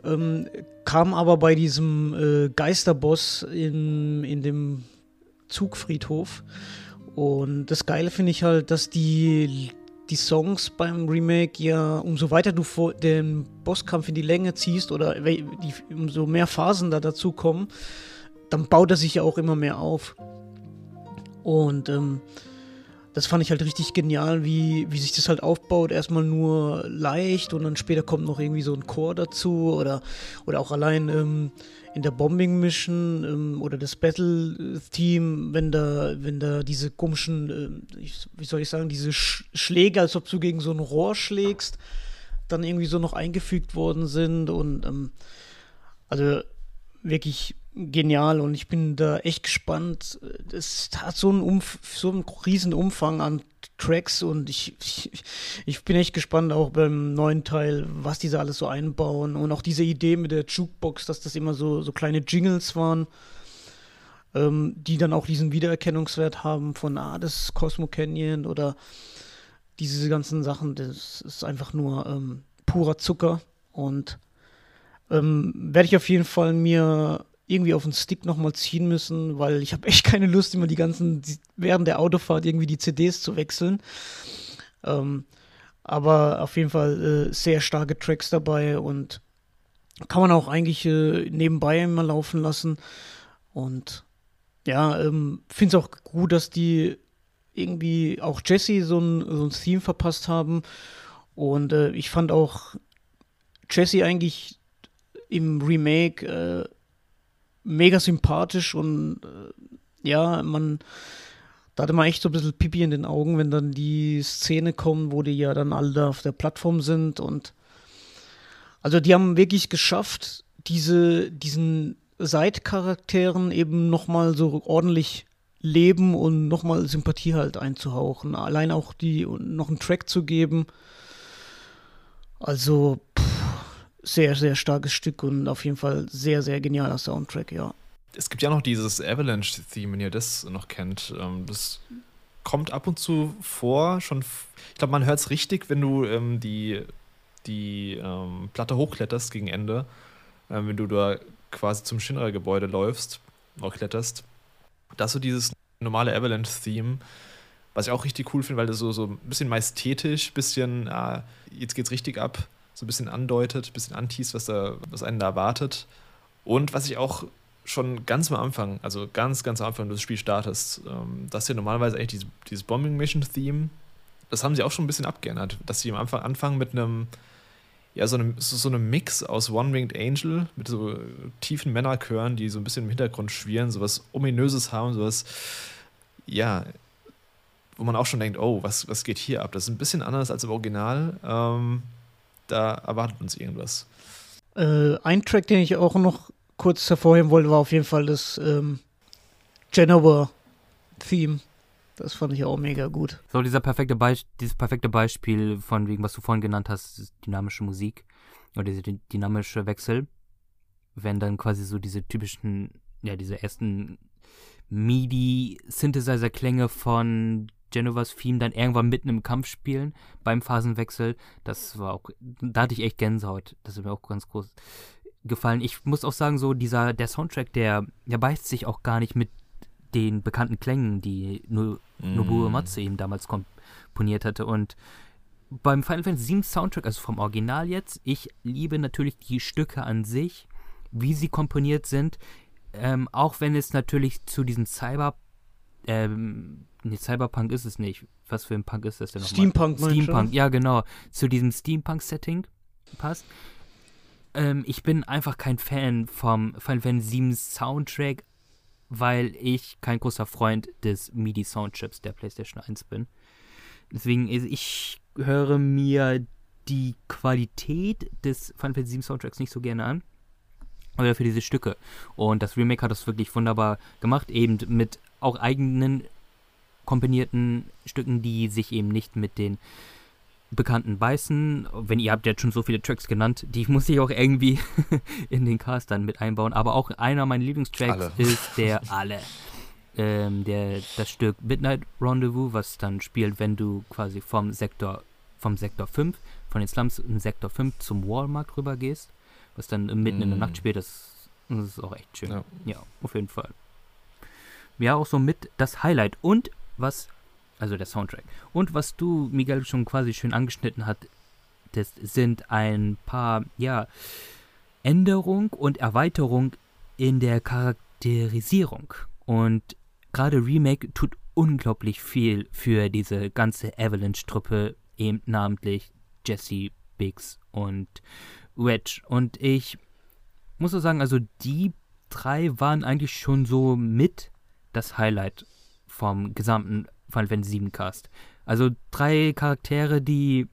ähm, 0.05 0.49
kam 0.85 1.15
aber 1.15 1.37
bei 1.37 1.57
diesem 1.57 2.15
äh, 2.15 2.49
Geisterboss 2.51 3.43
in, 3.43 4.23
in 4.23 4.41
dem 4.43 4.85
Zugfriedhof. 5.49 6.45
Und 7.17 7.67
das 7.73 7.87
Geile 7.87 8.13
finde 8.13 8.31
ich 8.31 8.45
halt, 8.45 8.71
dass 8.71 8.89
die 8.89 9.73
die 10.11 10.17
Songs 10.17 10.71
beim 10.71 11.09
Remake 11.09 11.61
ja, 11.61 11.99
umso 11.99 12.31
weiter 12.31 12.53
du 12.53 12.63
den 13.03 13.49
Bosskampf 13.65 14.09
in 14.09 14.15
die 14.15 14.23
Länge 14.23 14.55
ziehst 14.55 14.93
oder 14.93 15.21
die, 15.21 15.75
umso 15.91 16.25
mehr 16.25 16.47
Phasen 16.47 16.93
da 16.93 17.01
dazu 17.01 17.33
kommen, 17.33 17.67
dann 18.49 18.69
baut 18.69 18.93
er 18.93 18.97
sich 18.97 19.15
ja 19.15 19.25
auch 19.25 19.39
immer 19.39 19.57
mehr 19.57 19.79
auf. 19.79 20.15
Und 21.49 21.89
ähm, 21.89 22.21
das 23.15 23.27
fand 23.27 23.43
ich 23.43 23.51
halt 23.51 23.63
richtig 23.63 23.95
genial, 23.95 24.45
wie, 24.45 24.87
wie 24.91 24.99
sich 24.99 25.13
das 25.13 25.31
halt 25.31 25.43
aufbaut. 25.43 25.91
Erstmal 25.91 26.23
nur 26.23 26.85
leicht 26.87 27.55
und 27.55 27.63
dann 27.63 27.75
später 27.75 28.03
kommt 28.03 28.27
noch 28.27 28.39
irgendwie 28.39 28.61
so 28.61 28.75
ein 28.75 28.87
Chor 28.87 29.15
dazu 29.15 29.73
oder, 29.73 30.03
oder 30.45 30.61
auch 30.61 30.73
allein 30.73 31.09
ähm, 31.09 31.51
in 31.95 32.03
der 32.03 32.11
Bombing 32.11 32.61
Mission 32.61 33.25
ähm, 33.25 33.63
oder 33.63 33.79
das 33.79 33.97
Battle 33.97 34.79
Team, 34.91 35.55
wenn 35.55 35.73
da, 35.73 36.17
wenn 36.19 36.39
da 36.39 36.63
diese 36.63 36.91
komischen, 36.91 37.89
äh, 37.97 38.11
wie 38.37 38.45
soll 38.45 38.61
ich 38.61 38.69
sagen, 38.69 38.91
diese 38.91 39.15
Sch 39.15 39.45
Schläge, 39.55 40.03
als 40.03 40.17
ob 40.17 40.29
du 40.29 40.39
gegen 40.39 40.61
so 40.61 40.71
ein 40.71 40.81
Rohr 40.81 41.15
schlägst, 41.15 41.79
dann 42.49 42.63
irgendwie 42.63 42.85
so 42.85 42.99
noch 42.99 43.15
eingefügt 43.15 43.75
worden 43.75 44.07
sind 44.07 44.51
und 44.51 44.85
ähm, 44.85 45.13
also 46.11 46.43
wirklich 47.03 47.55
genial 47.79 48.41
und 48.41 48.55
ich 48.55 48.69
bin 48.69 48.97
da 48.97 49.19
echt 49.19 49.45
gespannt. 49.45 50.19
Es 50.53 50.91
hat 50.97 51.17
so 51.17 51.31
einen, 51.31 51.41
Umf 51.41 51.79
so 51.83 52.11
einen 52.11 52.25
riesen 52.45 52.75
Umfang 52.75 53.21
an 53.21 53.43
Tracks 53.77 54.23
und 54.23 54.51
ich, 54.51 54.75
ich, 54.81 55.25
ich, 55.67 55.85
bin 55.85 55.97
echt 55.97 56.13
gespannt 56.13 56.53
auch 56.53 56.71
beim 56.71 57.15
neuen 57.15 57.45
Teil, 57.45 57.87
was 57.89 58.19
diese 58.19 58.41
alles 58.41 58.59
so 58.59 58.67
einbauen 58.67 59.37
und 59.37 59.53
auch 59.53 59.63
diese 59.63 59.85
Idee 59.85 60.17
mit 60.17 60.33
der 60.33 60.45
Jukebox, 60.47 61.07
dass 61.07 61.21
das 61.21 61.37
immer 61.37 61.55
so, 61.55 61.83
so 61.83 61.93
kleine 61.93 62.19
Jingles 62.19 62.75
waren, 62.75 63.07
ähm, 64.35 64.75
die 64.77 64.99
dann 64.99 65.13
auch 65.13 65.27
diesen 65.27 65.53
Wiedererkennungswert 65.53 66.43
haben 66.45 66.75
von, 66.75 66.99
ah, 66.99 67.19
das 67.19 67.45
ist 67.45 67.55
Cosmo 67.55 67.87
Canyon 67.87 68.47
oder 68.47 68.77
diese 69.79 70.09
ganzen 70.09 70.43
Sachen, 70.43 70.75
das 70.75 71.21
ist 71.21 71.45
einfach 71.45 71.73
nur 71.73 72.07
ähm, 72.07 72.43
purer 72.67 72.99
Zucker 72.99 73.41
und 73.73 74.19
ähm, 75.11 75.53
werde 75.55 75.87
ich 75.87 75.97
auf 75.97 76.09
jeden 76.09 76.25
Fall 76.25 76.53
mir 76.53 77.25
irgendwie 77.49 77.75
auf 77.75 77.83
den 77.83 77.93
Stick 77.93 78.25
nochmal 78.25 78.53
ziehen 78.53 78.87
müssen, 78.87 79.39
weil 79.39 79.63
ich 79.63 79.73
habe 79.73 79.87
echt 79.89 80.05
keine 80.05 80.27
Lust, 80.27 80.55
immer 80.55 80.69
die 80.69 80.77
ganzen, 80.77 81.23
während 81.57 81.89
der 81.89 81.99
Autofahrt 81.99 82.47
irgendwie 82.47 82.67
die 82.67 82.79
CDs 82.79 83.21
zu 83.21 83.37
wechseln. 83.37 83.83
Ähm, 84.85 85.25
aber 85.83 86.43
auf 86.43 86.57
jeden 86.57 86.71
Fall 86.71 87.31
äh, 87.31 87.35
sehr 87.35 87.61
starke 87.61 87.99
Tracks 87.99 88.31
dabei 88.31 88.79
und 88.79 89.23
kann 90.07 90.21
man 90.21 90.31
auch 90.31 90.47
eigentlich 90.47 90.85
äh, 90.85 91.29
nebenbei 91.31 91.83
immer 91.83 92.03
laufen 92.03 92.41
lassen. 92.43 92.77
Und 93.53 94.05
ja, 94.67 95.01
ähm, 95.01 95.43
finde 95.49 95.77
es 95.77 95.83
auch 95.83 95.91
gut, 96.05 96.31
dass 96.31 96.51
die 96.51 96.99
irgendwie 97.55 98.21
auch 98.21 98.43
Jesse 98.45 98.85
so 98.85 98.99
ein, 99.01 99.25
so 99.27 99.47
ein 99.47 99.51
Theme 99.51 99.81
verpasst 99.81 100.29
haben. 100.29 100.63
Und 101.35 101.73
äh, 101.73 101.91
ich 101.91 102.11
fand 102.11 102.31
auch 102.31 102.75
Jesse 103.71 104.05
eigentlich 104.05 104.61
im 105.29 105.63
Remake 105.63 106.27
äh, 106.27 106.78
mega 107.69 108.01
sympathisch 108.01 108.75
und 108.75 109.21
äh, 109.25 110.09
ja, 110.09 110.43
man, 110.43 110.79
da 111.75 111.85
hatte 111.85 111.93
man 111.93 112.07
echt 112.07 112.23
so 112.23 112.29
ein 112.29 112.33
bisschen 112.33 112.53
Pipi 112.53 112.83
in 112.83 112.91
den 112.91 113.05
Augen, 113.05 113.39
wenn 113.39 113.51
dann 113.51 113.73
die 113.73 114.23
Szene 114.23 114.73
kommt, 114.73 115.13
wo 115.13 115.23
die 115.23 115.37
ja 115.37 115.55
dann 115.55 115.73
alle 115.73 115.93
da 115.93 116.09
auf 116.09 116.23
der 116.23 116.33
Plattform 116.33 116.81
sind 116.81 117.21
und 117.21 117.53
also 118.83 119.01
die 119.01 119.13
haben 119.13 119.37
wirklich 119.37 119.69
geschafft, 119.69 120.45
diese, 120.67 121.31
diesen 121.31 121.97
Seitcharakteren 122.19 123.53
eben 123.53 123.91
nochmal 123.91 124.37
so 124.37 124.63
ordentlich 124.65 125.27
Leben 125.61 126.15
und 126.15 126.49
nochmal 126.49 126.87
Sympathie 126.89 127.35
halt 127.35 127.57
einzuhauchen. 127.57 128.35
Allein 128.35 128.71
auch 128.71 128.93
die 128.93 129.27
noch 129.27 129.69
einen 129.69 129.81
Track 129.81 130.09
zu 130.09 130.25
geben. 130.25 130.67
Also, 132.41 133.01
sehr, 134.03 134.35
sehr 134.35 134.57
starkes 134.57 134.93
Stück 134.93 135.23
und 135.23 135.49
auf 135.49 135.65
jeden 135.65 135.77
Fall 135.77 136.07
sehr, 136.11 136.43
sehr 136.43 136.61
genialer 136.61 136.99
Soundtrack, 136.99 137.53
ja. 137.53 137.75
Es 138.17 138.31
gibt 138.31 138.43
ja 138.43 138.51
noch 138.51 138.63
dieses 138.63 139.01
Avalanche-Theme, 139.01 139.93
wenn 139.93 140.01
ihr 140.01 140.11
das 140.11 140.45
noch 140.45 140.69
kennt. 140.69 141.15
Ähm, 141.19 141.47
das 141.47 141.81
kommt 142.43 142.73
ab 142.73 142.87
und 142.87 142.99
zu 142.99 143.35
vor, 143.41 144.01
schon. 144.01 144.21
Ich 144.21 144.75
glaube, 144.79 144.93
man 144.93 145.05
hört 145.05 145.19
es 145.19 145.31
richtig, 145.31 145.69
wenn 145.69 145.81
du 145.81 146.05
ähm, 146.05 146.41
die, 146.41 146.83
die 147.47 148.01
ähm, 148.03 148.51
Platte 148.55 148.77
hochkletterst 148.77 149.31
gegen 149.31 149.49
Ende. 149.49 149.85
Ähm, 150.51 150.69
wenn 150.69 150.77
du 150.77 150.87
da 150.87 151.17
quasi 151.51 151.85
zum 151.85 152.01
Shinra-Gebäude 152.01 152.67
läufst, 152.67 153.21
oder 153.61 153.71
kletterst. 153.71 154.25
Das 154.97 155.11
ist 155.11 155.13
so 155.15 155.19
dieses 155.19 155.53
normale 155.81 156.15
Avalanche-Theme, 156.15 156.99
was 157.75 157.87
ich 157.87 157.93
auch 157.93 158.05
richtig 158.05 158.33
cool 158.33 158.43
finde, 158.43 158.59
weil 158.59 158.67
das 158.67 158.79
so, 158.79 158.93
so 158.93 159.07
ein 159.07 159.19
bisschen 159.19 159.49
majestätisch, 159.49 160.33
bisschen, 160.33 160.89
ah, 160.89 161.25
jetzt 161.51 161.75
geht's 161.75 161.91
richtig 161.91 162.19
ab 162.19 162.49
so 162.79 162.85
ein 162.85 162.87
bisschen 162.87 163.09
andeutet, 163.09 163.67
ein 163.67 163.73
bisschen 163.73 163.97
anteast, 163.97 164.35
was, 164.35 164.49
was 164.49 165.03
einen 165.03 165.19
da 165.19 165.27
erwartet. 165.27 165.89
Und 166.45 166.73
was 166.73 166.89
ich 166.89 166.97
auch 166.97 167.25
schon 167.65 168.07
ganz 168.07 168.31
am 168.31 168.39
Anfang, 168.39 168.79
also 168.83 169.09
ganz, 169.13 169.43
ganz 169.43 169.61
am 169.61 169.67
Anfang 169.67 169.89
des 169.89 170.01
Spiels 170.01 170.21
startest, 170.21 170.83
ähm, 170.87 171.27
das 171.29 171.45
ist 171.45 171.49
ja 171.49 171.55
normalerweise 171.57 171.97
eigentlich 171.97 172.21
dieses, 172.21 172.27
dieses 172.49 172.63
Bombing-Mission-Theme, 172.63 173.69
das 174.31 174.45
haben 174.45 174.55
sie 174.55 174.63
auch 174.63 174.71
schon 174.71 174.85
ein 174.85 174.87
bisschen 174.87 175.07
abgeändert, 175.07 175.59
dass 175.67 175.81
sie 175.81 175.91
am 175.91 175.99
Anfang 175.99 176.23
anfangen 176.23 176.57
mit 176.57 176.71
einem, 176.71 177.09
ja, 177.97 178.07
so 178.07 178.15
einem, 178.15 178.37
so 178.39 178.69
einem 178.69 178.89
Mix 178.91 179.25
aus 179.25 179.51
One-Winged 179.51 179.99
Angel 179.99 180.47
mit 180.55 180.69
so 180.69 180.97
tiefen 181.41 181.73
Männerchören, 181.73 182.37
die 182.37 182.49
so 182.49 182.61
ein 182.61 182.65
bisschen 182.65 182.85
im 182.85 182.91
Hintergrund 182.91 183.33
schwirren, 183.33 183.73
sowas 183.73 184.05
Ominöses 184.13 184.71
haben, 184.71 184.95
sowas, 184.95 185.25
ja, 186.27 186.65
wo 187.77 187.83
man 187.83 187.97
auch 187.97 188.07
schon 188.07 188.21
denkt, 188.21 188.39
oh, 188.39 188.63
was, 188.63 188.87
was 188.87 189.03
geht 189.03 189.19
hier 189.19 189.43
ab? 189.43 189.51
Das 189.51 189.65
ist 189.65 189.69
ein 189.69 189.79
bisschen 189.79 190.03
anders 190.03 190.31
als 190.31 190.45
im 190.45 190.51
Original. 190.51 191.19
Ähm, 191.25 191.83
da 192.49 192.75
erwartet 192.75 193.21
uns 193.21 193.37
irgendwas. 193.37 193.87
Äh, 194.57 194.97
ein 195.05 195.23
Track, 195.23 195.47
den 195.47 195.61
ich 195.61 195.77
auch 195.77 195.95
noch 195.95 196.31
kurz 196.57 196.89
hervorheben 196.91 197.31
wollte, 197.31 197.51
war 197.51 197.59
auf 197.59 197.73
jeden 197.73 197.85
Fall 197.85 198.07
das 198.07 198.39
ähm, 198.39 198.81
Genova-Theme. 199.71 201.41
Das 201.97 202.15
fand 202.15 202.33
ich 202.33 202.45
auch 202.45 202.59
mega 202.59 202.87
gut. 202.87 203.21
So, 203.33 203.43
dieser 203.43 203.61
perfekte 203.61 203.97
dieses 204.41 204.55
perfekte 204.55 204.89
Beispiel 204.89 205.59
von 205.59 205.89
wegen, 205.89 206.03
was 206.03 206.13
du 206.13 206.21
vorhin 206.21 206.41
genannt 206.41 206.69
hast, 206.69 207.13
dynamische 207.27 207.65
Musik 207.65 208.05
oder 208.55 208.65
dieser 208.65 208.83
dynamische 209.13 209.67
Wechsel, 209.67 210.07
wenn 210.95 211.19
dann 211.21 211.37
quasi 211.37 211.65
so 211.65 211.79
diese 211.79 212.03
typischen, 212.05 212.71
ja, 213.03 213.17
diese 213.17 213.43
ersten 213.43 213.99
MIDI-Synthesizer-Klänge 214.71 216.69
von 216.69 217.51
Genovas 217.71 218.15
Theme 218.15 218.39
dann 218.39 218.53
irgendwann 218.53 218.89
mitten 218.89 219.09
im 219.09 219.23
Kampf 219.23 219.47
spielen, 219.47 219.95
beim 220.25 220.43
Phasenwechsel. 220.43 221.17
Das 221.45 221.79
war 221.79 221.95
auch, 221.95 222.11
da 222.41 222.63
hatte 222.63 222.75
ich 222.75 222.83
echt 222.83 222.99
Gänsehaut. 222.99 223.57
Das 223.63 223.77
ist 223.77 223.85
mir 223.85 223.93
auch 223.93 224.03
ganz 224.03 224.29
groß 224.29 224.51
gefallen. 225.25 225.61
Ich 225.61 225.85
muss 225.85 226.05
auch 226.05 226.13
sagen, 226.13 226.39
so 226.39 226.55
dieser, 226.55 226.93
der 226.93 227.09
Soundtrack, 227.09 227.53
der, 227.53 227.87
der 228.07 228.19
beißt 228.19 228.47
sich 228.47 228.67
auch 228.67 228.83
gar 228.83 229.01
nicht 229.01 229.15
mit 229.15 229.31
den 229.95 230.23
bekannten 230.23 230.59
Klängen, 230.61 231.01
die 231.01 231.43
no 231.49 231.79
mm. 231.99 232.15
Nobuo 232.15 232.49
Matsu 232.49 232.81
eben 232.81 232.97
damals 232.97 233.27
komponiert 233.27 234.25
hatte. 234.25 234.47
Und 234.47 234.77
beim 235.51 235.83
Final 235.83 236.05
Fantasy 236.05 236.35
VII 236.35 236.43
Soundtrack, 236.43 236.87
also 236.87 237.01
vom 237.01 237.19
Original 237.19 237.69
jetzt, 237.69 238.01
ich 238.05 238.29
liebe 238.43 238.79
natürlich 238.79 239.19
die 239.19 239.41
Stücke 239.41 239.83
an 239.83 240.05
sich, 240.05 240.47
wie 240.91 241.15
sie 241.15 241.29
komponiert 241.29 241.87
sind. 241.87 242.19
Ähm, 242.75 243.09
auch 243.13 243.41
wenn 243.41 243.57
es 243.57 243.73
natürlich 243.73 244.25
zu 244.27 244.45
diesem 244.45 244.67
Cyber, 244.67 245.17
ähm, 245.87 246.67
nee, 246.83 246.97
Cyberpunk 246.97 247.53
ist 247.53 247.65
es 247.65 247.79
nicht. 247.79 248.07
Was 248.29 248.45
für 248.45 248.55
ein 248.55 248.65
Punk 248.65 248.85
ist 248.85 249.01
das 249.01 249.13
denn 249.13 249.23
nochmal? 249.23 249.35
Steampunk, 249.35 249.79
Steampunk, 249.79 250.33
ja 250.33 250.49
genau. 250.49 250.83
Zu 251.11 251.29
diesem 251.29 251.53
Steampunk-Setting 251.53 252.47
passt. 252.99 253.25
Ähm, 254.35 254.65
ich 254.67 254.83
bin 254.83 255.05
einfach 255.05 255.39
kein 255.39 255.59
Fan 255.59 256.07
vom 256.07 256.55
Final 256.59 256.81
Fantasy 256.81 257.21
VII 257.21 257.35
Soundtrack, 257.35 258.25
weil 258.89 259.35
ich 259.37 259.81
kein 259.81 259.99
großer 259.99 260.27
Freund 260.27 260.69
des 260.85 261.13
MIDI-Soundchips 261.13 262.03
der 262.03 262.13
PlayStation 262.13 262.63
1 262.63 262.85
bin. 262.85 263.07
Deswegen, 263.93 264.29
ich 264.29 265.01
höre 265.17 265.59
mir 265.59 266.27
die 266.69 266.95
Qualität 267.09 268.11
des 268.25 268.53
Final 268.57 268.75
Fantasy 268.75 268.97
VII 268.97 269.03
Soundtracks 269.03 269.39
nicht 269.39 269.53
so 269.53 269.61
gerne 269.61 269.85
an. 269.85 270.03
Aber 270.97 271.15
für 271.15 271.25
diese 271.25 271.41
Stücke. 271.41 271.77
Und 272.17 272.43
das 272.43 272.57
Remake 272.57 272.83
hat 272.83 272.91
das 272.91 273.07
wirklich 273.07 273.35
wunderbar 273.35 273.79
gemacht, 274.01 274.31
eben 274.31 274.59
mit 274.67 274.99
auch 275.21 275.37
eigenen 275.37 276.05
komponierten 276.85 277.65
Stücken, 277.85 278.23
die 278.23 278.49
sich 278.49 278.73
eben 278.73 278.89
nicht 278.89 279.17
mit 279.17 279.37
den 279.39 279.59
bekannten 280.51 280.99
beißen. 280.99 281.69
Wenn 281.73 281.99
ihr 281.99 282.13
habt 282.13 282.27
jetzt 282.27 282.41
schon 282.41 282.53
so 282.53 282.63
viele 282.63 282.81
Tracks 282.81 283.07
genannt, 283.07 283.45
die 283.49 283.67
muss 283.69 283.89
ich 283.89 284.01
auch 284.01 284.11
irgendwie 284.11 284.59
in 285.31 285.45
den 285.45 285.59
Cast 285.59 285.91
dann 285.91 286.05
mit 286.05 286.21
einbauen. 286.21 286.53
Aber 286.53 286.75
auch 286.75 286.91
einer 286.93 287.27
meiner 287.27 287.45
Lieblingstracks 287.45 287.93
alle. 287.93 288.13
ist 288.17 288.57
der 288.57 288.81
Alle. 288.91 289.21
Ähm, 289.97 290.45
der, 290.45 290.81
das 290.97 291.11
Stück 291.11 291.37
Midnight 291.43 291.83
Rendezvous, 292.01 292.53
was 292.53 292.79
dann 292.79 293.01
spielt, 293.01 293.41
wenn 293.41 293.57
du 293.57 293.85
quasi 293.91 294.21
vom 294.21 294.53
Sektor, 294.53 295.03
vom 295.39 295.57
Sektor 295.57 295.87
5, 295.87 296.17
von 296.49 296.61
den 296.61 296.69
Slums 296.69 297.01
in 297.01 297.19
Sektor 297.19 297.51
5 297.51 297.79
zum 297.79 298.07
Walmart 298.07 298.57
rüber 298.57 298.77
gehst, 298.77 299.11
was 299.57 299.67
dann 299.67 299.87
mitten 299.87 300.21
mm. 300.21 300.23
in 300.23 300.31
der 300.31 300.39
Nacht 300.39 300.53
mm. 300.53 300.57
spielt, 300.57 300.77
das, 300.77 301.29
das 301.49 301.67
ist 301.67 301.81
auch 301.83 301.95
echt 301.97 302.17
schön. 302.17 302.31
Ja. 302.31 302.45
ja, 302.65 302.83
auf 303.03 303.15
jeden 303.15 303.29
Fall. 303.29 303.51
Ja, 304.79 304.95
auch 304.95 305.07
so 305.07 305.19
mit 305.19 305.51
das 305.57 305.83
Highlight. 305.83 306.17
Und 306.23 306.51
was 306.77 307.09
also 307.59 307.77
der 307.77 307.87
Soundtrack. 307.87 308.25
Und 308.53 308.75
was 308.75 308.97
du, 308.97 309.29
Miguel, 309.33 309.65
schon 309.65 309.85
quasi 309.85 310.15
schön 310.15 310.33
angeschnitten 310.33 310.85
das 311.73 311.93
sind 312.01 312.51
ein 312.51 312.97
paar, 313.05 313.45
ja, 313.59 313.89
Änderung 314.83 315.51
und 315.51 315.79
Erweiterung 315.79 316.53
in 316.97 317.21
der 317.21 317.41
Charakterisierung. 317.41 318.95
Und 319.27 319.77
gerade 320.13 320.39
Remake 320.39 320.93
tut 320.95 321.17
unglaublich 321.35 322.01
viel 322.03 322.49
für 322.53 322.89
diese 322.89 323.31
ganze 323.31 323.79
Avalanche-Truppe, 323.79 324.77
eben 324.97 325.21
namentlich 325.27 325.93
Jesse, 326.27 326.71
Biggs 326.97 327.39
und 327.51 327.89
Wedge. 328.57 329.03
Und 329.07 329.41
ich 329.43 329.77
muss 330.57 330.71
so 330.71 330.81
sagen, 330.81 331.03
also 331.03 331.19
die 331.43 331.73
drei 332.09 332.59
waren 332.59 332.83
eigentlich 332.83 333.13
schon 333.13 333.45
so 333.45 333.77
mit 333.77 334.31
das 334.73 334.99
Highlight 334.99 335.47
vom 335.87 336.35
gesamten 336.35 336.87
Final 337.11 337.29
Fantasy 337.29 337.61
VII 337.61 337.71
Cast. 337.71 338.11
Also 338.45 338.71
drei 338.91 339.33
Charaktere, 339.35 340.03
die 340.03 340.49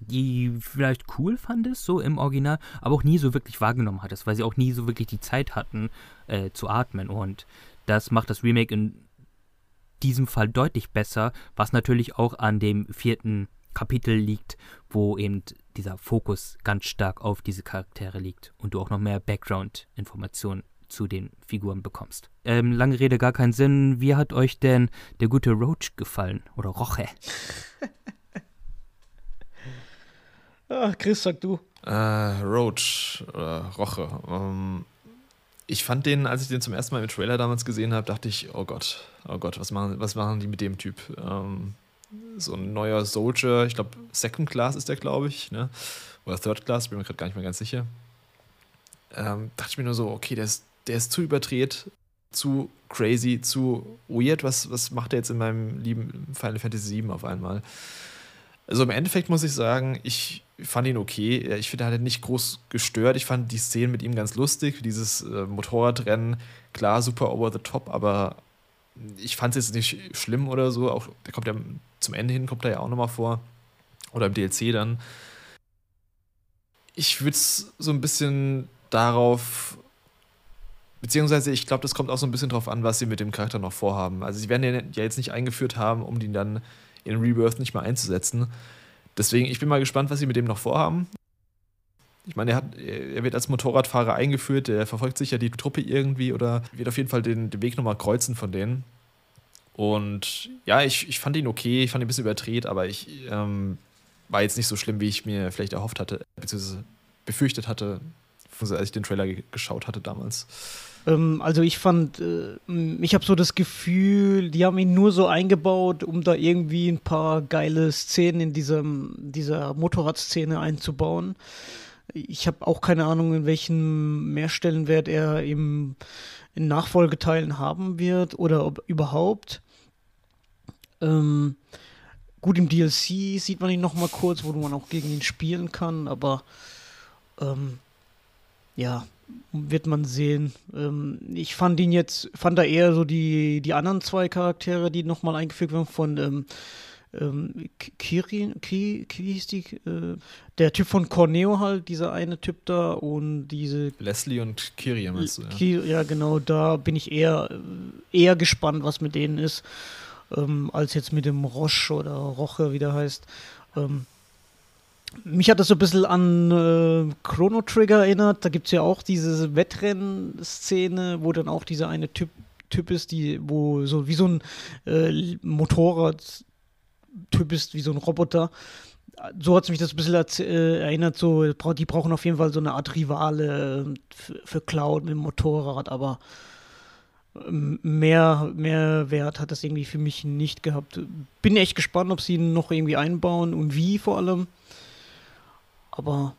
die 0.00 0.52
vielleicht 0.60 1.04
cool 1.18 1.36
fandest, 1.36 1.84
so 1.84 2.00
im 2.00 2.18
Original, 2.18 2.58
aber 2.80 2.94
auch 2.94 3.04
nie 3.04 3.16
so 3.16 3.32
wirklich 3.32 3.60
wahrgenommen 3.60 4.02
hattest, 4.02 4.26
weil 4.26 4.36
sie 4.36 4.42
auch 4.42 4.56
nie 4.56 4.72
so 4.72 4.86
wirklich 4.86 5.06
die 5.06 5.20
Zeit 5.20 5.56
hatten, 5.56 5.88
äh, 6.26 6.50
zu 6.50 6.68
atmen. 6.68 7.08
Und 7.08 7.46
das 7.86 8.10
macht 8.10 8.28
das 8.28 8.42
Remake 8.42 8.74
in 8.74 9.08
diesem 10.02 10.26
Fall 10.26 10.48
deutlich 10.48 10.90
besser, 10.90 11.32
was 11.56 11.72
natürlich 11.72 12.16
auch 12.16 12.38
an 12.38 12.60
dem 12.60 12.86
vierten 12.92 13.48
Kapitel 13.72 14.14
liegt, 14.14 14.56
wo 14.88 15.18
eben 15.18 15.42
dieser 15.76 15.98
Fokus 15.98 16.58
ganz 16.62 16.84
stark 16.84 17.22
auf 17.22 17.42
diese 17.42 17.62
Charaktere 17.62 18.20
liegt 18.20 18.54
und 18.58 18.74
du 18.74 18.80
auch 18.80 18.90
noch 18.90 18.98
mehr 18.98 19.18
Background-Informationen 19.18 20.62
zu 20.88 21.06
den 21.06 21.30
Figuren 21.46 21.82
bekommst. 21.82 22.30
Ähm, 22.44 22.72
lange 22.72 22.98
Rede, 23.00 23.18
gar 23.18 23.32
keinen 23.32 23.52
Sinn. 23.52 24.00
Wie 24.00 24.14
hat 24.14 24.32
euch 24.32 24.58
denn 24.58 24.90
der 25.20 25.28
gute 25.28 25.52
Roach 25.52 25.96
gefallen? 25.96 26.42
Oder 26.56 26.70
Roche? 26.70 27.06
Ach, 30.68 30.96
Chris, 30.98 31.22
sag 31.22 31.40
du. 31.40 31.58
Äh, 31.84 31.92
Roach 31.92 33.24
oder 33.28 33.70
Roche. 33.76 34.08
Ähm, 34.28 34.84
ich 35.66 35.84
fand 35.84 36.06
den, 36.06 36.26
als 36.26 36.42
ich 36.42 36.48
den 36.48 36.60
zum 36.60 36.74
ersten 36.74 36.94
Mal 36.94 37.02
im 37.02 37.08
Trailer 37.08 37.38
damals 37.38 37.64
gesehen 37.64 37.94
habe, 37.94 38.06
dachte 38.06 38.28
ich, 38.28 38.54
oh 38.54 38.64
Gott, 38.64 39.04
oh 39.26 39.38
Gott, 39.38 39.58
was 39.58 39.70
machen, 39.70 39.98
was 39.98 40.14
machen 40.14 40.40
die 40.40 40.46
mit 40.46 40.60
dem 40.60 40.76
Typ? 40.78 40.96
Ähm, 41.18 41.74
so 42.36 42.54
ein 42.54 42.72
neuer 42.72 43.04
Soldier, 43.04 43.64
ich 43.64 43.74
glaube, 43.74 43.90
Second 44.12 44.48
Class 44.50 44.76
ist 44.76 44.88
der, 44.88 44.96
glaube 44.96 45.28
ich, 45.28 45.50
ne? 45.50 45.68
Oder 46.26 46.38
Third 46.38 46.64
Class, 46.64 46.88
bin 46.88 46.98
mir 46.98 47.04
gerade 47.04 47.16
gar 47.16 47.26
nicht 47.26 47.36
mehr 47.36 47.44
ganz 47.44 47.58
sicher. 47.58 47.86
Ähm, 49.14 49.50
dachte 49.56 49.70
ich 49.70 49.78
mir 49.78 49.84
nur 49.84 49.94
so, 49.94 50.10
okay, 50.10 50.34
der 50.34 50.44
ist 50.44 50.64
der 50.86 50.96
ist 50.96 51.12
zu 51.12 51.22
überdreht, 51.22 51.90
zu 52.30 52.70
crazy, 52.88 53.40
zu 53.40 53.98
weird. 54.08 54.44
Was, 54.44 54.70
was 54.70 54.90
macht 54.90 55.12
er 55.12 55.18
jetzt 55.18 55.30
in 55.30 55.38
meinem 55.38 55.80
lieben 55.80 56.28
Final 56.34 56.58
Fantasy 56.58 57.02
VII 57.02 57.10
auf 57.10 57.24
einmal? 57.24 57.62
Also 58.66 58.82
im 58.82 58.90
Endeffekt 58.90 59.28
muss 59.28 59.42
ich 59.42 59.52
sagen, 59.52 60.00
ich 60.02 60.44
fand 60.62 60.86
ihn 60.86 60.96
okay. 60.96 61.54
Ich 61.56 61.68
finde, 61.68 61.84
er 61.84 61.92
hat 61.92 62.00
nicht 62.00 62.22
groß 62.22 62.60
gestört. 62.68 63.16
Ich 63.16 63.26
fand 63.26 63.52
die 63.52 63.58
Szenen 63.58 63.92
mit 63.92 64.02
ihm 64.02 64.14
ganz 64.14 64.36
lustig. 64.36 64.82
Dieses 64.82 65.22
äh, 65.22 65.46
Motorradrennen, 65.46 66.36
klar, 66.72 67.02
super 67.02 67.32
over 67.32 67.52
the 67.52 67.58
top, 67.58 67.90
aber 67.90 68.36
ich 69.16 69.36
fand 69.36 69.56
es 69.56 69.68
jetzt 69.68 69.74
nicht 69.74 70.16
schlimm 70.16 70.48
oder 70.48 70.70
so. 70.70 70.90
Auch 70.90 71.08
der 71.26 71.32
kommt 71.32 71.46
ja 71.46 71.54
zum 72.00 72.14
Ende 72.14 72.32
hin, 72.32 72.46
kommt 72.46 72.64
er 72.64 72.72
ja 72.72 72.80
auch 72.80 72.88
nochmal 72.88 73.08
vor. 73.08 73.40
Oder 74.12 74.26
im 74.26 74.34
DLC 74.34 74.72
dann. 74.72 74.98
Ich 76.94 77.20
würde 77.20 77.30
es 77.30 77.72
so 77.78 77.90
ein 77.90 78.00
bisschen 78.00 78.68
darauf 78.90 79.76
Beziehungsweise, 81.04 81.50
ich 81.50 81.66
glaube, 81.66 81.82
das 81.82 81.94
kommt 81.94 82.08
auch 82.08 82.16
so 82.16 82.26
ein 82.26 82.30
bisschen 82.30 82.48
drauf 82.48 82.66
an, 82.66 82.82
was 82.82 82.98
sie 82.98 83.04
mit 83.04 83.20
dem 83.20 83.30
Charakter 83.30 83.58
noch 83.58 83.74
vorhaben. 83.74 84.22
Also, 84.22 84.38
sie 84.38 84.48
werden 84.48 84.62
den 84.62 84.90
ja 84.94 85.02
jetzt 85.02 85.18
nicht 85.18 85.32
eingeführt 85.32 85.76
haben, 85.76 86.02
um 86.02 86.18
den 86.18 86.32
dann 86.32 86.62
in 87.04 87.20
Rebirth 87.20 87.58
nicht 87.58 87.74
mehr 87.74 87.82
einzusetzen. 87.82 88.46
Deswegen, 89.18 89.44
ich 89.44 89.60
bin 89.60 89.68
mal 89.68 89.80
gespannt, 89.80 90.08
was 90.08 90.18
sie 90.18 90.24
mit 90.24 90.34
dem 90.34 90.46
noch 90.46 90.56
vorhaben. 90.56 91.06
Ich 92.26 92.36
meine, 92.36 92.52
er, 92.52 92.62
er 93.16 93.22
wird 93.22 93.34
als 93.34 93.50
Motorradfahrer 93.50 94.14
eingeführt, 94.14 94.68
der 94.68 94.86
verfolgt 94.86 95.18
sicher 95.18 95.36
die 95.36 95.50
Truppe 95.50 95.82
irgendwie 95.82 96.32
oder 96.32 96.62
wird 96.72 96.88
auf 96.88 96.96
jeden 96.96 97.10
Fall 97.10 97.20
den, 97.20 97.50
den 97.50 97.60
Weg 97.60 97.76
nochmal 97.76 97.98
kreuzen 97.98 98.34
von 98.34 98.50
denen. 98.50 98.82
Und 99.74 100.48
ja, 100.64 100.80
ich, 100.80 101.06
ich 101.06 101.20
fand 101.20 101.36
ihn 101.36 101.46
okay, 101.46 101.84
ich 101.84 101.90
fand 101.90 102.00
ihn 102.00 102.06
ein 102.06 102.08
bisschen 102.08 102.24
überdreht, 102.24 102.64
aber 102.64 102.86
ich 102.86 103.28
ähm, 103.28 103.76
war 104.30 104.40
jetzt 104.40 104.56
nicht 104.56 104.68
so 104.68 104.76
schlimm, 104.76 105.00
wie 105.00 105.08
ich 105.08 105.26
mir 105.26 105.52
vielleicht 105.52 105.74
erhofft 105.74 106.00
hatte, 106.00 106.24
beziehungsweise 106.36 106.82
befürchtet 107.26 107.68
hatte, 107.68 108.00
als 108.58 108.80
ich 108.80 108.92
den 108.92 109.02
Trailer 109.02 109.26
geschaut 109.50 109.86
hatte 109.86 110.00
damals. 110.00 110.46
Ähm, 111.06 111.42
also 111.42 111.62
ich 111.62 111.78
fand, 111.78 112.20
äh, 112.20 112.56
ich 113.00 113.14
habe 113.14 113.24
so 113.24 113.34
das 113.34 113.54
Gefühl, 113.54 114.50
die 114.50 114.64
haben 114.64 114.78
ihn 114.78 114.94
nur 114.94 115.12
so 115.12 115.26
eingebaut, 115.26 116.04
um 116.04 116.22
da 116.22 116.34
irgendwie 116.34 116.88
ein 116.88 116.98
paar 116.98 117.42
geile 117.42 117.92
Szenen 117.92 118.40
in 118.40 118.52
diesem, 118.52 119.14
dieser 119.18 119.74
Motorradszene 119.74 120.58
einzubauen. 120.58 121.36
Ich 122.12 122.46
habe 122.46 122.66
auch 122.66 122.80
keine 122.80 123.04
Ahnung, 123.06 123.34
in 123.34 123.46
welchem 123.46 124.32
Mehrstellenwert 124.34 125.08
er 125.08 125.42
im, 125.42 125.96
in 126.54 126.68
Nachfolgeteilen 126.68 127.58
haben 127.58 127.98
wird 127.98 128.38
oder 128.38 128.64
ob 128.64 128.82
überhaupt. 128.86 129.62
Ähm, 131.00 131.56
gut, 132.40 132.58
im 132.58 132.68
DLC 132.68 133.40
sieht 133.40 133.60
man 133.60 133.70
ihn 133.70 133.80
noch 133.80 133.94
mal 133.94 134.08
kurz, 134.08 134.44
wo 134.44 134.52
man 134.52 134.72
auch 134.72 134.88
gegen 134.88 135.10
ihn 135.10 135.22
spielen 135.22 135.72
kann, 135.72 136.08
aber 136.08 136.44
ähm, 137.40 137.78
ja, 138.76 139.06
wird 139.52 139.86
man 139.86 140.04
sehen. 140.04 140.52
Ähm, 140.74 141.18
ich 141.34 141.54
fand 141.54 141.80
ihn 141.80 141.92
jetzt, 141.92 142.30
fand 142.34 142.58
da 142.58 142.64
eher 142.64 142.94
so 142.94 143.04
die, 143.04 143.60
die 143.60 143.74
anderen 143.74 144.00
zwei 144.00 144.28
Charaktere, 144.28 144.90
die 144.90 145.04
nochmal 145.04 145.36
eingefügt 145.36 145.72
werden 145.72 145.86
von 145.86 146.16
ähm, 146.18 146.46
ähm, 147.20 147.68
Kirin, 147.98 148.60
Ki, 148.60 149.06
wie 149.16 149.32
hieß 149.32 149.46
die? 149.46 149.64
Äh, 149.86 150.16
der 150.58 150.72
Typ 150.72 150.86
von 150.86 151.08
Corneo 151.08 151.60
halt, 151.60 151.88
dieser 151.88 152.12
eine 152.12 152.40
Typ 152.40 152.64
da 152.64 152.92
und 152.92 153.48
diese. 153.48 153.92
Leslie 153.98 154.40
und 154.40 154.72
Kiri 154.76 155.10
meinst 155.10 155.38
du, 155.38 155.42
ja? 155.42 155.48
Kir, 155.48 155.84
ja, 155.84 156.02
genau, 156.02 156.38
da 156.38 156.76
bin 156.76 156.96
ich 156.96 157.12
eher, 157.12 157.48
eher 158.12 158.36
gespannt, 158.36 158.82
was 158.84 159.00
mit 159.00 159.14
denen 159.14 159.38
ist, 159.38 159.62
ähm, 160.36 160.70
als 160.72 160.94
jetzt 160.94 161.12
mit 161.12 161.24
dem 161.24 161.44
Roche 161.44 161.94
oder 161.94 162.12
Roche, 162.12 162.72
wie 162.72 162.78
der 162.78 162.92
heißt. 162.92 163.26
Ähm, 163.76 164.06
mich 165.24 165.50
hat 165.50 165.60
das 165.60 165.68
so 165.68 165.74
ein 165.74 165.78
bisschen 165.78 166.04
an 166.04 166.50
äh, 166.50 167.14
Chrono 167.22 167.62
Trigger 167.62 168.04
erinnert. 168.04 168.44
Da 168.44 168.48
gibt 168.48 168.66
es 168.66 168.72
ja 168.72 168.82
auch 168.82 169.02
diese 169.02 169.54
Wettrennen-Szene, 169.54 171.18
wo 171.20 171.32
dann 171.32 171.48
auch 171.48 171.64
dieser 171.64 171.88
eine 171.88 172.12
Typ, 172.12 172.30
typ 172.70 172.90
ist, 172.90 173.12
die, 173.12 173.40
wo 173.42 173.86
so 173.86 174.06
wie 174.06 174.14
so 174.14 174.28
ein 174.28 174.42
äh, 174.86 175.36
Motorrad 175.42 176.44
Typ 177.30 177.52
ist 177.52 177.74
wie 177.74 177.80
so 177.80 177.92
ein 177.92 177.96
Roboter. 177.98 178.50
So 179.40 179.56
hat 179.56 179.64
es 179.64 179.70
mich 179.70 179.78
das 179.78 179.92
ein 179.92 179.96
bisschen 179.96 180.46
äh, 180.46 180.80
erinnert, 180.80 181.16
so, 181.16 181.52
die 181.52 181.86
brauchen 181.86 182.12
auf 182.12 182.24
jeden 182.24 182.38
Fall 182.38 182.52
so 182.52 182.58
eine 182.58 182.72
Art 182.72 182.94
Rivale 182.96 183.84
äh, 183.86 183.94
für, 184.14 184.40
für 184.44 184.60
Cloud 184.60 185.04
mit 185.04 185.12
dem 185.12 185.18
Motorrad, 185.18 185.88
aber 185.88 186.18
ähm, 187.46 187.78
mehr, 187.82 188.52
mehr 188.54 189.10
Wert 189.10 189.40
hat 189.40 189.50
das 189.50 189.62
irgendwie 189.64 189.84
für 189.84 189.98
mich 189.98 190.24
nicht 190.24 190.62
gehabt. 190.62 191.00
Bin 191.42 191.56
echt 191.56 191.76
gespannt, 191.76 192.10
ob 192.10 192.20
sie 192.20 192.34
ihn 192.34 192.52
noch 192.52 192.70
irgendwie 192.70 192.96
einbauen 192.96 193.54
und 193.54 193.74
wie 193.74 193.98
vor 193.98 194.16
allem. 194.16 194.46
Aber 195.96 196.34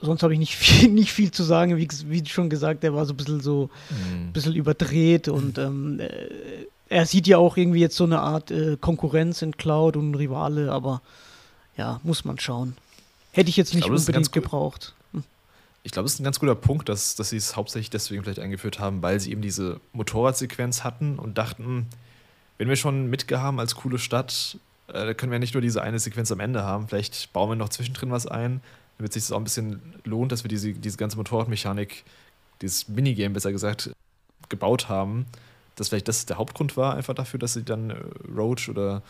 sonst 0.00 0.22
habe 0.22 0.32
ich 0.32 0.38
nicht 0.38 0.56
viel, 0.56 0.88
nicht 0.88 1.12
viel 1.12 1.30
zu 1.30 1.42
sagen. 1.42 1.76
Wie, 1.76 1.88
wie 2.06 2.26
schon 2.26 2.50
gesagt, 2.50 2.82
der 2.82 2.94
war 2.94 3.06
so 3.06 3.12
ein 3.12 3.16
bisschen 3.16 3.40
so 3.40 3.70
mhm. 3.90 4.28
ein 4.28 4.32
bisschen 4.32 4.54
überdreht 4.54 5.28
und 5.28 5.58
ähm, 5.58 6.00
äh, 6.00 6.66
er 6.88 7.06
sieht 7.06 7.26
ja 7.26 7.38
auch 7.38 7.56
irgendwie 7.56 7.80
jetzt 7.80 7.96
so 7.96 8.04
eine 8.04 8.20
Art 8.20 8.50
äh, 8.50 8.76
Konkurrenz 8.80 9.42
in 9.42 9.56
Cloud 9.56 9.96
und 9.96 10.14
Rivale, 10.14 10.70
aber 10.70 11.02
ja, 11.76 12.00
muss 12.04 12.24
man 12.24 12.38
schauen. 12.38 12.76
Hätte 13.32 13.50
ich 13.50 13.56
jetzt 13.56 13.74
nicht 13.74 13.84
ich 13.84 13.90
glaub, 13.90 13.98
unbedingt 13.98 14.32
gebraucht. 14.32 14.94
Hm. 15.12 15.24
Ich 15.82 15.92
glaube, 15.92 16.06
es 16.06 16.14
ist 16.14 16.20
ein 16.20 16.24
ganz 16.24 16.38
guter 16.38 16.54
Punkt, 16.54 16.88
dass, 16.88 17.16
dass 17.16 17.30
sie 17.30 17.36
es 17.36 17.56
hauptsächlich 17.56 17.90
deswegen 17.90 18.22
vielleicht 18.22 18.38
eingeführt 18.38 18.78
haben, 18.78 19.02
weil 19.02 19.20
sie 19.20 19.32
eben 19.32 19.42
diese 19.42 19.80
Motorradsequenz 19.92 20.84
hatten 20.84 21.18
und 21.18 21.38
dachten, 21.38 21.86
wenn 22.58 22.68
wir 22.68 22.76
schon 22.76 23.10
Mitge 23.10 23.40
haben 23.40 23.60
als 23.60 23.74
coole 23.74 23.98
Stadt, 23.98 24.58
äh, 24.88 25.14
können 25.14 25.32
wir 25.32 25.38
nicht 25.38 25.54
nur 25.54 25.60
diese 25.60 25.82
eine 25.82 25.98
Sequenz 25.98 26.30
am 26.32 26.40
Ende 26.40 26.62
haben. 26.62 26.88
Vielleicht 26.88 27.32
bauen 27.32 27.50
wir 27.50 27.56
noch 27.56 27.68
zwischendrin 27.68 28.10
was 28.10 28.26
ein, 28.26 28.60
damit 28.98 29.12
sich 29.12 29.24
das 29.24 29.32
auch 29.32 29.38
ein 29.38 29.44
bisschen 29.44 29.94
lohnt, 30.04 30.32
dass 30.32 30.44
wir 30.44 30.48
diese, 30.48 30.72
diese 30.72 30.96
ganze 30.96 31.16
Motorradmechanik, 31.16 32.04
dieses 32.62 32.88
Minigame 32.88 33.34
besser 33.34 33.52
gesagt, 33.52 33.90
gebaut 34.48 34.88
haben 34.88 35.26
dass 35.76 35.90
vielleicht 35.90 36.08
das 36.08 36.26
der 36.26 36.38
Hauptgrund 36.38 36.76
war, 36.76 36.94
einfach 36.94 37.14
dafür, 37.14 37.38
dass 37.38 37.52
sie 37.52 37.62
dann 37.62 37.90
äh, 37.90 37.96
Roach 38.34 38.68
oder 38.68 39.02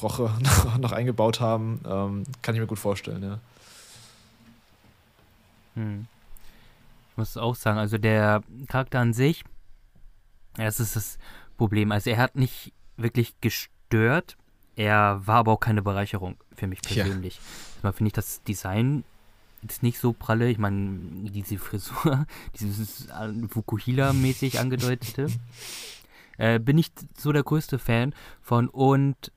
Roche 0.00 0.32
noch, 0.40 0.78
noch 0.78 0.92
eingebaut 0.92 1.40
haben, 1.40 1.80
ähm, 1.84 2.24
kann 2.40 2.54
ich 2.54 2.60
mir 2.60 2.66
gut 2.66 2.78
vorstellen, 2.78 3.22
ja. 3.22 3.38
Hm. 5.74 6.06
Ich 7.10 7.16
muss 7.16 7.36
auch 7.36 7.54
sagen, 7.54 7.78
also 7.78 7.98
der 7.98 8.42
Charakter 8.68 9.00
an 9.00 9.12
sich, 9.12 9.44
das 10.54 10.80
ist 10.80 10.96
das 10.96 11.18
Problem. 11.58 11.92
Also 11.92 12.10
er 12.10 12.16
hat 12.16 12.36
nicht 12.36 12.72
wirklich 12.96 13.34
gestört, 13.40 14.36
er 14.76 15.20
war 15.26 15.36
aber 15.36 15.52
auch 15.52 15.60
keine 15.60 15.82
Bereicherung 15.82 16.36
für 16.54 16.66
mich 16.66 16.80
persönlich. 16.80 17.36
Ja. 17.36 17.40
Mal 17.82 17.92
finde 17.92 18.08
ich 18.08 18.14
das 18.14 18.42
Design 18.42 19.04
ist 19.68 19.82
nicht 19.82 19.98
so 19.98 20.12
pralle. 20.12 20.48
Ich 20.50 20.58
meine, 20.58 20.98
diese 21.30 21.58
Frisur, 21.58 22.26
dieses 22.58 23.08
Fukuhila-mäßig 23.48 24.58
angedeutete, 24.58 25.26
äh, 26.38 26.58
bin 26.58 26.78
ich 26.78 26.92
so 27.16 27.32
der 27.32 27.42
größte 27.42 27.78
Fan 27.78 28.14
von. 28.40 28.68
Und 28.68 29.32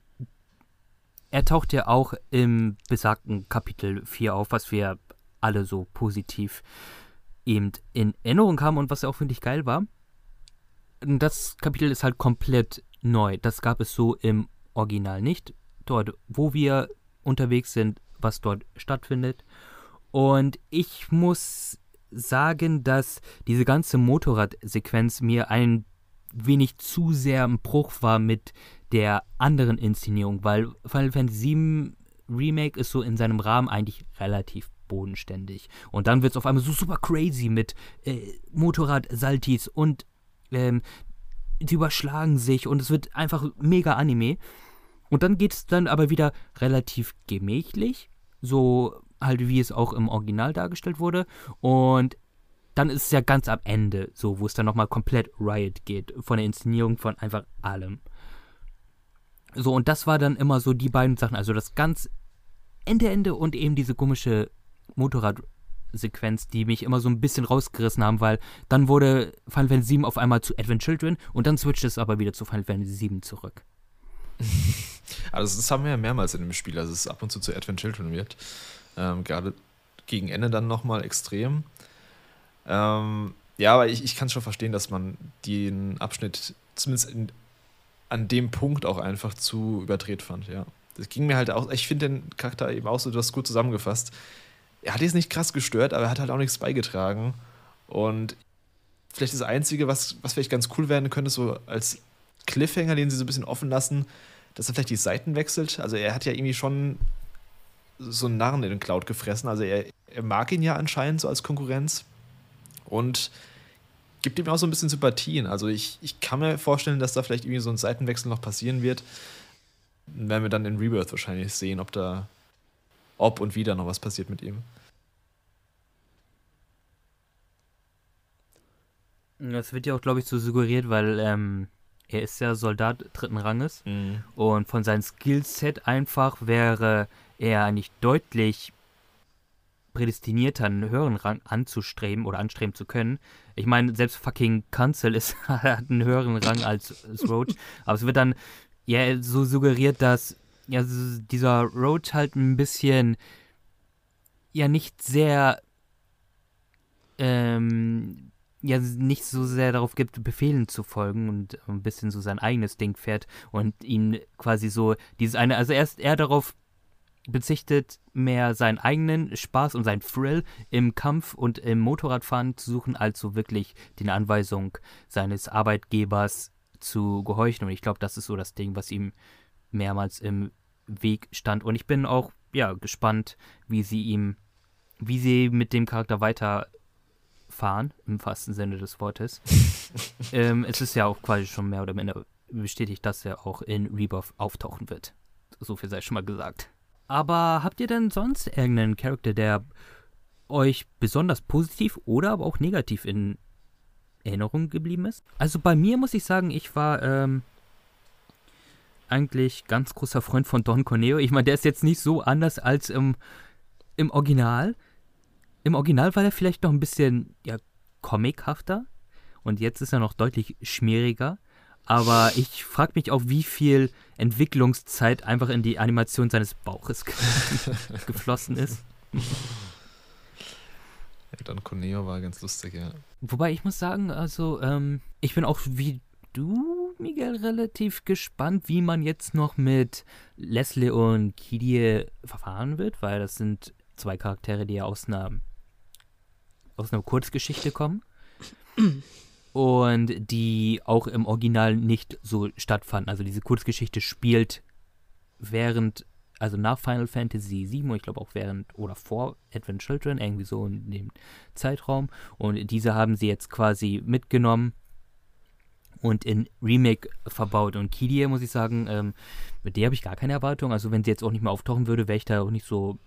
er 1.30 1.44
taucht 1.44 1.72
ja 1.72 1.88
auch 1.88 2.14
im 2.30 2.76
besagten 2.88 3.48
Kapitel 3.48 4.04
4 4.06 4.34
auf, 4.34 4.50
was 4.50 4.70
wir 4.70 4.98
alle 5.40 5.64
so 5.64 5.86
positiv 5.92 6.62
eben 7.44 7.72
in 7.92 8.14
Erinnerung 8.22 8.60
haben 8.60 8.78
und 8.78 8.90
was 8.90 9.02
ja 9.02 9.08
auch, 9.08 9.16
finde 9.16 9.32
ich, 9.32 9.40
geil 9.40 9.66
war. 9.66 9.84
Das 11.00 11.56
Kapitel 11.58 11.90
ist 11.90 12.02
halt 12.02 12.16
komplett 12.16 12.82
neu. 13.02 13.36
Das 13.36 13.60
gab 13.60 13.80
es 13.80 13.92
so 13.92 14.14
im 14.14 14.48
Original 14.72 15.20
nicht. 15.20 15.52
Dort, 15.84 16.14
wo 16.28 16.54
wir 16.54 16.88
unterwegs 17.22 17.74
sind, 17.74 18.00
was 18.24 18.40
dort 18.40 18.64
stattfindet. 18.74 19.44
Und 20.10 20.58
ich 20.70 21.12
muss 21.12 21.78
sagen, 22.10 22.82
dass 22.82 23.20
diese 23.46 23.64
ganze 23.64 23.98
Motorradsequenz 23.98 25.20
mir 25.20 25.50
ein 25.50 25.84
wenig 26.32 26.78
zu 26.78 27.12
sehr 27.12 27.44
im 27.44 27.60
Bruch 27.60 27.92
war 28.00 28.18
mit 28.18 28.52
der 28.92 29.22
anderen 29.38 29.78
Inszenierung, 29.78 30.44
weil 30.44 30.68
Final 30.86 31.12
Fantasy 31.12 31.54
VII 31.54 31.92
Remake 32.28 32.80
ist 32.80 32.90
so 32.90 33.02
in 33.02 33.16
seinem 33.16 33.40
Rahmen 33.40 33.68
eigentlich 33.68 34.04
relativ 34.18 34.70
bodenständig. 34.88 35.68
Und 35.90 36.06
dann 36.06 36.22
wird 36.22 36.32
es 36.32 36.36
auf 36.36 36.46
einmal 36.46 36.62
so 36.62 36.72
super 36.72 36.96
crazy 36.96 37.48
mit 37.48 37.74
äh, 38.04 38.20
Motorrad-Saltis 38.50 39.68
und 39.68 40.06
ähm, 40.50 40.82
die 41.60 41.74
überschlagen 41.74 42.38
sich 42.38 42.66
und 42.66 42.80
es 42.80 42.90
wird 42.90 43.14
einfach 43.14 43.48
mega 43.60 43.94
Anime. 43.94 44.38
Und 45.10 45.22
dann 45.22 45.38
geht 45.38 45.52
es 45.52 45.66
dann 45.66 45.86
aber 45.86 46.10
wieder 46.10 46.32
relativ 46.58 47.14
gemächlich, 47.26 48.10
so 48.44 49.00
halt 49.20 49.48
wie 49.48 49.60
es 49.60 49.72
auch 49.72 49.92
im 49.92 50.08
Original 50.08 50.52
dargestellt 50.52 50.98
wurde. 51.00 51.26
Und 51.60 52.16
dann 52.74 52.90
ist 52.90 53.04
es 53.04 53.10
ja 53.10 53.20
ganz 53.20 53.48
am 53.48 53.60
Ende, 53.64 54.10
so, 54.14 54.40
wo 54.40 54.46
es 54.46 54.54
dann 54.54 54.66
nochmal 54.66 54.88
komplett 54.88 55.30
Riot 55.40 55.84
geht, 55.84 56.12
von 56.20 56.36
der 56.36 56.46
Inszenierung 56.46 56.98
von 56.98 57.16
einfach 57.18 57.44
allem. 57.62 58.00
So, 59.54 59.72
und 59.72 59.88
das 59.88 60.06
war 60.06 60.18
dann 60.18 60.36
immer 60.36 60.60
so 60.60 60.72
die 60.72 60.88
beiden 60.88 61.16
Sachen, 61.16 61.36
also 61.36 61.52
das 61.52 61.74
ganz 61.74 62.10
Ende, 62.84 63.08
Ende 63.08 63.34
und 63.34 63.54
eben 63.54 63.76
diese 63.76 63.94
komische 63.94 64.50
Motorradsequenz, 64.96 66.48
die 66.48 66.64
mich 66.64 66.82
immer 66.82 67.00
so 67.00 67.08
ein 67.08 67.20
bisschen 67.20 67.44
rausgerissen 67.44 68.02
haben, 68.02 68.20
weil 68.20 68.40
dann 68.68 68.88
wurde 68.88 69.32
Final 69.48 69.68
Fantasy 69.68 69.98
VII 69.98 70.04
auf 70.04 70.18
einmal 70.18 70.40
zu 70.40 70.58
Advent 70.58 70.82
Children 70.82 71.16
und 71.32 71.46
dann 71.46 71.56
switcht 71.56 71.84
es 71.84 71.98
aber 71.98 72.18
wieder 72.18 72.32
zu 72.32 72.44
Final 72.44 72.64
Fantasy 72.64 73.08
VII 73.08 73.20
zurück. 73.20 73.64
Also 75.32 75.56
das 75.56 75.70
haben 75.70 75.84
wir 75.84 75.90
ja 75.90 75.96
mehrmals 75.96 76.34
in 76.34 76.40
dem 76.40 76.52
Spiel, 76.52 76.74
dass 76.74 76.88
es 76.88 77.06
ab 77.06 77.22
und 77.22 77.30
zu 77.30 77.40
zu 77.40 77.54
Advent 77.54 77.80
Children 77.80 78.12
wird. 78.12 78.36
Ähm, 78.96 79.24
gerade 79.24 79.54
gegen 80.06 80.28
Ende 80.28 80.50
dann 80.50 80.66
nochmal 80.66 81.04
extrem. 81.04 81.64
Ähm, 82.66 83.34
ja, 83.56 83.74
aber 83.74 83.88
ich, 83.88 84.02
ich 84.04 84.16
kann 84.16 84.28
schon 84.28 84.42
verstehen, 84.42 84.72
dass 84.72 84.90
man 84.90 85.16
den 85.46 86.00
Abschnitt 86.00 86.54
zumindest 86.74 87.10
in, 87.10 87.30
an 88.08 88.28
dem 88.28 88.50
Punkt 88.50 88.86
auch 88.86 88.98
einfach 88.98 89.34
zu 89.34 89.80
überdreht 89.82 90.22
fand, 90.22 90.48
ja. 90.48 90.66
Das 90.96 91.08
ging 91.08 91.26
mir 91.26 91.36
halt 91.36 91.50
auch, 91.50 91.70
ich 91.72 91.88
finde 91.88 92.08
den 92.08 92.30
Charakter 92.36 92.70
eben 92.70 92.86
auch 92.86 93.00
so, 93.00 93.10
du 93.10 93.18
hast 93.18 93.32
gut 93.32 93.46
zusammengefasst. 93.48 94.12
Er 94.82 94.94
hat 94.94 95.00
jetzt 95.00 95.14
nicht 95.14 95.28
krass 95.28 95.52
gestört, 95.52 95.92
aber 95.92 96.04
er 96.04 96.10
hat 96.10 96.20
halt 96.20 96.30
auch 96.30 96.36
nichts 96.36 96.58
beigetragen. 96.58 97.34
Und 97.88 98.36
vielleicht 99.12 99.34
das 99.34 99.42
Einzige, 99.42 99.88
was, 99.88 100.16
was 100.22 100.34
vielleicht 100.34 100.50
ganz 100.50 100.68
cool 100.78 100.88
werden 100.88 101.10
könnte, 101.10 101.30
so 101.30 101.58
als 101.66 101.98
Cliffhanger, 102.46 102.94
den 102.94 103.10
sie 103.10 103.16
so 103.16 103.24
ein 103.24 103.26
bisschen 103.26 103.44
offen 103.44 103.70
lassen, 103.70 104.06
dass 104.54 104.68
er 104.68 104.74
vielleicht 104.74 104.90
die 104.90 104.96
Seiten 104.96 105.36
wechselt. 105.36 105.80
Also 105.80 105.96
er 105.96 106.14
hat 106.14 106.24
ja 106.24 106.32
irgendwie 106.32 106.54
schon 106.54 106.98
so 107.98 108.26
einen 108.26 108.36
Narren 108.36 108.62
in 108.62 108.70
den 108.70 108.80
Cloud 108.80 109.06
gefressen. 109.06 109.48
Also 109.48 109.62
er, 109.62 109.86
er 110.06 110.22
mag 110.22 110.52
ihn 110.52 110.62
ja 110.62 110.76
anscheinend 110.76 111.20
so 111.20 111.28
als 111.28 111.42
Konkurrenz 111.42 112.04
und 112.84 113.30
gibt 114.22 114.38
ihm 114.38 114.48
auch 114.48 114.56
so 114.56 114.66
ein 114.66 114.70
bisschen 114.70 114.88
Sympathien. 114.88 115.46
Also 115.46 115.68
ich, 115.68 115.98
ich 116.00 116.20
kann 116.20 116.40
mir 116.40 116.58
vorstellen, 116.58 116.98
dass 116.98 117.12
da 117.12 117.22
vielleicht 117.22 117.44
irgendwie 117.44 117.60
so 117.60 117.70
ein 117.70 117.76
Seitenwechsel 117.76 118.28
noch 118.28 118.40
passieren 118.40 118.82
wird. 118.82 119.02
Werden 120.06 120.42
wir 120.42 120.50
dann 120.50 120.66
in 120.66 120.78
Rebirth 120.78 121.12
wahrscheinlich 121.12 121.52
sehen, 121.54 121.80
ob 121.80 121.92
da, 121.92 122.28
ob 123.18 123.40
und 123.40 123.54
wieder 123.54 123.74
noch 123.74 123.86
was 123.86 124.00
passiert 124.00 124.30
mit 124.30 124.42
ihm. 124.42 124.62
Das 129.38 129.72
wird 129.72 129.86
ja 129.86 129.94
auch, 129.94 130.00
glaube 130.00 130.20
ich, 130.20 130.26
so 130.26 130.38
suggeriert, 130.38 130.88
weil 130.88 131.18
ähm, 131.18 131.66
er 132.14 132.22
ist 132.22 132.40
ja 132.40 132.54
Soldat 132.54 133.04
dritten 133.12 133.36
Ranges 133.36 133.82
mhm. 133.84 134.22
und 134.34 134.68
von 134.68 134.84
seinem 134.84 135.02
Skillset 135.02 135.86
einfach 135.86 136.38
wäre 136.40 137.08
er 137.38 137.64
eigentlich 137.64 137.90
deutlich 138.00 138.72
prädestinierter, 139.92 140.64
einen 140.64 140.90
höheren 140.90 141.16
Rang 141.16 141.40
anzustreben 141.44 142.26
oder 142.26 142.38
anstreben 142.38 142.74
zu 142.74 142.84
können. 142.84 143.18
Ich 143.54 143.66
meine, 143.66 143.94
selbst 143.94 144.16
fucking 144.16 144.64
Cancel 144.70 145.14
ist, 145.14 145.36
hat 145.48 145.90
einen 145.90 146.04
höheren 146.04 146.36
Rang 146.36 146.62
als, 146.64 147.04
als 147.04 147.28
Roach. 147.28 147.54
aber 147.84 147.94
es 147.94 148.06
wird 148.06 148.16
dann 148.16 148.34
ja 148.86 149.22
so 149.22 149.44
suggeriert, 149.44 150.02
dass 150.02 150.36
ja, 150.66 150.82
dieser 150.84 151.62
Roach 151.62 152.12
halt 152.12 152.36
ein 152.36 152.56
bisschen 152.56 153.16
ja 154.52 154.68
nicht 154.68 155.02
sehr 155.02 155.60
ähm, 157.18 158.32
ja 158.64 158.78
nicht 158.78 159.24
so 159.24 159.44
sehr 159.44 159.72
darauf 159.72 159.94
gibt, 159.94 160.24
Befehlen 160.24 160.68
zu 160.68 160.82
folgen 160.82 161.28
und 161.28 161.58
ein 161.68 161.82
bisschen 161.82 162.10
so 162.10 162.20
sein 162.20 162.38
eigenes 162.38 162.76
Ding 162.76 162.96
fährt 162.96 163.26
und 163.52 163.84
ihn 163.84 164.18
quasi 164.38 164.70
so 164.70 164.94
dieses 165.20 165.34
eine, 165.34 165.56
also 165.56 165.72
erst 165.72 166.00
er 166.00 166.16
darauf 166.16 166.54
bezichtet, 167.26 168.00
mehr 168.12 168.54
seinen 168.54 168.78
eigenen 168.78 169.36
Spaß 169.36 169.74
und 169.74 169.84
seinen 169.84 170.00
Thrill 170.00 170.44
im 170.70 170.94
Kampf 170.94 171.34
und 171.34 171.58
im 171.58 171.78
Motorradfahren 171.78 172.56
zu 172.56 172.70
suchen, 172.70 172.96
als 172.96 173.18
so 173.20 173.34
wirklich 173.34 173.74
den 173.98 174.10
Anweisungen 174.10 174.72
seines 175.08 175.48
Arbeitgebers 175.48 176.52
zu 176.80 177.22
gehorchen. 177.24 177.66
Und 177.66 177.72
ich 177.72 177.82
glaube, 177.82 177.98
das 177.98 178.16
ist 178.16 178.26
so 178.26 178.36
das 178.36 178.54
Ding, 178.54 178.76
was 178.76 178.90
ihm 178.90 179.12
mehrmals 179.70 180.20
im 180.20 180.52
Weg 180.86 181.28
stand. 181.32 181.64
Und 181.64 181.74
ich 181.74 181.86
bin 181.86 182.06
auch 182.06 182.32
ja 182.52 182.72
gespannt, 182.74 183.36
wie 183.68 183.82
sie 183.82 184.02
ihm, 184.02 184.36
wie 184.98 185.18
sie 185.18 185.50
mit 185.50 185.72
dem 185.72 185.86
Charakter 185.86 186.20
weiterfahren, 187.54 187.92
im 188.06 188.24
wahrsten 188.24 188.54
Sinne 188.54 188.78
des 188.78 189.00
Wortes. 189.00 189.40
ähm, 190.32 190.64
es 190.64 190.80
ist 190.80 190.94
ja 190.94 191.06
auch 191.06 191.20
quasi 191.22 191.46
schon 191.46 191.68
mehr 191.68 191.82
oder 191.82 191.94
minder 191.94 192.24
bestätigt, 192.50 193.04
dass 193.06 193.24
er 193.24 193.46
auch 193.46 193.62
in 193.62 193.86
Rebirth 193.94 194.32
auftauchen 194.36 194.90
wird. 194.90 195.14
So 195.60 195.76
viel 195.76 195.88
sei 195.88 196.00
schon 196.00 196.14
mal 196.14 196.24
gesagt. 196.24 196.70
Aber 197.06 197.60
habt 197.62 197.80
ihr 197.80 197.86
denn 197.86 198.10
sonst 198.10 198.46
irgendeinen 198.48 198.96
Charakter, 198.96 199.34
der 199.34 199.64
euch 200.48 200.86
besonders 201.00 201.40
positiv 201.40 201.98
oder 202.04 202.32
aber 202.32 202.44
auch 202.44 202.60
negativ 202.60 203.04
in 203.04 203.38
Erinnerung 204.24 204.70
geblieben 204.70 205.06
ist? 205.06 205.24
Also 205.38 205.58
bei 205.58 205.74
mir 205.74 205.96
muss 205.96 206.14
ich 206.14 206.24
sagen, 206.24 206.50
ich 206.50 206.74
war 206.76 207.02
ähm, 207.02 207.42
eigentlich 209.08 209.64
ganz 209.66 209.94
großer 209.94 210.22
Freund 210.22 210.46
von 210.46 210.64
Don 210.64 210.84
Corneo. 210.84 211.18
Ich 211.18 211.30
meine, 211.30 211.44
der 211.44 211.54
ist 211.54 211.64
jetzt 211.64 211.84
nicht 211.84 212.00
so 212.00 212.22
anders 212.22 212.58
als 212.58 212.90
im, 212.90 213.16
im 213.96 214.10
Original. 214.10 214.74
Im 215.64 215.74
Original 215.74 216.14
war 216.14 216.22
er 216.22 216.32
vielleicht 216.32 216.62
noch 216.62 216.70
ein 216.70 216.78
bisschen 216.78 217.34
ja, 217.44 217.56
comichafter 218.02 218.84
und 219.42 219.60
jetzt 219.60 219.80
ist 219.80 219.92
er 219.92 219.98
noch 219.98 220.12
deutlich 220.12 220.56
schmieriger. 220.62 221.38
Aber 221.86 222.32
ich 222.36 222.64
frage 222.64 222.92
mich 222.94 223.10
auch, 223.10 223.22
wie 223.26 223.42
viel 223.42 223.90
Entwicklungszeit 224.16 225.24
einfach 225.24 225.50
in 225.50 225.62
die 225.62 225.78
Animation 225.78 226.30
seines 226.30 226.54
Bauches 226.54 227.04
geflossen 228.06 228.56
ist. 228.56 228.82
Don 231.44 231.62
Corneo 231.64 232.06
war 232.06 232.20
ganz 232.20 232.40
lustig, 232.40 232.74
ja. 232.74 232.92
Wobei 233.20 233.50
ich 233.50 233.64
muss 233.64 233.78
sagen, 233.78 234.10
also 234.10 234.62
ähm, 234.62 235.00
ich 235.20 235.34
bin 235.34 235.44
auch 235.44 235.58
wie 235.66 236.00
du, 236.32 236.94
Miguel, 236.98 237.36
relativ 237.36 238.04
gespannt, 238.04 238.68
wie 238.68 238.80
man 238.80 239.02
jetzt 239.02 239.34
noch 239.34 239.56
mit 239.56 240.04
Leslie 240.36 240.90
und 240.90 241.36
Kidie 241.36 242.04
verfahren 242.24 242.78
wird, 242.78 243.02
weil 243.02 243.18
das 243.18 243.34
sind 243.34 243.74
zwei 243.96 244.16
Charaktere, 244.16 244.66
die 244.66 244.74
ja 244.74 244.84
aus 244.84 245.06
einer, 245.06 245.30
aus 246.76 246.92
einer 246.92 247.02
Kurzgeschichte 247.02 247.70
kommen. 247.70 248.02
und 249.52 250.30
die 250.30 250.80
auch 250.84 251.06
im 251.06 251.26
Original 251.26 251.76
nicht 251.76 252.18
so 252.22 252.48
stattfanden. 252.56 253.08
Also 253.08 253.22
diese 253.22 253.40
Kurzgeschichte 253.40 254.00
spielt 254.00 254.62
während 255.38 256.06
also 256.40 256.56
nach 256.56 256.78
Final 256.78 257.06
Fantasy 257.06 257.70
VII 257.70 257.90
und 257.90 257.96
ich 257.96 258.02
glaube 258.02 258.20
auch 258.20 258.34
während 258.34 258.66
oder 258.76 258.96
vor 258.96 259.36
Advent 259.54 259.80
Children, 259.80 260.18
irgendwie 260.18 260.44
so 260.44 260.66
in 260.66 260.90
dem 260.90 261.10
Zeitraum. 261.54 262.08
Und 262.36 262.70
diese 262.70 262.94
haben 262.94 263.16
sie 263.16 263.28
jetzt 263.28 263.48
quasi 263.50 264.02
mitgenommen 264.04 264.72
und 266.00 266.24
in 266.24 266.48
Remake 266.60 267.08
verbaut. 267.26 267.76
Und 267.76 267.90
Kidia, 267.90 268.28
muss 268.28 268.42
ich 268.42 268.50
sagen, 268.50 268.86
ähm, 268.88 269.14
mit 269.62 269.76
der 269.76 269.86
habe 269.86 269.94
ich 269.94 270.02
gar 270.02 270.16
keine 270.16 270.32
Erwartung. 270.32 270.72
Also 270.72 270.90
wenn 270.90 271.04
sie 271.04 271.10
jetzt 271.10 271.22
auch 271.22 271.30
nicht 271.30 271.42
mehr 271.42 271.52
auftauchen 271.52 271.86
würde, 271.86 272.08
wäre 272.08 272.16
ich 272.16 272.24
da 272.24 272.42
auch 272.42 272.50
nicht 272.50 272.66
so 272.66 272.98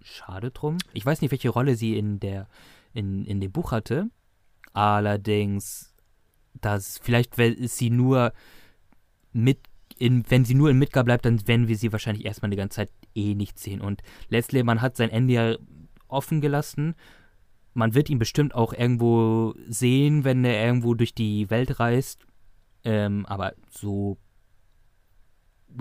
schade 0.00 0.50
drum. 0.50 0.78
Ich 0.94 1.04
weiß 1.04 1.20
nicht, 1.20 1.30
welche 1.30 1.50
Rolle 1.50 1.76
sie 1.76 1.96
in 1.96 2.18
der 2.18 2.48
in, 2.94 3.24
in 3.26 3.40
dem 3.40 3.52
Buch 3.52 3.72
hatte. 3.72 4.08
Allerdings, 4.72 5.94
dass 6.60 6.98
vielleicht 6.98 7.38
ist 7.38 7.76
sie 7.76 7.90
nur 7.90 8.32
mit 9.32 9.58
in, 9.98 10.24
wenn 10.28 10.44
sie 10.44 10.54
nur 10.54 10.70
in 10.70 10.78
Midgar 10.78 11.04
bleibt, 11.04 11.24
dann 11.24 11.46
werden 11.46 11.68
wir 11.68 11.76
sie 11.76 11.92
wahrscheinlich 11.92 12.24
erstmal 12.24 12.50
die 12.50 12.56
ganze 12.56 12.76
Zeit 12.76 12.90
eh 13.14 13.34
nicht 13.34 13.58
sehen. 13.58 13.80
Und 13.80 14.02
Leslie, 14.28 14.64
man 14.64 14.82
hat 14.82 14.96
sein 14.96 15.10
Ende 15.10 15.34
ja 15.34 15.56
offen 16.08 16.40
gelassen. 16.40 16.94
Man 17.74 17.94
wird 17.94 18.10
ihn 18.10 18.18
bestimmt 18.18 18.54
auch 18.54 18.72
irgendwo 18.72 19.54
sehen, 19.68 20.24
wenn 20.24 20.44
er 20.44 20.64
irgendwo 20.64 20.94
durch 20.94 21.14
die 21.14 21.48
Welt 21.50 21.78
reist. 21.78 22.26
Ähm, 22.84 23.24
aber 23.26 23.54
so 23.70 24.18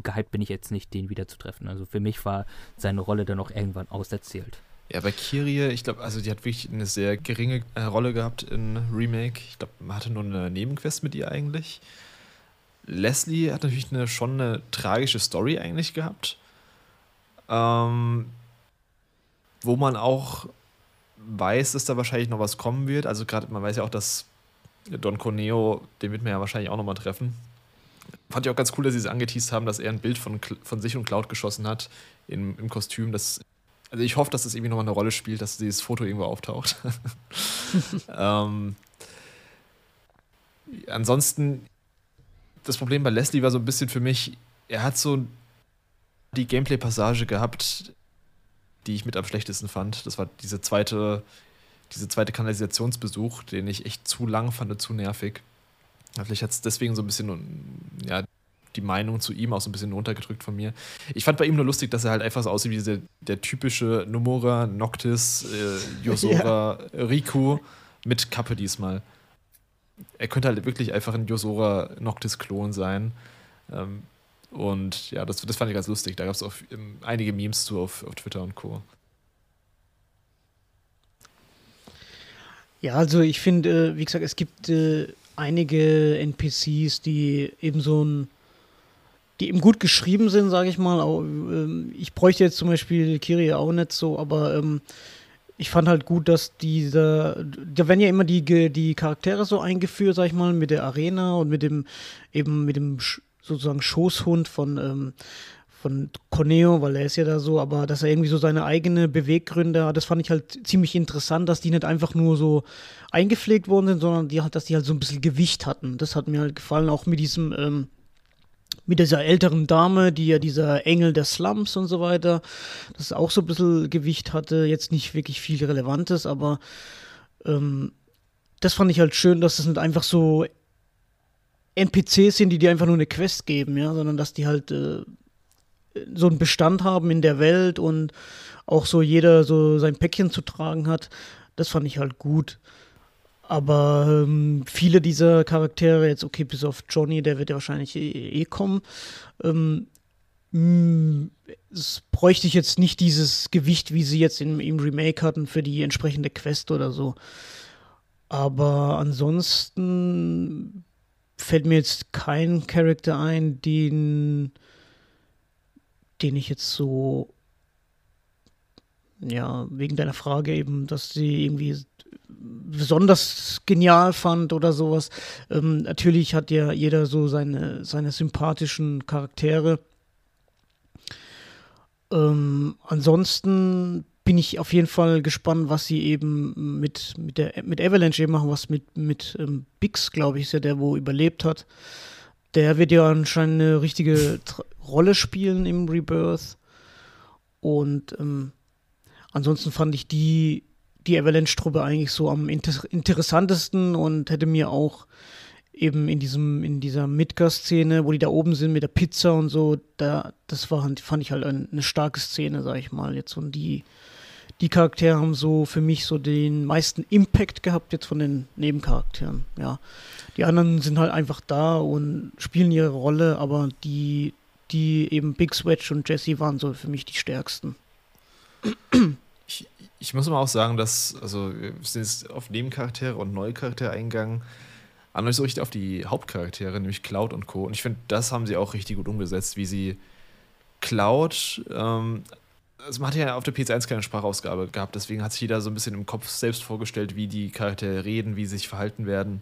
gehypt 0.02 0.32
bin 0.32 0.42
ich 0.42 0.50
jetzt 0.50 0.72
nicht, 0.72 0.94
den 0.94 1.10
wieder 1.10 1.28
zu 1.28 1.38
treffen. 1.38 1.68
Also 1.68 1.86
für 1.86 2.00
mich 2.00 2.24
war 2.26 2.46
seine 2.78 3.02
Rolle 3.02 3.26
dann 3.26 3.40
auch 3.40 3.52
irgendwann 3.52 3.88
auserzählt. 3.90 4.60
Ja, 4.92 5.00
bei 5.00 5.12
Kirie, 5.12 5.70
ich 5.70 5.84
glaube, 5.84 6.02
also 6.02 6.22
die 6.22 6.30
hat 6.30 6.46
wirklich 6.46 6.70
eine 6.72 6.86
sehr 6.86 7.18
geringe 7.18 7.64
äh, 7.74 7.82
Rolle 7.82 8.14
gehabt 8.14 8.44
in 8.44 8.78
Remake. 8.94 9.42
Ich 9.50 9.58
glaube, 9.58 9.74
man 9.80 9.98
hatte 9.98 10.10
nur 10.10 10.24
eine 10.24 10.50
Nebenquest 10.52 11.04
mit 11.04 11.16
ihr 11.16 11.32
eigentlich. 11.32 11.82
Leslie 12.86 13.52
hat 13.52 13.64
natürlich 13.64 13.92
eine, 13.92 14.08
schon 14.08 14.40
eine 14.40 14.62
tragische 14.72 15.20
Story 15.20 15.58
eigentlich 15.58 15.94
gehabt. 15.94 16.38
Ähm, 17.50 18.28
wo 19.62 19.76
man 19.76 19.96
auch 19.96 20.48
weiß, 21.18 21.72
dass 21.72 21.86
da 21.86 21.98
wahrscheinlich 21.98 22.30
noch 22.30 22.40
was 22.40 22.58
kommen 22.58 22.88
wird. 22.88 23.06
Also 23.06 23.26
gerade, 23.26 23.52
man 23.52 23.64
weiß 23.64 23.78
ja 23.78 23.84
auch, 23.84 23.90
dass 23.90 24.26
Don 24.90 25.18
Corneo, 25.18 25.82
den 26.02 26.12
wird 26.12 26.24
man 26.24 26.32
ja 26.32 26.40
wahrscheinlich 26.40 26.70
auch 26.70 26.78
nochmal 26.78 26.96
treffen. 26.96 27.34
Fand 28.30 28.46
ich 28.46 28.50
auch 28.50 28.56
ganz 28.56 28.74
cool, 28.78 28.84
dass 28.84 28.94
sie 28.94 29.00
es 29.00 29.06
angeteased 29.06 29.52
haben, 29.54 29.66
dass 29.66 29.80
er 29.80 29.90
ein 29.90 30.00
Bild 30.00 30.18
von, 30.18 30.40
von 30.64 30.82
sich 30.82 30.98
und 30.98 31.06
Cloud 31.06 31.30
geschossen 31.30 31.66
hat 31.68 31.90
im, 32.28 32.58
im 32.60 32.70
Kostüm. 32.70 33.12
Das, 33.14 33.40
also 33.94 34.04
ich 34.04 34.16
hoffe, 34.16 34.32
dass 34.32 34.42
das 34.42 34.56
irgendwie 34.56 34.70
nochmal 34.70 34.86
eine 34.86 34.92
Rolle 34.92 35.12
spielt, 35.12 35.40
dass 35.40 35.58
dieses 35.58 35.80
Foto 35.80 36.04
irgendwo 36.04 36.26
auftaucht. 36.26 36.78
ähm, 38.08 38.76
ansonsten, 40.88 41.68
das 42.64 42.78
Problem 42.78 43.04
bei 43.04 43.12
Leslie 43.12 43.44
war 43.44 43.52
so 43.52 43.60
ein 43.60 43.66
bisschen 43.66 43.90
für 43.90 44.00
mich, 44.00 44.36
er 44.68 44.82
hat 44.82 44.98
so 44.98 45.24
die 46.36 46.48
Gameplay-Passage 46.48 47.28
gehabt, 47.28 47.94
die 48.88 48.96
ich 48.96 49.06
mit 49.06 49.16
am 49.16 49.26
schlechtesten 49.26 49.68
fand. 49.68 50.08
Das 50.08 50.18
war 50.18 50.28
diese 50.42 50.60
zweite, 50.60 51.22
diese 51.92 52.08
zweite 52.08 52.32
Kanalisationsbesuch, 52.32 53.44
den 53.44 53.68
ich 53.68 53.86
echt 53.86 54.08
zu 54.08 54.26
lang 54.26 54.52
fand 54.52 54.72
und 54.72 54.82
zu 54.82 54.96
nervig. 54.96 55.44
Vielleicht 56.24 56.42
hat 56.42 56.50
es 56.50 56.62
deswegen 56.62 56.96
so 56.96 57.04
ein 57.04 57.06
bisschen, 57.06 57.80
ja, 58.04 58.24
die 58.76 58.82
Meinung 58.82 59.20
zu 59.20 59.34
ihm 59.34 59.54
auch 59.54 59.62
so 59.62 59.70
ein 59.70 59.72
bisschen 59.72 59.94
runtergedrückt 59.94 60.44
von 60.44 60.56
mir. 60.56 60.74
Ich 61.14 61.24
fand 61.24 61.38
bei 61.38 61.46
ihm 61.46 61.56
nur 61.56 61.66
lustig, 61.66 61.92
dass 61.92 62.06
er 62.06 62.12
halt 62.12 62.22
einfach 62.22 62.44
so 62.44 62.50
aussieht 62.50 62.72
wie 62.72 62.76
diese, 62.76 63.02
der 63.22 63.42
typische 63.42 64.06
Nomura, 64.08 64.68
Noctis, 64.68 65.46
äh, 65.52 66.06
Yosora, 66.06 66.80
ja. 66.94 67.06
Riku 67.06 67.60
mit 68.06 68.32
Kappe 68.32 68.56
diesmal 68.56 69.02
er 70.18 70.28
könnte 70.28 70.48
halt 70.48 70.66
wirklich 70.66 70.94
einfach 70.94 71.14
ein 71.14 71.28
Yosora 71.28 71.92
Noctis-Klon 72.00 72.74
sein. 72.74 73.12
Ähm, 73.72 74.04
und 74.52 75.12
ja, 75.12 75.26
das, 75.26 75.38
das 75.42 75.56
fand 75.56 75.70
ich 75.72 75.76
ganz 75.76 75.88
lustig. 75.88 76.16
Da 76.16 76.26
gab 76.26 76.36
es 76.36 76.44
auch 76.44 76.54
ähm, 76.72 76.98
einige 77.02 77.34
Memes 77.34 77.66
zu 77.66 77.80
auf, 77.80 78.04
auf 78.04 78.16
Twitter 78.16 78.42
und 78.42 78.56
Co. 78.56 78.82
Ja, 82.82 82.96
also 82.96 83.22
ich 83.22 83.40
finde, 83.40 83.92
äh, 83.92 83.98
wie 83.98 84.06
gesagt, 84.06 84.26
es 84.26 84.36
gibt 84.36 84.70
äh, 84.70 85.08
einige 85.36 86.20
NPCs, 86.20 87.02
die 87.02 87.52
eben 87.62 87.82
so 87.82 88.04
ein, 88.04 88.28
die 89.44 89.50
eben 89.50 89.62
gut 89.62 89.80
geschrieben 89.80 90.30
sind, 90.30 90.50
sage 90.50 90.70
ich 90.70 90.78
mal. 90.78 91.04
Ähm, 91.04 91.94
ich 91.98 92.14
bräuchte 92.14 92.44
jetzt 92.44 92.58
zum 92.58 92.70
Beispiel 92.70 93.20
Kiri 93.20 93.54
auch 93.54 93.72
nicht 93.72 93.92
so, 93.92 94.18
aber 94.18 94.56
ähm, 94.56 94.82
ich 95.58 95.70
fand 95.70 95.88
halt 95.88 96.06
gut, 96.06 96.30
dass 96.30 96.58
diese, 96.58 97.46
da 97.74 97.88
werden 97.88 98.00
ja 98.00 98.10
immer 98.10 98.24
die, 98.24 98.44
die 98.72 98.96
Charaktere 98.96 99.46
so 99.46 99.60
eingeführt, 99.60 100.16
sag 100.16 100.26
ich 100.26 100.34
mal, 100.34 100.54
mit 100.54 100.72
der 100.72 100.84
Arena 100.84 101.36
und 101.36 101.50
mit 101.50 101.62
dem, 101.62 101.86
eben 102.32 102.66
mit 102.66 102.76
dem 102.76 102.98
sozusagen 103.42 103.82
Schoßhund 103.82 104.48
von, 104.48 104.78
ähm, 104.78 105.14
von 105.70 106.10
Corneo, 106.30 106.82
weil 106.82 106.96
er 106.96 107.06
ist 107.06 107.18
ja 107.18 107.26
da 107.26 107.40
so, 107.40 107.60
aber 107.60 107.86
dass 107.86 108.04
er 108.04 108.10
irgendwie 108.10 108.30
so 108.30 108.38
seine 108.38 108.64
eigene 108.64 109.08
Beweggründe 109.08 109.86
hat, 109.86 109.98
das 109.98 110.06
fand 110.06 110.22
ich 110.22 110.32
halt 110.32 110.66
ziemlich 110.66 110.96
interessant, 110.96 111.50
dass 111.50 111.62
die 111.62 111.72
nicht 111.72 111.86
einfach 111.86 112.16
nur 112.16 112.38
so 112.38 112.64
eingepflegt 113.12 113.68
worden 113.68 113.88
sind, 113.88 114.00
sondern 114.00 114.30
die, 114.30 114.42
dass 114.50 114.66
die 114.66 114.76
halt 114.76 114.86
so 114.86 114.94
ein 114.94 115.00
bisschen 115.00 115.22
Gewicht 115.22 115.66
hatten. 115.66 115.98
Das 115.98 116.16
hat 116.16 116.28
mir 116.28 116.40
halt 116.40 116.56
gefallen, 116.56 116.90
auch 116.90 117.06
mit 117.06 117.20
diesem, 117.20 117.54
ähm, 117.58 117.88
mit 118.86 119.00
dieser 119.00 119.24
älteren 119.24 119.68
Dame, 119.68 120.12
die 120.12 120.28
ja 120.28 120.40
dieser 120.40 120.86
Engel 120.86 121.14
der 121.14 121.24
Slums 121.24 121.78
und 121.78 121.88
so 121.88 122.00
weiter, 122.00 122.42
das 122.98 123.14
auch 123.14 123.32
so 123.32 123.42
ein 123.42 123.48
bisschen 123.48 123.90
Gewicht 123.90 124.34
hatte, 124.34 124.66
jetzt 124.66 124.92
nicht 124.92 125.14
wirklich 125.14 125.40
viel 125.40 125.64
Relevantes, 125.64 126.26
aber 126.26 126.60
ähm, 127.46 127.94
das 128.60 128.74
fand 128.74 128.92
ich 128.92 129.00
halt 129.00 129.16
schön, 129.16 129.42
dass 129.42 129.58
das 129.58 129.68
nicht 129.68 129.78
einfach 129.78 130.04
so 130.04 130.46
NPCs 131.76 132.38
sind, 132.38 132.50
die 132.50 132.60
dir 132.60 132.72
einfach 132.72 132.86
nur 132.86 132.96
eine 132.96 133.06
Quest 133.06 133.46
geben, 133.46 133.78
ja, 133.78 133.94
sondern 133.94 134.18
dass 134.18 134.34
die 134.34 134.48
halt 134.48 134.72
äh, 134.72 135.02
so 136.14 136.28
einen 136.28 136.38
Bestand 136.38 136.84
haben 136.84 137.12
in 137.12 137.22
der 137.22 137.40
Welt 137.40 137.80
und 137.80 138.12
auch 138.66 138.86
so 138.86 139.02
jeder 139.02 139.44
so 139.44 139.80
sein 139.80 139.96
Päckchen 139.96 140.32
zu 140.32 140.42
tragen 140.42 140.88
hat. 140.88 141.10
Das 141.56 141.70
fand 141.70 141.86
ich 141.86 141.98
halt 141.98 142.20
gut. 142.20 142.60
Aber 143.44 144.24
ähm, 144.24 144.64
viele 144.66 145.02
dieser 145.02 145.44
Charaktere, 145.44 146.08
jetzt 146.08 146.24
okay, 146.24 146.46
bis 146.46 146.64
auf 146.64 146.84
Johnny, 146.90 147.22
der 147.22 147.38
wird 147.38 147.50
ja 147.50 147.56
wahrscheinlich 147.58 147.96
eh, 147.96 148.10
eh 148.10 148.46
kommen, 148.46 148.82
ähm, 149.44 149.88
mm, 150.52 151.30
es 151.72 152.04
bräuchte 152.12 152.48
ich 152.48 152.54
jetzt 152.54 152.80
nicht 152.80 153.00
dieses 153.00 153.52
Gewicht, 153.52 153.94
wie 153.94 154.04
sie 154.04 154.20
jetzt 154.20 154.40
im, 154.40 154.60
im 154.60 154.80
Remake 154.80 155.22
hatten 155.22 155.46
für 155.46 155.62
die 155.62 155.84
entsprechende 155.84 156.30
Quest 156.30 156.72
oder 156.72 156.92
so. 156.92 157.16
Aber 158.30 158.98
ansonsten 158.98 160.86
fällt 161.38 161.66
mir 161.66 161.76
jetzt 161.76 162.14
kein 162.14 162.66
Charakter 162.66 163.20
ein, 163.20 163.62
den, 163.62 164.54
den 166.22 166.36
ich 166.36 166.48
jetzt 166.48 166.72
so, 166.72 167.33
ja, 169.30 169.68
wegen 169.70 169.96
deiner 169.96 170.14
Frage 170.14 170.54
eben, 170.54 170.88
dass 170.88 171.10
sie 171.10 171.46
irgendwie 171.46 171.78
besonders 172.38 173.62
genial 173.66 174.14
fand 174.14 174.54
oder 174.54 174.74
sowas. 174.74 175.10
Ähm, 175.50 175.78
natürlich 175.80 176.36
hat 176.36 176.52
ja 176.52 176.72
jeder 176.72 177.06
so 177.06 177.28
seine, 177.28 177.86
seine 177.86 178.12
sympathischen 178.12 179.06
Charaktere. 179.06 179.80
Ähm, 182.12 182.76
ansonsten 182.86 184.06
bin 184.24 184.38
ich 184.38 184.60
auf 184.60 184.72
jeden 184.74 184.88
Fall 184.88 185.22
gespannt, 185.22 185.70
was 185.70 185.86
sie 185.86 186.04
eben 186.04 186.80
mit, 186.80 187.16
mit, 187.18 187.38
der, 187.38 187.64
mit 187.64 187.82
Avalanche 187.82 188.24
eben 188.24 188.32
machen, 188.32 188.50
was 188.50 188.70
mit, 188.70 188.98
mit 188.98 189.36
ähm, 189.40 189.66
Bix, 189.80 190.12
glaube 190.12 190.40
ich, 190.40 190.46
ist 190.46 190.54
ja 190.54 190.60
der, 190.60 190.80
wo 190.80 190.96
überlebt 190.96 191.44
hat. 191.44 191.66
Der 192.56 192.78
wird 192.78 192.92
ja 192.92 193.10
anscheinend 193.10 193.62
eine 193.62 193.82
richtige 193.82 194.40
Rolle 194.88 195.16
spielen 195.16 195.66
im 195.66 195.90
Rebirth. 195.90 196.58
Und 197.60 198.16
ähm, 198.20 198.52
ansonsten 199.34 199.72
fand 199.72 199.94
ich 199.96 200.08
die 200.08 200.64
die 201.08 201.20
Avalanche-Truppe 201.20 201.84
eigentlich 201.84 202.12
so 202.12 202.30
am 202.30 202.50
inter 202.50 202.74
interessantesten 202.90 203.96
und 203.96 204.30
hätte 204.30 204.46
mir 204.46 204.70
auch 204.70 205.06
eben 205.74 206.08
in 206.08 206.20
diesem, 206.20 206.64
in 206.64 206.80
dieser 206.80 207.08
Midgar-Szene, 207.08 208.06
wo 208.06 208.12
die 208.12 208.20
da 208.20 208.28
oben 208.28 208.56
sind 208.56 208.74
mit 208.74 208.84
der 208.84 208.90
Pizza 208.90 209.34
und 209.34 209.50
so, 209.50 209.78
da, 209.98 210.34
das 210.48 210.70
war, 210.72 210.90
fand 211.02 211.24
ich 211.24 211.32
halt 211.32 211.44
eine, 211.44 211.82
starke 211.82 212.20
Szene, 212.20 212.62
sag 212.62 212.78
ich 212.78 212.92
mal, 212.92 213.16
jetzt 213.16 213.36
und 213.38 213.54
die, 213.54 213.84
die 214.62 214.70
Charaktere 214.70 215.18
haben 215.18 215.34
so 215.34 215.66
für 215.66 215.82
mich 215.82 216.06
so 216.06 216.20
den 216.20 216.66
meisten 216.66 217.06
Impact 217.10 217.64
gehabt 217.64 217.92
jetzt 217.92 218.06
von 218.06 218.20
den 218.20 218.48
Nebencharakteren, 218.56 219.46
ja. 219.58 219.80
Die 220.38 220.46
anderen 220.46 220.82
sind 220.82 221.00
halt 221.00 221.12
einfach 221.12 221.42
da 221.42 221.78
und 221.78 222.32
spielen 222.38 222.72
ihre 222.72 222.90
Rolle, 222.90 223.38
aber 223.40 223.70
die, 223.84 224.34
die 224.72 225.12
eben 225.12 225.34
Big 225.34 225.54
Switch 225.56 225.92
und 225.92 226.08
Jesse 226.08 226.40
waren 226.40 226.60
so 226.60 226.74
für 226.74 226.88
mich 226.88 227.04
die 227.06 227.18
stärksten. 227.18 227.76
Ich, 230.04 230.14
muss 230.14 230.30
mal 230.30 230.38
auch 230.40 230.50
sagen, 230.50 230.76
dass, 230.76 231.16
also, 231.22 231.54
wir 231.58 231.74
sind 231.82 232.02
jetzt 232.02 232.30
auf 232.30 232.50
Nebencharaktere 232.50 233.16
und 233.16 233.34
neue 233.34 233.54
Charaktere 233.54 233.92
eingegangen, 233.92 234.42
aber 235.14 235.28
nicht 235.28 235.38
so 235.38 235.44
richtig 235.44 235.62
auf 235.62 235.70
die 235.70 236.06
Hauptcharaktere, 236.06 236.80
nämlich 236.80 237.04
Cloud 237.04 237.32
und 237.32 237.48
Co. 237.48 237.64
Und 237.64 237.74
ich 237.74 237.82
finde, 237.82 238.00
das 238.10 238.32
haben 238.34 238.46
sie 238.46 238.58
auch 238.58 238.74
richtig 238.74 238.98
gut 238.98 239.08
umgesetzt, 239.08 239.56
wie 239.56 239.66
sie 239.66 239.98
Cloud, 240.82 241.64
ähm, 241.72 242.24
also 242.86 243.02
man 243.02 243.12
hat 243.12 243.16
ja 243.16 243.36
auf 243.36 243.46
der 243.46 243.54
PS1 243.54 243.88
keine 243.88 244.04
Sprachausgabe 244.04 244.68
gehabt, 244.68 244.96
deswegen 244.96 245.24
hat 245.24 245.32
sich 245.32 245.42
jeder 245.42 245.62
so 245.62 245.70
ein 245.70 245.74
bisschen 245.74 245.94
im 245.94 246.06
Kopf 246.06 246.28
selbst 246.28 246.64
vorgestellt, 246.64 247.16
wie 247.16 247.28
die 247.28 247.50
Charaktere 247.50 248.04
reden, 248.04 248.36
wie 248.36 248.46
sie 248.46 248.58
sich 248.58 248.68
verhalten 248.68 249.06
werden. 249.06 249.42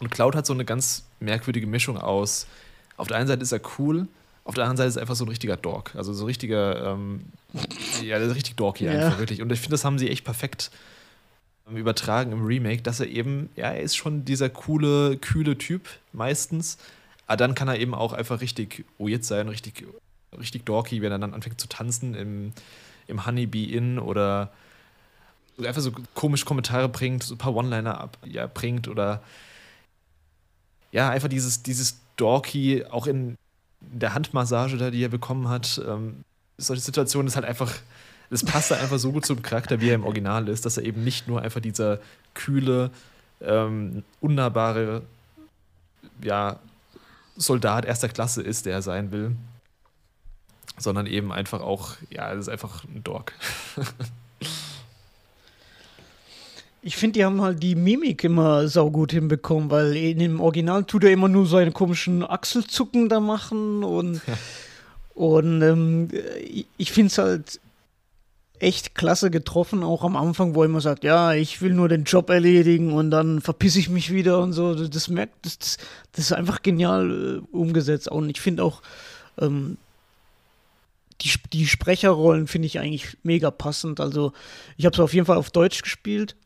Und 0.00 0.10
Cloud 0.10 0.34
hat 0.34 0.46
so 0.46 0.54
eine 0.54 0.64
ganz 0.64 1.04
merkwürdige 1.20 1.66
Mischung 1.66 1.98
aus. 1.98 2.46
Auf 2.96 3.08
der 3.08 3.18
einen 3.18 3.28
Seite 3.28 3.42
ist 3.42 3.52
er 3.52 3.60
cool, 3.78 4.08
auf 4.44 4.54
der 4.54 4.64
anderen 4.64 4.78
Seite 4.78 4.88
ist 4.88 4.96
er 4.96 5.02
einfach 5.02 5.14
so 5.14 5.24
ein 5.24 5.28
richtiger 5.28 5.56
Dork. 5.56 5.94
Also 5.94 6.12
so 6.12 6.24
ein 6.24 6.26
richtiger, 6.26 6.92
ähm, 6.92 7.26
ja, 8.02 8.18
der 8.18 8.28
ist 8.28 8.34
richtig 8.34 8.56
dorky 8.56 8.84
ja. 8.84 8.92
einfach, 8.92 9.18
wirklich. 9.18 9.42
Und 9.42 9.50
ich 9.52 9.60
finde, 9.60 9.72
das 9.72 9.84
haben 9.84 9.98
sie 9.98 10.10
echt 10.10 10.24
perfekt 10.24 10.70
ähm, 11.68 11.76
übertragen 11.76 12.32
im 12.32 12.44
Remake, 12.44 12.82
dass 12.82 13.00
er 13.00 13.06
eben, 13.06 13.48
ja, 13.56 13.70
er 13.70 13.80
ist 13.80 13.96
schon 13.96 14.24
dieser 14.24 14.48
coole, 14.48 15.16
kühle 15.16 15.56
Typ 15.56 15.88
meistens. 16.12 16.78
Aber 17.26 17.36
dann 17.36 17.54
kann 17.54 17.68
er 17.68 17.78
eben 17.78 17.94
auch 17.94 18.12
einfach 18.12 18.40
richtig 18.40 18.84
weird 18.98 19.24
sein, 19.24 19.48
richtig, 19.48 19.86
richtig 20.38 20.64
dorky, 20.64 21.00
wenn 21.00 21.12
er 21.12 21.18
dann 21.18 21.32
anfängt 21.32 21.60
zu 21.60 21.68
tanzen 21.68 22.14
im, 22.14 22.52
im 23.06 23.24
Honeybee 23.26 23.64
Inn 23.64 23.98
oder 23.98 24.52
einfach 25.58 25.82
so 25.82 25.92
komische 26.14 26.44
Kommentare 26.44 26.88
bringt, 26.88 27.22
so 27.22 27.34
ein 27.34 27.38
paar 27.38 27.54
One-Liner 27.54 28.10
ja, 28.24 28.46
bringt 28.46 28.88
oder 28.88 29.22
ja, 30.92 31.10
einfach 31.10 31.28
dieses, 31.28 31.62
dieses 31.62 32.00
Dorky, 32.16 32.84
auch 32.84 33.06
in 33.06 33.36
der 33.80 34.14
Handmassage 34.14 34.76
da, 34.76 34.90
die 34.90 35.02
er 35.02 35.08
bekommen 35.08 35.48
hat, 35.48 35.80
ähm, 35.86 36.24
solche 36.58 36.82
Situationen 36.82 37.28
ist 37.28 37.36
halt 37.36 37.44
einfach, 37.44 37.72
das 38.30 38.44
passt 38.44 38.70
da 38.70 38.76
einfach 38.76 38.98
so 38.98 39.12
gut 39.12 39.26
zum 39.26 39.42
Charakter, 39.42 39.80
wie 39.80 39.90
er 39.90 39.94
im 39.94 40.04
Original 40.04 40.48
ist, 40.48 40.64
dass 40.64 40.76
er 40.76 40.84
eben 40.84 41.04
nicht 41.04 41.28
nur 41.28 41.42
einfach 41.42 41.60
dieser 41.60 41.98
kühle, 42.34 42.90
ähm, 43.40 44.02
unnahbare, 44.20 45.02
ja, 46.22 46.58
Soldat 47.36 47.84
erster 47.84 48.08
Klasse 48.08 48.42
ist, 48.42 48.64
der 48.64 48.74
er 48.74 48.82
sein 48.82 49.10
will, 49.10 49.34
sondern 50.78 51.06
eben 51.06 51.32
einfach 51.32 51.60
auch, 51.60 51.96
ja, 52.08 52.32
das 52.32 52.46
ist 52.46 52.48
einfach 52.48 52.84
ein 52.84 53.02
Dork. 53.02 53.32
Ich 56.86 56.96
finde, 56.96 57.14
die 57.14 57.24
haben 57.24 57.40
halt 57.40 57.62
die 57.62 57.76
Mimik 57.76 58.24
immer 58.24 58.68
saugut 58.68 59.10
hinbekommen, 59.10 59.70
weil 59.70 59.96
in 59.96 60.18
dem 60.18 60.38
Original 60.38 60.84
tut 60.84 61.04
er 61.04 61.12
immer 61.12 61.28
nur 61.28 61.46
seine 61.46 61.72
komischen 61.72 62.22
Achselzucken 62.22 63.08
da 63.08 63.20
machen 63.20 63.82
und. 63.82 64.20
Und 65.14 65.62
ähm, 65.62 66.08
ich 66.76 66.92
finde 66.92 67.08
es 67.08 67.18
halt 67.18 67.60
echt 68.58 68.94
klasse 68.94 69.30
getroffen, 69.30 69.82
auch 69.82 70.04
am 70.04 70.16
Anfang, 70.16 70.54
wo 70.54 70.62
er 70.62 70.66
immer 70.66 70.80
sagt, 70.80 71.04
ja, 71.04 71.32
ich 71.34 71.60
will 71.60 71.74
nur 71.74 71.88
den 71.88 72.04
Job 72.04 72.30
erledigen 72.30 72.92
und 72.92 73.10
dann 73.10 73.40
verpisse 73.40 73.78
ich 73.78 73.88
mich 73.88 74.12
wieder 74.12 74.40
und 74.40 74.52
so. 74.52 74.74
Das 74.74 75.08
merkt, 75.08 75.34
das, 75.44 75.76
das 76.12 76.26
ist 76.26 76.32
einfach 76.32 76.62
genial 76.62 77.42
äh, 77.42 77.56
umgesetzt. 77.56 78.08
Und 78.08 78.30
ich 78.30 78.40
finde 78.40 78.64
auch, 78.64 78.82
ähm, 79.38 79.76
die, 81.20 81.30
die 81.52 81.66
Sprecherrollen 81.66 82.46
finde 82.46 82.66
ich 82.66 82.78
eigentlich 82.78 83.16
mega 83.22 83.50
passend. 83.50 84.00
Also 84.00 84.32
ich 84.76 84.86
habe 84.86 84.94
es 84.94 85.00
auf 85.00 85.14
jeden 85.14 85.26
Fall 85.26 85.36
auf 85.36 85.50
Deutsch 85.50 85.82
gespielt 85.82 86.36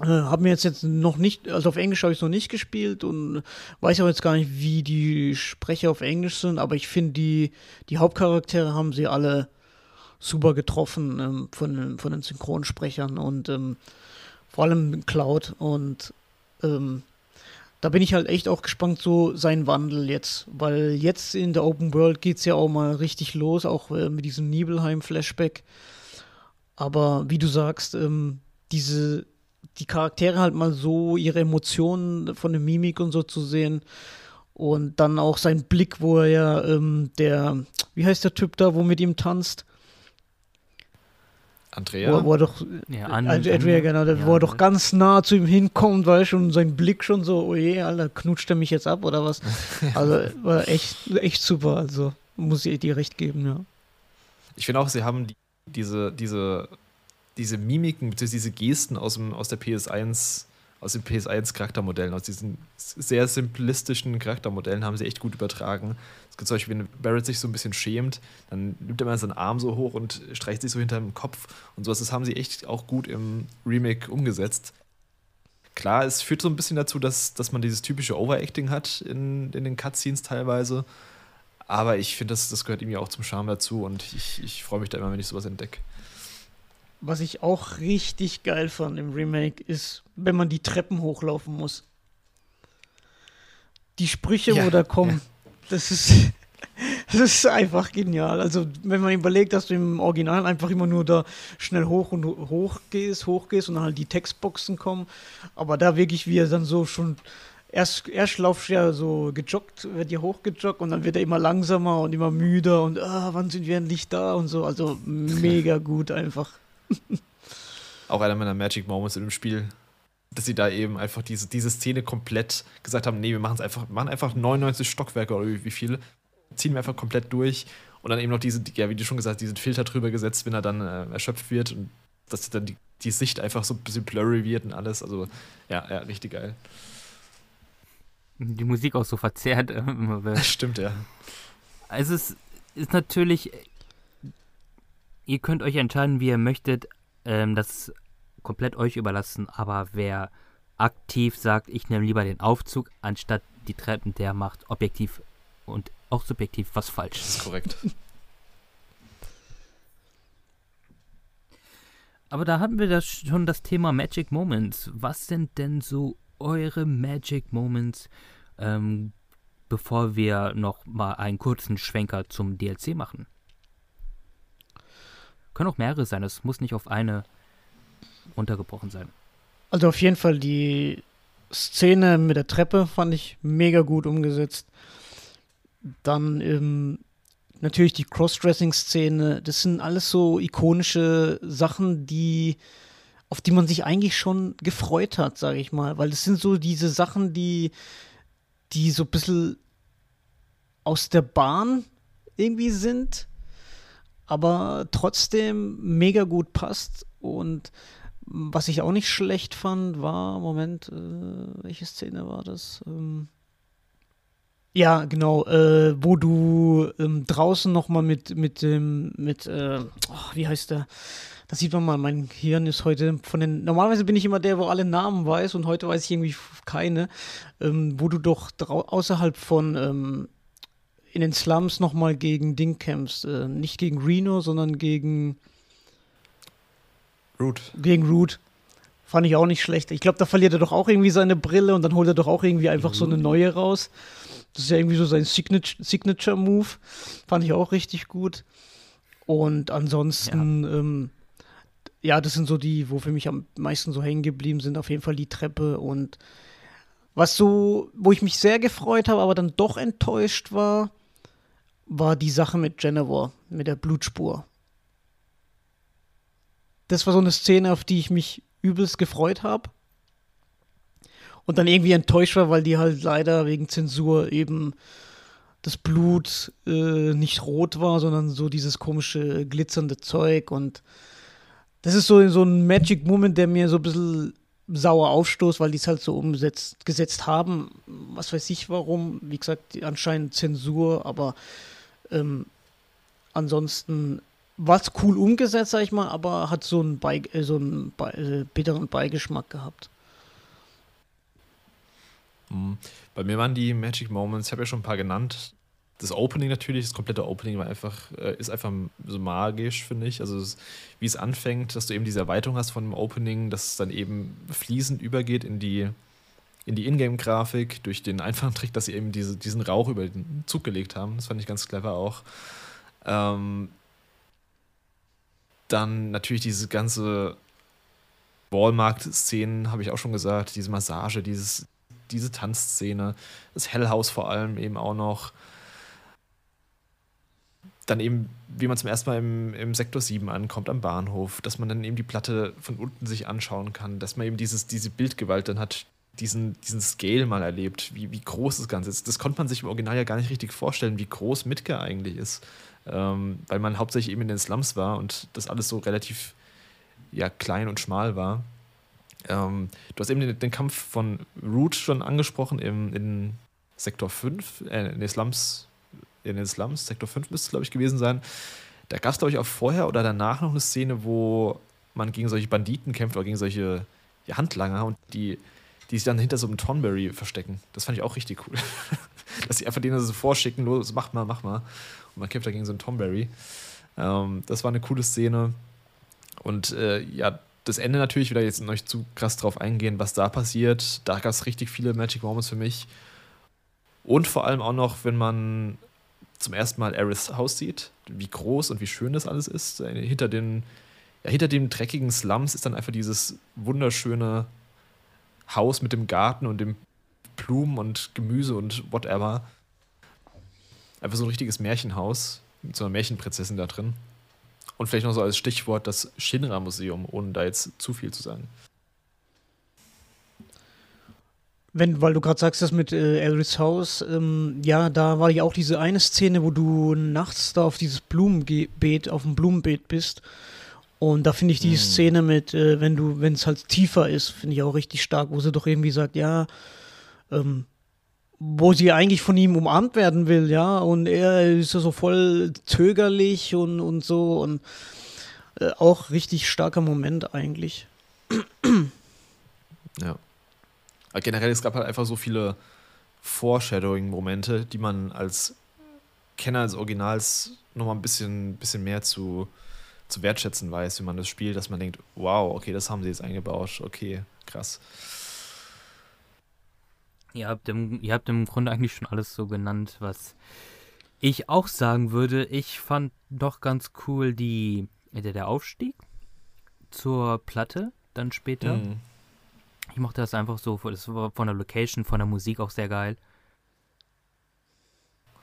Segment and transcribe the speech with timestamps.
[0.00, 2.48] äh, habe mir jetzt, jetzt noch nicht, also auf Englisch habe ich es noch nicht
[2.48, 3.42] gespielt und
[3.80, 7.52] weiß auch jetzt gar nicht, wie die Sprecher auf Englisch sind, aber ich finde, die,
[7.88, 9.48] die Hauptcharaktere haben sie alle
[10.20, 13.76] super getroffen ähm, von, von den Synchronsprechern und ähm,
[14.48, 16.12] vor allem Cloud und
[16.62, 17.02] ähm,
[17.80, 21.64] da bin ich halt echt auch gespannt, so sein Wandel jetzt, weil jetzt in der
[21.64, 25.62] Open World geht es ja auch mal richtig los, auch äh, mit diesem Nibelheim-Flashback.
[26.74, 28.40] Aber wie du sagst, ähm,
[28.72, 29.26] diese
[29.78, 33.82] die Charaktere halt mal so, ihre Emotionen von der Mimik und so zu sehen.
[34.54, 37.64] Und dann auch sein Blick, wo er ja, ähm, der,
[37.94, 39.64] wie heißt der Typ da, wo mit ihm tanzt?
[41.70, 42.12] Andrea?
[42.12, 45.22] Wo, wo er doch, ja, an, also Andrea, genau, ja, wo er doch ganz nah
[45.22, 48.70] zu ihm hinkommt, weil schon sein Blick schon so, oh je, Alter, knutscht er mich
[48.70, 49.40] jetzt ab oder was?
[49.94, 53.60] Also war echt, echt super, also muss ich dir recht geben, ja.
[54.56, 55.36] Ich finde auch, sie haben die,
[55.66, 56.68] diese, diese
[57.38, 60.44] diese Mimiken, diese Gesten aus, dem, aus der PS1,
[60.80, 65.96] aus den PS1-Charaktermodellen, aus diesen sehr simplistischen Charaktermodellen haben sie echt gut übertragen.
[66.30, 68.20] Es gibt zum Beispiel, wenn Barrett sich so ein bisschen schämt,
[68.50, 71.46] dann nimmt er mal seinen Arm so hoch und streicht sich so hinter dem Kopf
[71.76, 72.00] und sowas.
[72.00, 74.72] Das haben sie echt auch gut im Remake umgesetzt.
[75.74, 79.52] Klar, es führt so ein bisschen dazu, dass, dass man dieses typische Overacting hat in,
[79.52, 80.84] in den Cutscenes teilweise.
[81.68, 84.80] Aber ich finde, das, das gehört irgendwie auch zum Charme dazu und ich, ich freue
[84.80, 85.78] mich da immer, wenn ich sowas entdecke.
[87.00, 91.84] Was ich auch richtig geil fand im Remake ist, wenn man die Treppen hochlaufen muss.
[93.98, 95.50] Die Sprüche, ja, wo da kommen, ja.
[95.70, 96.12] das ist
[97.12, 98.40] das ist einfach genial.
[98.40, 101.24] Also, wenn man überlegt, dass du im Original einfach immer nur da
[101.58, 105.06] schnell hoch und hoch gehst, hoch gehst und dann halt die Textboxen kommen,
[105.54, 107.16] aber da wirklich wie er dann so schon
[107.70, 111.38] erst, erst laufst du ja so gejoggt, wird ja hochgejoggt und dann wird er immer
[111.38, 114.64] langsamer und immer müder und ah, wann sind wir endlich da und so.
[114.64, 116.50] Also mega gut einfach.
[118.08, 119.68] Auch einer meiner Magic Moments in dem Spiel,
[120.30, 123.60] dass sie da eben einfach diese, diese Szene komplett gesagt haben, nee, wir machen es
[123.60, 125.98] einfach, machen einfach 99 Stockwerke oder wie, wie viele,
[126.54, 127.66] ziehen wir einfach komplett durch
[128.02, 130.54] und dann eben noch diese, ja, wie du schon gesagt, diesen Filter drüber gesetzt, wenn
[130.54, 131.90] er dann äh, erschöpft wird und
[132.28, 135.02] dass dann die, die Sicht einfach so ein bisschen blurry wird und alles.
[135.02, 135.28] Also,
[135.68, 136.54] ja, ja, richtig geil.
[138.38, 139.72] Die Musik auch so verzerrt.
[140.42, 140.92] Stimmt, ja.
[141.88, 142.36] Also es
[142.74, 143.50] ist natürlich
[145.28, 146.88] ihr könnt euch entscheiden, wie ihr möchtet.
[147.24, 147.92] Ähm, das
[148.42, 149.48] komplett euch überlassen.
[149.48, 150.30] Aber wer
[150.78, 155.22] aktiv sagt, ich nehme lieber den Aufzug anstatt die Treppen, der macht objektiv
[155.66, 157.18] und auch subjektiv was falsch.
[157.18, 157.76] Das ist korrekt.
[162.30, 164.90] Aber da hatten wir das schon das Thema Magic Moments.
[164.92, 168.10] Was sind denn so eure Magic Moments,
[168.58, 169.12] ähm,
[169.68, 173.26] bevor wir noch mal einen kurzen Schwenker zum DLC machen?
[175.58, 177.24] Können auch mehrere sein, es muss nicht auf eine
[178.36, 179.08] runtergebrochen sein.
[179.70, 181.02] Also auf jeden Fall die
[181.52, 184.68] Szene mit der Treppe fand ich mega gut umgesetzt.
[186.04, 187.00] Dann ähm,
[187.60, 189.42] natürlich die Crossdressing-Szene.
[189.42, 192.56] Das sind alles so ikonische Sachen, die
[193.28, 196.56] auf die man sich eigentlich schon gefreut hat, sage ich mal, weil das sind so
[196.56, 197.72] diese Sachen, die
[198.74, 199.58] die so ein bisschen
[200.84, 201.84] aus der Bahn
[202.36, 203.27] irgendwie sind,
[204.28, 207.72] aber trotzdem mega gut passt und
[208.30, 212.82] was ich auch nicht schlecht fand, war, Moment, äh, welche Szene war das?
[212.86, 213.28] Ähm,
[214.74, 220.46] ja, genau, äh, wo du ähm, draußen nochmal mit, mit dem, mit, äh, oh, wie
[220.46, 220.86] heißt der?
[221.48, 223.64] Da sieht man mal, mein Hirn ist heute von den.
[223.64, 226.36] Normalerweise bin ich immer der, wo alle Namen weiß und heute weiß ich irgendwie
[226.66, 227.08] keine.
[227.58, 230.28] Ähm, wo du doch außerhalb von ähm,
[231.12, 233.24] in den Slums nochmal gegen Ding kämpfst.
[233.24, 235.36] Äh, nicht gegen Reno, sondern gegen
[237.40, 237.60] Root.
[237.80, 238.38] Gegen Root.
[239.04, 239.90] Fand ich auch nicht schlecht.
[239.90, 242.26] Ich glaube, da verliert er doch auch irgendwie seine Brille und dann holt er doch
[242.26, 242.94] auch irgendwie einfach mhm.
[242.94, 243.22] so eine mhm.
[243.22, 243.90] neue raus.
[244.52, 246.68] Das ist ja irgendwie so sein Signature-Move.
[247.26, 248.44] Fand ich auch richtig gut.
[249.24, 250.78] Und ansonsten, ja.
[250.78, 251.10] Ähm,
[252.02, 254.78] ja, das sind so die, wo für mich am meisten so hängen geblieben sind.
[254.78, 256.18] Auf jeden Fall die Treppe und
[257.14, 260.90] was so, wo ich mich sehr gefreut habe, aber dann doch enttäuscht war,
[261.88, 264.44] war die Sache mit Jennifer, mit der Blutspur
[266.88, 269.70] das war so eine Szene, auf die ich mich übelst gefreut habe.
[271.44, 274.74] Und dann irgendwie enttäuscht war, weil die halt leider wegen Zensur eben
[275.62, 280.50] das Blut äh, nicht rot war, sondern so dieses komische glitzernde Zeug.
[280.50, 280.82] Und
[281.82, 284.34] das ist so, so ein Magic Moment, der mir so ein bisschen
[284.66, 287.70] sauer aufstoßt, weil die es halt so umgesetzt gesetzt haben.
[287.86, 289.18] Was weiß ich warum.
[289.22, 291.34] Wie gesagt, anscheinend Zensur, aber
[292.10, 292.46] ähm,
[293.32, 294.22] ansonsten
[294.56, 297.92] war es cool umgesetzt, sag ich mal, aber hat so einen, Be äh, so einen
[297.96, 299.88] Be äh, bitteren Beigeschmack gehabt.
[302.50, 302.76] Mhm.
[303.14, 305.54] Bei mir waren die Magic Moments, ich habe ja schon ein paar genannt.
[305.98, 308.72] Das Opening natürlich, das komplette Opening war einfach, äh, ist einfach
[309.04, 310.20] so magisch, finde ich.
[310.20, 310.56] Also es,
[311.00, 313.90] wie es anfängt, dass du eben diese Erweiterung hast von dem Opening, dass es dann
[313.90, 315.88] eben fließend übergeht in die
[316.68, 320.44] in die Ingame-Grafik durch den einfachen Trick, dass sie eben diese, diesen Rauch über den
[320.44, 321.16] Zug gelegt haben.
[321.16, 322.22] Das fand ich ganz clever auch.
[323.06, 323.70] Ähm,
[325.68, 327.38] dann natürlich diese ganze
[328.50, 331.66] Walmart-Szenen, habe ich auch schon gesagt, diese Massage, dieses,
[332.10, 333.14] diese Tanzszene,
[333.54, 335.32] das Hellhaus vor allem eben auch noch.
[337.86, 341.58] Dann eben, wie man zum ersten Mal im, im Sektor 7 ankommt, am Bahnhof, dass
[341.58, 344.90] man dann eben die Platte von unten sich anschauen kann, dass man eben dieses, diese
[344.90, 345.86] Bildgewalt dann hat,
[346.20, 349.08] diesen, diesen Scale mal erlebt, wie, wie groß das Ganze ist.
[349.08, 352.16] Das konnte man sich im Original ja gar nicht richtig vorstellen, wie groß Midgar eigentlich
[352.16, 352.44] ist
[352.90, 356.34] ähm, weil man hauptsächlich eben in den Slums war und das alles so relativ
[357.12, 358.42] ja, klein und schmal war.
[359.28, 363.34] Ähm, du hast eben den, den, Kampf von Root schon angesprochen im, in
[363.76, 365.68] Sektor 5, äh, in den Slums,
[366.24, 368.22] in den Slums, Sektor 5 müsste es, glaube ich, gewesen sein.
[368.88, 371.60] Da gab es, glaube ich, auch vorher oder danach noch eine Szene, wo
[371.94, 373.84] man gegen solche Banditen kämpft oder gegen solche
[374.26, 375.38] ja, Handlanger und die,
[375.90, 377.60] die sich dann hinter so einem Tonberry verstecken.
[377.72, 378.56] Das fand ich auch richtig cool.
[379.48, 381.56] Dass sie einfach denen so vorschicken, los, mach mal, mach mal.
[382.14, 383.28] Und man kämpft da gegen so einen Tomberry.
[383.96, 385.54] Ähm, das war eine coole Szene.
[386.42, 390.28] Und äh, ja, das Ende natürlich wieder jetzt noch zu krass drauf eingehen, was da
[390.28, 391.00] passiert.
[391.04, 392.86] Da gab es richtig viele Magic Moments für mich.
[394.04, 395.78] Und vor allem auch noch, wenn man
[396.38, 399.80] zum ersten Mal Eris Haus sieht, wie groß und wie schön das alles ist.
[399.80, 400.62] Äh, hinter den,
[401.24, 404.46] ja, hinter den dreckigen Slums ist dann einfach dieses wunderschöne
[405.54, 406.76] Haus mit dem Garten und dem
[407.36, 409.42] Blumen und Gemüse und whatever.
[411.00, 413.94] Einfach so ein richtiges Märchenhaus mit so einer Märchenprinzessin da drin.
[414.76, 418.48] Und vielleicht noch so als Stichwort das Shinra-Museum, ohne da jetzt zu viel zu sagen.
[421.72, 425.42] Wenn, weil du gerade sagst, das mit äh, Elris Haus, ähm, ja, da war ja
[425.42, 430.22] auch diese eine Szene, wo du nachts da auf dieses Blumenbeet, auf dem Blumenbeet bist.
[430.98, 431.76] Und da finde ich die mm.
[431.76, 435.30] Szene mit, äh, wenn du, wenn es halt tiefer ist, finde ich auch richtig stark,
[435.30, 436.46] wo sie doch irgendwie sagt, ja,
[437.30, 437.66] ähm,
[438.40, 443.54] wo sie eigentlich von ihm umarmt werden will, ja, und er ist so voll zögerlich
[443.54, 444.60] und, und so und
[445.60, 447.86] äh, auch richtig starker Moment eigentlich.
[450.00, 450.14] Ja.
[451.10, 452.54] Aber generell, es gab halt einfach so viele
[453.22, 455.56] Foreshadowing-Momente, die man als
[456.36, 459.48] Kenner des Originals nochmal ein bisschen, bisschen mehr zu,
[460.08, 463.08] zu wertschätzen weiß, wie man das spielt, dass man denkt, wow, okay, das haben sie
[463.08, 464.80] jetzt eingebaut, okay, krass.
[467.34, 470.34] Ihr habt, im, ihr habt im Grunde eigentlich schon alles so genannt, was
[471.20, 472.44] ich auch sagen würde.
[472.46, 475.94] Ich fand doch ganz cool die, der, der Aufstieg
[476.90, 478.76] zur Platte dann später.
[478.76, 479.00] Mhm.
[479.92, 482.88] Ich mochte das einfach so, das war von der Location, von der Musik auch sehr
[482.88, 483.16] geil.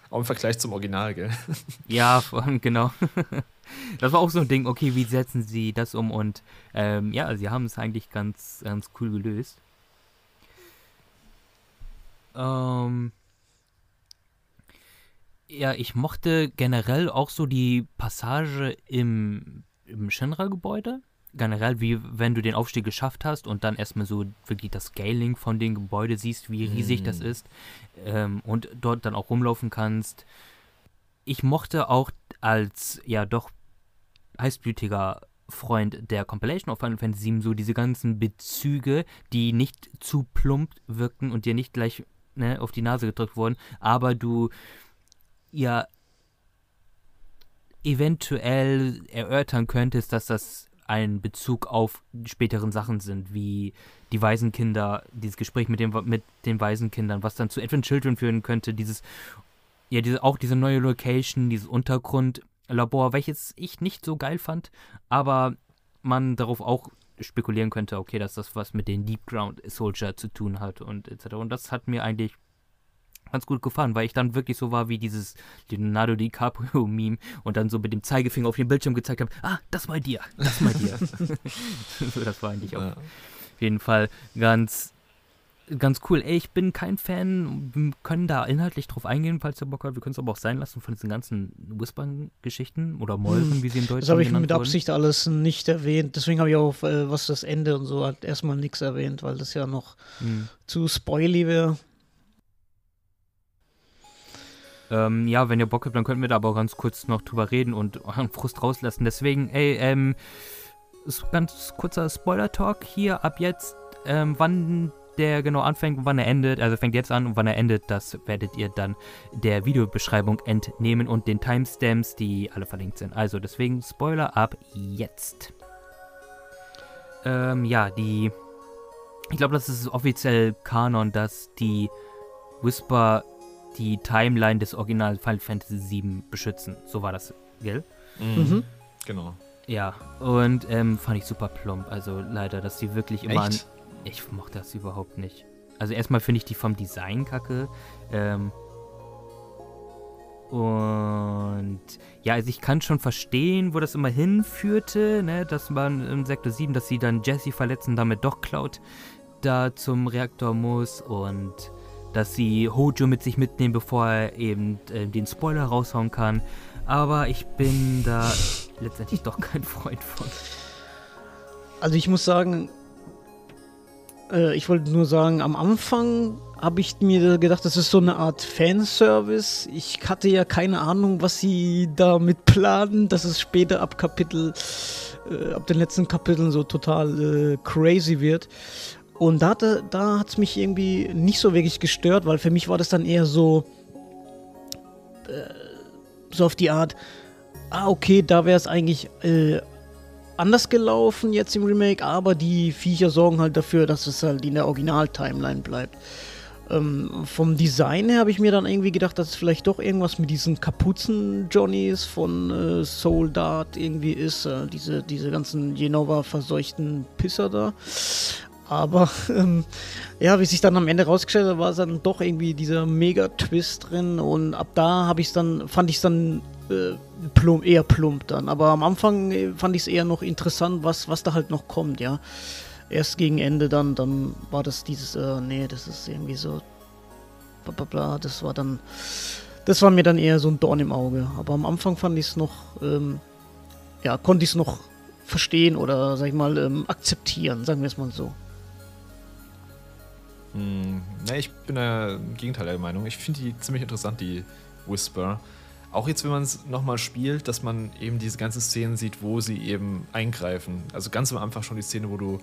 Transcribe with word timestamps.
Auch 0.09 0.19
im 0.19 0.25
Vergleich 0.25 0.59
zum 0.59 0.71
Original, 0.73 1.13
gell? 1.13 1.31
Ja, 1.87 2.23
genau. 2.61 2.91
Das 3.99 4.11
war 4.11 4.19
auch 4.19 4.29
so 4.29 4.41
ein 4.41 4.47
Ding, 4.47 4.67
okay, 4.67 4.93
wie 4.93 5.05
setzen 5.05 5.41
sie 5.41 5.73
das 5.73 5.95
um? 5.95 6.11
Und 6.11 6.43
ähm, 6.75 7.11
ja, 7.13 7.35
sie 7.35 7.49
haben 7.49 7.65
es 7.65 7.79
eigentlich 7.79 8.11
ganz, 8.11 8.61
ganz 8.63 8.91
cool 8.99 9.09
gelöst. 9.09 9.57
Ähm, 12.35 13.11
ja, 15.47 15.73
ich 15.73 15.95
mochte 15.95 16.49
generell 16.49 17.09
auch 17.09 17.31
so 17.31 17.47
die 17.47 17.87
Passage 17.97 18.77
im, 18.85 19.63
im 19.85 20.11
Shinra-Gebäude 20.11 21.01
generell, 21.37 21.79
wie 21.79 21.99
wenn 22.01 22.35
du 22.35 22.41
den 22.41 22.55
Aufstieg 22.55 22.83
geschafft 22.83 23.25
hast 23.25 23.47
und 23.47 23.63
dann 23.63 23.75
erstmal 23.75 24.05
so 24.05 24.25
wirklich 24.45 24.71
das 24.71 24.85
Scaling 24.85 25.35
von 25.35 25.59
dem 25.59 25.75
Gebäude 25.75 26.17
siehst, 26.17 26.49
wie 26.49 26.65
riesig 26.65 27.01
mm. 27.01 27.05
das 27.05 27.19
ist 27.19 27.47
ähm, 28.05 28.41
und 28.45 28.69
dort 28.79 29.05
dann 29.05 29.15
auch 29.15 29.29
rumlaufen 29.29 29.69
kannst. 29.69 30.25
Ich 31.25 31.43
mochte 31.43 31.89
auch 31.89 32.11
als 32.41 33.01
ja 33.05 33.25
doch 33.25 33.49
heißblütiger 34.39 35.21
Freund 35.47 36.09
der 36.09 36.25
Compilation 36.25 36.71
of 36.71 36.79
Final 36.79 36.97
Fantasy 36.97 37.31
VII 37.31 37.41
so 37.41 37.53
diese 37.53 37.73
ganzen 37.73 38.19
Bezüge, 38.19 39.05
die 39.31 39.53
nicht 39.53 39.89
zu 39.99 40.23
plump 40.33 40.71
wirkten 40.87 41.31
und 41.31 41.45
dir 41.45 41.53
nicht 41.53 41.73
gleich 41.73 42.03
ne, 42.35 42.61
auf 42.61 42.71
die 42.71 42.81
Nase 42.81 43.05
gedrückt 43.05 43.35
wurden, 43.35 43.55
aber 43.79 44.15
du 44.15 44.49
ja 45.51 45.87
eventuell 47.83 49.01
erörtern 49.09 49.67
könntest, 49.67 50.11
dass 50.11 50.25
das 50.25 50.64
ein 50.85 51.21
Bezug 51.21 51.67
auf 51.67 52.03
späteren 52.25 52.71
Sachen 52.71 52.99
sind, 52.99 53.33
wie 53.33 53.73
die 54.11 54.21
Waisenkinder, 54.21 55.03
dieses 55.11 55.37
Gespräch 55.37 55.67
mit, 55.67 55.79
dem, 55.79 55.91
mit 56.05 56.23
den 56.45 56.61
Waisenkindern, 56.61 57.23
was 57.23 57.35
dann 57.35 57.49
zu 57.49 57.61
Advent 57.61 57.85
Children 57.85 58.17
führen 58.17 58.43
könnte, 58.43 58.73
dieses, 58.73 59.01
ja, 59.89 60.01
diese, 60.01 60.23
auch 60.23 60.37
diese 60.37 60.55
neue 60.55 60.79
Location, 60.79 61.49
dieses 61.49 61.67
Untergrundlabor, 61.67 63.13
welches 63.13 63.53
ich 63.57 63.81
nicht 63.81 64.05
so 64.05 64.15
geil 64.15 64.37
fand, 64.37 64.71
aber 65.09 65.55
man 66.03 66.35
darauf 66.35 66.61
auch 66.61 66.89
spekulieren 67.19 67.69
könnte, 67.71 67.97
okay, 67.97 68.19
dass 68.19 68.35
das 68.35 68.55
was 68.55 68.73
mit 68.73 68.87
den 68.87 69.05
Deep 69.05 69.25
Ground 69.25 69.61
Soldier 69.65 70.15
zu 70.15 70.27
tun 70.27 70.59
hat 70.59 70.81
und 70.81 71.07
etc. 71.07 71.35
Und 71.35 71.49
das 71.49 71.71
hat 71.71 71.87
mir 71.87 72.03
eigentlich 72.03 72.35
ganz 73.35 73.45
gut 73.45 73.61
gefallen, 73.61 73.95
weil 73.95 74.05
ich 74.05 74.13
dann 74.13 74.33
wirklich 74.33 74.55
so 74.57 74.71
war 74.71 74.87
wie 74.87 74.97
dieses 74.97 75.35
Leonardo 75.69 76.15
DiCaprio-Meme 76.15 77.17
und 77.43 77.57
dann 77.57 77.69
so 77.69 77.79
mit 77.79 77.91
dem 77.91 78.01
Zeigefinger 78.01 78.47
auf 78.47 78.55
den 78.55 78.69
Bildschirm 78.69 78.93
gezeigt 78.93 79.19
habe, 79.21 79.31
ah, 79.41 79.59
das 79.71 79.89
mal 79.89 79.99
dir, 79.99 80.21
das 80.37 80.61
mal 80.61 80.73
dir. 80.73 80.97
so, 82.13 82.21
das 82.21 82.41
war 82.41 82.51
eigentlich 82.51 82.77
auch 82.77 82.81
ja. 82.81 82.93
auf 82.93 83.61
jeden 83.61 83.79
Fall 83.79 84.09
ganz, 84.39 84.93
ganz 85.77 85.99
cool. 86.09 86.21
Ey, 86.21 86.37
ich 86.37 86.51
bin 86.51 86.71
kein 86.71 86.97
Fan, 86.97 87.71
wir 87.75 87.91
können 88.03 88.27
da 88.27 88.45
inhaltlich 88.45 88.87
drauf 88.87 89.05
eingehen, 89.05 89.41
falls 89.41 89.61
ihr 89.61 89.65
Bock 89.65 89.83
habt. 89.83 89.95
Wir 89.95 90.01
können 90.01 90.13
es 90.13 90.19
aber 90.19 90.31
auch 90.31 90.37
sein 90.37 90.59
lassen 90.59 90.79
von 90.79 90.93
diesen 90.93 91.09
ganzen 91.09 91.51
Whispern-Geschichten 91.57 93.01
oder 93.01 93.15
hm. 93.15 93.61
wie 93.63 93.67
sie 93.67 93.79
in 93.79 93.83
Deutschland 93.83 94.03
Das 94.03 94.09
habe 94.09 94.23
ich 94.23 94.31
mit 94.31 94.53
Absicht 94.53 94.87
wurden. 94.87 94.95
alles 94.95 95.25
nicht 95.25 95.67
erwähnt. 95.67 96.15
Deswegen 96.15 96.39
habe 96.39 96.49
ich 96.49 96.55
auch, 96.55 96.81
äh, 96.83 97.09
was 97.09 97.27
das 97.27 97.43
Ende 97.43 97.77
und 97.77 97.85
so 97.85 98.05
hat, 98.05 98.23
erstmal 98.23 98.55
nichts 98.55 98.79
erwähnt, 98.79 99.23
weil 99.23 99.37
das 99.37 99.53
ja 99.53 99.67
noch 99.67 99.97
hm. 100.19 100.47
zu 100.67 100.87
spoily 100.87 101.47
wäre. 101.47 101.77
Ähm, 104.91 105.27
ja, 105.27 105.49
wenn 105.49 105.59
ihr 105.59 105.65
Bock 105.65 105.85
habt, 105.85 105.95
dann 105.95 106.03
könnten 106.03 106.21
wir 106.21 106.29
da 106.29 106.35
aber 106.35 106.49
auch 106.49 106.55
ganz 106.55 106.75
kurz 106.77 107.07
noch 107.07 107.21
drüber 107.21 107.51
reden 107.51 107.73
und 107.73 108.05
euren 108.05 108.29
Frust 108.29 108.61
rauslassen. 108.61 109.03
Deswegen, 109.03 109.49
ey, 109.49 109.77
ähm, 109.77 110.15
ganz 111.31 111.73
kurzer 111.77 112.09
Spoiler-Talk 112.09 112.83
hier 112.83 113.23
ab 113.23 113.39
jetzt. 113.39 113.75
Ähm, 114.05 114.35
wann 114.37 114.91
der 115.17 115.43
genau 115.43 115.61
anfängt 115.61 115.97
und 115.97 116.05
wann 116.05 116.19
er 116.19 116.27
endet, 116.27 116.59
also 116.59 116.77
fängt 116.77 116.95
jetzt 116.95 117.11
an 117.11 117.25
und 117.25 117.35
wann 117.35 117.47
er 117.47 117.57
endet, 117.57 117.83
das 117.87 118.19
werdet 118.25 118.57
ihr 118.57 118.69
dann 118.69 118.95
der 119.31 119.65
Videobeschreibung 119.65 120.39
entnehmen 120.45 121.07
und 121.07 121.27
den 121.27 121.39
Timestamps, 121.39 122.15
die 122.15 122.51
alle 122.53 122.65
verlinkt 122.65 122.97
sind. 122.97 123.15
Also 123.15 123.39
deswegen 123.39 123.81
Spoiler 123.81 124.35
ab 124.35 124.57
jetzt. 124.73 125.53
Ähm, 127.23 127.65
ja, 127.65 127.89
die. 127.89 128.31
Ich 129.31 129.37
glaube, 129.37 129.55
das 129.55 129.69
ist 129.69 129.87
offiziell 129.87 130.53
Kanon, 130.63 131.11
dass 131.11 131.49
die 131.55 131.89
Whisper 132.61 133.23
die 133.77 133.97
Timeline 133.97 134.59
des 134.59 134.73
Original 134.73 135.17
Final 135.17 135.39
Fantasy 135.39 136.01
VII 136.03 136.23
beschützen. 136.29 136.77
So 136.85 137.01
war 137.01 137.11
das, 137.11 137.33
gell? 137.61 137.83
Mhm. 138.19 138.35
mhm. 138.35 138.63
Genau. 139.05 139.35
Ja, 139.67 139.93
und 140.19 140.67
ähm, 140.69 140.97
fand 140.97 141.17
ich 141.17 141.25
super 141.25 141.47
plump. 141.47 141.91
Also 141.91 142.19
leider, 142.19 142.61
dass 142.61 142.79
sie 142.79 142.93
wirklich 142.95 143.23
immer 143.23 143.43
an. 143.43 143.55
Ich 144.03 144.31
mochte 144.31 144.59
das 144.59 144.75
überhaupt 144.75 145.17
nicht. 145.17 145.45
Also 145.79 145.93
erstmal 145.93 146.19
finde 146.19 146.37
ich 146.37 146.45
die 146.45 146.53
vom 146.53 146.75
Design 146.75 147.25
kacke. 147.25 147.67
Ähm, 148.11 148.51
und 150.49 151.81
ja, 152.21 152.35
also 152.35 152.49
ich 152.49 152.61
kann 152.61 152.81
schon 152.81 152.99
verstehen, 152.99 153.73
wo 153.73 153.79
das 153.79 153.95
immer 153.95 154.09
hinführte, 154.09 155.23
ne, 155.23 155.45
dass 155.45 155.69
man 155.69 156.07
im 156.07 156.25
Sektor 156.25 156.51
7, 156.51 156.73
dass 156.73 156.87
sie 156.87 156.99
dann 156.99 157.23
Jesse 157.23 157.51
verletzen, 157.51 157.95
damit 157.95 158.23
doch 158.23 158.41
Cloud 158.41 158.79
da 159.41 159.75
zum 159.75 160.07
Reaktor 160.07 160.53
muss 160.53 161.01
und 161.01 161.71
dass 162.15 162.33
sie 162.33 162.69
Hojo 162.69 163.07
mit 163.07 163.21
sich 163.21 163.37
mitnehmen, 163.37 163.73
bevor 163.73 164.07
er 164.07 164.37
eben 164.37 164.79
äh, 164.93 165.05
den 165.05 165.27
Spoiler 165.27 165.63
raushauen 165.63 166.11
kann. 166.11 166.41
Aber 166.85 167.27
ich 167.27 167.45
bin 167.45 168.03
da 168.05 168.31
letztendlich 168.79 169.21
doch 169.21 169.39
kein 169.39 169.63
Freund 169.63 170.03
von. 170.03 170.27
Also 171.81 171.95
ich 171.95 172.07
muss 172.07 172.23
sagen, 172.23 172.69
äh, 174.31 174.55
ich 174.55 174.69
wollte 174.69 174.91
nur 174.91 175.05
sagen, 175.05 175.41
am 175.41 175.55
Anfang 175.55 176.39
habe 176.59 176.81
ich 176.81 176.95
mir 177.01 177.37
gedacht, 177.37 177.65
das 177.65 177.77
ist 177.77 177.91
so 177.91 177.97
eine 177.97 178.15
Art 178.15 178.41
Fanservice. 178.41 179.69
Ich 179.73 179.99
hatte 180.07 180.29
ja 180.29 180.45
keine 180.45 180.81
Ahnung, 180.81 181.21
was 181.21 181.39
sie 181.39 181.89
damit 181.95 182.45
planen, 182.45 183.09
dass 183.09 183.25
es 183.25 183.39
später 183.39 183.81
ab 183.81 183.97
Kapitel, 183.97 184.53
äh, 185.29 185.53
ab 185.53 185.67
den 185.67 185.77
letzten 185.77 186.07
Kapiteln 186.07 186.51
so 186.51 186.63
total 186.63 187.53
äh, 187.53 187.57
crazy 187.63 188.19
wird. 188.19 188.47
Und 189.17 189.41
da, 189.41 189.55
da 189.55 190.19
hat 190.19 190.29
es 190.29 190.37
mich 190.37 190.57
irgendwie 190.57 191.09
nicht 191.13 191.39
so 191.39 191.53
wirklich 191.53 191.79
gestört, 191.79 192.25
weil 192.25 192.37
für 192.37 192.51
mich 192.51 192.67
war 192.67 192.77
das 192.77 192.89
dann 192.89 193.05
eher 193.05 193.25
so, 193.25 193.63
äh, 195.27 195.53
so 196.31 196.45
auf 196.45 196.55
die 196.55 196.69
Art, 196.69 196.95
ah, 197.69 197.87
okay, 197.87 198.21
da 198.21 198.45
wäre 198.45 198.57
es 198.57 198.67
eigentlich 198.67 199.09
äh, 199.23 199.61
anders 200.37 200.69
gelaufen 200.69 201.31
jetzt 201.31 201.55
im 201.55 201.63
Remake, 201.63 202.03
aber 202.03 202.35
die 202.35 202.71
Viecher 202.71 203.09
sorgen 203.09 203.39
halt 203.39 203.55
dafür, 203.55 203.85
dass 203.85 204.05
es 204.07 204.21
halt 204.21 204.43
in 204.43 204.55
der 204.55 204.67
Original-Timeline 204.67 205.61
bleibt. 205.61 205.95
Ähm, 206.69 207.25
vom 207.25 207.55
Design 207.57 208.09
her 208.09 208.19
habe 208.19 208.31
ich 208.31 208.39
mir 208.39 208.51
dann 208.51 208.65
irgendwie 208.65 208.91
gedacht, 208.91 209.19
dass 209.19 209.29
es 209.29 209.35
vielleicht 209.35 209.67
doch 209.67 209.79
irgendwas 209.79 210.17
mit 210.17 210.31
diesen 210.31 210.59
Kapuzen-Johnnies 210.59 212.05
von 212.05 212.83
äh, 212.83 213.29
Dart 213.31 213.77
irgendwie 213.77 214.13
ist. 214.13 214.45
Äh, 214.45 214.65
diese, 214.67 215.03
diese 215.03 215.29
ganzen 215.29 215.75
Genova-verseuchten 215.75 217.05
Pisser 217.17 217.49
da. 217.49 217.73
Aber 218.67 219.09
ähm, 219.29 219.63
ja, 220.19 220.39
wie 220.39 220.45
sich 220.45 220.61
dann 220.61 220.75
am 220.77 220.87
Ende 220.87 221.05
rausgestellt 221.05 221.47
hat, 221.47 221.57
war 221.59 221.69
es 221.69 221.77
dann 221.77 222.01
doch 222.01 222.21
irgendwie 222.21 222.53
dieser 222.53 222.85
Mega-Twist 222.85 223.91
drin 223.91 224.19
und 224.19 224.53
ab 224.53 224.67
da 224.73 225.05
habe 225.05 225.21
ich 225.21 225.31
dann, 225.33 225.67
fand 225.67 225.89
ich 225.89 225.97
es 225.97 226.01
dann 226.01 226.41
äh, 226.69 226.95
plump, 227.35 227.65
eher 227.65 227.83
plump 227.83 228.27
dann. 228.27 228.49
Aber 228.49 228.69
am 228.69 228.83
Anfang 228.83 229.31
äh, 229.31 229.51
fand 229.55 229.75
ich 229.75 229.83
es 229.83 229.87
eher 229.87 230.05
noch 230.05 230.21
interessant, 230.21 230.83
was, 230.83 231.07
was 231.07 231.23
da 231.23 231.33
halt 231.33 231.51
noch 231.51 231.67
kommt, 231.67 231.99
ja. 231.99 232.19
Erst 232.89 233.17
gegen 233.17 233.39
Ende 233.39 233.69
dann, 233.69 233.95
dann 233.95 234.35
war 234.51 234.63
das 234.63 234.83
dieses, 234.83 235.15
äh, 235.15 235.41
nee, 235.41 235.67
das 235.67 235.87
ist 235.87 236.07
irgendwie 236.07 236.35
so, 236.35 236.61
bla 237.63 237.73
bla 237.73 237.85
bla, 237.85 238.17
das 238.19 238.43
war 238.43 238.53
dann, 238.53 238.79
das 239.65 239.81
war 239.81 239.91
mir 239.91 240.03
dann 240.03 240.17
eher 240.17 240.39
so 240.39 240.49
ein 240.49 240.59
Dorn 240.59 240.79
im 240.79 240.91
Auge. 240.91 241.27
Aber 241.37 241.53
am 241.53 241.65
Anfang 241.65 241.97
fand 241.97 242.17
ich 242.17 242.27
es 242.27 242.35
noch, 242.35 242.81
ähm, 242.81 243.19
ja, 244.03 244.17
konnte 244.17 244.43
ich 244.43 244.51
es 244.51 244.55
noch 244.55 244.79
verstehen 245.25 245.75
oder, 245.75 246.17
sag 246.17 246.27
ich 246.27 246.33
mal, 246.33 246.57
ähm, 246.57 246.85
akzeptieren, 246.87 247.65
sagen 247.65 247.81
wir 247.81 247.87
es 247.87 247.97
mal 247.97 248.11
so. 248.11 248.31
Hm, 250.55 251.01
ne, 251.27 251.37
ich 251.37 251.51
bin 251.51 251.75
im 251.75 252.33
Gegenteil 252.35 252.65
der 252.65 252.79
Meinung. 252.79 253.05
Ich 253.05 253.17
finde 253.17 253.41
die 253.41 253.57
ziemlich 253.59 253.83
interessant, 253.83 254.21
die 254.21 254.43
Whisper. 254.87 255.41
Auch 255.91 256.07
jetzt, 256.07 256.23
wenn 256.23 256.31
man 256.31 256.43
es 256.43 256.65
nochmal 256.65 256.97
spielt, 256.97 257.47
dass 257.47 257.61
man 257.61 257.91
eben 257.99 258.19
diese 258.19 258.37
ganzen 258.37 258.61
Szenen 258.61 258.95
sieht, 258.95 259.21
wo 259.21 259.41
sie 259.41 259.57
eben 259.57 260.07
eingreifen. 260.13 260.83
Also 260.93 261.09
ganz 261.09 261.31
am 261.31 261.37
Anfang 261.37 261.63
schon 261.63 261.75
die 261.75 261.83
Szene, 261.83 262.09
wo 262.09 262.17
du 262.17 262.39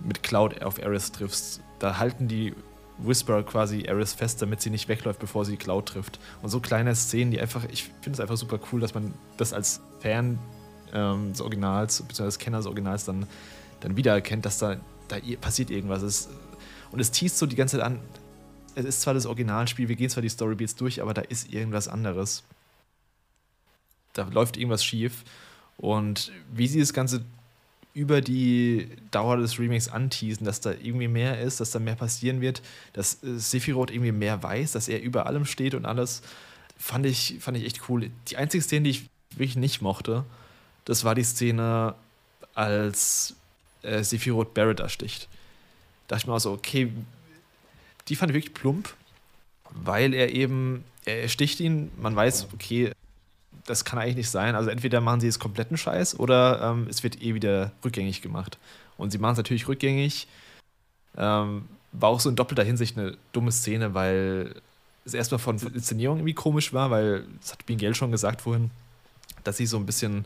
mit 0.00 0.22
Cloud 0.22 0.62
auf 0.62 0.82
Aris 0.82 1.12
triffst. 1.12 1.60
Da 1.78 1.98
halten 1.98 2.28
die 2.28 2.54
Whisper 2.98 3.42
quasi 3.42 3.88
Aris 3.88 4.12
fest, 4.12 4.42
damit 4.42 4.60
sie 4.60 4.70
nicht 4.70 4.88
wegläuft, 4.88 5.18
bevor 5.18 5.46
sie 5.46 5.56
Cloud 5.56 5.86
trifft. 5.86 6.18
Und 6.42 6.50
so 6.50 6.60
kleine 6.60 6.94
Szenen, 6.94 7.30
die 7.30 7.40
einfach, 7.40 7.64
ich 7.70 7.84
finde 8.02 8.16
es 8.16 8.20
einfach 8.20 8.36
super 8.36 8.58
cool, 8.70 8.80
dass 8.80 8.94
man 8.94 9.14
das 9.38 9.54
als 9.54 9.80
Fan 10.00 10.38
ähm, 10.92 11.32
des 11.32 11.40
Originals, 11.40 12.02
beziehungsweise 12.02 12.38
Kenner 12.38 12.58
des 12.58 12.66
Originals 12.66 13.04
dann, 13.06 13.26
dann 13.80 13.96
wiedererkennt, 13.96 14.44
dass 14.44 14.58
da, 14.58 14.76
da 15.08 15.16
passiert 15.40 15.70
irgendwas. 15.70 16.02
Es 16.02 16.28
und 16.92 17.00
es 17.00 17.10
teast 17.10 17.38
so 17.38 17.46
die 17.46 17.56
ganze 17.56 17.78
Zeit 17.78 17.86
an, 17.86 18.00
es 18.74 18.84
ist 18.84 19.00
zwar 19.02 19.14
das 19.14 19.26
Originalspiel, 19.26 19.88
wir 19.88 19.96
gehen 19.96 20.10
zwar 20.10 20.22
die 20.22 20.28
Storybeats 20.28 20.76
durch, 20.76 21.02
aber 21.02 21.14
da 21.14 21.22
ist 21.22 21.52
irgendwas 21.52 21.88
anderes. 21.88 22.44
Da 24.12 24.28
läuft 24.28 24.56
irgendwas 24.56 24.84
schief. 24.84 25.24
Und 25.76 26.32
wie 26.52 26.68
sie 26.68 26.80
das 26.80 26.92
Ganze 26.92 27.24
über 27.94 28.20
die 28.20 28.88
Dauer 29.10 29.38
des 29.38 29.58
Remakes 29.58 29.88
anteasen, 29.88 30.44
dass 30.44 30.60
da 30.60 30.72
irgendwie 30.72 31.08
mehr 31.08 31.40
ist, 31.40 31.60
dass 31.60 31.72
da 31.72 31.78
mehr 31.78 31.96
passieren 31.96 32.40
wird, 32.40 32.62
dass 32.92 33.22
äh, 33.24 33.38
Sephiroth 33.38 33.90
irgendwie 33.90 34.12
mehr 34.12 34.42
weiß, 34.42 34.72
dass 34.72 34.88
er 34.88 35.02
über 35.02 35.26
allem 35.26 35.44
steht 35.44 35.74
und 35.74 35.86
alles, 35.86 36.22
fand 36.78 37.06
ich, 37.06 37.38
fand 37.40 37.56
ich 37.56 37.64
echt 37.64 37.88
cool. 37.88 38.10
Die 38.28 38.36
einzige 38.36 38.62
Szene, 38.62 38.84
die 38.84 38.90
ich 38.90 39.10
wirklich 39.30 39.56
nicht 39.56 39.82
mochte, 39.82 40.24
das 40.84 41.04
war 41.04 41.14
die 41.14 41.24
Szene, 41.24 41.94
als 42.54 43.34
äh, 43.82 44.02
Sephiroth 44.02 44.54
Barrett 44.54 44.80
ersticht. 44.80 45.28
Da 46.10 46.16
dachte 46.16 46.24
ich 46.24 46.26
mir 46.26 46.34
auch 46.34 46.40
so, 46.40 46.50
okay, 46.50 46.92
die 48.08 48.16
fand 48.16 48.32
ich 48.32 48.34
wirklich 48.34 48.52
plump, 48.52 48.92
weil 49.70 50.12
er 50.12 50.34
eben, 50.34 50.82
er 51.04 51.28
sticht 51.28 51.60
ihn, 51.60 51.92
man 51.96 52.16
weiß, 52.16 52.48
okay, 52.52 52.90
das 53.64 53.84
kann 53.84 54.00
eigentlich 54.00 54.16
nicht 54.16 54.30
sein. 54.30 54.56
Also 54.56 54.70
entweder 54.70 55.00
machen 55.00 55.20
sie 55.20 55.28
es 55.28 55.38
kompletten 55.38 55.76
Scheiß 55.76 56.18
oder 56.18 56.62
ähm, 56.62 56.88
es 56.90 57.04
wird 57.04 57.22
eh 57.22 57.34
wieder 57.34 57.70
rückgängig 57.84 58.22
gemacht. 58.22 58.58
Und 58.96 59.12
sie 59.12 59.18
machen 59.18 59.34
es 59.34 59.36
natürlich 59.36 59.68
rückgängig. 59.68 60.26
Ähm, 61.16 61.68
war 61.92 62.10
auch 62.10 62.18
so 62.18 62.28
in 62.28 62.34
doppelter 62.34 62.64
Hinsicht 62.64 62.98
eine 62.98 63.16
dumme 63.30 63.52
Szene, 63.52 63.94
weil 63.94 64.56
es 65.04 65.14
erstmal 65.14 65.38
von 65.38 65.58
Inszenierung 65.58 66.18
irgendwie 66.18 66.34
komisch 66.34 66.72
war, 66.72 66.90
weil, 66.90 67.24
das 67.40 67.52
hat 67.52 67.66
Bingel 67.66 67.94
schon 67.94 68.10
gesagt 68.10 68.40
vorhin, 68.40 68.72
dass 69.44 69.58
sie 69.58 69.66
so 69.66 69.76
ein 69.76 69.86
bisschen 69.86 70.24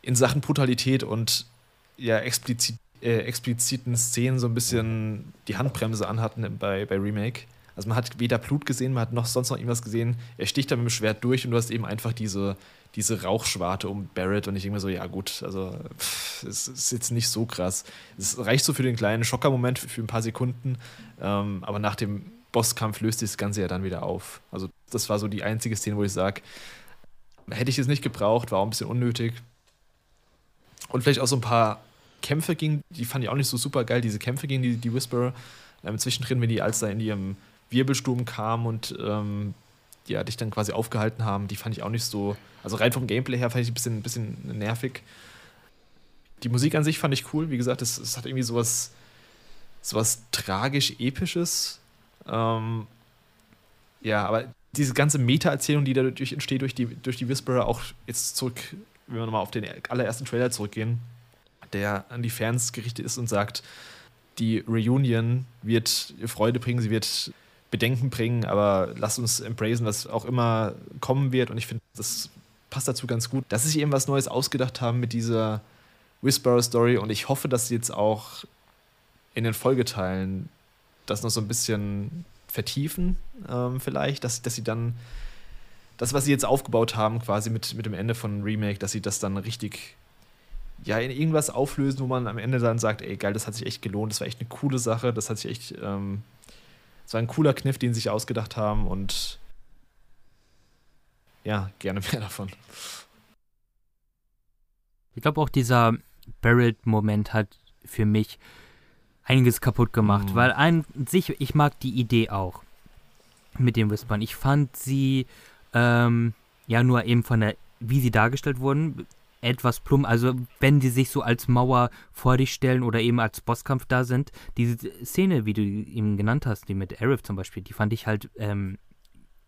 in 0.00 0.16
Sachen 0.16 0.40
Brutalität 0.40 1.02
und 1.02 1.44
ja, 1.98 2.18
explizit, 2.20 2.76
äh, 3.02 3.18
expliziten 3.20 3.96
Szenen 3.96 4.38
so 4.38 4.46
ein 4.46 4.54
bisschen 4.54 5.32
die 5.48 5.56
Handbremse 5.56 6.06
anhatten 6.06 6.56
bei, 6.58 6.84
bei 6.86 6.96
Remake. 6.96 7.42
Also 7.76 7.88
man 7.88 7.96
hat 7.96 8.18
weder 8.18 8.38
Blut 8.38 8.66
gesehen, 8.66 8.92
man 8.92 9.02
hat 9.02 9.12
noch 9.12 9.26
sonst 9.26 9.50
noch 9.50 9.56
irgendwas 9.56 9.82
gesehen. 9.82 10.16
Er 10.36 10.46
sticht 10.46 10.70
da 10.70 10.76
mit 10.76 10.86
dem 10.86 10.90
Schwert 10.90 11.24
durch 11.24 11.44
und 11.44 11.52
du 11.52 11.56
hast 11.56 11.70
eben 11.70 11.86
einfach 11.86 12.12
diese, 12.12 12.56
diese 12.94 13.22
Rauchschwarte 13.22 13.88
um 13.88 14.08
Barrett 14.14 14.48
und 14.48 14.56
ich 14.56 14.62
denke 14.62 14.74
mir 14.74 14.80
so, 14.80 14.88
ja 14.88 15.06
gut, 15.06 15.42
also 15.42 15.74
es 16.46 16.68
ist 16.68 16.92
jetzt 16.92 17.10
nicht 17.10 17.28
so 17.28 17.46
krass. 17.46 17.84
Es 18.18 18.44
reicht 18.44 18.64
so 18.64 18.74
für 18.74 18.82
den 18.82 18.96
kleinen 18.96 19.24
Schockermoment 19.24 19.78
für, 19.78 19.88
für 19.88 20.02
ein 20.02 20.08
paar 20.08 20.22
Sekunden, 20.22 20.76
ähm, 21.20 21.64
aber 21.64 21.78
nach 21.78 21.94
dem 21.94 22.32
Bosskampf 22.52 23.00
löst 23.00 23.20
sich 23.20 23.30
das 23.30 23.38
Ganze 23.38 23.62
ja 23.62 23.68
dann 23.68 23.84
wieder 23.84 24.02
auf. 24.02 24.40
Also 24.50 24.68
das 24.90 25.08
war 25.08 25.18
so 25.18 25.28
die 25.28 25.42
einzige 25.42 25.76
Szene, 25.76 25.96
wo 25.96 26.04
ich 26.04 26.12
sage, 26.12 26.42
hätte 27.48 27.70
ich 27.70 27.78
es 27.78 27.86
nicht 27.86 28.02
gebraucht, 28.02 28.52
war 28.52 28.58
auch 28.58 28.64
ein 28.64 28.70
bisschen 28.70 28.88
unnötig. 28.88 29.34
Und 30.88 31.02
vielleicht 31.02 31.20
auch 31.20 31.26
so 31.26 31.36
ein 31.36 31.40
paar 31.40 31.80
Kämpfe 32.22 32.56
gegen, 32.56 32.82
die 32.90 33.04
fand 33.04 33.24
ich 33.24 33.30
auch 33.30 33.36
nicht 33.36 33.48
so 33.48 33.56
super 33.56 33.84
geil, 33.84 34.00
diese 34.00 34.18
Kämpfe 34.18 34.46
gegen 34.46 34.62
die, 34.62 34.76
die 34.76 34.92
Whisperer. 34.92 35.32
Ähm, 35.84 35.98
zwischendrin, 35.98 36.40
wenn 36.40 36.48
die 36.48 36.62
als 36.62 36.80
da 36.80 36.88
in 36.88 37.00
ihrem 37.00 37.36
Wirbelsturm 37.70 38.24
kamen 38.24 38.66
und 38.66 38.94
ähm, 39.00 39.54
ja, 40.06 40.24
dich 40.24 40.36
dann 40.36 40.50
quasi 40.50 40.72
aufgehalten 40.72 41.24
haben, 41.24 41.48
die 41.48 41.56
fand 41.56 41.76
ich 41.76 41.82
auch 41.82 41.88
nicht 41.88 42.04
so. 42.04 42.36
Also 42.62 42.76
rein 42.76 42.92
vom 42.92 43.06
Gameplay 43.06 43.38
her 43.38 43.50
fand 43.50 43.62
ich 43.62 43.70
ein 43.70 43.74
bisschen, 43.74 43.98
ein 43.98 44.02
bisschen 44.02 44.58
nervig. 44.58 45.02
Die 46.42 46.48
Musik 46.48 46.74
an 46.74 46.84
sich 46.84 46.98
fand 46.98 47.14
ich 47.14 47.32
cool. 47.32 47.50
Wie 47.50 47.56
gesagt, 47.56 47.82
es, 47.82 47.98
es 47.98 48.16
hat 48.16 48.26
irgendwie 48.26 48.42
sowas, 48.42 48.92
sowas 49.82 50.22
tragisch-episches. 50.32 51.78
Ähm, 52.26 52.86
ja, 54.02 54.26
aber 54.26 54.52
diese 54.72 54.94
ganze 54.94 55.18
Meta-Erzählung, 55.18 55.84
die 55.84 55.92
dadurch 55.92 56.32
entsteht, 56.32 56.62
durch 56.62 56.74
die, 56.74 56.86
durch 56.86 57.16
die 57.16 57.28
Whisperer, 57.28 57.66
auch 57.66 57.80
jetzt 58.06 58.36
zurück, 58.36 58.60
wenn 59.06 59.16
wir 59.16 59.24
nochmal 59.26 59.42
auf 59.42 59.50
den 59.50 59.66
allerersten 59.88 60.24
Trailer 60.24 60.50
zurückgehen, 60.50 61.00
der 61.72 62.04
an 62.10 62.22
die 62.22 62.30
Fans 62.30 62.72
gerichtet 62.72 63.04
ist 63.06 63.18
und 63.18 63.28
sagt, 63.28 63.62
die 64.38 64.58
Reunion 64.60 65.44
wird 65.62 66.14
Freude 66.26 66.60
bringen, 66.60 66.80
sie 66.80 66.90
wird 66.90 67.32
Bedenken 67.70 68.10
bringen, 68.10 68.44
aber 68.44 68.94
lasst 68.96 69.18
uns 69.18 69.40
embracen, 69.40 69.86
was 69.86 70.06
auch 70.06 70.24
immer 70.24 70.74
kommen 71.00 71.32
wird. 71.32 71.50
Und 71.50 71.58
ich 71.58 71.66
finde, 71.66 71.82
das 71.94 72.30
passt 72.68 72.88
dazu 72.88 73.06
ganz 73.06 73.30
gut, 73.30 73.44
dass 73.48 73.62
sie 73.62 73.70
sich 73.70 73.80
eben 73.80 73.92
was 73.92 74.08
Neues 74.08 74.28
ausgedacht 74.28 74.80
haben 74.80 75.00
mit 75.00 75.12
dieser 75.12 75.60
Whisperer-Story. 76.22 76.96
Und 76.96 77.10
ich 77.10 77.28
hoffe, 77.28 77.48
dass 77.48 77.68
sie 77.68 77.74
jetzt 77.74 77.92
auch 77.92 78.44
in 79.34 79.44
den 79.44 79.54
Folgeteilen 79.54 80.48
das 81.06 81.22
noch 81.22 81.30
so 81.30 81.40
ein 81.40 81.48
bisschen 81.48 82.24
vertiefen, 82.48 83.16
ähm, 83.48 83.80
vielleicht, 83.80 84.24
dass, 84.24 84.42
dass 84.42 84.54
sie 84.54 84.64
dann 84.64 84.94
das, 85.96 86.12
was 86.12 86.24
sie 86.24 86.30
jetzt 86.30 86.44
aufgebaut 86.44 86.96
haben, 86.96 87.20
quasi 87.20 87.50
mit, 87.50 87.74
mit 87.74 87.86
dem 87.86 87.94
Ende 87.94 88.14
von 88.14 88.42
Remake, 88.42 88.78
dass 88.78 88.92
sie 88.92 89.00
das 89.00 89.18
dann 89.18 89.36
richtig 89.36 89.96
ja, 90.84 90.98
in 90.98 91.10
irgendwas 91.10 91.50
auflösen, 91.50 92.00
wo 92.00 92.06
man 92.06 92.26
am 92.26 92.38
Ende 92.38 92.58
dann 92.58 92.78
sagt, 92.78 93.02
ey, 93.02 93.16
geil, 93.16 93.32
das 93.32 93.46
hat 93.46 93.54
sich 93.54 93.66
echt 93.66 93.82
gelohnt, 93.82 94.12
das 94.12 94.20
war 94.20 94.26
echt 94.26 94.40
eine 94.40 94.48
coole 94.48 94.78
Sache, 94.78 95.12
das 95.12 95.28
hat 95.28 95.38
sich 95.38 95.50
echt, 95.50 95.74
ähm, 95.82 96.22
das 97.04 97.14
war 97.14 97.20
ein 97.20 97.26
cooler 97.26 97.54
Kniff, 97.54 97.78
den 97.78 97.92
sie 97.92 98.00
sich 98.00 98.10
ausgedacht 98.10 98.56
haben 98.56 98.86
und 98.86 99.38
ja, 101.44 101.70
gerne 101.78 102.00
mehr 102.12 102.20
davon. 102.20 102.48
Ich 105.14 105.22
glaube 105.22 105.40
auch 105.40 105.48
dieser 105.48 105.94
Barrett-Moment 106.40 107.32
hat 107.32 107.48
für 107.84 108.06
mich 108.06 108.38
einiges 109.24 109.60
kaputt 109.60 109.92
gemacht, 109.92 110.30
mhm. 110.30 110.34
weil 110.34 110.52
an 110.52 110.84
sich, 111.06 111.40
ich 111.40 111.54
mag 111.54 111.78
die 111.80 111.90
Idee 111.90 112.30
auch 112.30 112.62
mit 113.58 113.76
dem 113.76 113.90
Whispern. 113.90 114.22
Ich 114.22 114.36
fand 114.36 114.74
sie 114.76 115.26
ähm, 115.74 116.34
ja 116.66 116.82
nur 116.82 117.04
eben 117.04 117.22
von 117.22 117.40
der, 117.40 117.56
wie 117.80 118.00
sie 118.00 118.10
dargestellt 118.10 118.60
wurden, 118.60 119.06
etwas 119.40 119.80
plump. 119.80 120.06
Also 120.06 120.34
wenn 120.58 120.80
die 120.80 120.88
sich 120.88 121.10
so 121.10 121.22
als 121.22 121.48
Mauer 121.48 121.90
vor 122.12 122.36
dich 122.36 122.52
stellen 122.52 122.82
oder 122.82 123.00
eben 123.00 123.20
als 123.20 123.40
Bosskampf 123.40 123.86
da 123.86 124.04
sind, 124.04 124.32
diese 124.56 124.76
Szene, 125.04 125.46
wie 125.46 125.52
du 125.52 125.62
eben 125.62 126.16
genannt 126.16 126.46
hast, 126.46 126.68
die 126.68 126.74
mit 126.74 127.00
Arif 127.00 127.22
zum 127.22 127.36
Beispiel, 127.36 127.62
die 127.62 127.72
fand 127.72 127.92
ich 127.92 128.06
halt, 128.06 128.30
ähm, 128.36 128.78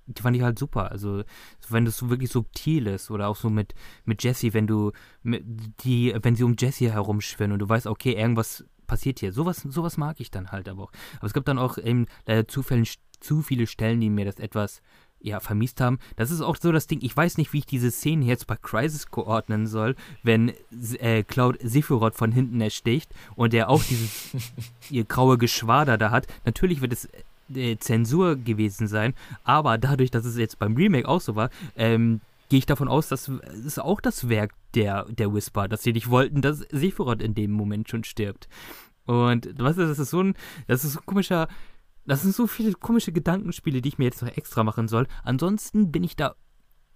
die 0.07 0.23
fand 0.23 0.37
ich 0.37 0.43
halt 0.43 0.59
super. 0.59 0.91
Also 0.91 1.23
wenn 1.69 1.85
das 1.85 1.97
so 1.97 2.11
wirklich 2.11 2.31
subtil 2.31 2.87
ist 2.87 3.11
oder 3.11 3.29
auch 3.29 3.37
so 3.37 3.51
mit, 3.51 3.75
mit 4.05 4.23
Jesse, 4.23 4.55
wenn 4.55 4.67
du 4.67 4.93
mit 5.23 5.45
die, 5.85 6.15
wenn 6.23 6.37
sie 6.37 6.45
um 6.45 6.57
Jesse 6.59 6.93
herumschwirren 6.93 7.53
und 7.53 7.59
du 7.59 7.69
weißt, 7.69 7.87
okay, 7.87 8.13
irgendwas 8.13 8.65
passiert 8.87 9.21
hier. 9.21 9.33
Sowas, 9.33 9.59
sowas 9.59 9.97
mag 9.97 10.21
ich 10.21 10.31
dann 10.31 10.51
halt 10.51 10.69
aber 10.69 10.85
auch. 10.85 10.93
Aber 11.17 11.27
es 11.27 11.33
gibt 11.33 11.49
dann 11.49 11.59
auch 11.59 11.79
eben 11.79 12.07
leider 12.27 12.49
zufällig 12.49 12.99
zu 13.21 13.41
viele 13.41 13.67
Stellen, 13.67 14.01
die 14.01 14.11
mir 14.11 14.25
das 14.25 14.39
etwas 14.39 14.83
ja, 15.23 15.41
vermisst 15.41 15.81
haben. 15.81 15.99
Das 16.17 16.31
ist 16.31 16.41
auch 16.41 16.57
so 16.57 16.73
das 16.73 16.87
Ding, 16.87 16.99
ich 17.03 17.17
weiß 17.17 17.39
nicht, 17.39 17.53
wie 17.53 17.59
ich 17.59 17.67
diese 17.67 17.91
Szene 17.91 18.25
jetzt 18.25 18.47
bei 18.47 18.57
Crisis 18.57 19.11
koordnen 19.11 19.67
soll, 19.67 19.97
wenn 20.23 20.53
äh, 20.99 21.23
Cloud 21.23 21.59
Sephiroth 21.63 22.15
von 22.15 22.33
hinten 22.33 22.61
ersticht 22.61 23.11
und 23.37 23.55
er 23.55 23.71
auch 23.71 23.83
dieses 23.83 24.31
ihr 24.91 25.05
graue 25.05 25.39
Geschwader 25.39 25.99
da 25.99 26.11
hat. 26.11 26.27
Natürlich 26.45 26.81
wird 26.81 26.93
es 26.93 27.09
äh, 27.55 27.77
Zensur 27.79 28.37
gewesen 28.37 28.89
sein, 28.89 29.15
aber 29.45 29.79
dadurch, 29.79 30.11
dass 30.11 30.25
es 30.25 30.37
jetzt 30.37 30.59
beim 30.59 30.77
Remake 30.77 31.09
auch 31.09 31.21
so 31.21 31.37
war, 31.37 31.51
ähm, 31.77 32.21
gehe 32.49 32.59
ich 32.59 32.67
davon 32.67 32.89
aus, 32.89 33.09
dass 33.09 33.29
es 33.29 33.79
auch 33.79 34.01
das 34.01 34.29
Werk 34.29 34.53
der, 34.75 35.07
der 35.07 35.33
Whisper, 35.33 35.69
dass 35.69 35.83
sie 35.83 35.93
nicht 35.93 36.11
wollten, 36.11 36.43
dass 36.43 36.67
Sephiroth 36.71 37.23
in 37.23 37.35
dem 37.35 37.53
Moment 37.53 37.89
schon 37.89 38.05
stirbt. 38.05 38.49
Und 39.07 39.49
was 39.59 39.79
ist, 39.79 39.89
das 39.89 39.99
ist 39.99 40.11
so 40.11 40.23
ein, 40.23 40.35
das 40.67 40.85
ist 40.85 40.93
so 40.93 41.01
ein 41.01 41.07
komischer, 41.07 41.49
das 42.07 42.23
sind 42.23 42.35
so 42.35 42.47
viele 42.47 42.73
komische 42.73 43.13
Gedankenspiele, 43.13 43.81
die 43.81 43.91
ich 43.91 43.99
mir 43.99 44.05
jetzt 44.05 44.23
noch 44.23 44.37
extra 44.37 44.65
machen 44.65 44.89
soll. 44.89 45.07
Ansonsten 45.23 45.93
bin 45.93 46.05
ich 46.05 46.17
da. 46.17 46.35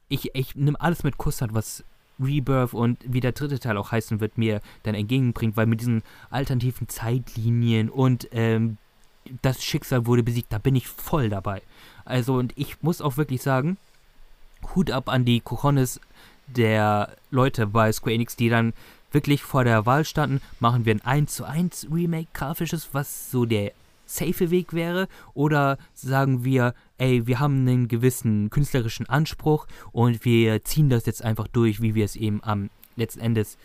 Ich, 0.09 0.35
ich 0.35 0.55
nehme 0.55 0.81
alles 0.81 1.03
mit 1.03 1.19
Kusshand, 1.19 1.55
was 1.55 1.85
Rebirth 2.21 2.75
und 2.75 2.99
wie 3.07 3.21
der 3.21 3.33
dritte 3.33 3.59
Teil 3.59 3.77
auch 3.77 3.93
heißen 3.93 4.21
wird, 4.21 4.39
mir 4.39 4.61
dann 4.85 4.95
entgegenbringt, 4.95 5.57
weil 5.57 5.67
mit 5.67 5.81
diesen 5.81 6.03
alternativen 6.31 6.89
Zeitlinien 6.89 7.91
und 7.91 8.29
ähm, 8.33 8.79
das 9.43 9.63
Schicksal 9.63 10.07
wurde 10.07 10.23
besiegt, 10.23 10.53
da 10.53 10.59
bin 10.59 10.77
ich 10.77 10.87
voll 10.87 11.29
dabei. 11.29 11.63
Also, 12.05 12.35
und 12.35 12.53
ich 12.57 12.83
muss 12.83 13.01
auch 13.01 13.17
wirklich 13.17 13.43
sagen, 13.43 13.77
Hut 14.75 14.91
ab 14.91 15.09
an 15.09 15.25
die 15.25 15.41
Cojones 15.41 16.01
der 16.47 17.17
Leute 17.31 17.67
bei 17.67 17.91
Square 17.93 18.15
Enix, 18.15 18.37
die 18.37 18.49
dann 18.49 18.73
wirklich 19.11 19.43
vor 19.43 19.65
der 19.65 19.87
Wahl 19.87 20.05
standen, 20.05 20.41
machen 20.61 20.85
wir 20.85 20.95
ein 20.95 21.03
1 21.03 21.35
zu 21.35 21.45
1 21.45 21.89
Remake 21.93 22.29
grafisches, 22.33 22.91
was 22.93 23.31
so 23.31 23.47
der 23.47 23.73
safe 24.07 24.51
Weg 24.51 24.73
wäre? 24.73 25.09
Oder 25.35 25.79
sagen 25.93 26.45
wir, 26.45 26.75
ey, 26.99 27.27
wir 27.27 27.41
haben 27.41 27.61
einen 27.61 27.89
gewissen 27.89 28.51
künstlerischen 28.51 29.09
Anspruch 29.09 29.67
und 29.93 30.25
wir 30.25 30.65
ziehen 30.65 30.89
das 30.89 31.07
jetzt 31.07 31.23
einfach 31.23 31.49
durch, 31.49 31.83
wie 31.83 31.95
wir 31.95 32.05
es 32.05 32.17
eben 32.17 32.43
am 32.43 32.71
letzten 32.97 33.21
Endes 33.21 33.59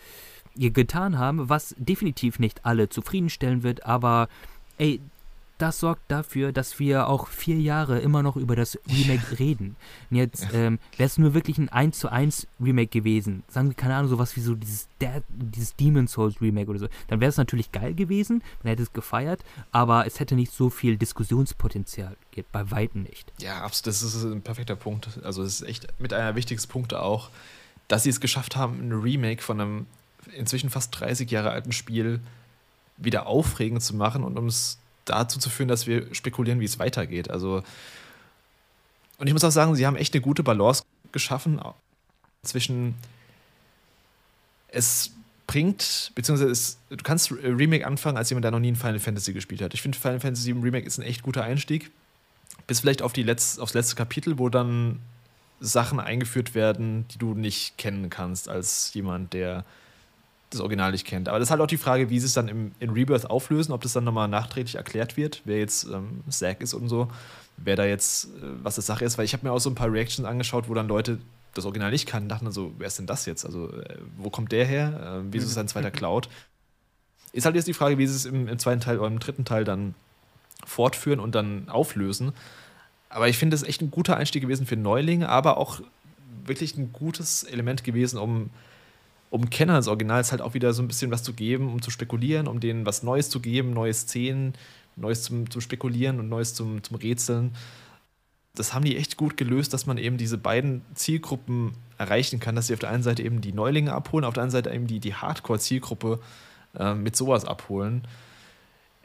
getan 0.56 1.18
haben, 1.18 1.48
was 1.48 1.74
definitiv 1.78 2.38
nicht 2.38 2.66
alle 2.66 2.88
zufriedenstellen 2.88 3.62
wird, 3.62 3.86
aber 3.86 4.28
ey, 4.76 5.00
das 5.62 5.78
sorgt 5.78 6.10
dafür, 6.10 6.50
dass 6.50 6.80
wir 6.80 7.06
auch 7.06 7.28
vier 7.28 7.56
Jahre 7.56 8.00
immer 8.00 8.24
noch 8.24 8.34
über 8.34 8.56
das 8.56 8.76
Remake 8.90 9.38
reden. 9.38 9.76
Und 10.10 10.16
jetzt 10.16 10.48
ähm, 10.52 10.80
wäre 10.96 11.06
es 11.06 11.18
nur 11.18 11.34
wirklich 11.34 11.56
ein 11.58 11.68
1 11.68 12.00
zu 12.00 12.10
1 12.10 12.48
Remake 12.60 12.88
gewesen. 12.88 13.44
Sagen 13.46 13.68
wir, 13.68 13.74
keine 13.76 13.94
Ahnung, 13.94 14.10
sowas 14.10 14.34
wie 14.34 14.40
so 14.40 14.56
dieses, 14.56 14.88
der, 15.00 15.22
dieses 15.28 15.76
Demon 15.76 16.08
Souls 16.08 16.40
Remake 16.40 16.68
oder 16.68 16.80
so. 16.80 16.88
Dann 17.06 17.20
wäre 17.20 17.28
es 17.28 17.36
natürlich 17.36 17.70
geil 17.70 17.94
gewesen, 17.94 18.42
man 18.64 18.70
hätte 18.70 18.82
es 18.82 18.92
gefeiert, 18.92 19.44
aber 19.70 20.04
es 20.04 20.18
hätte 20.18 20.34
nicht 20.34 20.52
so 20.52 20.68
viel 20.68 20.96
Diskussionspotenzial. 20.96 22.16
Bei 22.50 22.70
Weitem 22.72 23.04
nicht. 23.04 23.32
Ja, 23.40 23.60
absolut, 23.60 23.86
das 23.86 24.02
ist 24.02 24.24
ein 24.24 24.42
perfekter 24.42 24.74
Punkt. 24.74 25.20
Also, 25.22 25.44
es 25.44 25.60
ist 25.60 25.68
echt 25.68 25.86
mit 26.00 26.12
einer 26.12 26.26
der 26.26 26.34
wichtigsten 26.34 26.72
Punkte 26.72 27.00
auch, 27.00 27.30
dass 27.86 28.02
sie 28.02 28.10
es 28.10 28.20
geschafft 28.20 28.56
haben, 28.56 28.80
ein 28.80 28.92
Remake 28.92 29.42
von 29.42 29.60
einem 29.60 29.86
inzwischen 30.34 30.70
fast 30.70 30.98
30 30.98 31.30
Jahre 31.30 31.50
alten 31.50 31.70
Spiel 31.70 32.20
wieder 32.96 33.26
aufregend 33.26 33.82
zu 33.82 33.94
machen 33.94 34.24
und 34.24 34.36
um 34.38 34.46
es 34.46 34.78
dazu 35.04 35.38
zu 35.38 35.50
führen, 35.50 35.68
dass 35.68 35.86
wir 35.86 36.14
spekulieren, 36.14 36.60
wie 36.60 36.64
es 36.64 36.78
weitergeht. 36.78 37.30
Also, 37.30 37.62
und 39.18 39.26
ich 39.26 39.32
muss 39.32 39.44
auch 39.44 39.50
sagen, 39.50 39.74
sie 39.74 39.86
haben 39.86 39.96
echt 39.96 40.14
eine 40.14 40.20
gute 40.20 40.42
Balance 40.42 40.82
geschaffen 41.12 41.60
zwischen 42.42 42.94
es 44.68 45.12
bringt, 45.46 46.12
beziehungsweise 46.14 46.50
es, 46.50 46.78
du 46.88 46.96
kannst 46.96 47.30
Remake 47.30 47.86
anfangen 47.86 48.16
als 48.16 48.30
jemand, 48.30 48.44
der 48.44 48.52
noch 48.52 48.58
nie 48.58 48.72
ein 48.72 48.76
Final 48.76 48.98
Fantasy 48.98 49.32
gespielt 49.32 49.60
hat. 49.60 49.74
Ich 49.74 49.82
finde, 49.82 49.98
Final 49.98 50.20
Fantasy 50.20 50.54
VII 50.54 50.62
Remake 50.62 50.86
ist 50.86 50.98
ein 50.98 51.02
echt 51.02 51.22
guter 51.22 51.44
Einstieg. 51.44 51.90
Bis 52.66 52.80
vielleicht 52.80 53.02
auf 53.02 53.12
die 53.12 53.24
Letz-, 53.24 53.58
aufs 53.58 53.74
letzte 53.74 53.96
Kapitel, 53.96 54.38
wo 54.38 54.48
dann 54.48 55.00
Sachen 55.60 56.00
eingeführt 56.00 56.54
werden, 56.54 57.06
die 57.08 57.18
du 57.18 57.34
nicht 57.34 57.76
kennen 57.76 58.08
kannst 58.08 58.48
als 58.48 58.94
jemand, 58.94 59.32
der 59.32 59.64
das 60.52 60.60
Original 60.60 60.92
nicht 60.92 61.06
kennt. 61.06 61.28
Aber 61.28 61.38
das 61.38 61.48
ist 61.48 61.50
halt 61.50 61.60
auch 61.60 61.66
die 61.66 61.76
Frage, 61.76 62.10
wie 62.10 62.18
sie 62.18 62.26
es 62.26 62.34
dann 62.34 62.48
im, 62.48 62.72
in 62.78 62.90
Rebirth 62.90 63.28
auflösen, 63.28 63.72
ob 63.72 63.82
das 63.82 63.92
dann 63.92 64.04
nochmal 64.04 64.28
nachträglich 64.28 64.76
erklärt 64.76 65.16
wird, 65.16 65.42
wer 65.44 65.58
jetzt 65.58 65.84
ähm, 65.84 66.22
Zack 66.28 66.60
ist 66.60 66.74
und 66.74 66.88
so, 66.88 67.08
wer 67.56 67.76
da 67.76 67.84
jetzt, 67.84 68.26
äh, 68.26 68.28
was 68.62 68.76
das 68.76 68.86
Sache 68.86 69.04
ist. 69.04 69.18
Weil 69.18 69.24
ich 69.24 69.32
habe 69.32 69.46
mir 69.46 69.52
auch 69.52 69.58
so 69.58 69.70
ein 69.70 69.74
paar 69.74 69.92
Reactions 69.92 70.28
angeschaut, 70.28 70.68
wo 70.68 70.74
dann 70.74 70.88
Leute 70.88 71.18
das 71.54 71.64
Original 71.64 71.90
nicht 71.90 72.06
kannten, 72.06 72.28
dachten 72.28 72.46
dann 72.46 72.54
so, 72.54 72.72
wer 72.78 72.86
ist 72.86 72.98
denn 72.98 73.06
das 73.06 73.26
jetzt? 73.26 73.44
Also, 73.44 73.70
äh, 73.72 73.98
wo 74.16 74.30
kommt 74.30 74.52
der 74.52 74.64
her? 74.64 75.20
Äh, 75.22 75.28
wieso 75.32 75.46
ist 75.46 75.54
sein 75.54 75.68
zweiter 75.68 75.88
mhm. 75.88 75.94
Cloud? 75.94 76.28
Ist 77.32 77.44
halt 77.44 77.56
jetzt 77.56 77.68
die 77.68 77.74
Frage, 77.74 77.98
wie 77.98 78.06
sie 78.06 78.14
es 78.14 78.24
im, 78.24 78.48
im 78.48 78.58
zweiten 78.58 78.80
Teil 78.80 78.98
oder 78.98 79.08
im 79.08 79.18
dritten 79.18 79.44
Teil 79.44 79.64
dann 79.64 79.94
fortführen 80.64 81.20
und 81.20 81.34
dann 81.34 81.68
auflösen. 81.68 82.32
Aber 83.08 83.28
ich 83.28 83.36
finde 83.36 83.56
es 83.56 83.62
echt 83.62 83.82
ein 83.82 83.90
guter 83.90 84.16
Einstieg 84.16 84.42
gewesen 84.42 84.66
für 84.66 84.76
Neulinge, 84.76 85.28
aber 85.28 85.56
auch 85.56 85.80
wirklich 86.44 86.76
ein 86.76 86.92
gutes 86.92 87.42
Element 87.42 87.84
gewesen, 87.84 88.18
um, 88.18 88.50
um 89.32 89.48
Kenner 89.48 89.78
des 89.78 89.88
Originals 89.88 90.30
halt 90.30 90.42
auch 90.42 90.52
wieder 90.52 90.74
so 90.74 90.82
ein 90.82 90.88
bisschen 90.88 91.10
was 91.10 91.22
zu 91.22 91.32
geben, 91.32 91.72
um 91.72 91.80
zu 91.80 91.90
spekulieren, 91.90 92.46
um 92.46 92.60
denen 92.60 92.84
was 92.84 93.02
Neues 93.02 93.30
zu 93.30 93.40
geben, 93.40 93.72
neue 93.72 93.94
Szenen, 93.94 94.52
Neues 94.94 95.22
zum, 95.22 95.48
zum 95.50 95.62
Spekulieren 95.62 96.20
und 96.20 96.28
Neues 96.28 96.52
zum, 96.52 96.82
zum 96.82 96.98
Rätseln. 96.98 97.54
Das 98.54 98.74
haben 98.74 98.84
die 98.84 98.94
echt 98.94 99.16
gut 99.16 99.38
gelöst, 99.38 99.72
dass 99.72 99.86
man 99.86 99.96
eben 99.96 100.18
diese 100.18 100.36
beiden 100.36 100.82
Zielgruppen 100.94 101.72
erreichen 101.96 102.40
kann, 102.40 102.54
dass 102.56 102.66
sie 102.66 102.74
auf 102.74 102.80
der 102.80 102.90
einen 102.90 103.02
Seite 103.02 103.22
eben 103.22 103.40
die 103.40 103.54
Neulinge 103.54 103.94
abholen, 103.94 104.26
auf 104.26 104.34
der 104.34 104.42
anderen 104.42 104.64
Seite 104.64 104.76
eben 104.76 104.86
die, 104.86 105.00
die 105.00 105.14
Hardcore-Zielgruppe 105.14 106.20
äh, 106.78 106.92
mit 106.92 107.16
sowas 107.16 107.46
abholen. 107.46 108.06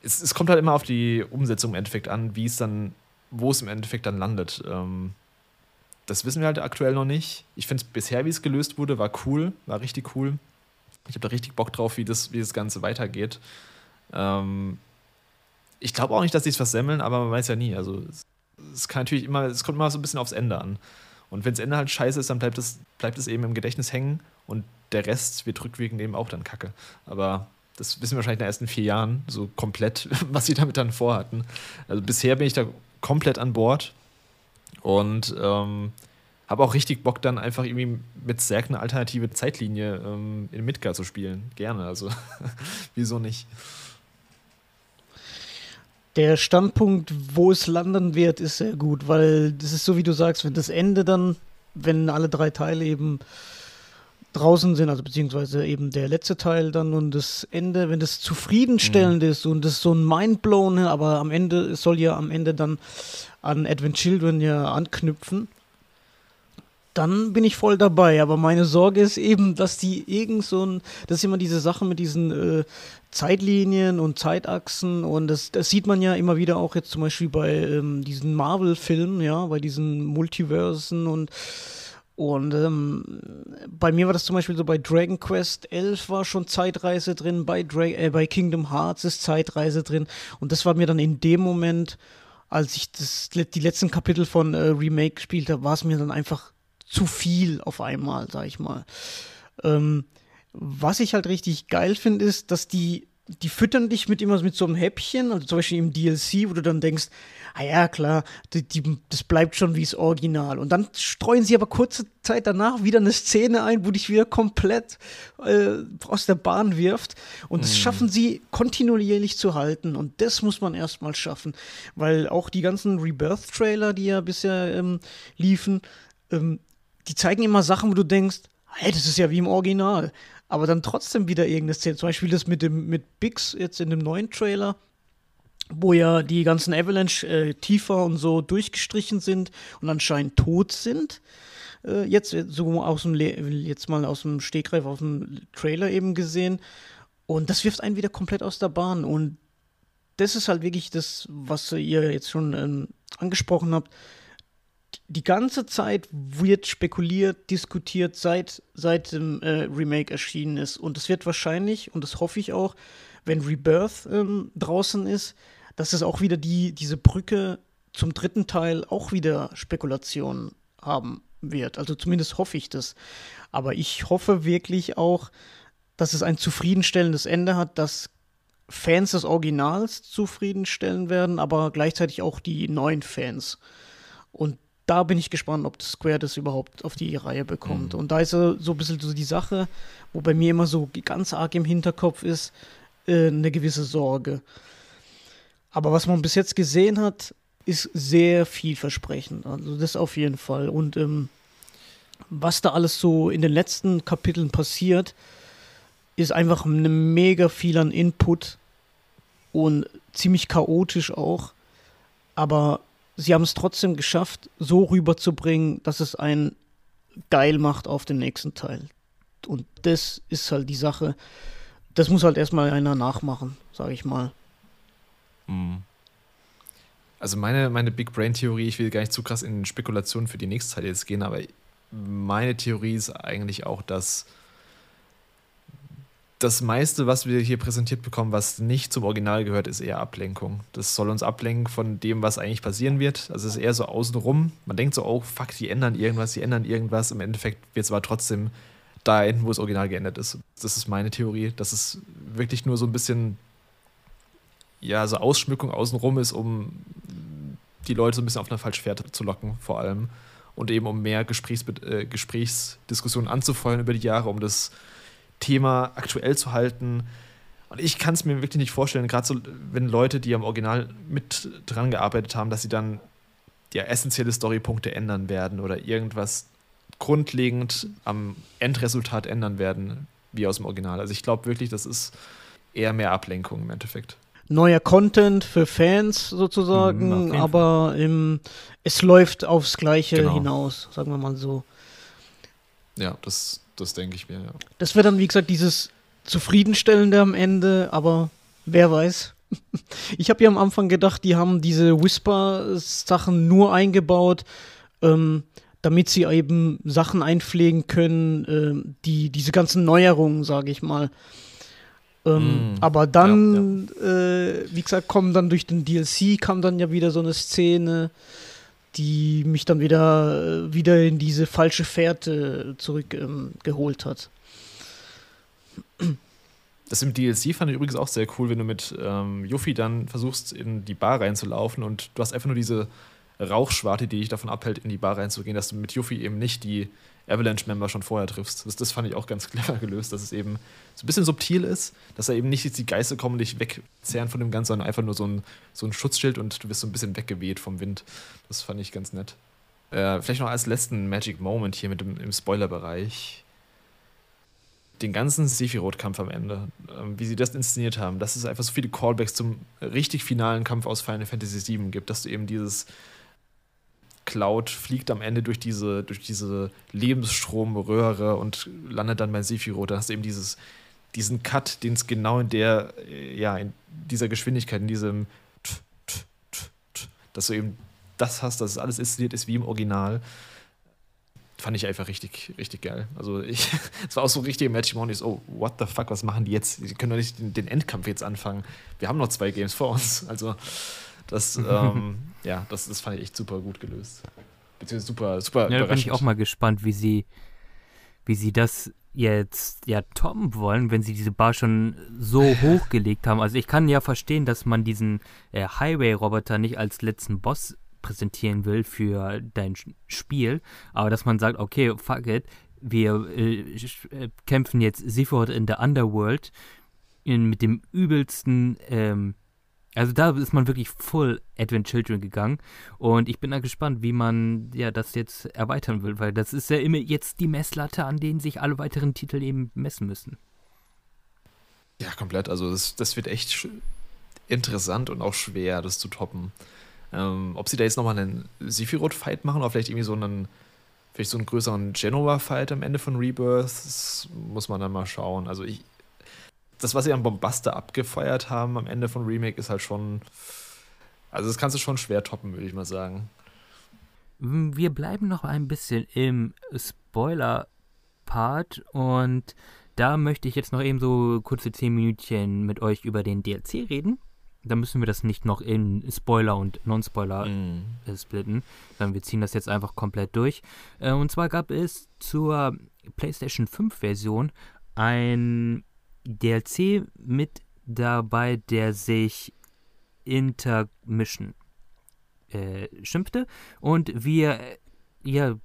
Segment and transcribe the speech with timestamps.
[0.03, 2.91] Es, es kommt halt immer auf die Umsetzung im Endeffekt an, wie es dann
[3.31, 4.63] wo es im Endeffekt dann landet.
[4.67, 5.13] Ähm,
[6.07, 7.43] das wissen wir halt aktuell noch nicht.
[7.55, 10.39] Ich finde es bisher, wie es gelöst wurde, war cool, war richtig cool.
[11.07, 13.39] Ich habe da richtig Bock drauf, wie das, wie das Ganze weitergeht.
[14.13, 14.79] Ähm,
[15.79, 17.75] ich glaube auch nicht, dass sie es versemmeln, aber man weiß ja nie.
[17.75, 18.25] Also es,
[18.73, 20.79] es, kann natürlich immer, es kommt immer so ein bisschen aufs Ende an.
[21.29, 23.91] Und wenn das Ende halt scheiße ist, dann bleibt es, bleibt es eben im Gedächtnis
[23.91, 24.63] hängen und
[24.93, 26.71] der Rest wird rückwirkend eben auch dann kacke.
[27.05, 30.77] Aber das wissen wir wahrscheinlich in den ersten vier Jahren so komplett, was sie damit
[30.77, 31.43] dann vorhatten.
[31.89, 32.65] Also bisher bin ich da
[33.01, 33.93] komplett an Bord
[34.81, 35.91] und ähm,
[36.47, 40.93] habe auch richtig Bock, dann einfach irgendwie mit Zerg eine alternative Zeitlinie ähm, in Midgar
[40.93, 41.51] zu spielen.
[41.55, 42.09] Gerne, also
[42.95, 43.47] wieso nicht?
[46.15, 50.13] Der Standpunkt, wo es landen wird, ist sehr gut, weil das ist so, wie du
[50.13, 51.35] sagst, wenn das Ende dann,
[51.75, 53.19] wenn alle drei Teile eben
[54.37, 59.23] draußen sind, also beziehungsweise eben der letzte Teil dann und das Ende, wenn das zufriedenstellend
[59.23, 59.29] mhm.
[59.29, 62.77] ist und das so ein Mindblown, aber am Ende, es soll ja am Ende dann
[63.41, 65.47] an Advent Children ja anknüpfen,
[66.97, 68.21] dann bin ich voll dabei.
[68.21, 71.85] Aber meine Sorge ist eben, dass die irgend so ein, das ist immer diese Sache
[71.85, 72.63] mit diesen äh,
[73.11, 77.29] Zeitlinien und Zeitachsen und das, das sieht man ja immer wieder auch jetzt zum Beispiel
[77.29, 81.29] bei ähm, diesen Marvel-Filmen, ja, bei diesen Multiversen und
[82.17, 83.21] und ähm,
[83.69, 87.45] bei mir war das zum Beispiel so bei Dragon Quest 11 war schon Zeitreise drin,
[87.45, 90.07] bei, Dra äh, bei Kingdom Hearts ist Zeitreise drin.
[90.39, 91.99] Und das war mir dann in dem Moment,
[92.49, 96.09] als ich das, die letzten Kapitel von äh, Remake gespielt habe, war es mir dann
[96.09, 96.53] einfach
[96.87, 98.83] zu viel auf einmal, sag ich mal.
[99.63, 100.05] Ähm,
[100.53, 104.55] was ich halt richtig geil finde, ist, dass die die füttern dich mit immer mit
[104.55, 107.07] so einem Häppchen, also zum Beispiel im DLC, wo du dann denkst,
[107.53, 108.23] ah ja, klar,
[108.53, 110.59] die, die, das bleibt schon wie das Original.
[110.59, 114.25] Und dann streuen sie aber kurze Zeit danach wieder eine Szene ein, wo dich wieder
[114.25, 114.97] komplett
[115.43, 115.77] äh,
[116.07, 117.15] aus der Bahn wirft.
[117.49, 117.77] Und das mhm.
[117.77, 119.95] schaffen sie kontinuierlich zu halten.
[119.95, 121.53] Und das muss man erstmal schaffen.
[121.95, 124.99] Weil auch die ganzen Rebirth-Trailer, die ja bisher ähm,
[125.37, 125.81] liefen,
[126.31, 126.59] ähm,
[127.07, 128.41] die zeigen immer Sachen, wo du denkst,
[128.73, 130.11] hey, das ist ja wie im Original
[130.49, 131.95] aber dann trotzdem wieder irgendeine Szene.
[131.95, 134.77] Zum Beispiel das mit dem mit Bix jetzt in dem neuen Trailer,
[135.69, 139.51] wo ja die ganzen Avalanche äh, tiefer und so durchgestrichen sind
[139.81, 141.21] und anscheinend tot sind.
[141.85, 146.13] Äh, jetzt so aus dem Le jetzt mal aus dem Stegreif aus dem Trailer eben
[146.15, 146.59] gesehen.
[147.25, 149.03] Und das wirft einen wieder komplett aus der Bahn.
[149.03, 149.37] Und
[150.15, 152.87] das ist halt wirklich das, was ihr jetzt schon ähm,
[153.17, 153.91] angesprochen habt
[155.09, 160.77] die ganze Zeit wird spekuliert, diskutiert, seit, seit dem äh, Remake erschienen ist.
[160.77, 162.75] Und es wird wahrscheinlich, und das hoffe ich auch,
[163.23, 165.35] wenn Rebirth ähm, draußen ist,
[165.75, 167.59] dass es auch wieder die, diese Brücke
[167.93, 170.51] zum dritten Teil auch wieder Spekulationen
[170.81, 171.77] haben wird.
[171.77, 172.95] Also zumindest hoffe ich das.
[173.51, 175.31] Aber ich hoffe wirklich auch,
[175.95, 178.09] dass es ein zufriedenstellendes Ende hat, dass
[178.69, 183.57] Fans des Originals zufriedenstellen werden, aber gleichzeitig auch die neuen Fans.
[184.31, 184.57] Und
[184.87, 187.93] da bin ich gespannt, ob Square das überhaupt auf die Reihe bekommt.
[187.93, 187.99] Mhm.
[187.99, 189.67] Und da ist so ein bisschen so die Sache,
[190.13, 192.53] wo bei mir immer so ganz arg im Hinterkopf ist,
[193.05, 194.41] äh, eine gewisse Sorge.
[195.71, 197.35] Aber was man bis jetzt gesehen hat,
[197.65, 199.45] ist sehr vielversprechend.
[199.45, 200.69] Also das auf jeden Fall.
[200.69, 201.27] Und ähm,
[202.29, 205.13] was da alles so in den letzten Kapiteln passiert,
[206.15, 208.57] ist einfach eine mega viel an Input
[209.51, 211.51] und ziemlich chaotisch auch.
[212.35, 212.79] Aber
[213.17, 216.55] sie haben es trotzdem geschafft, so rüberzubringen, dass es einen
[217.29, 218.87] geil macht auf den nächsten Teil.
[219.47, 221.15] Und das ist halt die Sache.
[221.95, 224.31] Das muss halt erstmal einer nachmachen, sage ich mal.
[225.47, 225.81] Mhm.
[227.19, 230.45] Also meine, meine Big Brain-Theorie, ich will gar nicht zu krass in Spekulationen für die
[230.45, 231.39] nächste Zeit jetzt gehen, aber
[231.89, 234.27] meine Theorie ist eigentlich auch, dass
[236.39, 240.59] das meiste, was wir hier präsentiert bekommen, was nicht zum Original gehört, ist eher Ablenkung.
[240.71, 243.31] Das soll uns ablenken von dem, was eigentlich passieren wird.
[243.31, 244.51] Also es ist eher so außenrum.
[244.65, 247.09] Man denkt so, oh fuck, die ändern irgendwas, die ändern irgendwas.
[247.11, 248.51] Im Endeffekt wird es aber trotzdem
[249.03, 250.37] da enden, wo das Original geendet ist.
[250.61, 252.01] Das ist meine Theorie, dass es
[252.35, 253.37] wirklich nur so ein bisschen,
[254.79, 256.71] ja, so Ausschmückung außenrum ist, um
[257.87, 260.09] die Leute so ein bisschen auf eine falsche Fährte zu locken, vor allem.
[260.55, 264.71] Und eben um mehr Gesprächs äh, Gesprächsdiskussionen anzufeuern über die Jahre, um das
[265.39, 267.03] Thema aktuell zu halten.
[267.69, 269.35] Und ich kann es mir wirklich nicht vorstellen, gerade so,
[269.71, 272.99] wenn Leute, die am Original mit dran gearbeitet haben, dass sie dann
[273.73, 276.47] ja essentielle Storypunkte ändern werden oder irgendwas
[276.99, 280.99] grundlegend am Endresultat ändern werden, wie aus dem Original.
[280.99, 282.13] Also ich glaube wirklich, das ist
[282.73, 284.17] eher mehr Ablenkung im Endeffekt.
[284.49, 288.39] Neuer Content für Fans sozusagen, mhm, aber im,
[288.83, 290.33] es läuft aufs Gleiche genau.
[290.33, 291.63] hinaus, sagen wir mal so.
[292.95, 294.53] Ja, das, das denke ich mir, ja.
[294.77, 295.89] Das wäre dann, wie gesagt, dieses
[296.23, 298.29] Zufriedenstellende am Ende, aber
[298.65, 299.33] wer weiß.
[300.17, 304.43] Ich habe ja am Anfang gedacht, die haben diese Whisper-Sachen nur eingebaut,
[305.01, 305.43] ähm,
[305.81, 311.09] damit sie eben Sachen einpflegen können, äh, die diese ganzen Neuerungen, sage ich mal.
[312.25, 314.49] Ähm, mm, aber dann, ja, ja.
[314.49, 318.11] Äh, wie gesagt, kommen dann durch den DLC kam dann ja wieder so eine Szene,
[318.97, 324.29] die mich dann wieder, äh, wieder in diese falsche Fährte zurückgeholt ähm, hat.
[326.89, 330.07] Das im DLC fand ich übrigens auch sehr cool, wenn du mit ähm, Yuffie dann
[330.07, 332.87] versuchst, in die Bar reinzulaufen und du hast einfach nur diese
[333.39, 336.63] Rauchschwarte, die dich davon abhält, in die Bar reinzugehen, dass du mit Yuffie eben nicht
[336.63, 336.89] die
[337.27, 338.65] Avalanche-Member schon vorher triffst.
[338.65, 340.57] Das, das, fand ich auch ganz clever gelöst, dass es eben
[340.95, 344.39] so ein bisschen subtil ist, dass da eben nicht die Geister kommen dich wegzehren von
[344.39, 345.43] dem Ganzen, sondern einfach nur so ein,
[345.73, 348.03] so ein Schutzschild und du wirst so ein bisschen weggeweht vom Wind.
[348.47, 349.35] Das fand ich ganz nett.
[349.91, 353.43] Äh, vielleicht noch als letzten Magic Moment hier mit dem, im Spoiler-Bereich.
[355.01, 358.71] Den ganzen Sephiroth-Kampf am Ende, äh, wie sie das inszeniert haben, dass es einfach so
[358.71, 362.87] viele Callbacks zum richtig finalen Kampf aus Final Fantasy VII gibt, dass du eben dieses
[364.27, 369.89] Cloud fliegt am Ende durch diese, durch diese Lebensstromröhre und landet dann bei Sephiroth.
[369.89, 370.57] Da hast du eben dieses,
[371.15, 372.93] diesen Cut, den es genau in der,
[373.33, 375.27] ja, in dieser Geschwindigkeit, in diesem,
[377.33, 377.77] dass du eben
[378.17, 380.21] das hast, dass es alles inszeniert ist wie im Original.
[381.57, 383.07] Fand ich einfach richtig, richtig geil.
[383.15, 383.71] Also ich,
[384.09, 386.81] es war auch so richtig Magic Mondays, oh, what the fuck, was machen die jetzt?
[386.81, 388.65] Die können doch nicht den, den Endkampf jetzt anfangen.
[388.99, 390.27] Wir haben noch zwei Games vor uns.
[390.27, 390.53] Also
[391.27, 394.23] das, ähm, ja, das, das fand ich echt super gut gelöst.
[394.79, 397.25] Beziehungsweise super, super ja, da bin ich auch mal gespannt, wie sie,
[398.25, 403.41] wie sie das jetzt ja toppen wollen, wenn sie diese Bar schon so hochgelegt haben.
[403.41, 405.21] Also ich kann ja verstehen, dass man diesen
[405.51, 409.73] äh, Highway-Roboter nicht als letzten Boss präsentieren will für dein
[410.05, 410.61] Spiel,
[410.93, 412.45] aber dass man sagt, okay, fuck it,
[412.79, 416.51] wir äh, äh kämpfen jetzt Sephiroth in der Underworld
[417.23, 419.33] in, mit dem übelsten ähm,
[419.97, 422.59] also da ist man wirklich full Advent Children gegangen
[422.99, 426.69] und ich bin da gespannt, wie man ja das jetzt erweitern will, weil das ist
[426.69, 430.37] ja immer jetzt die Messlatte, an denen sich alle weiteren Titel eben messen müssen.
[431.99, 432.47] Ja, komplett.
[432.47, 433.67] Also das, das wird echt
[434.47, 436.51] interessant und auch schwer, das zu toppen.
[437.11, 440.47] Ähm, ob sie da jetzt nochmal einen Sephiroth-Fight machen oder vielleicht irgendwie so einen,
[441.13, 445.47] vielleicht so einen größeren Genova-Fight am Ende von Rebirth, das muss man dann mal schauen.
[445.47, 445.81] Also ich,
[446.79, 450.21] das, was sie an Bombaster abgefeuert haben am Ende von Remake, ist halt schon.
[451.31, 453.29] Also, das kannst du schon schwer toppen, würde ich mal sagen.
[454.39, 457.65] Wir bleiben noch ein bisschen im Spoiler-Part
[458.91, 459.55] und
[459.95, 463.89] da möchte ich jetzt noch eben so kurze 10 Minütchen mit euch über den DLC
[463.89, 464.19] reden.
[464.63, 467.99] Da müssen wir das nicht noch in Spoiler und Non-Spoiler mm.
[468.15, 468.63] splitten,
[468.97, 470.61] sondern wir ziehen das jetzt einfach komplett durch.
[470.99, 472.77] Äh, und zwar gab es zur
[473.15, 474.51] PlayStation 5 Version
[474.93, 475.83] ein
[476.27, 479.53] DLC mit dabei, der sich
[480.25, 481.53] Intermission
[482.49, 483.47] äh, schimpfte.
[483.79, 484.59] Und wir
[485.23, 485.55] ja,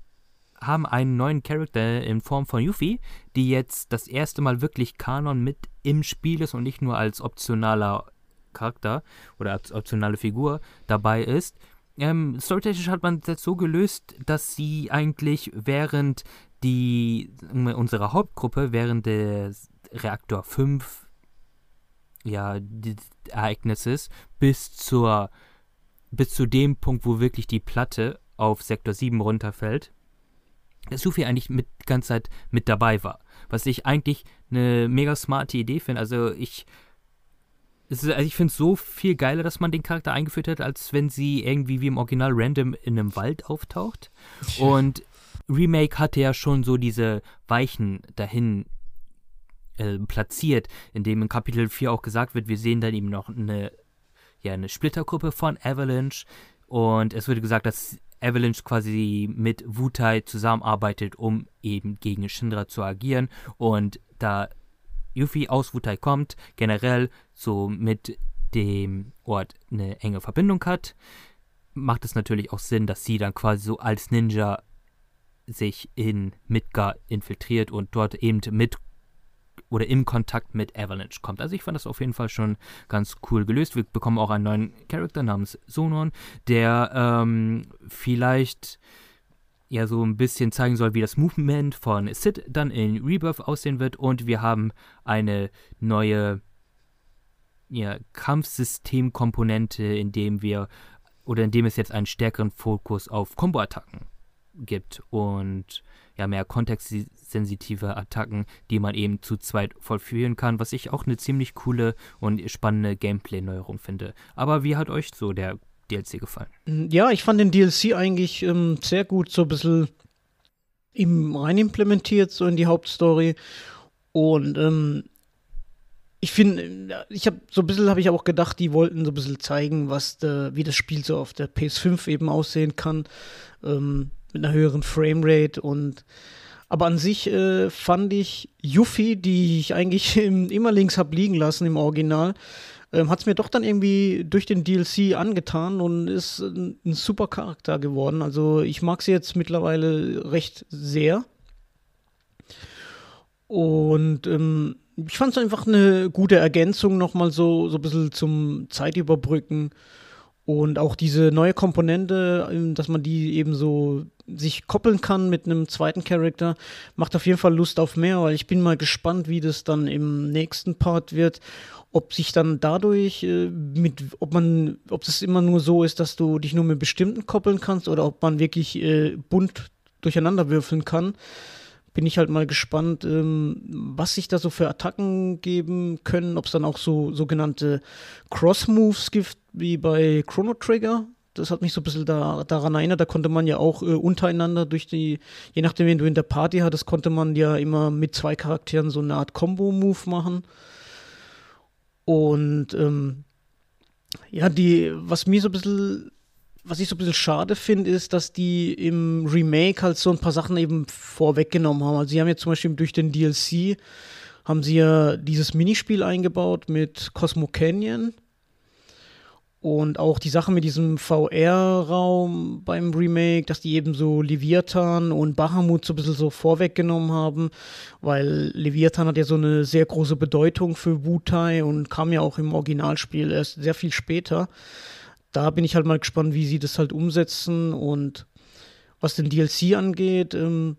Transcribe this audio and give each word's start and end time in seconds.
haben 0.60 0.86
einen 0.86 1.16
neuen 1.16 1.43
Charakter 1.43 2.02
in 2.02 2.20
Form 2.20 2.47
von 2.47 2.62
Yuffie, 2.62 3.01
die 3.34 3.51
jetzt 3.51 3.93
das 3.93 4.06
erste 4.06 4.40
Mal 4.40 4.60
wirklich 4.60 4.98
Kanon 4.98 5.43
mit 5.43 5.59
im 5.82 6.02
Spiel 6.02 6.43
ist 6.43 6.55
und 6.55 6.62
nicht 6.62 6.80
nur 6.80 6.97
als 6.97 7.20
optionaler 7.20 8.06
Charakter 8.52 9.02
oder 9.39 9.52
als 9.52 9.72
optionale 9.72 10.16
Figur 10.16 10.60
dabei 10.86 11.24
ist. 11.24 11.56
Ähm, 11.98 12.39
storytechnisch 12.40 12.89
hat 12.89 13.02
man 13.02 13.20
das 13.20 13.43
so 13.43 13.56
gelöst, 13.56 14.14
dass 14.24 14.55
sie 14.55 14.90
eigentlich 14.90 15.51
während 15.55 16.24
die 16.62 17.34
unsere 17.52 18.12
Hauptgruppe 18.12 18.72
während 18.72 19.06
des 19.06 19.72
Reaktor 19.93 20.43
5 20.43 21.06
ja, 22.24 22.59
Ereignisses 23.28 24.09
bis 24.39 24.73
zur 24.73 25.31
bis 26.10 26.31
zu 26.31 26.47
dem 26.47 26.77
Punkt, 26.77 27.06
wo 27.06 27.20
wirklich 27.20 27.47
die 27.47 27.60
Platte 27.60 28.20
auf 28.36 28.62
Sektor 28.62 28.93
7 28.93 29.20
runterfällt, 29.20 29.93
dass 30.90 31.01
Sufi 31.01 31.24
eigentlich 31.24 31.48
mit 31.48 31.66
ganze 31.86 32.09
Zeit 32.09 32.28
mit 32.51 32.69
dabei 32.69 33.02
war. 33.02 33.20
Was 33.48 33.66
ich 33.66 33.86
eigentlich 33.86 34.24
eine 34.51 34.89
mega 34.89 35.16
smarte 35.16 35.56
Idee 35.56 35.81
finde. 35.81 36.01
Also 36.01 36.32
ich 36.32 36.66
ist, 37.89 38.09
also 38.09 38.23
ich 38.23 38.35
finde 38.36 38.51
es 38.51 38.56
so 38.56 38.77
viel 38.77 39.14
geiler, 39.14 39.43
dass 39.43 39.60
man 39.60 39.70
den 39.70 39.82
Charakter 39.82 40.12
eingeführt 40.12 40.48
hat, 40.48 40.60
als 40.60 40.93
wenn 40.93 41.09
sie 41.09 41.44
irgendwie 41.44 41.81
wie 41.81 41.89
im 41.89 41.98
Original 41.98 42.32
random 42.32 42.74
in 42.74 42.98
einem 42.98 43.14
Wald 43.16 43.47
auftaucht. 43.47 44.10
Und 44.59 45.02
Remake 45.48 45.98
hatte 45.98 46.20
ja 46.20 46.35
schon 46.35 46.62
so 46.62 46.77
diese 46.77 47.23
Weichen 47.48 48.01
dahin 48.16 48.66
äh, 49.77 49.99
platziert, 49.99 50.69
indem 50.93 51.23
in 51.23 51.28
Kapitel 51.28 51.69
4 51.69 51.93
auch 51.93 52.03
gesagt 52.03 52.35
wird, 52.35 52.49
wir 52.49 52.59
sehen 52.59 52.81
dann 52.81 52.94
eben 52.94 53.09
noch 53.09 53.28
eine, 53.28 53.73
ja, 54.40 54.53
eine 54.53 54.69
Splittergruppe 54.69 55.32
von 55.32 55.59
Avalanche. 55.62 56.27
Und 56.66 57.15
es 57.15 57.28
wurde 57.28 57.40
gesagt, 57.40 57.66
dass 57.66 57.99
Avalanche 58.20 58.62
quasi 58.62 59.28
mit 59.35 59.65
Wutai 59.66 60.20
zusammenarbeitet, 60.20 61.16
um 61.16 61.47
eben 61.62 61.97
gegen 61.97 62.28
Shinra 62.28 62.69
zu 62.69 62.82
agieren. 62.82 63.28
Und 63.59 64.01
da 64.19 64.49
Yuffie 65.15 65.49
aus 65.49 65.74
Wutai 65.74 65.97
kommt, 65.97 66.36
generell 66.57 67.11
so 67.35 67.69
mit 67.69 68.19
dem 68.55 69.12
Ort 69.24 69.55
eine 69.70 70.01
enge 70.01 70.20
Verbindung 70.20 70.62
hat, 70.65 70.94
macht 71.74 72.05
es 72.05 72.15
natürlich 72.15 72.53
auch 72.53 72.59
Sinn, 72.59 72.86
dass 72.86 73.05
sie 73.05 73.19
dann 73.19 73.35
quasi 73.35 73.65
so 73.65 73.78
als 73.78 74.11
Ninja 74.11 74.62
sich 75.47 75.90
in 75.94 76.35
Midgar 76.47 76.97
infiltriert 77.09 77.70
und 77.70 77.94
dort 77.94 78.15
eben 78.15 78.40
mit 78.51 78.77
oder 79.73 79.86
im 79.86 80.05
Kontakt 80.05 80.55
mit 80.55 80.78
Avalanche 80.78 81.20
kommt. 81.23 81.40
Also 81.40 81.55
ich 81.55 81.62
fand 81.62 81.74
das 81.74 81.86
auf 81.86 82.01
jeden 82.01 82.12
Fall 82.12 82.28
schon 82.28 82.57
ganz 82.89 83.16
cool 83.31 83.47
gelöst. 83.47 83.74
Wir 83.74 83.85
bekommen 83.85 84.19
auch 84.19 84.31
einen 84.31 84.44
neuen 84.44 84.89
Charakter 84.89 85.23
namens 85.23 85.59
Sonon, 85.66 86.12
der 86.47 86.90
ähm, 86.94 87.62
vielleicht 87.89 88.78
ja 89.70 89.86
so 89.86 90.05
ein 90.05 90.19
bisschen 90.19 90.53
zeigen 90.53 90.77
soll, 90.77 90.93
wie 90.93 91.01
das 91.01 91.16
Movement 91.16 91.74
von 91.74 92.12
Sid 92.12 92.44
dann 92.47 92.70
in 92.70 93.03
Rebirth 93.03 93.40
aussehen 93.40 93.81
wird. 93.81 93.97
Und 93.97 94.27
wir 94.27 94.43
haben 94.43 94.73
eine 95.05 95.51
neue 95.81 96.43
ja, 97.70 97.97
Kampfsystemkomponente, 98.12 99.85
in 99.85 100.12
dem 100.12 100.43
wir 100.43 100.69
oder 101.24 101.44
in 101.44 101.51
dem 101.51 101.65
es 101.65 101.77
jetzt 101.77 101.93
einen 101.93 102.05
stärkeren 102.05 102.51
Fokus 102.51 103.09
auf 103.09 103.36
Combo-Attacken 103.36 104.07
gibt 104.55 105.03
und 105.09 105.82
ja 106.16 106.26
mehr 106.26 106.44
kontextsensitive 106.44 107.97
Attacken, 107.97 108.47
die 108.70 108.78
man 108.78 108.94
eben 108.94 109.22
zu 109.22 109.36
zweit 109.36 109.74
vollführen 109.78 110.36
kann, 110.36 110.59
was 110.59 110.72
ich 110.72 110.90
auch 110.90 111.06
eine 111.06 111.16
ziemlich 111.16 111.55
coole 111.55 111.94
und 112.20 112.40
spannende 112.51 112.97
Gameplay-Neuerung 112.97 113.78
finde. 113.78 114.14
Aber 114.34 114.62
wie 114.62 114.76
hat 114.76 114.90
euch 114.90 115.10
so 115.14 115.32
der 115.32 115.59
DLC 115.90 116.20
gefallen? 116.20 116.51
Ja, 116.90 117.10
ich 117.10 117.22
fand 117.22 117.40
den 117.40 117.51
DLC 117.51 117.94
eigentlich 117.94 118.43
ähm, 118.43 118.78
sehr 118.82 119.05
gut, 119.05 119.30
so 119.30 119.43
ein 119.43 119.48
bisschen 119.48 119.89
im 120.93 121.34
rein 121.36 121.59
implementiert, 121.59 122.30
so 122.30 122.47
in 122.47 122.56
die 122.56 122.66
Hauptstory. 122.66 123.34
Und 124.12 124.59
ähm, 124.59 125.05
ich 126.20 126.30
finde, 126.30 127.05
ich 127.09 127.26
habe 127.26 127.40
so 127.51 127.62
ein 127.62 127.66
bisschen 127.66 127.89
habe 127.90 128.01
ich 128.01 128.09
auch 128.09 128.24
gedacht, 128.24 128.59
die 128.59 128.72
wollten 128.72 129.05
so 129.05 129.10
ein 129.10 129.14
bisschen 129.14 129.40
zeigen, 129.40 129.90
was 129.90 130.18
de, 130.18 130.55
wie 130.55 130.62
das 130.62 130.76
Spiel 130.76 131.05
so 131.05 131.18
auf 131.18 131.32
der 131.32 131.52
PS5 131.52 132.06
eben 132.09 132.28
aussehen 132.28 132.76
kann. 132.76 133.05
Ähm, 133.64 134.10
mit 134.33 134.45
einer 134.45 134.55
höheren 134.55 134.83
Framerate 134.83 135.61
und 135.61 136.05
aber 136.73 136.87
an 136.87 136.97
sich 136.97 137.27
äh, 137.27 137.69
fand 137.69 138.15
ich 138.15 138.49
Yuffie, 138.63 139.17
die 139.17 139.61
ich 139.61 139.75
eigentlich 139.75 140.17
im, 140.23 140.51
immer 140.51 140.73
links 140.73 140.97
habe 140.97 141.15
liegen 141.15 141.35
lassen 141.35 141.67
im 141.67 141.77
Original, 141.77 142.33
ähm, 142.95 143.11
hat 143.11 143.21
es 143.21 143.27
mir 143.27 143.35
doch 143.35 143.49
dann 143.49 143.63
irgendwie 143.63 144.25
durch 144.25 144.47
den 144.47 144.65
DLC 144.65 145.15
angetan 145.15 145.83
und 145.83 146.09
ist 146.09 146.41
ein, 146.41 146.79
ein, 146.85 146.95
super 146.95 147.27
Charakter 147.27 147.79
geworden. 147.79 148.23
Also 148.23 148.63
ich 148.63 148.81
mag 148.81 149.03
sie 149.03 149.13
jetzt 149.13 149.37
mittlerweile 149.37 150.31
recht 150.33 150.65
sehr. 150.71 151.25
Und 153.49 154.27
ähm, 154.27 154.77
ich 154.97 155.19
fand 155.19 155.33
es 155.33 155.43
einfach 155.43 155.67
eine 155.67 156.09
gute 156.09 156.37
Ergänzung 156.37 156.97
nochmal 156.97 157.33
so, 157.33 157.69
so 157.69 157.77
ein 157.77 157.83
bisschen 157.83 158.13
zum 158.13 158.69
Zeitüberbrücken. 158.71 159.71
Und 160.45 160.79
auch 160.79 160.97
diese 160.97 161.31
neue 161.33 161.55
Komponente, 161.55 162.49
ähm, 162.51 162.75
dass 162.75 162.89
man 162.89 163.03
die 163.03 163.35
eben 163.37 163.55
so 163.55 164.07
sich 164.27 164.66
koppeln 164.66 165.01
kann 165.01 165.31
mit 165.31 165.47
einem 165.47 165.69
zweiten 165.69 166.05
Charakter, 166.05 166.57
macht 166.97 167.16
auf 167.16 167.27
jeden 167.27 167.39
Fall 167.39 167.55
Lust 167.55 167.81
auf 167.81 167.97
mehr, 167.97 168.20
weil 168.23 168.35
ich 168.35 168.47
bin 168.47 168.61
mal 168.61 168.77
gespannt, 168.77 169.28
wie 169.28 169.40
das 169.40 169.65
dann 169.65 169.86
im 169.86 170.31
nächsten 170.31 170.77
Part 170.77 171.12
wird. 171.12 171.40
Ob 171.93 172.15
sich 172.15 172.32
dann 172.32 172.59
dadurch 172.61 173.23
äh, 173.23 173.49
mit, 173.49 174.03
ob 174.20 174.32
man, 174.32 174.78
ob 174.89 175.05
das 175.05 175.23
immer 175.23 175.43
nur 175.43 175.61
so 175.61 175.85
ist, 175.85 176.01
dass 176.01 176.16
du 176.16 176.39
dich 176.39 176.55
nur 176.55 176.65
mit 176.65 176.78
bestimmten 176.78 177.27
koppeln 177.27 177.61
kannst 177.61 177.89
oder 177.89 178.05
ob 178.07 178.23
man 178.23 178.39
wirklich 178.39 178.77
äh, 178.77 179.16
bunt 179.28 179.70
durcheinander 180.01 180.49
würfeln 180.49 180.85
kann 180.85 181.15
bin 181.94 182.07
ich 182.07 182.19
halt 182.19 182.31
mal 182.31 182.47
gespannt, 182.47 183.05
ähm, 183.05 183.61
was 183.66 184.15
sich 184.15 184.28
da 184.28 184.39
so 184.39 184.51
für 184.51 184.69
Attacken 184.69 185.40
geben 185.40 186.01
können, 186.05 186.39
ob 186.39 186.47
es 186.47 186.53
dann 186.53 186.65
auch 186.65 186.78
so 186.78 187.12
sogenannte 187.12 187.82
Cross-Moves 188.31 189.11
gibt, 189.11 189.36
wie 189.53 189.77
bei 189.77 190.24
Chrono 190.27 190.55
Trigger. 190.55 191.07
Das 191.35 191.51
hat 191.51 191.63
mich 191.63 191.73
so 191.73 191.81
ein 191.81 191.85
bisschen 191.85 192.05
da, 192.05 192.45
daran 192.45 192.75
erinnert, 192.75 193.01
da 193.01 193.05
konnte 193.05 193.29
man 193.29 193.47
ja 193.47 193.57
auch 193.57 193.83
äh, 193.83 193.87
untereinander 193.95 194.67
durch 194.67 194.87
die, 194.87 195.19
je 195.53 195.63
nachdem, 195.63 195.87
wen 195.87 195.99
du 195.99 196.05
in 196.05 196.15
der 196.15 196.23
Party 196.23 196.59
hattest, 196.59 196.87
konnte 196.87 197.11
man 197.11 197.35
ja 197.37 197.57
immer 197.57 197.91
mit 197.91 198.15
zwei 198.15 198.37
Charakteren 198.37 198.91
so 198.91 199.01
eine 199.01 199.15
Art 199.15 199.33
Combo-Move 199.33 200.11
machen. 200.11 200.43
Und 202.05 202.75
ähm, 202.75 203.25
ja, 204.31 204.49
die, 204.49 204.93
was 204.95 205.27
mir 205.27 205.41
so 205.41 205.49
ein 205.49 205.53
bisschen 205.53 206.11
was 206.65 206.81
ich 206.81 206.89
so 206.89 206.95
ein 206.95 206.99
bisschen 206.99 207.15
schade 207.15 207.57
finde, 207.57 207.91
ist, 207.91 208.13
dass 208.13 208.33
die 208.33 208.73
im 208.73 209.27
Remake 209.27 209.83
halt 209.83 209.99
so 209.99 210.11
ein 210.11 210.19
paar 210.19 210.33
Sachen 210.33 210.57
eben 210.57 210.87
vorweggenommen 210.87 211.83
haben. 211.83 211.97
Also 211.97 212.11
sie 212.11 212.21
haben 212.21 212.29
jetzt 212.29 212.43
zum 212.43 212.53
Beispiel 212.53 212.75
durch 212.75 212.93
den 212.93 213.11
DLC 213.11 213.77
haben 214.45 214.63
sie 214.63 214.77
ja 214.77 215.17
dieses 215.17 215.55
Minispiel 215.55 216.03
eingebaut 216.03 216.69
mit 216.69 217.11
Cosmo 217.15 217.47
Canyon. 217.47 218.13
Und 219.62 220.01
auch 220.01 220.18
die 220.18 220.28
Sache 220.28 220.51
mit 220.51 220.64
diesem 220.64 220.98
VR-Raum 220.98 222.62
beim 222.64 222.93
Remake, 222.93 223.47
dass 223.47 223.60
die 223.60 223.74
eben 223.74 223.94
so 223.94 224.20
Leviathan 224.20 225.12
und 225.12 225.36
Bahamut 225.36 225.84
so 225.84 225.93
ein 225.93 225.97
bisschen 225.97 226.14
so 226.14 226.30
vorweggenommen 226.30 227.12
haben, 227.12 227.51
weil 228.01 228.51
Leviathan 228.55 229.06
hat 229.06 229.16
ja 229.16 229.22
so 229.22 229.36
eine 229.36 229.64
sehr 229.64 229.86
große 229.86 230.16
Bedeutung 230.16 230.74
für 230.74 231.05
Wutai 231.06 231.62
und 231.62 231.90
kam 231.90 232.12
ja 232.12 232.20
auch 232.22 232.39
im 232.39 232.55
Originalspiel 232.55 233.30
erst 233.30 233.62
sehr 233.62 233.74
viel 233.74 233.93
später. 233.93 234.48
Da 235.30 235.51
bin 235.51 235.64
ich 235.64 235.76
halt 235.76 235.86
mal 235.86 236.01
gespannt, 236.01 236.34
wie 236.34 236.44
sie 236.44 236.59
das 236.59 236.80
halt 236.80 236.93
umsetzen 236.93 237.72
und 237.72 238.26
was 238.98 239.14
den 239.14 239.28
DLC 239.28 239.76
angeht, 239.76 240.34
ähm, 240.34 240.76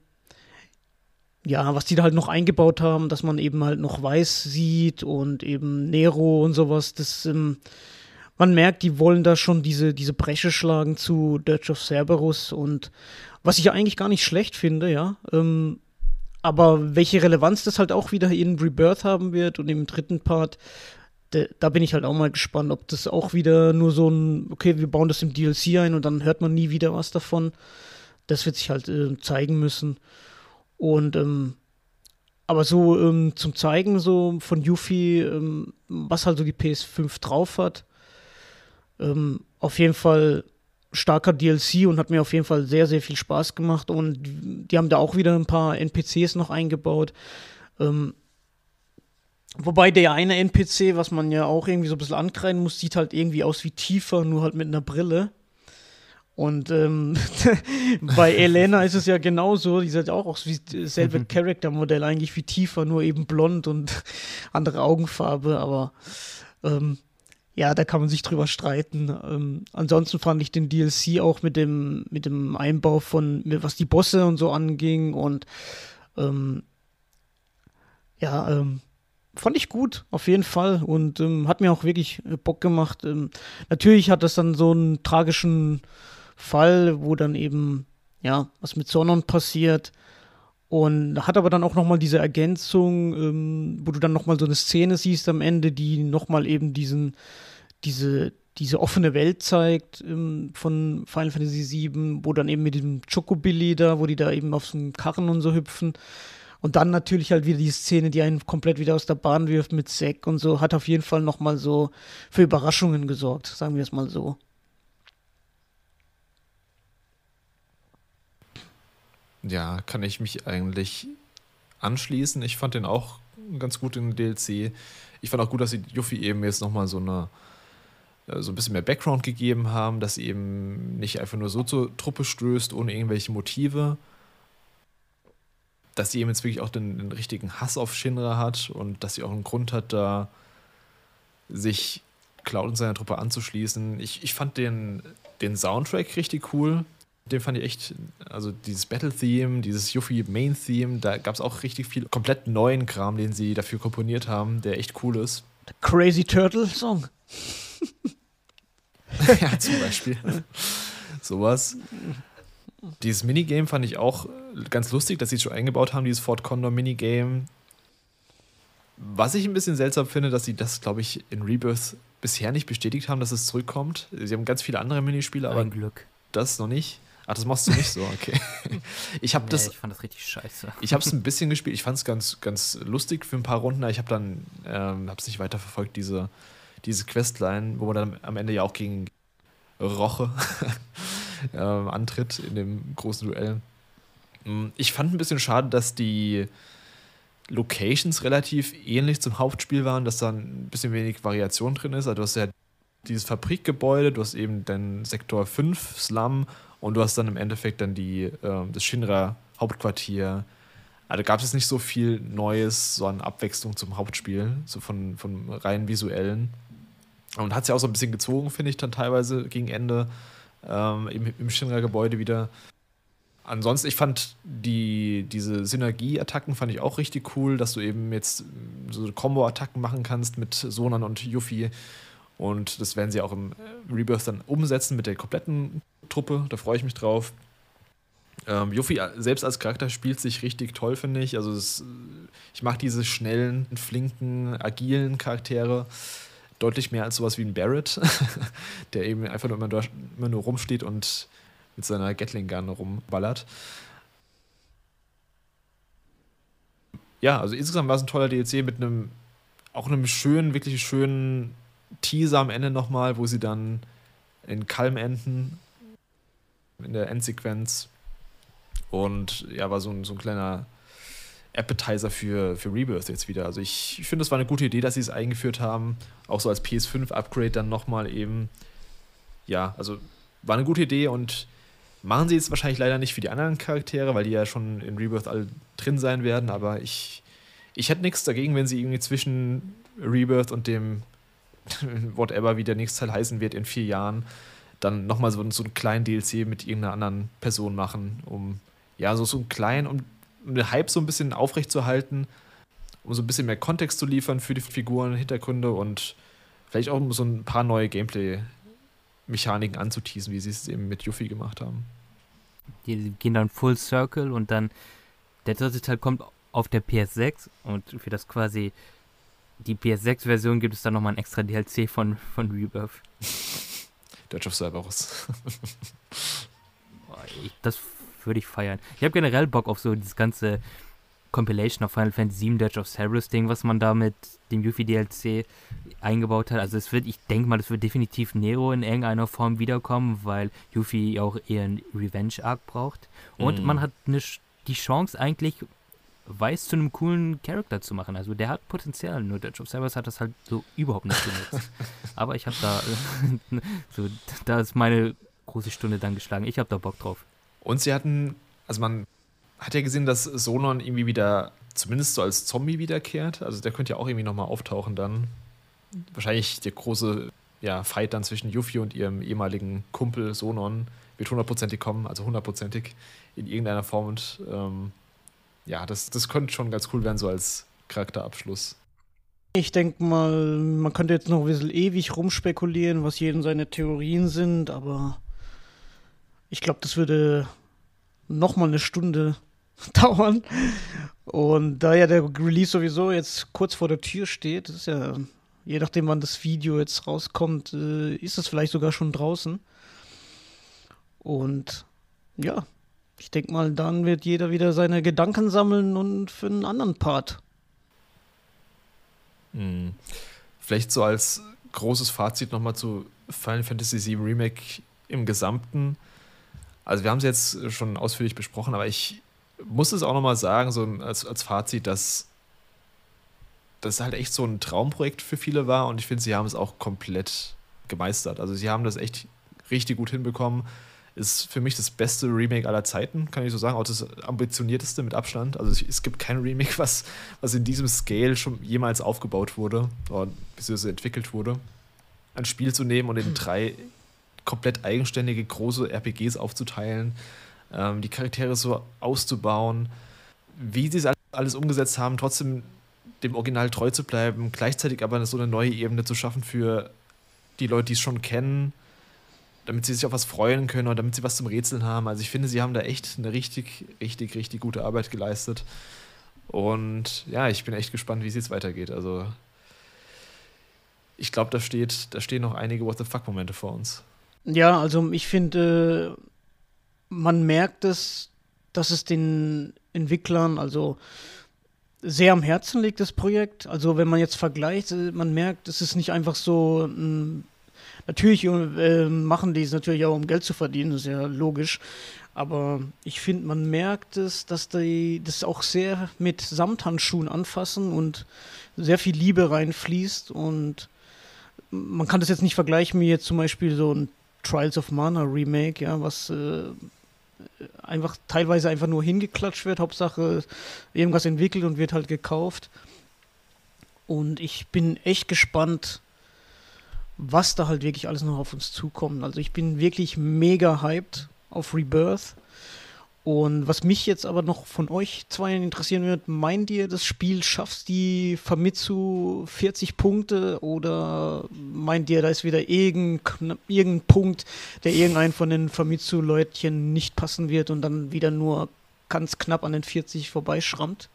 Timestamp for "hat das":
84.10-84.36, 349.95-350.22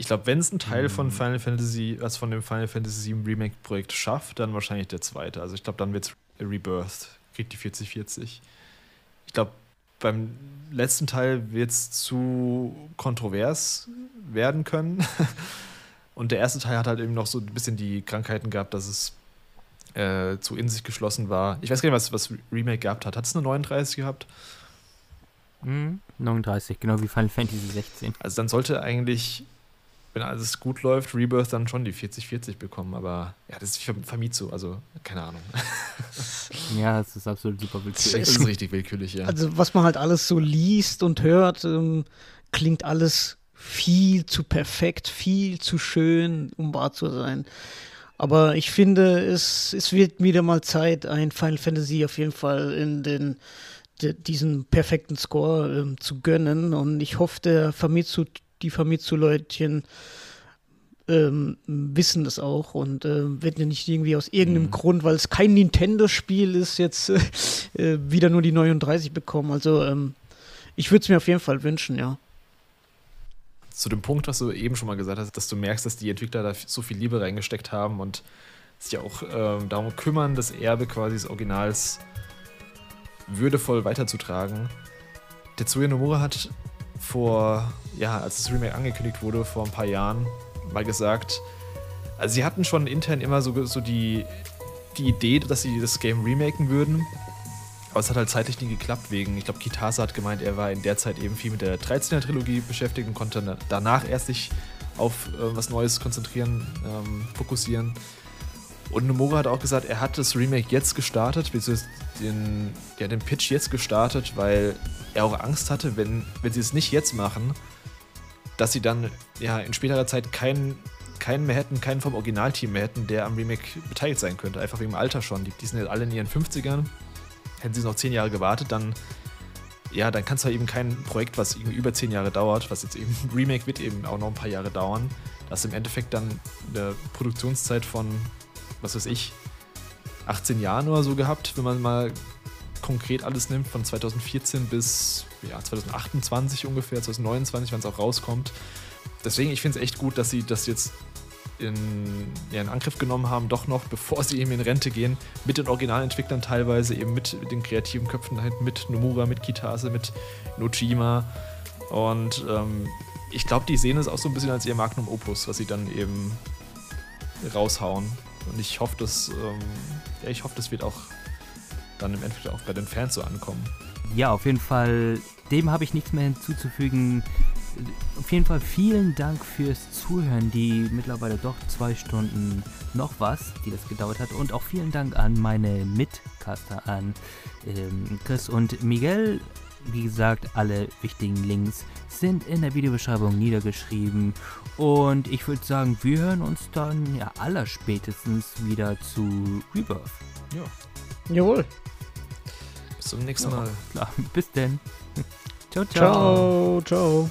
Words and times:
Ich 0.00 0.06
glaube, 0.06 0.24
wenn 0.24 0.38
es 0.38 0.50
ein 0.50 0.58
Teil 0.58 0.88
von 0.88 1.08
mhm. 1.08 1.10
Final 1.10 1.38
Fantasy, 1.38 1.98
was 2.00 2.16
von 2.16 2.30
dem 2.30 2.42
Final 2.42 2.68
Fantasy 2.68 3.14
VII 3.14 3.22
Remake 3.26 3.54
Projekt 3.62 3.92
schafft, 3.92 4.38
dann 4.38 4.54
wahrscheinlich 4.54 4.88
der 4.88 5.02
zweite. 5.02 5.42
Also 5.42 5.54
ich 5.54 5.62
glaube, 5.62 5.76
dann 5.76 5.92
wird 5.92 6.06
es 6.06 6.16
Rebirth, 6.40 7.10
kriegt 7.34 7.52
die 7.52 7.58
4040. 7.58 8.40
Ich 9.26 9.32
glaube, 9.34 9.52
beim 9.98 10.38
letzten 10.70 11.06
Teil 11.06 11.52
wird 11.52 11.68
es 11.68 11.90
zu 11.90 12.74
kontrovers 12.96 13.90
werden 14.32 14.64
können. 14.64 15.06
Und 16.14 16.32
der 16.32 16.38
erste 16.38 16.60
Teil 16.60 16.78
hat 16.78 16.86
halt 16.86 17.00
eben 17.00 17.12
noch 17.12 17.26
so 17.26 17.38
ein 17.38 17.44
bisschen 17.52 17.76
die 17.76 18.00
Krankheiten 18.00 18.48
gehabt, 18.48 18.72
dass 18.72 18.88
es 18.88 19.12
äh, 19.92 20.38
zu 20.38 20.56
in 20.56 20.70
sich 20.70 20.82
geschlossen 20.82 21.28
war. 21.28 21.58
Ich 21.60 21.70
weiß 21.70 21.82
gar 21.82 21.90
nicht, 21.90 21.94
was, 21.94 22.10
was 22.10 22.32
Remake 22.50 22.78
gehabt 22.78 23.04
hat. 23.04 23.18
Hat 23.18 23.26
es 23.26 23.36
eine 23.36 23.42
39 23.42 23.96
gehabt? 23.96 24.26
Mhm, 25.60 26.00
39, 26.16 26.80
genau 26.80 27.02
wie 27.02 27.08
Final 27.08 27.28
Fantasy 27.28 27.66
16. 27.66 28.14
Also 28.18 28.36
dann 28.36 28.48
sollte 28.48 28.82
eigentlich 28.82 29.44
wenn 30.12 30.22
alles 30.22 30.58
gut 30.58 30.82
läuft, 30.82 31.14
Rebirth 31.14 31.52
dann 31.52 31.68
schon 31.68 31.84
die 31.84 31.92
40-40 31.92 32.56
bekommen. 32.58 32.94
Aber 32.94 33.34
ja, 33.48 33.58
das 33.58 33.70
ist 33.70 33.82
Famitsu, 34.04 34.50
also 34.50 34.78
keine 35.04 35.22
Ahnung. 35.22 35.42
ja, 36.78 37.00
es 37.00 37.14
ist 37.14 37.28
absolut 37.28 37.60
super 37.60 37.84
willkürlich. 37.84 38.28
Das 38.28 38.36
ist 38.36 38.46
richtig 38.46 38.72
willkürlich, 38.72 39.14
ja. 39.14 39.26
Also, 39.26 39.56
was 39.56 39.74
man 39.74 39.84
halt 39.84 39.96
alles 39.96 40.26
so 40.26 40.38
liest 40.38 41.02
und 41.02 41.22
hört, 41.22 41.64
ähm, 41.64 42.04
klingt 42.50 42.84
alles 42.84 43.36
viel 43.54 44.26
zu 44.26 44.42
perfekt, 44.42 45.06
viel 45.06 45.58
zu 45.58 45.78
schön, 45.78 46.50
um 46.56 46.74
wahr 46.74 46.92
zu 46.92 47.08
sein. 47.10 47.44
Aber 48.18 48.56
ich 48.56 48.70
finde, 48.70 49.20
es, 49.20 49.72
es 49.72 49.92
wird 49.92 50.22
wieder 50.22 50.42
mal 50.42 50.60
Zeit, 50.60 51.06
ein 51.06 51.30
Final 51.30 51.58
Fantasy 51.58 52.04
auf 52.04 52.18
jeden 52.18 52.32
Fall 52.32 52.72
in 52.72 53.02
den 53.02 53.36
diesen 54.02 54.64
perfekten 54.64 55.16
Score 55.16 55.78
ähm, 55.78 56.00
zu 56.00 56.20
gönnen. 56.20 56.74
Und 56.74 57.00
ich 57.00 57.18
hoffe, 57.18 57.40
der 57.40 57.72
Famitsu 57.72 58.24
die 58.62 58.70
Famitsu-Leutchen 58.70 59.84
ähm, 61.08 61.56
wissen 61.66 62.24
das 62.24 62.38
auch 62.38 62.74
und 62.74 63.04
äh, 63.04 63.42
werden 63.42 63.56
ja 63.58 63.66
nicht 63.66 63.88
irgendwie 63.88 64.16
aus 64.16 64.28
irgendeinem 64.28 64.66
mhm. 64.66 64.70
Grund, 64.70 65.04
weil 65.04 65.14
es 65.14 65.28
kein 65.28 65.54
Nintendo-Spiel 65.54 66.54
ist, 66.54 66.78
jetzt 66.78 67.10
äh, 67.10 67.94
äh 67.94 67.98
wieder 68.10 68.30
nur 68.30 68.42
die 68.42 68.52
39 68.52 69.12
bekommen. 69.12 69.50
Also 69.50 69.84
ähm, 69.84 70.14
ich 70.76 70.90
würde 70.90 71.02
es 71.02 71.08
mir 71.08 71.16
auf 71.16 71.26
jeden 71.26 71.40
Fall 71.40 71.62
wünschen, 71.62 71.98
ja. 71.98 72.18
Zu 73.70 73.88
dem 73.88 74.02
Punkt, 74.02 74.28
was 74.28 74.38
du 74.38 74.52
eben 74.52 74.76
schon 74.76 74.88
mal 74.88 74.96
gesagt 74.96 75.18
hast, 75.18 75.36
dass 75.36 75.48
du 75.48 75.56
merkst, 75.56 75.86
dass 75.86 75.96
die 75.96 76.10
Entwickler 76.10 76.42
da 76.42 76.54
so 76.54 76.82
viel 76.82 76.96
Liebe 76.96 77.20
reingesteckt 77.20 77.72
haben 77.72 78.00
und 78.00 78.22
sich 78.78 78.98
auch 78.98 79.22
ähm, 79.22 79.68
darum 79.68 79.94
kümmern, 79.96 80.34
das 80.34 80.50
Erbe 80.50 80.86
quasi 80.86 81.14
des 81.14 81.26
Originals 81.28 81.98
würdevoll 83.26 83.84
weiterzutragen. 83.84 84.68
Tetsuya 85.56 85.88
Nomura 85.88 86.20
hat 86.20 86.50
vor, 86.98 87.72
ja, 88.00 88.18
als 88.18 88.42
das 88.42 88.50
Remake 88.50 88.74
angekündigt 88.74 89.22
wurde, 89.22 89.44
vor 89.44 89.66
ein 89.66 89.70
paar 89.70 89.84
Jahren, 89.84 90.26
mal 90.72 90.84
gesagt, 90.84 91.40
also 92.18 92.34
sie 92.34 92.44
hatten 92.44 92.64
schon 92.64 92.86
intern 92.86 93.20
immer 93.20 93.42
so, 93.42 93.64
so 93.66 93.80
die, 93.80 94.24
die 94.96 95.08
Idee, 95.08 95.38
dass 95.38 95.62
sie 95.62 95.80
das 95.80 96.00
Game 96.00 96.24
remaken 96.24 96.70
würden. 96.70 97.06
Aber 97.90 98.00
es 98.00 98.08
hat 98.08 98.16
halt 98.16 98.30
zeitlich 98.30 98.60
nie 98.60 98.68
geklappt, 98.68 99.10
wegen, 99.10 99.36
ich 99.36 99.44
glaube, 99.44 99.58
Kitase 99.58 100.00
hat 100.00 100.14
gemeint, 100.14 100.42
er 100.42 100.56
war 100.56 100.70
in 100.70 100.80
der 100.82 100.96
Zeit 100.96 101.18
eben 101.18 101.36
viel 101.36 101.50
mit 101.50 101.60
der 101.60 101.78
13er-Trilogie 101.78 102.60
beschäftigt 102.60 103.06
und 103.06 103.14
konnte 103.14 103.58
danach 103.68 104.08
erst 104.08 104.26
sich 104.26 104.50
auf 104.96 105.28
äh, 105.28 105.56
was 105.56 105.70
Neues 105.70 106.00
konzentrieren, 106.00 106.66
ähm, 106.84 107.26
fokussieren. 107.34 107.94
Und 108.90 109.06
Nomura 109.06 109.38
hat 109.38 109.46
auch 109.46 109.58
gesagt, 109.58 109.86
er 109.86 110.00
hat 110.00 110.18
das 110.18 110.36
Remake 110.36 110.68
jetzt 110.70 110.94
gestartet, 110.94 111.52
beziehungsweise 111.52 111.88
den, 112.20 112.72
ja, 112.98 113.08
den 113.08 113.18
Pitch 113.18 113.50
jetzt 113.50 113.70
gestartet, 113.70 114.32
weil 114.36 114.74
er 115.14 115.24
auch 115.24 115.38
Angst 115.38 115.70
hatte, 115.70 115.96
wenn, 115.96 116.24
wenn 116.42 116.52
sie 116.52 116.60
es 116.60 116.72
nicht 116.72 116.92
jetzt 116.92 117.14
machen, 117.14 117.54
dass 118.60 118.72
sie 118.72 118.80
dann 118.80 119.10
ja 119.38 119.58
in 119.58 119.72
späterer 119.72 120.06
Zeit 120.06 120.32
keinen, 120.32 120.78
keinen 121.18 121.46
mehr 121.46 121.56
hätten, 121.56 121.80
keinen 121.80 122.00
vom 122.00 122.14
Originalteam 122.14 122.72
mehr 122.72 122.82
hätten, 122.82 123.06
der 123.06 123.24
am 123.24 123.36
Remake 123.36 123.80
beteiligt 123.88 124.20
sein 124.20 124.36
könnte. 124.36 124.60
Einfach 124.60 124.80
wegen 124.80 124.90
dem 124.90 124.96
Alter 124.96 125.22
schon. 125.22 125.44
Die, 125.44 125.52
die 125.60 125.66
sind 125.66 125.78
jetzt 125.78 125.88
alle 125.88 126.04
in 126.04 126.12
ihren 126.12 126.28
50ern. 126.28 126.84
Hätten 127.60 127.74
sie 127.74 127.80
noch 127.80 127.94
10 127.94 128.12
Jahre 128.12 128.30
gewartet, 128.30 128.70
dann 128.70 128.94
ja, 129.92 130.12
dann 130.12 130.24
kannst 130.24 130.44
du 130.44 130.50
eben 130.50 130.66
kein 130.66 130.94
Projekt, 131.02 131.36
was 131.36 131.56
irgendwie 131.56 131.74
über 131.74 131.92
10 131.92 132.12
Jahre 132.12 132.30
dauert, 132.30 132.70
was 132.70 132.84
jetzt 132.84 132.94
eben 132.94 133.16
Remake 133.34 133.66
wird 133.66 133.80
eben 133.80 134.04
auch 134.04 134.18
noch 134.18 134.28
ein 134.28 134.34
paar 134.34 134.46
Jahre 134.48 134.70
dauern, 134.70 135.10
das 135.48 135.64
im 135.64 135.72
Endeffekt 135.72 136.14
dann 136.14 136.28
eine 136.72 136.94
Produktionszeit 137.12 137.84
von 137.84 138.06
was 138.82 138.94
weiß 138.94 139.06
ich, 139.06 139.32
18 140.26 140.60
Jahren 140.60 140.88
oder 140.88 141.02
so 141.02 141.14
gehabt, 141.14 141.56
wenn 141.56 141.64
man 141.64 141.82
mal 141.82 142.12
konkret 142.82 143.24
alles 143.24 143.50
nimmt, 143.50 143.66
von 143.66 143.84
2014 143.84 144.66
bis 144.66 145.26
ja, 145.48 145.62
2028 145.62 146.66
ungefähr, 146.66 147.02
2029, 147.02 147.72
wann 147.72 147.80
es 147.80 147.86
auch 147.86 147.98
rauskommt. 147.98 148.52
Deswegen, 149.24 149.50
ich 149.50 149.60
finde 149.60 149.78
es 149.78 149.82
echt 149.82 149.98
gut, 149.98 150.18
dass 150.18 150.30
sie 150.30 150.42
das 150.42 150.66
jetzt 150.66 150.92
in, 151.58 151.74
ja, 152.50 152.62
in 152.62 152.68
Angriff 152.68 152.98
genommen 152.98 153.28
haben, 153.28 153.48
doch 153.48 153.66
noch, 153.66 153.84
bevor 153.84 154.24
sie 154.24 154.40
eben 154.40 154.52
in 154.52 154.60
Rente 154.60 154.90
gehen, 154.90 155.16
mit 155.44 155.58
den 155.58 155.68
Originalentwicklern 155.68 156.40
teilweise, 156.42 156.94
eben 156.94 157.12
mit 157.12 157.36
den 157.50 157.62
kreativen 157.62 158.08
Köpfen 158.08 158.36
dahinten, 158.36 158.64
mit 158.64 158.88
Nomura, 158.88 159.26
mit 159.26 159.42
Kitase, 159.42 159.90
mit 159.90 160.12
Nojima. 160.58 161.24
Und 161.90 162.44
ähm, 162.48 162.86
ich 163.32 163.46
glaube, 163.46 163.66
die 163.66 163.76
sehen 163.76 163.98
es 163.98 164.08
auch 164.08 164.18
so 164.18 164.28
ein 164.28 164.34
bisschen 164.34 164.50
als 164.50 164.64
ihr 164.66 164.74
Magnum 164.74 165.08
Opus, 165.08 165.48
was 165.48 165.58
sie 165.58 165.66
dann 165.66 165.86
eben 165.94 166.32
raushauen. 167.54 168.10
Und 168.50 168.58
ich 168.58 168.80
hoffe, 168.80 168.96
dass, 168.98 169.28
ähm, 169.28 169.58
ja, 170.22 170.30
ich 170.30 170.44
hoffe, 170.44 170.54
das 170.56 170.70
wird 170.70 170.82
auch 170.82 170.96
dann 171.98 172.14
im 172.14 172.22
Endeffekt 172.22 172.48
auch 172.48 172.60
bei 172.62 172.72
den 172.72 172.86
Fans 172.86 173.14
so 173.14 173.22
ankommen. 173.22 173.62
Ja, 174.14 174.32
auf 174.32 174.46
jeden 174.46 174.58
Fall, 174.58 175.18
dem 175.50 175.70
habe 175.70 175.84
ich 175.84 175.94
nichts 175.94 176.12
mehr 176.12 176.24
hinzuzufügen. 176.24 177.22
Auf 178.18 178.30
jeden 178.32 178.44
Fall 178.44 178.60
vielen 178.60 179.14
Dank 179.14 179.44
fürs 179.44 179.92
Zuhören, 179.92 180.50
die 180.50 180.88
mittlerweile 180.90 181.36
doch 181.36 181.54
zwei 181.68 181.94
Stunden 181.94 182.62
noch 182.94 183.12
was, 183.18 183.52
die 183.64 183.70
das 183.70 183.88
gedauert 183.88 184.18
hat. 184.18 184.32
Und 184.32 184.52
auch 184.52 184.62
vielen 184.62 184.90
Dank 184.90 185.16
an 185.16 185.40
meine 185.40 185.84
Mitcaster, 185.84 186.86
an 186.88 187.14
ähm, 187.66 188.18
Chris 188.24 188.48
und 188.48 188.82
Miguel. 188.82 189.40
Wie 189.92 190.02
gesagt, 190.02 190.50
alle 190.54 190.88
wichtigen 191.00 191.42
Links 191.44 191.86
sind 192.08 192.46
in 192.46 192.60
der 192.60 192.74
Videobeschreibung 192.74 193.38
niedergeschrieben. 193.38 194.34
Und 194.76 195.28
ich 195.28 195.46
würde 195.48 195.64
sagen, 195.64 195.96
wir 196.02 196.18
hören 196.18 196.42
uns 196.42 196.68
dann 196.72 197.16
ja 197.16 197.30
allerspätestens 197.38 198.52
wieder 198.64 198.98
zu 199.00 199.62
Rebirth. 199.74 200.10
Ja. 200.54 201.34
Jawohl. 201.34 201.64
Bis 203.00 203.10
zum 203.12 203.20
nächsten 203.20 203.50
Mal. 203.50 203.70
Klar. 203.92 204.12
Bis 204.34 204.50
denn. 204.50 204.78
ciao, 205.70 205.86
ciao. 205.86 206.82
Ciao, 206.82 207.30